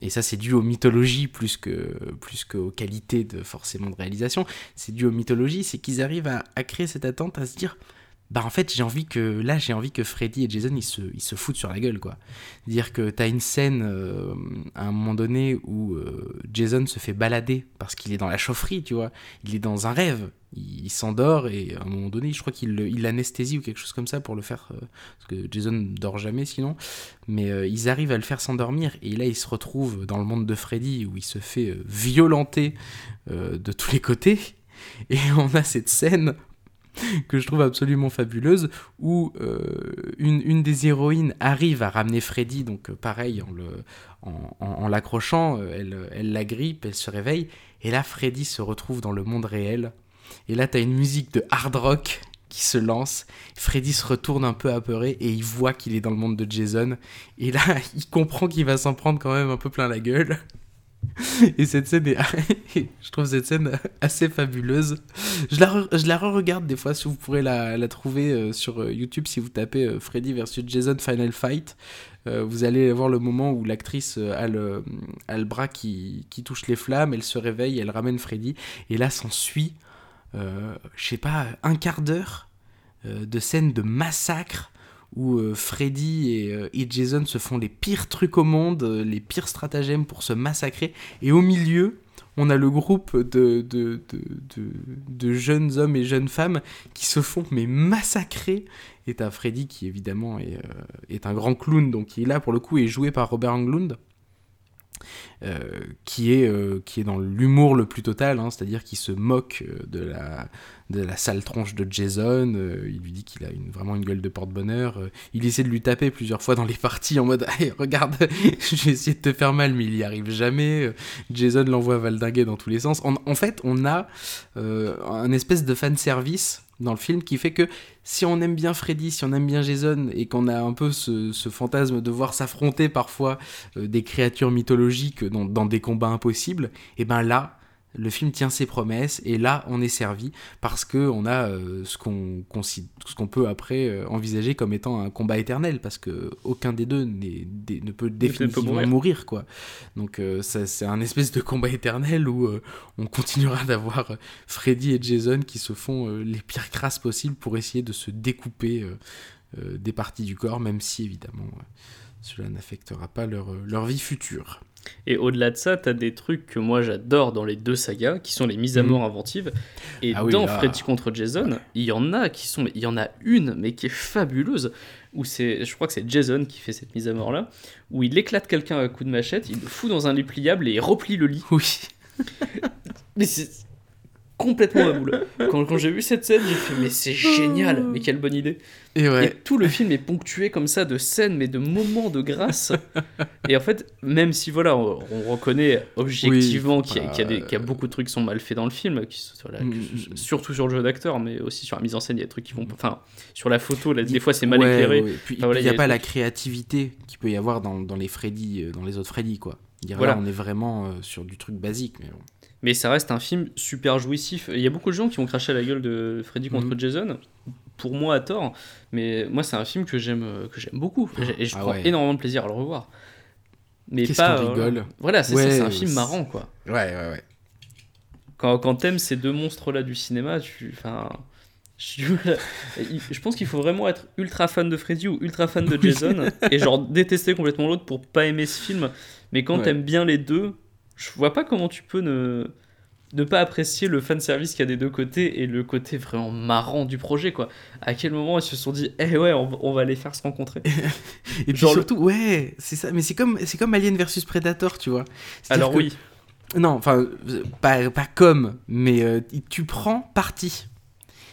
Et 0.00 0.08
ça, 0.08 0.22
c'est 0.22 0.38
dû 0.38 0.54
aux 0.54 0.62
mythologies 0.62 1.28
plus 1.28 1.58
que 1.58 1.98
plus 2.14 2.44
qu'aux 2.44 2.70
qualités 2.70 3.22
de 3.24 3.42
forcément 3.42 3.90
de 3.90 3.96
réalisation. 3.96 4.46
C'est 4.76 4.92
dû 4.92 5.04
aux 5.04 5.10
mythologies, 5.10 5.64
c'est 5.64 5.76
qu'ils 5.76 6.00
arrivent 6.00 6.28
à 6.28 6.64
créer 6.64 6.86
cette 6.86 7.04
attente, 7.04 7.36
à 7.36 7.44
se 7.44 7.58
dire, 7.58 7.76
bah 8.30 8.42
en 8.44 8.50
fait, 8.50 8.72
j'ai 8.72 8.84
envie 8.84 9.06
que 9.06 9.18
là, 9.18 9.58
j'ai 9.58 9.72
envie 9.72 9.90
que 9.90 10.04
Freddy 10.04 10.44
et 10.44 10.50
Jason 10.50 10.70
ils 10.76 10.84
se, 10.84 11.02
ils 11.14 11.20
se 11.20 11.34
foutent 11.34 11.56
sur 11.56 11.68
la 11.68 11.80
gueule, 11.80 11.98
quoi. 11.98 12.16
Dire 12.68 12.92
que 12.92 13.10
t'as 13.10 13.26
une 13.26 13.40
scène 13.40 13.82
euh, 13.82 14.34
à 14.76 14.86
un 14.86 14.92
moment 14.92 15.14
donné 15.14 15.58
où 15.64 15.94
euh, 15.94 16.38
Jason 16.52 16.86
se 16.86 17.00
fait 17.00 17.12
balader 17.12 17.66
parce 17.78 17.96
qu'il 17.96 18.12
est 18.12 18.18
dans 18.18 18.28
la 18.28 18.38
chaufferie, 18.38 18.84
tu 18.84 18.94
vois. 18.94 19.10
Il 19.44 19.56
est 19.56 19.60
dans 19.60 19.88
un 19.88 19.92
rêve. 19.92 20.30
Il, 20.52 20.90
s'endort 20.90 21.46
et 21.46 21.76
à 21.78 21.82
un 21.82 21.84
moment 21.84 22.08
donné, 22.08 22.32
je 22.32 22.40
crois 22.40 22.52
qu'il 22.52 22.80
il 22.80 23.02
l'anesthésie 23.02 23.58
ou 23.58 23.60
quelque 23.62 23.78
chose 23.78 23.92
comme 23.92 24.08
ça 24.08 24.20
pour 24.20 24.34
le 24.36 24.42
faire. 24.42 24.68
euh, 24.72 24.80
parce 25.18 25.28
que 25.28 25.48
Jason 25.50 25.72
dort 25.72 26.18
jamais 26.18 26.44
sinon. 26.44 26.76
Mais 27.26 27.68
ils 27.68 27.88
arrivent 27.88 28.12
à 28.12 28.16
le 28.16 28.22
faire 28.22 28.40
s'endormir 28.40 28.96
et 29.02 29.16
là, 29.16 29.24
il 29.24 29.36
se 29.36 29.48
retrouve 29.48 30.06
dans 30.06 30.18
le 30.18 30.24
monde 30.24 30.46
de 30.46 30.54
Freddy 30.54 31.04
où 31.04 31.16
il 31.16 31.24
se 31.24 31.38
fait 31.40 31.76
violenter 31.84 32.74
de 33.28 33.72
tous 33.72 33.92
les 33.92 34.00
côtés. 34.00 34.38
Et 35.10 35.18
on 35.36 35.54
a 35.54 35.62
cette 35.62 35.88
scène 35.88 36.34
que 37.28 37.38
je 37.38 37.46
trouve 37.46 37.62
absolument 37.62 38.10
fabuleuse 38.10 38.70
où 38.98 39.32
euh, 39.40 39.58
une, 40.18 40.42
une 40.44 40.62
des 40.62 40.86
héroïnes 40.86 41.34
arrive 41.40 41.82
à 41.82 41.90
ramener 41.90 42.20
Freddy, 42.20 42.64
donc 42.64 42.90
euh, 42.90 42.94
pareil, 42.94 43.42
en, 44.22 44.32
en, 44.60 44.88
l'accrochant, 44.88 45.58
euh, 45.58 45.72
elle, 45.74 46.08
elle 46.12 46.32
l'agrippe, 46.32 46.84
elle 46.84 46.94
se 46.94 47.10
réveille, 47.10 47.48
et 47.82 47.90
là 47.90 48.02
Freddy 48.02 48.44
se 48.44 48.62
retrouve 48.62 49.00
dans 49.00 49.12
le 49.12 49.24
monde 49.24 49.44
réel, 49.44 49.92
et 50.48 50.54
là 50.54 50.66
t'as 50.66 50.80
une 50.80 50.94
musique 50.94 51.32
de 51.32 51.44
hard 51.50 51.76
rock 51.76 52.20
qui 52.48 52.64
se 52.64 52.78
lance, 52.78 53.26
Freddy 53.54 53.92
se 53.92 54.04
retourne 54.06 54.44
un 54.44 54.52
peu 54.52 54.72
apeuré, 54.72 55.16
et 55.20 55.30
il 55.30 55.44
voit 55.44 55.72
qu'il 55.72 55.94
est 55.94 56.00
dans 56.00 56.10
le 56.10 56.16
monde 56.16 56.36
de 56.36 56.50
Jason, 56.50 56.96
et 57.38 57.52
là 57.52 57.60
il 57.94 58.06
comprend 58.06 58.48
qu'il 58.48 58.64
va 58.64 58.76
s'en 58.76 58.94
prendre 58.94 59.18
quand 59.18 59.32
même 59.32 59.50
un 59.50 59.56
peu 59.56 59.70
plein 59.70 59.88
la 59.88 60.00
gueule. 60.00 60.38
Et 61.58 61.66
cette 61.66 61.86
scène 61.86 62.06
est... 62.06 62.16
je 63.02 63.10
trouve 63.10 63.26
cette 63.26 63.46
scène 63.46 63.78
assez 64.00 64.28
fabuleuse. 64.28 65.02
Je 65.50 65.60
la, 65.60 65.66
re- 65.66 65.98
je 65.98 66.06
la 66.06 66.16
re-regarde 66.18 66.66
des 66.66 66.76
fois 66.76 66.94
si 66.94 67.04
vous 67.04 67.14
pourrez 67.14 67.42
la, 67.42 67.76
la 67.76 67.88
trouver 67.88 68.32
euh, 68.32 68.52
sur 68.52 68.82
euh, 68.82 68.92
YouTube 68.92 69.26
si 69.26 69.40
vous 69.40 69.48
tapez 69.48 69.84
euh, 69.84 70.00
Freddy 70.00 70.32
versus 70.32 70.64
Jason 70.66 70.96
Final 70.98 71.32
Fight. 71.32 71.76
Vous 72.26 72.64
allez 72.64 72.92
voir 72.92 73.08
le 73.08 73.18
moment 73.18 73.50
où 73.50 73.64
l'actrice 73.64 74.18
a, 74.18 74.46
le, 74.46 74.84
a 75.26 75.38
le 75.38 75.44
bras 75.44 75.68
qui, 75.68 76.26
qui 76.28 76.42
touche 76.42 76.66
les 76.66 76.76
flammes, 76.76 77.14
elle 77.14 77.22
se 77.22 77.38
réveille, 77.38 77.78
elle 77.78 77.88
ramène 77.88 78.18
Freddy. 78.18 78.54
Et 78.90 78.98
là 78.98 79.08
s'ensuit, 79.08 79.72
je 80.34 80.78
sais 80.96 81.16
pas, 81.16 81.46
un 81.62 81.76
quart 81.76 82.02
d'heure 82.02 82.50
de 83.06 83.40
scène 83.40 83.72
de 83.72 83.80
massacre 83.80 84.70
où 85.16 85.38
euh, 85.38 85.54
Freddy 85.54 86.32
et, 86.34 86.54
euh, 86.54 86.68
et 86.72 86.86
Jason 86.88 87.24
se 87.26 87.38
font 87.38 87.58
les 87.58 87.68
pires 87.68 88.08
trucs 88.08 88.38
au 88.38 88.44
monde, 88.44 88.82
euh, 88.82 89.04
les 89.04 89.20
pires 89.20 89.48
stratagèmes 89.48 90.06
pour 90.06 90.22
se 90.22 90.32
massacrer. 90.32 90.92
Et 91.22 91.32
au 91.32 91.42
milieu, 91.42 92.00
on 92.36 92.48
a 92.48 92.56
le 92.56 92.70
groupe 92.70 93.16
de, 93.16 93.60
de, 93.60 94.00
de, 94.08 94.70
de- 95.08 95.32
jeunes 95.32 95.78
hommes 95.78 95.96
et 95.96 96.04
jeunes 96.04 96.28
femmes 96.28 96.60
qui 96.94 97.06
se 97.06 97.20
font 97.22 97.44
mais 97.50 97.66
massacrer. 97.66 98.64
Et 99.06 99.14
t'as 99.14 99.30
Freddy 99.30 99.66
qui 99.66 99.86
évidemment 99.86 100.38
est, 100.38 100.58
est 101.08 101.26
un 101.26 101.34
grand 101.34 101.54
clown, 101.54 101.90
donc 101.90 102.16
est 102.18 102.24
là 102.24 102.38
pour 102.38 102.52
le 102.52 102.60
coup 102.60 102.78
est 102.78 102.86
joué 102.86 103.10
par 103.10 103.28
Robert 103.30 103.52
Englund. 103.54 103.96
Euh, 105.42 105.58
qui, 106.04 106.34
est, 106.34 106.46
euh, 106.46 106.82
qui 106.84 107.00
est 107.00 107.04
dans 107.04 107.18
l'humour 107.18 107.74
le 107.74 107.86
plus 107.86 108.02
total, 108.02 108.38
hein, 108.38 108.50
c'est-à-dire 108.50 108.84
qui 108.84 108.96
se 108.96 109.10
moque 109.10 109.64
euh, 109.66 109.78
de 109.86 110.00
la, 110.00 110.48
de 110.90 111.00
la 111.00 111.16
sale 111.16 111.42
tronche 111.42 111.74
de 111.74 111.86
Jason, 111.90 112.52
il 112.86 112.98
lui 112.98 113.12
dit 113.12 113.24
qu'il 113.24 113.46
a 113.46 113.48
vraiment 113.72 113.96
une 113.96 114.04
gueule 114.04 114.20
de 114.20 114.28
porte-bonheur, 114.28 115.00
il 115.32 115.46
essaie 115.46 115.62
de 115.62 115.68
lui 115.68 115.80
taper 115.80 116.10
plusieurs 116.10 116.42
fois 116.42 116.56
dans 116.56 116.64
les 116.64 116.74
parties 116.74 117.18
en 117.18 117.24
mode 117.24 117.46
hey, 117.58 117.72
regarde, 117.78 118.16
je 118.20 118.84
vais 118.84 118.90
essayer 118.92 119.14
de 119.14 119.22
te 119.22 119.32
faire 119.32 119.54
mal, 119.54 119.72
mais 119.72 119.84
il 119.84 119.96
y 119.96 120.04
arrive 120.04 120.30
jamais, 120.30 120.92
Jason 121.30 121.64
l'envoie 121.64 121.96
valdinguer 121.98 122.44
dans 122.44 122.56
tous 122.56 122.70
les 122.70 122.80
sens. 122.80 123.00
En, 123.04 123.14
en 123.24 123.34
fait, 123.34 123.60
on 123.64 123.86
a 123.86 124.08
un 124.56 125.32
espèce 125.32 125.64
de 125.64 125.74
fan 125.74 125.96
service 125.96 126.62
dans 126.80 126.92
le 126.92 126.98
film 126.98 127.22
qui 127.22 127.38
fait 127.38 127.52
que 127.52 127.68
si 128.04 128.24
on 128.24 128.40
aime 128.40 128.54
bien 128.54 128.74
Freddy, 128.74 129.10
si 129.10 129.24
on 129.24 129.32
aime 129.32 129.46
bien 129.46 129.62
Jason 129.62 130.08
et 130.12 130.26
qu'on 130.26 130.48
a 130.48 130.60
un 130.60 130.72
peu 130.72 130.90
ce, 130.92 131.32
fantasme 131.50 132.00
de 132.00 132.10
voir 132.10 132.34
s'affronter 132.34 132.88
parfois 132.88 133.38
euh, 133.76 133.86
des 133.86 134.02
créatures 134.02 134.50
mythologiques 134.50 135.24
dans, 135.24 135.44
dans 135.44 135.66
des 135.66 135.80
combats 135.80 136.08
impossibles, 136.08 136.70
et 136.98 137.04
ben 137.04 137.22
là, 137.22 137.59
le 137.94 138.08
film 138.08 138.30
tient 138.30 138.50
ses 138.50 138.66
promesses 138.66 139.20
et 139.24 139.36
là, 139.36 139.64
on 139.66 139.80
est 139.82 139.88
servi 139.88 140.30
parce 140.60 140.84
que 140.84 140.96
on 140.98 141.26
a 141.26 141.48
euh, 141.48 141.84
ce 141.84 141.98
qu'on 141.98 142.44
consi- 142.48 142.86
ce 143.04 143.14
qu'on 143.16 143.26
peut 143.26 143.48
après 143.48 143.88
euh, 143.88 144.06
envisager 144.08 144.54
comme 144.54 144.72
étant 144.72 145.00
un 145.00 145.10
combat 145.10 145.38
éternel 145.38 145.80
parce 145.80 145.98
que 145.98 146.30
aucun 146.44 146.72
des 146.72 146.86
deux 146.86 147.04
des- 147.04 147.80
ne 147.80 147.90
peut 147.90 148.08
définitivement 148.08 148.72
mourir. 148.74 148.88
mourir. 148.88 149.26
quoi. 149.26 149.44
Donc 149.96 150.20
euh, 150.20 150.40
ça, 150.40 150.66
c'est 150.66 150.84
un 150.86 151.00
espèce 151.00 151.32
de 151.32 151.40
combat 151.40 151.68
éternel 151.68 152.28
où 152.28 152.46
euh, 152.46 152.62
on 152.96 153.06
continuera 153.06 153.64
d'avoir 153.64 154.16
Freddy 154.46 154.92
et 154.92 154.98
Jason 155.02 155.40
qui 155.40 155.58
se 155.58 155.72
font 155.72 156.16
les 156.18 156.40
pires 156.42 156.70
crasses 156.70 157.00
possibles 157.00 157.34
pour 157.34 157.56
essayer 157.58 157.82
de 157.82 157.92
se 157.92 158.10
découper 158.12 158.86
des 159.56 159.92
parties 159.92 160.22
du 160.24 160.36
corps, 160.36 160.60
même 160.60 160.80
si 160.80 161.04
évidemment 161.04 161.50
cela 162.22 162.48
n'affectera 162.48 163.08
pas 163.08 163.26
leur, 163.26 163.52
euh, 163.52 163.62
leur 163.66 163.86
vie 163.86 163.98
future. 163.98 164.60
Et 165.06 165.18
au-delà 165.18 165.50
de 165.50 165.56
ça, 165.56 165.76
t'as 165.76 165.92
des 165.92 166.14
trucs 166.14 166.46
que 166.46 166.58
moi 166.58 166.80
j'adore 166.80 167.32
dans 167.32 167.44
les 167.44 167.56
deux 167.56 167.76
sagas, 167.76 168.18
qui 168.18 168.32
sont 168.32 168.46
les 168.46 168.56
mises 168.56 168.78
à 168.78 168.82
Mhm. 168.82 168.88
mort 168.88 169.04
inventives. 169.04 169.52
Et 170.00 170.14
Ah 170.14 170.24
oui, 170.24 170.32
dans 170.32 170.46
là. 170.46 170.56
Freddy 170.58 170.80
contre 170.82 171.12
Jason, 171.14 171.58
il 171.74 171.84
y 171.84 171.92
en 171.92 172.12
a 172.14 172.30
qui 172.30 172.46
sont, 172.48 172.66
il 172.74 172.80
y 172.80 172.86
en 172.86 172.96
a 172.96 173.08
une, 173.20 173.54
mais 173.54 173.72
qui 173.72 173.86
est 173.86 173.90
fabuleuse, 173.90 174.72
où 175.12 175.24
c'est, 175.24 175.64
je 175.66 175.74
crois 175.74 175.86
que 175.86 175.92
c'est 175.92 176.08
Jason 176.08 176.46
qui 176.46 176.58
fait 176.60 176.72
cette 176.72 176.94
mise 176.94 177.08
à 177.08 177.12
mort 177.12 177.30
là, 177.30 177.50
où 177.90 178.02
il 178.02 178.16
éclate 178.16 178.46
quelqu'un 178.46 178.78
à 178.78 178.88
coup 178.88 179.04
de 179.04 179.10
machette, 179.10 179.50
il 179.50 179.60
le 179.60 179.66
fout 179.66 179.90
dans 179.90 180.06
un 180.06 180.14
lit 180.14 180.24
pliable 180.24 180.66
et 180.66 180.72
il 180.72 180.80
replie 180.80 181.16
le 181.18 181.26
lit. 181.26 181.44
Oui. 181.50 181.80
Mais 183.16 183.26
c'est 183.26 183.50
complètement 184.40 184.86
ma 184.92 184.92
boule. 184.92 185.26
Quand, 185.50 185.64
quand 185.66 185.76
j'ai 185.78 185.90
vu 185.90 186.00
cette 186.02 186.24
scène, 186.24 186.40
j'ai 186.48 186.54
fait 186.54 186.74
mais 186.80 186.88
c'est 186.90 187.12
génial, 187.12 187.84
mais 187.92 188.00
quelle 188.00 188.18
bonne 188.18 188.34
idée. 188.34 188.58
Et 188.96 189.08
ouais. 189.08 189.26
Et 189.26 189.30
tout 189.30 189.56
le 189.58 189.68
film 189.68 189.92
est 189.92 189.98
ponctué 189.98 190.50
comme 190.50 190.66
ça 190.66 190.84
de 190.84 190.98
scènes, 190.98 191.36
mais 191.36 191.46
de 191.46 191.58
moments 191.58 192.10
de 192.10 192.20
grâce. 192.22 192.72
et 193.48 193.56
en 193.56 193.60
fait, 193.60 193.86
même 194.02 194.32
si 194.32 194.50
voilà, 194.50 194.76
on, 194.76 194.98
on 195.12 195.30
reconnaît 195.30 195.84
objectivement 195.96 196.78
Oui, 196.78 196.82
qu'il 196.82 197.02
y, 197.02 197.04
y 197.04 197.08
bah, 197.08 197.46
qu'il 197.46 197.52
y 197.52 197.54
a 197.54 197.58
beaucoup 197.64 197.86
de 197.86 197.92
trucs 197.92 198.06
qui 198.08 198.12
sont 198.12 198.22
mal 198.22 198.40
faits 198.40 198.56
dans 198.56 198.64
le 198.64 198.70
film, 198.70 199.06
qui, 199.06 199.20
sont- 199.20 199.34
voilà, 199.42 199.62
Mm, 199.62 199.70
que- 199.70 200.12
mm, 200.12 200.16
surtout 200.16 200.54
sur 200.54 200.66
le 200.66 200.74
jeu 200.76 200.82
d'acteur, 200.82 201.20
mais 201.20 201.40
aussi 201.40 201.66
sur 201.66 201.76
la 201.76 201.82
mise 201.82 201.94
en 201.94 202.00
scène, 202.00 202.16
il 202.16 202.20
y 202.20 202.22
a 202.22 202.26
des 202.26 202.30
trucs 202.30 202.44
qui 202.44 202.54
vont. 202.54 202.66
Enfin, 202.72 202.98
sur 203.34 203.48
la 203.48 203.58
photo, 203.58 203.92
là, 203.92 204.02
des 204.02 204.20
fois 204.20 204.32
c'est 204.32 204.46
mal 204.46 204.58
Ouais, 204.60 204.72
éclairé. 204.74 205.02
ouais. 205.02 205.14
Puis 205.24 205.36
Enfin, 205.38 205.46
voilà, 205.46 205.60
il 205.60 205.62
n'y 205.64 205.68
a, 205.68 205.72
il 205.72 205.74
y 205.74 205.76
a 205.76 205.78
pas 205.78 205.86
la 205.86 205.98
créativité 205.98 206.92
qu'il 207.06 207.18
peut 207.18 207.30
y 207.30 207.36
avoir 207.36 207.60
dans, 207.60 207.78
dans 207.80 207.96
les 207.96 208.08
Freddy, 208.08 208.62
euh, 208.64 208.72
dans 208.72 208.84
les 208.84 208.98
autres 208.98 209.08
Freddy, 209.10 209.38
quoi. 209.38 209.58
Dire, 209.82 209.96
Voilà. 209.98 210.14
Là, 210.14 210.20
on 210.22 210.26
est 210.26 210.30
vraiment 210.32 210.86
euh, 210.86 210.90
sur 211.00 211.24
du 211.24 211.36
truc 211.38 211.54
basique. 211.54 211.94
Mais 212.00 212.06
bon. 212.10 212.18
Mais 212.62 212.74
ça 212.74 212.90
reste 212.90 213.10
un 213.10 213.20
film 213.20 213.48
super 213.56 213.98
jouissif. 213.98 214.50
Il 214.52 214.60
y 214.60 214.66
a 214.66 214.70
beaucoup 214.70 214.90
de 214.90 214.94
gens 214.94 215.08
qui 215.08 215.18
ont 215.20 215.26
craché 215.26 215.52
à 215.52 215.54
la 215.54 215.62
gueule 215.64 215.80
de 215.80 216.22
Freddy 216.24 216.50
contre 216.50 216.66
Mhm. 216.66 216.78
Jason. 216.80 217.18
Pour 217.78 217.94
moi, 217.94 218.16
à 218.16 218.20
tort. 218.20 218.52
Mais 218.92 219.26
moi, 219.30 219.42
c'est 219.42 219.56
un 219.56 219.64
film 219.64 219.86
que 219.86 219.96
j'aime 219.98 220.48
que 220.52 220.60
j'aime 220.60 220.78
beaucoup. 220.78 221.10
Et 221.38 221.46
je 221.46 221.56
Ah 221.56 221.60
prends 221.60 221.70
ouais. 221.72 221.86
énormément 221.86 222.12
de 222.14 222.18
plaisir 222.18 222.44
à 222.44 222.48
le 222.48 222.52
revoir. 222.54 222.90
Mais 223.88 224.04
Qu'est-ce 224.04 224.18
pas. 224.18 224.36
qu'on 224.36 224.44
euh, 224.44 224.50
rigole. 224.66 224.84
Voilà, 224.98 225.22
c'est 225.22 225.34
Ouais, 225.34 225.60
un 225.60 225.70
film 225.70 225.92
marrant, 225.92 226.24
quoi. 226.24 226.48
Ouais, 226.66 226.72
ouais, 226.74 227.10
ouais. 227.12 227.22
Quand, 228.36 228.58
quand 228.58 228.74
t'aimes 228.76 228.98
ces 228.98 229.16
deux 229.16 229.32
monstres-là 229.32 229.82
du 229.82 229.94
cinéma, 229.94 230.38
tu. 230.40 230.72
Enfin. 230.76 231.08
Je, 231.82 232.04
je 233.10 233.20
pense 233.22 233.36
qu'il 233.36 233.46
faut 233.46 233.56
vraiment 233.62 233.88
être 233.88 234.06
ultra 234.18 234.48
fan 234.48 234.68
de 234.68 234.76
Freddy 234.76 235.08
ou 235.08 235.16
ultra 235.22 235.46
fan 235.48 235.64
de 235.64 235.80
Jason 235.80 236.26
et 236.50 236.58
genre 236.58 236.78
détester 236.78 237.34
complètement 237.34 237.68
l'autre 237.68 237.86
pour 237.86 238.02
pas 238.02 238.26
aimer 238.26 238.44
ce 238.44 238.60
film. 238.60 238.90
Mais 239.32 239.44
quand 239.44 239.56
Ouais. 239.56 239.64
t'aimes 239.64 239.82
bien 239.82 240.04
les 240.04 240.18
deux, 240.18 240.52
je 241.00 241.10
vois 241.16 241.32
pas 241.32 241.44
comment 241.44 241.68
tu 241.68 241.82
peux 241.82 242.00
ne, 242.00 242.46
ne 243.14 243.24
pas 243.24 243.40
apprécier 243.40 243.88
le 243.88 244.00
fanservice 244.00 244.50
qu'il 244.50 244.60
y 244.60 244.62
a 244.62 244.66
des 244.66 244.76
deux 244.76 244.90
côtés 244.90 245.40
et 245.40 245.46
le 245.46 245.64
côté 245.64 245.96
vraiment 245.96 246.30
marrant 246.30 246.84
du 246.84 246.98
projet 246.98 247.32
quoi. 247.32 247.48
À 247.80 247.94
quel 247.94 248.12
moment 248.12 248.38
ils 248.38 248.42
se 248.42 248.54
sont 248.56 248.72
dit, 248.72 248.90
eh 248.98 249.16
ouais, 249.16 249.32
on, 249.32 249.46
va- 249.46 249.56
on 249.62 249.72
va 249.72 249.84
les 249.84 249.96
faire 249.96 250.14
se 250.14 250.22
rencontrer? 250.22 250.60
Et 251.46 251.52
puis 251.52 251.56
Genre 251.56 251.74
le- 251.74 251.80
surtout, 251.80 251.96
ouais, 251.96 252.54
c'est 252.58 252.76
ça. 252.76 252.92
Mais 252.92 253.02
c'est 253.02 253.14
comme, 253.14 253.38
c'est 253.46 253.56
comme 253.58 253.72
Alien 253.74 253.96
versus 253.96 254.24
Predator, 254.24 254.76
tu 254.78 254.90
vois. 254.90 255.04
Alors 255.48 255.70
que- 255.70 255.76
oui, 255.78 255.96
Non, 256.56 256.70
enfin, 256.70 256.98
euh, 256.98 257.44
pas, 257.62 257.88
pas 257.90 258.06
comme, 258.14 258.58
mais 258.68 259.02
euh, 259.02 259.20
tu 259.48 259.64
prends 259.64 260.10
parti. 260.14 260.66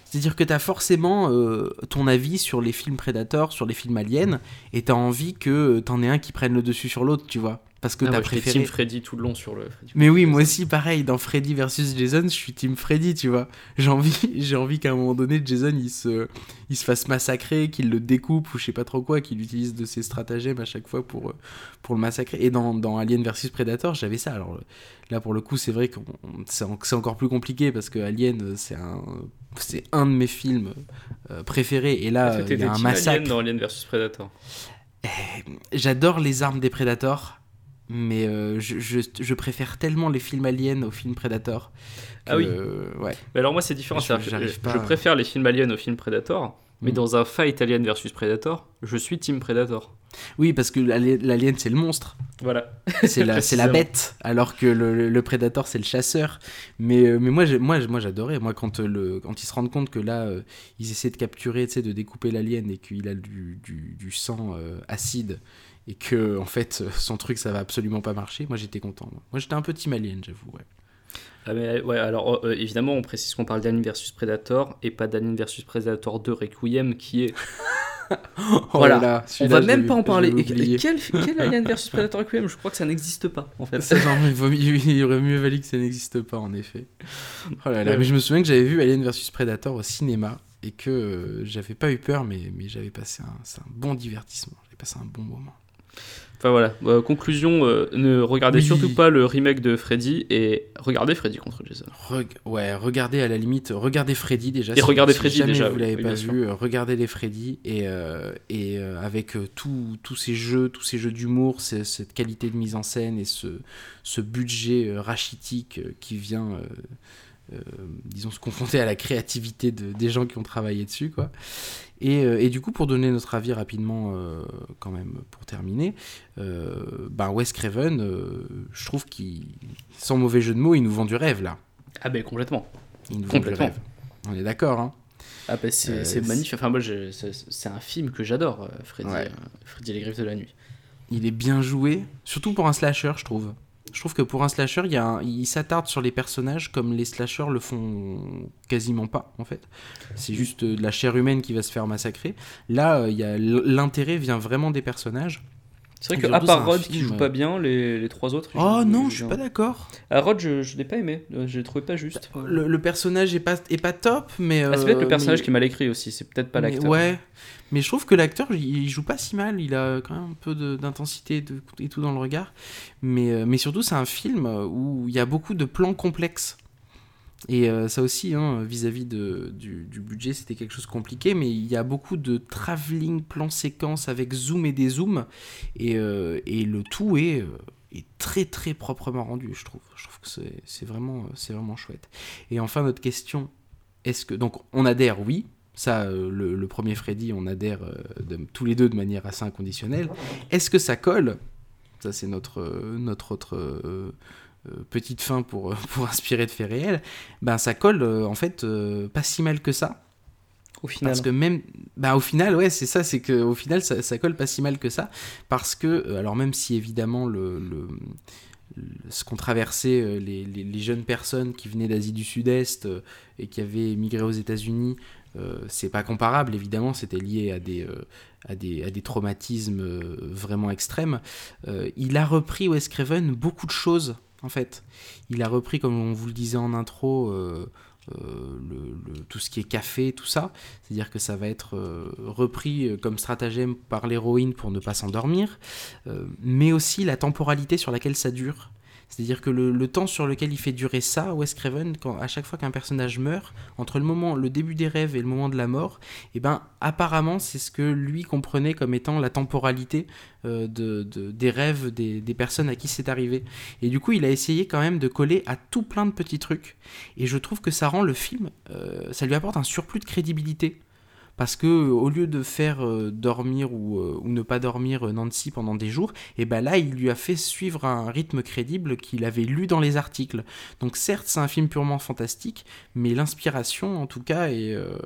C'est-à-dire 0.05 0.37
que 0.37 0.43
tu 0.45 0.53
as 0.53 0.59
forcément 0.59 1.29
euh, 1.31 1.69
ton 1.89 2.07
avis 2.07 2.37
sur 2.37 2.61
les 2.61 2.71
films 2.71 2.95
Predator, 2.95 3.51
sur 3.51 3.65
les 3.65 3.73
films 3.73 3.97
Aliens, 3.97 4.39
et 4.71 4.81
tu 4.83 4.91
as 4.93 4.95
envie 4.95 5.33
que 5.33 5.79
t'en 5.81 6.01
aies 6.01 6.07
un 6.07 6.17
qui 6.19 6.31
prenne 6.31 6.53
le 6.53 6.61
dessus 6.61 6.87
sur 6.87 7.03
l'autre, 7.03 7.25
tu 7.27 7.39
vois. 7.39 7.61
Parce 7.79 7.95
que 7.95 8.05
Ah, 8.05 8.09
t'as 8.09 8.17
j'étais 8.17 8.27
préféré. 8.29 8.51
Team 8.59 8.65
Freddy 8.65 9.01
tout 9.01 9.15
le 9.17 9.23
long 9.23 9.35
sur 9.35 9.53
le 9.55 9.67
Mais 9.93 10.09
oui, 10.09 10.25
moi 10.25 10.41
aussi, 10.41 10.65
pareil, 10.65 11.03
dans 11.03 11.17
Freddy 11.19 11.53
versus 11.53 11.95
Jason, 11.95 12.23
je 12.23 12.27
suis 12.29 12.51
team 12.53 12.75
Freddy, 12.75 13.13
tu 13.13 13.27
vois. 13.29 13.47
J'ai 13.77 13.89
envie, 13.89 14.17
j'ai 14.35 14.55
envie 14.55 14.79
qu'à 14.79 14.91
un 14.91 14.95
moment 14.95 15.13
donné, 15.13 15.41
Jason, 15.45 15.71
il 15.77 15.89
se, 15.91 16.27
il 16.69 16.75
se 16.75 16.83
fasse 16.83 17.07
massacrer, 17.07 17.69
qu'il 17.69 17.89
le 17.91 17.99
découpe 17.99 18.51
ou 18.53 18.57
je 18.57 18.65
sais 18.65 18.71
pas 18.71 18.83
trop 18.83 19.01
quoi, 19.03 19.21
qu'il 19.21 19.39
utilise 19.41 19.75
de 19.75 19.85
ses 19.85 20.01
stratagèmes 20.01 20.59
à 20.59 20.65
chaque 20.65 20.87
fois 20.87 21.05
pour, 21.05 21.29
euh, 21.29 21.35
pour 21.83 21.93
le 21.93 22.01
massacrer. 22.01 22.39
Et 22.41 22.49
dans, 22.49 22.73
dans 22.73 22.97
Alien 22.97 23.21
versus 23.23 23.49
Predator, 23.51 23.93
j'avais 23.93 24.17
ça. 24.17 24.33
Alors 24.33 24.59
là, 25.11 25.21
pour 25.21 25.33
le 25.35 25.41
coup, 25.41 25.55
c'est 25.57 25.71
vrai 25.71 25.87
que 25.87 25.99
c'est 26.47 26.65
en- 26.65 26.79
encore 26.93 27.15
plus 27.15 27.29
compliqué 27.29 27.71
parce 27.71 27.89
que 27.91 27.99
Alien, 27.99 28.57
c'est 28.57 28.75
un, 28.75 29.01
c'est 29.59 29.83
un 29.91 30.05
de 30.07 30.11
mes 30.11 30.27
films 30.27 30.73
euh, 31.29 31.43
préférés. 31.43 31.93
Et 31.93 32.09
là, 32.09 32.33
euh, 32.37 32.45
il 32.49 32.59
y 32.59 32.63
a 32.63 32.73
un 32.73 32.77
massacre. 32.79 33.17
Alien 33.17 33.27
dans 33.29 33.37
Alien 33.39 33.59
vs 33.59 33.85
Predator? 33.87 34.31
J'adore 35.71 36.19
les 36.19 36.43
armes 36.43 36.59
des 36.59 36.69
Predators, 36.69 37.39
mais 37.89 38.27
euh, 38.27 38.59
je, 38.59 38.79
je, 38.79 38.99
je 39.19 39.33
préfère 39.33 39.77
tellement 39.77 40.09
les 40.09 40.19
films 40.19 40.45
Alien 40.45 40.83
aux 40.83 40.91
films 40.91 41.15
Predator. 41.15 41.71
que, 42.25 42.31
Ah 42.31 42.37
oui. 42.37 42.45
euh, 42.47 42.93
ouais. 42.99 43.15
Mais 43.33 43.39
alors 43.39 43.53
moi 43.53 43.61
c'est 43.61 43.75
différent, 43.75 43.99
Je- 43.99 44.07
pas 44.13 44.19
je 44.73 44.79
préfère 44.79 45.15
les 45.15 45.23
films 45.23 45.45
Alien 45.45 45.71
aux 45.71 45.77
films 45.77 45.95
Predator, 45.95 46.59
mais 46.81 46.91
Mm. 46.91 46.95
dans 46.95 47.15
un 47.15 47.25
fight 47.25 47.61
Alien 47.61 47.83
versus 47.83 48.11
Predator, 48.11 48.67
je 48.83 48.97
suis 48.97 49.17
Team 49.17 49.39
Predator. 49.39 49.93
Oui, 50.37 50.53
parce 50.53 50.71
que 50.71 50.79
l'ali- 50.79 51.17
l'alien 51.17 51.55
c'est 51.57 51.69
le 51.69 51.75
monstre, 51.75 52.15
Voilà. 52.41 52.71
c'est 53.03 53.25
la, 53.25 53.39
la 53.57 53.67
bête, 53.67 54.15
alors 54.21 54.55
que 54.55 54.65
le, 54.65 55.09
le 55.09 55.21
Predator 55.21 55.67
c'est 55.67 55.77
le 55.77 55.83
chasseur. 55.83 56.39
Mais, 56.79 57.05
euh, 57.05 57.19
mais 57.19 57.29
moi, 57.29 57.45
moi, 57.59 57.79
moi 57.87 57.99
j'adorais. 57.99 58.39
Moi, 58.39 58.53
quand, 58.53 58.79
euh, 58.79 58.87
le, 58.87 59.19
quand 59.19 59.41
ils 59.41 59.45
se 59.45 59.53
rendent 59.53 59.71
compte 59.71 59.89
que 59.89 59.99
là, 59.99 60.29
ils 60.79 60.91
essaient 60.91 61.09
de 61.09 61.17
capturer, 61.17 61.65
de 61.67 61.91
découper 61.91 62.31
l'alien 62.31 62.69
et 62.71 62.77
qu'il 62.77 63.07
a 63.09 63.15
du, 63.15 63.59
du, 63.63 63.95
du 63.99 64.11
sang 64.11 64.55
euh, 64.55 64.79
acide 64.87 65.39
et 65.87 65.95
que 65.95 66.37
en 66.37 66.45
fait 66.45 66.81
euh, 66.81 66.89
son 66.91 67.17
truc 67.17 67.37
ça 67.37 67.51
va 67.51 67.59
absolument 67.59 68.01
pas 68.01 68.13
marcher, 68.13 68.45
moi 68.49 68.57
j'étais 68.57 68.79
content. 68.79 69.09
Moi, 69.31 69.39
j'étais 69.39 69.53
un 69.53 69.61
peu 69.61 69.73
team 69.73 69.93
alien, 69.93 70.21
j'avoue. 70.23 70.51
Ouais. 70.53 70.65
Ah, 71.45 71.53
mais, 71.53 71.81
ouais, 71.81 71.97
alors 71.97 72.45
euh, 72.45 72.51
évidemment 72.53 72.93
on 72.93 73.01
précise 73.01 73.33
qu'on 73.33 73.45
parle 73.45 73.61
d'Alien 73.61 73.81
versus 73.81 74.11
Predator 74.11 74.77
et 74.83 74.91
pas 74.91 75.07
d'Alien 75.07 75.35
versus 75.35 75.63
Predator 75.63 76.19
2 76.19 76.33
Requiem 76.33 76.95
qui 76.97 77.23
est... 77.23 77.33
Oh 78.09 78.61
Voilà. 78.73 78.99
là 78.99 79.25
On 79.41 79.47
va 79.47 79.59
même 79.59 79.85
pas 79.85 79.93
en 79.93 80.01
parler. 80.03 80.29
Et, 80.29 80.39
et 80.73 80.77
quel, 80.77 80.97
quel 81.01 81.41
Alien 81.41 81.63
versus 81.67 81.89
Predator 81.89 82.21
Requiem? 82.21 82.47
Je 82.47 82.55
crois 82.55 82.71
que 82.71 82.77
ça 82.77 82.85
n'existe 82.85 83.27
pas 83.27 83.49
en 83.59 83.65
fait. 83.65 83.81
Genre, 83.81 84.17
il, 84.25 84.33
vaut 84.33 84.49
il 84.49 85.03
aurait 85.03 85.19
mieux 85.19 85.37
valu 85.37 85.59
que 85.59 85.65
ça 85.65 85.77
n'existe 85.77 86.21
pas, 86.21 86.37
en 86.37 86.53
effet. 86.53 86.85
Oh 87.65 87.69
là 87.69 87.83
là, 87.83 87.91
Ouais. 87.91 87.97
mais 87.97 88.03
je 88.05 88.13
me 88.13 88.19
souviens 88.19 88.41
que 88.41 88.47
j'avais 88.47 88.63
vu 88.63 88.81
Alien 88.81 89.03
vs 89.03 89.29
Predator 89.33 89.75
au 89.75 89.83
cinéma 89.83 90.39
et 90.63 90.71
que 90.71 90.89
euh, 90.89 91.43
j'avais 91.45 91.75
pas 91.75 91.91
eu 91.91 91.97
peur, 91.97 92.23
mais, 92.23 92.49
mais 92.55 92.69
j'avais 92.69 92.91
passé 92.91 93.23
un, 93.23 93.25
un 93.61 93.65
bon 93.71 93.93
divertissement. 93.93 94.55
J'avais 94.65 94.77
passé 94.77 94.97
un 95.01 95.05
bon 95.05 95.23
moment. 95.23 95.53
Enfin 96.39 96.51
voilà, 96.51 96.75
Euh, 96.85 97.01
conclusion, 97.01 97.65
euh, 97.65 97.89
ne 97.93 98.21
regardez 98.21 98.59
Oui. 98.59 98.63
surtout 98.65 98.93
pas 98.93 99.09
le 99.09 99.25
remake 99.25 99.59
de 99.59 99.75
Freddy 99.75 100.27
et 100.29 100.67
regardez 100.79 101.15
Freddy 101.15 101.37
contre 101.39 101.63
Jason. 101.65 101.87
Ouais, 102.45 102.75
regardez 102.75 103.21
à 103.21 103.27
la 103.27 103.39
limite, 103.39 103.73
regardez 103.75 104.13
Freddy 104.13 104.51
déjà. 104.51 104.73
Et 104.75 104.81
regardez 104.81 105.13
Freddy 105.15 105.37
jamais 105.37 105.53
déjà, 105.53 105.69
vous 105.69 105.77
l'avez 105.79 105.95
oui, 105.95 106.03
pas 106.03 106.15
sûr. 106.15 106.31
vu, 106.31 106.43
euh, 106.45 106.53
regardez 106.53 106.95
les 106.95 107.07
Freddy 107.07 107.57
et, 107.65 107.87
euh, 107.87 108.33
et 108.49 108.77
avec 108.77 109.35
tout- 109.55 109.97
tous 110.03 110.15
ces 110.15 110.35
jeux, 110.35 110.69
tous 110.69 110.83
ces 110.83 110.99
jeux 110.99 111.09
d'humour, 111.11 111.59
cette 111.59 112.13
qualité 112.13 112.51
de 112.51 112.55
mise 112.55 112.75
en 112.75 112.83
scène 112.83 113.17
et 113.17 113.25
ce, 113.25 113.47
ce 114.03 114.21
budget 114.21 114.93
rachitique 114.95 115.81
qui 115.99 116.17
vient, 116.17 116.49
euh, 117.53 117.59
disons, 118.05 118.31
se 118.31 118.39
confronter 118.39 118.79
à 118.79 118.85
la 118.85 118.95
créativité 118.95 119.71
de- 119.71 119.93
des 119.93 120.09
gens 120.09 120.25
qui 120.25 120.37
ont 120.37 120.43
travaillé 120.43 120.85
dessus, 120.85 121.09
quoi. 121.11 121.31
Et, 122.01 122.23
euh, 122.25 122.39
et 122.41 122.49
du 122.49 122.61
coup, 122.61 122.71
pour 122.71 122.85
donner 122.87 123.09
notre 123.09 123.33
avis 123.35 123.53
rapidement, 123.53 124.13
euh, 124.15 124.43
quand 124.79 124.91
même, 124.91 125.21
pour 125.31 125.45
terminer, 125.45 125.95
ben 126.37 127.29
Wes 127.31 127.51
Craven, 127.53 128.45
je 128.71 128.85
trouve 128.85 129.05
qu'il, 129.05 129.47
sans 129.97 130.17
mauvais 130.17 130.41
jeu 130.41 130.53
de 130.53 130.59
mots, 130.59 130.75
il 130.75 130.81
nous 130.81 130.91
vend 130.91 131.05
du 131.05 131.15
rêve 131.15 131.41
là. 131.41 131.57
Ah 132.01 132.09
ben 132.09 132.23
complètement. 132.23 132.67
Il 133.09 133.17
nous 133.17 133.23
vend 133.23 133.27
du 133.27 133.33
Complètement. 133.39 133.65
rêve. 133.65 133.79
On 134.29 134.33
est 134.35 134.43
d'accord, 134.43 134.79
hein 134.79 134.93
Ah 135.47 135.57
ben 135.57 135.71
c'est 135.71 136.21
magnifique. 136.27 136.53
Enfin 136.53 136.69
moi 136.69 136.79
c'est 136.81 137.69
un 137.69 137.79
film 137.79 138.11
que 138.11 138.23
j'adore, 138.23 138.69
Freddy, 138.83 139.09
Ouais. 139.09 139.31
Freddy 139.65 139.93
les 139.93 140.01
griffes 140.01 140.17
de 140.17 140.23
la 140.23 140.35
nuit. 140.35 140.53
Il 141.09 141.25
est 141.25 141.31
bien 141.31 141.61
joué, 141.61 142.03
surtout 142.25 142.53
pour 142.53 142.67
un 142.67 142.73
slasher, 142.73 143.13
je 143.15 143.23
trouve. 143.23 143.53
Je 143.97 144.01
trouve 144.03 144.13
que 144.13 144.21
pour 144.21 144.43
un 144.43 144.47
slasher, 144.47 144.83
il, 144.85 144.91
y 144.91 144.97
a 144.97 145.21
il 145.23 145.47
s'attarde 145.47 145.87
sur 145.87 146.01
les 146.01 146.11
personnages 146.11 146.71
comme 146.71 146.93
les 146.93 147.03
slashers 147.03 147.47
le 147.49 147.59
font 147.59 148.47
quasiment 148.67 149.07
pas, 149.07 149.33
en 149.39 149.43
fait. 149.43 149.67
C'est 150.13 150.35
juste 150.35 150.61
euh, 150.61 150.75
de 150.75 150.83
la 150.83 150.91
chair 150.91 151.17
humaine 151.17 151.41
qui 151.41 151.51
va 151.51 151.63
se 151.63 151.71
faire 151.71 151.87
massacrer. 151.87 152.35
Là, 152.69 152.99
euh, 152.99 153.09
il 153.09 153.17
y 153.17 153.23
a 153.23 153.39
l'intérêt 153.39 154.17
vient 154.17 154.37
vraiment 154.37 154.69
des 154.69 154.83
personnages. 154.83 155.41
C'est 155.99 156.07
vrai 156.09 156.17
Et 156.17 156.21
que 156.21 156.27
surtout, 156.27 156.43
à 156.43 156.55
part 156.57 156.65
Rod 156.65 156.81
qui 156.81 156.99
joue 156.99 157.15
pas 157.17 157.29
bien, 157.29 157.59
les, 157.59 157.99
les 157.99 158.09
trois 158.09 158.35
autres. 158.35 158.49
Oh 158.55 158.59
jouent- 158.81 158.83
non, 158.85 159.09
je 159.09 159.15
suis 159.15 159.23
pas 159.25 159.35
d'accord. 159.37 159.87
Ah, 160.11 160.21
Rod, 160.21 160.39
je, 160.39 160.61
je 160.61 160.77
l'ai 160.77 160.83
pas 160.85 160.97
aimé. 160.97 161.23
Euh, 161.33 161.47
Je 161.47 161.57
l'ai 161.57 161.63
trouvé 161.63 161.83
pas 161.83 161.95
juste. 161.95 162.29
Le, 162.45 162.67
le 162.67 162.81
personnage 162.81 163.33
est 163.33 163.39
pas, 163.39 163.55
est 163.69 163.81
pas 163.81 163.93
top, 163.93 164.31
mais. 164.39 164.63
Ah, 164.63 164.73
c'est 164.77 164.85
peut-être 164.85 164.99
le 164.99 165.05
euh, 165.05 165.09
personnage 165.09 165.39
mais- 165.39 165.43
qui 165.45 165.49
est 165.49 165.53
mal 165.53 165.63
écrit 165.63 165.89
aussi. 165.89 166.11
C'est 166.11 166.29
peut-être 166.29 166.51
pas 166.51 166.61
l'acteur. 166.61 166.89
Ouais, 166.89 167.17
mais 167.71 167.81
je 167.81 167.87
trouve 167.87 168.05
que 168.05 168.15
l'acteur, 168.15 168.47
il, 168.51 168.87
joue 168.89 169.03
pas 169.03 169.17
si 169.17 169.35
mal. 169.35 169.59
Il 169.59 169.73
a 169.75 169.99
quand 170.01 170.13
même 170.13 170.31
un 170.31 170.37
peu 170.39 170.53
d'intensité 170.77 171.43
et 171.79 171.89
tout 171.89 172.01
dans 172.01 172.11
le 172.11 172.19
regard. 172.19 172.53
Mais, 173.01 173.31
euh, 173.31 173.45
mais 173.47 173.57
surtout, 173.57 173.81
c'est 173.81 173.95
un 173.95 174.05
film 174.05 174.45
où 174.45 175.05
il 175.07 175.13
y 175.15 175.19
a 175.19 175.25
beaucoup 175.25 175.53
de 175.55 175.65
plans 175.65 175.93
complexes. 175.93 176.57
Et 177.49 177.69
euh, 177.69 177.87
ça 177.87 178.01
aussi, 178.01 178.33
hein, 178.33 178.63
vis-à-vis 178.63 179.05
du, 179.05 179.99
budget, 179.99 180.33
c'était 180.33 180.55
quelque 180.55 180.73
chose 180.73 180.85
de 180.85 180.91
compliqué, 180.91 181.33
mais 181.33 181.49
il 181.49 181.67
y 181.67 181.75
a 181.75 181.83
beaucoup 181.83 182.17
de 182.17 182.37
travelling, 182.37 183.21
plan 183.21 183.49
séquence 183.49 184.09
avec 184.09 184.33
zoom 184.33 184.65
et 184.65 184.73
dézoom, 184.73 185.25
et, 185.75 185.97
euh, 185.97 186.39
le 186.45 186.81
tout 186.83 187.17
est, 187.17 187.41
euh, 187.41 187.57
est 187.91 188.05
très 188.17 188.45
très 188.45 188.73
proprement 188.73 189.23
rendu, 189.23 189.53
je 189.53 189.65
trouve. 189.65 189.81
Je 189.95 190.03
trouve 190.05 190.19
que 190.19 190.27
c'est- 190.65 190.85
vraiment, 190.85 191.25
vraiment 191.49 191.75
chouette. 191.75 192.09
Et 192.49 192.59
enfin, 192.59 192.83
notre 192.83 193.01
question, 193.01 193.49
est-ce 194.03 194.25
que... 194.25 194.33
Donc, 194.33 194.63
on 194.73 194.85
adhère, 194.85 195.21
oui, 195.21 195.45
ça, 195.75 196.09
le, 196.09 196.67
premier 196.67 196.95
Freddy, 196.95 197.33
on 197.33 197.45
adhère 197.45 197.79
tous 198.51 198.65
les 198.65 198.73
deux 198.73 198.89
de 198.89 198.95
manière 198.95 199.25
assez 199.27 199.45
inconditionnelle. 199.45 200.09
Est-ce 200.49 200.71
que 200.71 200.79
ça 200.79 200.95
colle? 200.95 201.37
Ça, 201.99 202.11
c'est 202.11 202.27
notre, 202.27 202.63
notre 202.97 203.31
autre 203.31 204.13
petite 204.89 205.21
fin 205.21 205.41
pour, 205.41 205.71
euh, 205.71 205.75
pour 205.93 206.07
inspirer 206.07 206.45
de 206.45 206.51
faits 206.51 206.69
réels. 206.69 207.01
Ben, 207.41 207.57
ça 207.57 207.73
colle, 207.73 208.01
euh, 208.03 208.25
en 208.25 208.35
fait, 208.35 208.63
euh, 208.63 209.07
pas 209.07 209.23
si 209.23 209.41
mal 209.41 209.59
que 209.61 209.71
ça. 209.71 210.03
Au 210.83 210.87
final. 210.87 211.11
Parce 211.11 211.21
que 211.21 211.29
même, 211.31 211.61
bah 211.95 212.15
au 212.15 212.19
final, 212.19 212.55
ouais, 212.55 212.69
c'est 212.69 212.85
ça, 212.85 213.03
c'est 213.03 213.19
que 213.19 213.33
au 213.41 213.55
final, 213.55 213.81
ça, 213.81 214.03
ça 214.03 214.19
colle 214.19 214.35
pas 214.35 214.45
si 214.45 214.61
mal 214.61 214.77
que 214.77 214.89
ça, 214.91 215.09
parce 215.49 215.73
que, 215.73 215.87
euh, 215.87 216.19
alors 216.19 216.35
même 216.35 216.53
si 216.53 216.75
évidemment 216.75 217.25
le, 217.27 217.57
le- 217.59 217.87
le- 218.75 218.83
ce 219.09 219.23
qu'ont 219.23 219.35
traversé 219.35 220.01
euh, 220.01 220.19
les, 220.19 220.45
les- 220.45 220.63
les 220.63 220.79
jeunes 220.79 221.03
personnes 221.03 221.53
qui 221.53 221.67
venaient 221.67 221.87
d'Asie 221.87 222.11
du 222.11 222.23
Sud-Est 222.23 222.85
euh, 222.85 223.01
et 223.39 223.47
qui 223.47 223.59
avaient 223.61 223.95
migré 223.95 224.21
aux 224.21 224.29
États-Unis, 224.31 224.97
euh, 225.35 225.57
c'est 225.67 225.89
pas 225.89 226.03
comparable, 226.03 226.53
évidemment, 226.53 226.93
c'était 226.93 227.17
lié 227.17 227.51
à 227.51 227.59
des, 227.59 227.81
euh, 227.83 228.05
à 228.47 228.55
des, 228.55 228.83
à 228.83 228.91
des 228.91 229.01
traumatismes 229.01 229.79
euh, 229.81 230.17
vraiment 230.21 230.69
extrêmes. 230.69 231.21
Euh, 231.67 231.89
il 231.97 232.17
a 232.17 232.25
repris 232.25 232.67
Wes 232.67 232.87
Craven 232.87 233.31
beaucoup 233.33 233.65
de 233.65 233.71
choses, 233.71 234.15
en 234.47 234.49
fait. 234.49 234.83
Il 235.29 235.43
a 235.43 235.49
repris, 235.49 235.79
comme 235.79 235.99
on 235.99 236.13
vous 236.13 236.27
le 236.27 236.33
disait 236.33 236.57
en 236.57 236.73
intro, 236.73 237.29
euh, 237.31 237.69
euh, 238.15 238.59
tout 239.27 239.39
ce 239.39 239.49
qui 239.49 239.59
est 239.59 239.65
café, 239.65 240.13
tout 240.13 240.25
ça. 240.25 240.53
C'est-à-dire 240.81 241.11
que 241.11 241.19
ça 241.19 241.35
va 241.35 241.49
être 241.49 241.75
euh, 241.75 242.09
repris 242.17 242.97
comme 243.01 243.17
stratagème 243.17 243.75
par 243.75 244.07
l'héroïne 244.07 244.53
pour 244.53 244.71
ne 244.71 244.79
pas 244.79 244.93
s'endormir, 244.93 245.59
mais 246.41 246.71
aussi 246.71 247.03
la 247.03 247.17
temporalité 247.17 247.77
sur 247.77 247.91
laquelle 247.91 248.15
ça 248.15 248.31
dure. 248.31 248.71
C'est-à-dire 249.09 249.41
que 249.41 249.49
le, 249.49 249.87
temps 249.87 250.07
sur 250.07 250.27
lequel 250.27 250.51
il 250.51 250.57
fait 250.57 250.73
durer 250.73 251.01
ça, 251.01 251.33
Wes 251.33 251.53
Craven, 251.53 251.93
à 252.19 252.27
chaque 252.27 252.45
fois 252.45 252.57
qu'un 252.59 252.71
personnage 252.71 253.19
meurt, 253.19 253.53
entre 253.77 253.99
le 253.99 254.05
moment, 254.05 254.35
le 254.35 254.49
début 254.49 254.75
des 254.75 254.87
rêves 254.87 255.15
et 255.15 255.21
le 255.21 255.27
moment 255.27 255.49
de 255.49 255.55
la 255.55 255.67
mort, 255.67 255.99
et 256.35 256.39
ben 256.39 256.61
apparemment 256.81 257.39
c'est 257.39 257.57
ce 257.57 257.71
que 257.71 257.81
lui 257.81 258.23
comprenait 258.23 258.73
comme 258.73 258.93
étant 258.93 259.19
la 259.19 259.29
temporalité 259.29 260.07
euh, 260.45 260.67
de, 260.67 261.03
de- 261.03 261.31
des 261.31 261.49
rêves 261.49 261.89
des, 261.91 262.21
des 262.21 262.33
personnes 262.33 262.69
à 262.69 262.75
qui 262.75 262.87
c'est 262.87 263.09
arrivé. 263.09 263.43
Et 263.81 263.89
du 263.89 263.99
coup, 263.99 264.11
il 264.11 264.25
a 264.25 264.29
essayé 264.29 264.67
quand 264.67 264.79
même 264.79 264.99
de 264.99 265.07
coller 265.07 265.43
à 265.45 265.55
tout 265.55 265.83
plein 265.83 266.05
de 266.05 266.11
petits 266.11 266.39
trucs. 266.39 266.77
Et 267.15 267.27
je 267.27 267.37
trouve 267.37 267.61
que 267.61 267.71
ça 267.71 267.87
rend 267.87 268.01
le 268.03 268.13
film, 268.13 268.49
euh, 268.69 269.11
ça 269.13 269.25
lui 269.25 269.35
apporte 269.35 269.57
un 269.57 269.63
surplus 269.63 269.99
de 269.99 270.05
crédibilité. 270.05 270.79
Parce 271.37 271.55
que 271.55 271.67
au 271.67 272.09
lieu 272.09 272.27
de 272.27 272.43
faire 272.43 272.85
euh, 272.85 273.11
dormir 273.11 273.71
ou, 273.71 273.99
euh, 273.99 274.19
ou 274.21 274.27
ne 274.27 274.41
pas 274.41 274.59
dormir 274.59 275.07
euh, 275.07 275.13
Nancy 275.13 275.51
pendant 275.51 275.75
des 275.75 275.89
jours, 275.89 276.11
et 276.37 276.45
ben 276.45 276.61
là 276.61 276.77
il 276.77 276.89
lui 276.89 277.09
a 277.09 277.15
fait 277.15 277.35
suivre 277.35 277.85
un 277.85 278.11
rythme 278.11 278.41
crédible 278.41 278.97
qu'il 278.97 279.23
avait 279.23 279.43
lu 279.43 279.67
dans 279.67 279.79
les 279.79 279.97
articles. 279.97 280.43
Donc 280.79 280.97
certes 280.97 281.27
c'est 281.27 281.39
un 281.39 281.47
film 281.47 281.69
purement 281.69 281.99
fantastique, 281.99 282.65
mais 282.95 283.13
l'inspiration 283.13 284.01
en 284.01 284.07
tout 284.07 284.21
cas 284.21 284.49
est, 284.49 284.73
euh, 284.73 284.97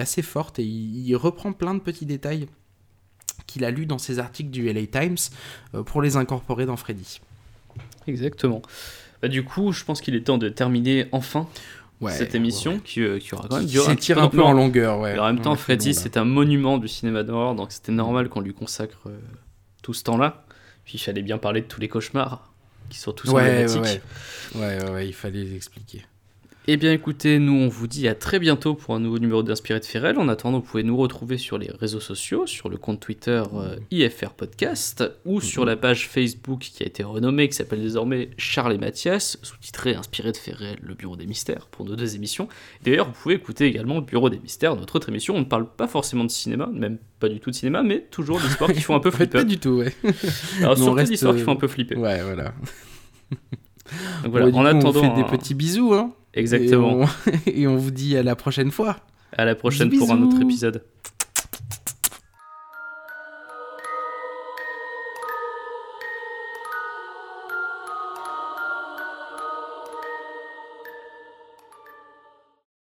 assez 0.00 0.22
forte 0.22 0.58
et 0.58 0.64
il, 0.64 1.14
reprend 1.16 1.52
plein 1.52 1.74
de 1.74 1.80
petits 1.80 2.06
détails 2.06 2.46
qu'il 3.46 3.64
a 3.64 3.70
lus 3.70 3.86
dans 3.86 3.98
ses 3.98 4.18
articles 4.18 4.50
du 4.50 4.72
LA 4.72 4.86
Times 4.86 5.16
euh, 5.74 5.82
pour 5.82 6.02
les 6.02 6.16
incorporer 6.16 6.66
dans 6.66 6.76
Freddy. 6.76 7.20
Exactement. 8.06 8.62
Bah, 9.22 9.28
du 9.28 9.44
coup, 9.44 9.72
je 9.72 9.84
pense 9.84 10.00
qu'il 10.00 10.14
est 10.14 10.22
temps 10.22 10.38
de 10.38 10.48
terminer 10.48 11.06
enfin 11.12 11.48
Ouais, 12.00 12.12
cette 12.12 12.34
émission 12.36 12.78
qui, 12.78 13.02
euh, 13.02 13.18
qui 13.18 13.34
aura 13.34 13.48
quand 13.48 13.56
même 13.56 13.66
duré 13.66 13.84
s'étire 13.86 14.22
un 14.22 14.28
peu 14.28 14.40
en 14.42 14.52
longueur, 14.52 15.00
ouais. 15.00 15.16
Et 15.16 15.18
en 15.18 15.26
même 15.26 15.40
temps, 15.40 15.56
Freddy, 15.56 15.94
c'est 15.94 16.16
un 16.16 16.24
monument 16.24 16.78
du 16.78 16.86
cinéma 16.86 17.24
d'horreur, 17.24 17.54
donc 17.56 17.72
c'était 17.72 17.90
normal 17.92 18.28
qu'on 18.28 18.40
lui 18.40 18.54
consacre 18.54 18.98
euh, 19.06 19.18
tout 19.82 19.94
ce 19.94 20.04
temps-là. 20.04 20.44
Puis 20.84 20.94
il 20.94 21.00
fallait 21.00 21.22
bien 21.22 21.38
parler 21.38 21.60
de 21.60 21.66
tous 21.66 21.80
les 21.80 21.88
cauchemars, 21.88 22.52
qui 22.88 22.98
sont 22.98 23.12
tous 23.12 23.28
Ouais, 23.30 23.42
ouais, 23.42 23.64
emblématiques. 23.74 24.02
ouais. 24.54 24.60
Ouais, 24.60 24.82
ouais, 24.84 24.90
ouais, 24.92 25.08
il 25.08 25.12
fallait 25.12 25.42
les 25.42 25.56
expliquer. 25.56 26.04
Eh 26.70 26.76
bien 26.76 26.92
écoutez, 26.92 27.38
nous 27.38 27.54
on 27.54 27.68
vous 27.68 27.86
dit 27.86 28.08
à 28.08 28.14
très 28.14 28.38
bientôt 28.38 28.74
pour 28.74 28.94
un 28.94 29.00
nouveau 29.00 29.18
numéro 29.18 29.42
d'Inspiré 29.42 29.80
de 29.80 29.86
Ferrel. 29.86 30.18
En 30.18 30.28
attendant, 30.28 30.58
vous 30.58 30.66
pouvez 30.66 30.82
nous 30.82 30.98
retrouver 30.98 31.38
sur 31.38 31.56
les 31.56 31.70
réseaux 31.70 31.98
sociaux, 31.98 32.46
sur 32.46 32.68
le 32.68 32.76
compte 32.76 33.00
Twitter 33.00 33.42
euh, 33.54 33.76
IFR 33.90 34.34
Podcast, 34.36 35.02
ou 35.24 35.40
sur 35.40 35.64
la 35.64 35.76
page 35.76 36.06
Facebook 36.10 36.60
qui 36.60 36.82
a 36.82 36.86
été 36.86 37.02
renommée, 37.02 37.48
qui 37.48 37.56
s'appelle 37.56 37.80
désormais 37.80 38.28
Charles 38.36 38.74
et 38.74 38.78
Mathias, 38.78 39.38
sous-titré 39.42 39.94
Inspiré 39.94 40.30
de 40.30 40.36
Ferrel, 40.36 40.76
le 40.82 40.92
Bureau 40.92 41.16
des 41.16 41.26
Mystères, 41.26 41.68
pour 41.70 41.86
nos 41.86 41.96
deux 41.96 42.16
émissions. 42.16 42.48
D'ailleurs, 42.84 43.06
vous 43.06 43.14
pouvez 43.22 43.36
écouter 43.36 43.64
également 43.64 43.94
le 43.94 44.02
Bureau 44.02 44.28
des 44.28 44.38
Mystères, 44.38 44.76
notre 44.76 44.94
autre 44.96 45.08
émission. 45.08 45.36
On 45.36 45.40
ne 45.40 45.44
parle 45.44 45.66
pas 45.74 45.88
forcément 45.88 46.24
de 46.24 46.30
cinéma, 46.30 46.68
même 46.70 46.98
pas 47.18 47.30
du 47.30 47.40
tout 47.40 47.48
de 47.50 47.54
cinéma, 47.56 47.82
mais 47.82 48.02
toujours 48.10 48.40
d'histoires 48.40 48.74
qui 48.74 48.82
font 48.82 48.94
un 48.94 49.00
peu 49.00 49.10
flipper. 49.10 49.38
pas 49.38 49.44
du 49.44 49.58
tout, 49.58 49.78
ouais. 49.78 49.94
Alors, 50.60 50.76
surtout 50.76 50.92
reste, 50.92 51.12
d'histoires 51.12 51.34
qui 51.34 51.40
euh, 51.40 51.44
font 51.46 51.52
un 51.52 51.56
peu 51.56 51.66
flipper. 51.68 51.96
Ouais, 51.96 52.22
voilà. 52.22 52.52
Donc 54.22 54.32
voilà, 54.32 54.50
du 54.50 54.58
en 54.58 54.60
coup, 54.60 54.66
attendant, 54.66 55.00
on 55.00 55.02
fait 55.02 55.14
des 55.14 55.22
un- 55.26 55.30
petits 55.30 55.54
bisous, 55.54 55.94
hein. 55.94 56.12
Exactement. 56.38 57.02
Et 57.02 57.04
on, 57.04 57.06
et 57.46 57.66
on 57.66 57.76
vous 57.76 57.90
dit 57.90 58.16
à 58.16 58.22
la 58.22 58.36
prochaine 58.36 58.70
fois. 58.70 58.96
À 59.36 59.44
la 59.44 59.54
prochaine 59.54 59.88
Bisous, 59.88 60.06
pour 60.06 60.14
un 60.14 60.22
autre 60.22 60.40
épisode. 60.40 60.82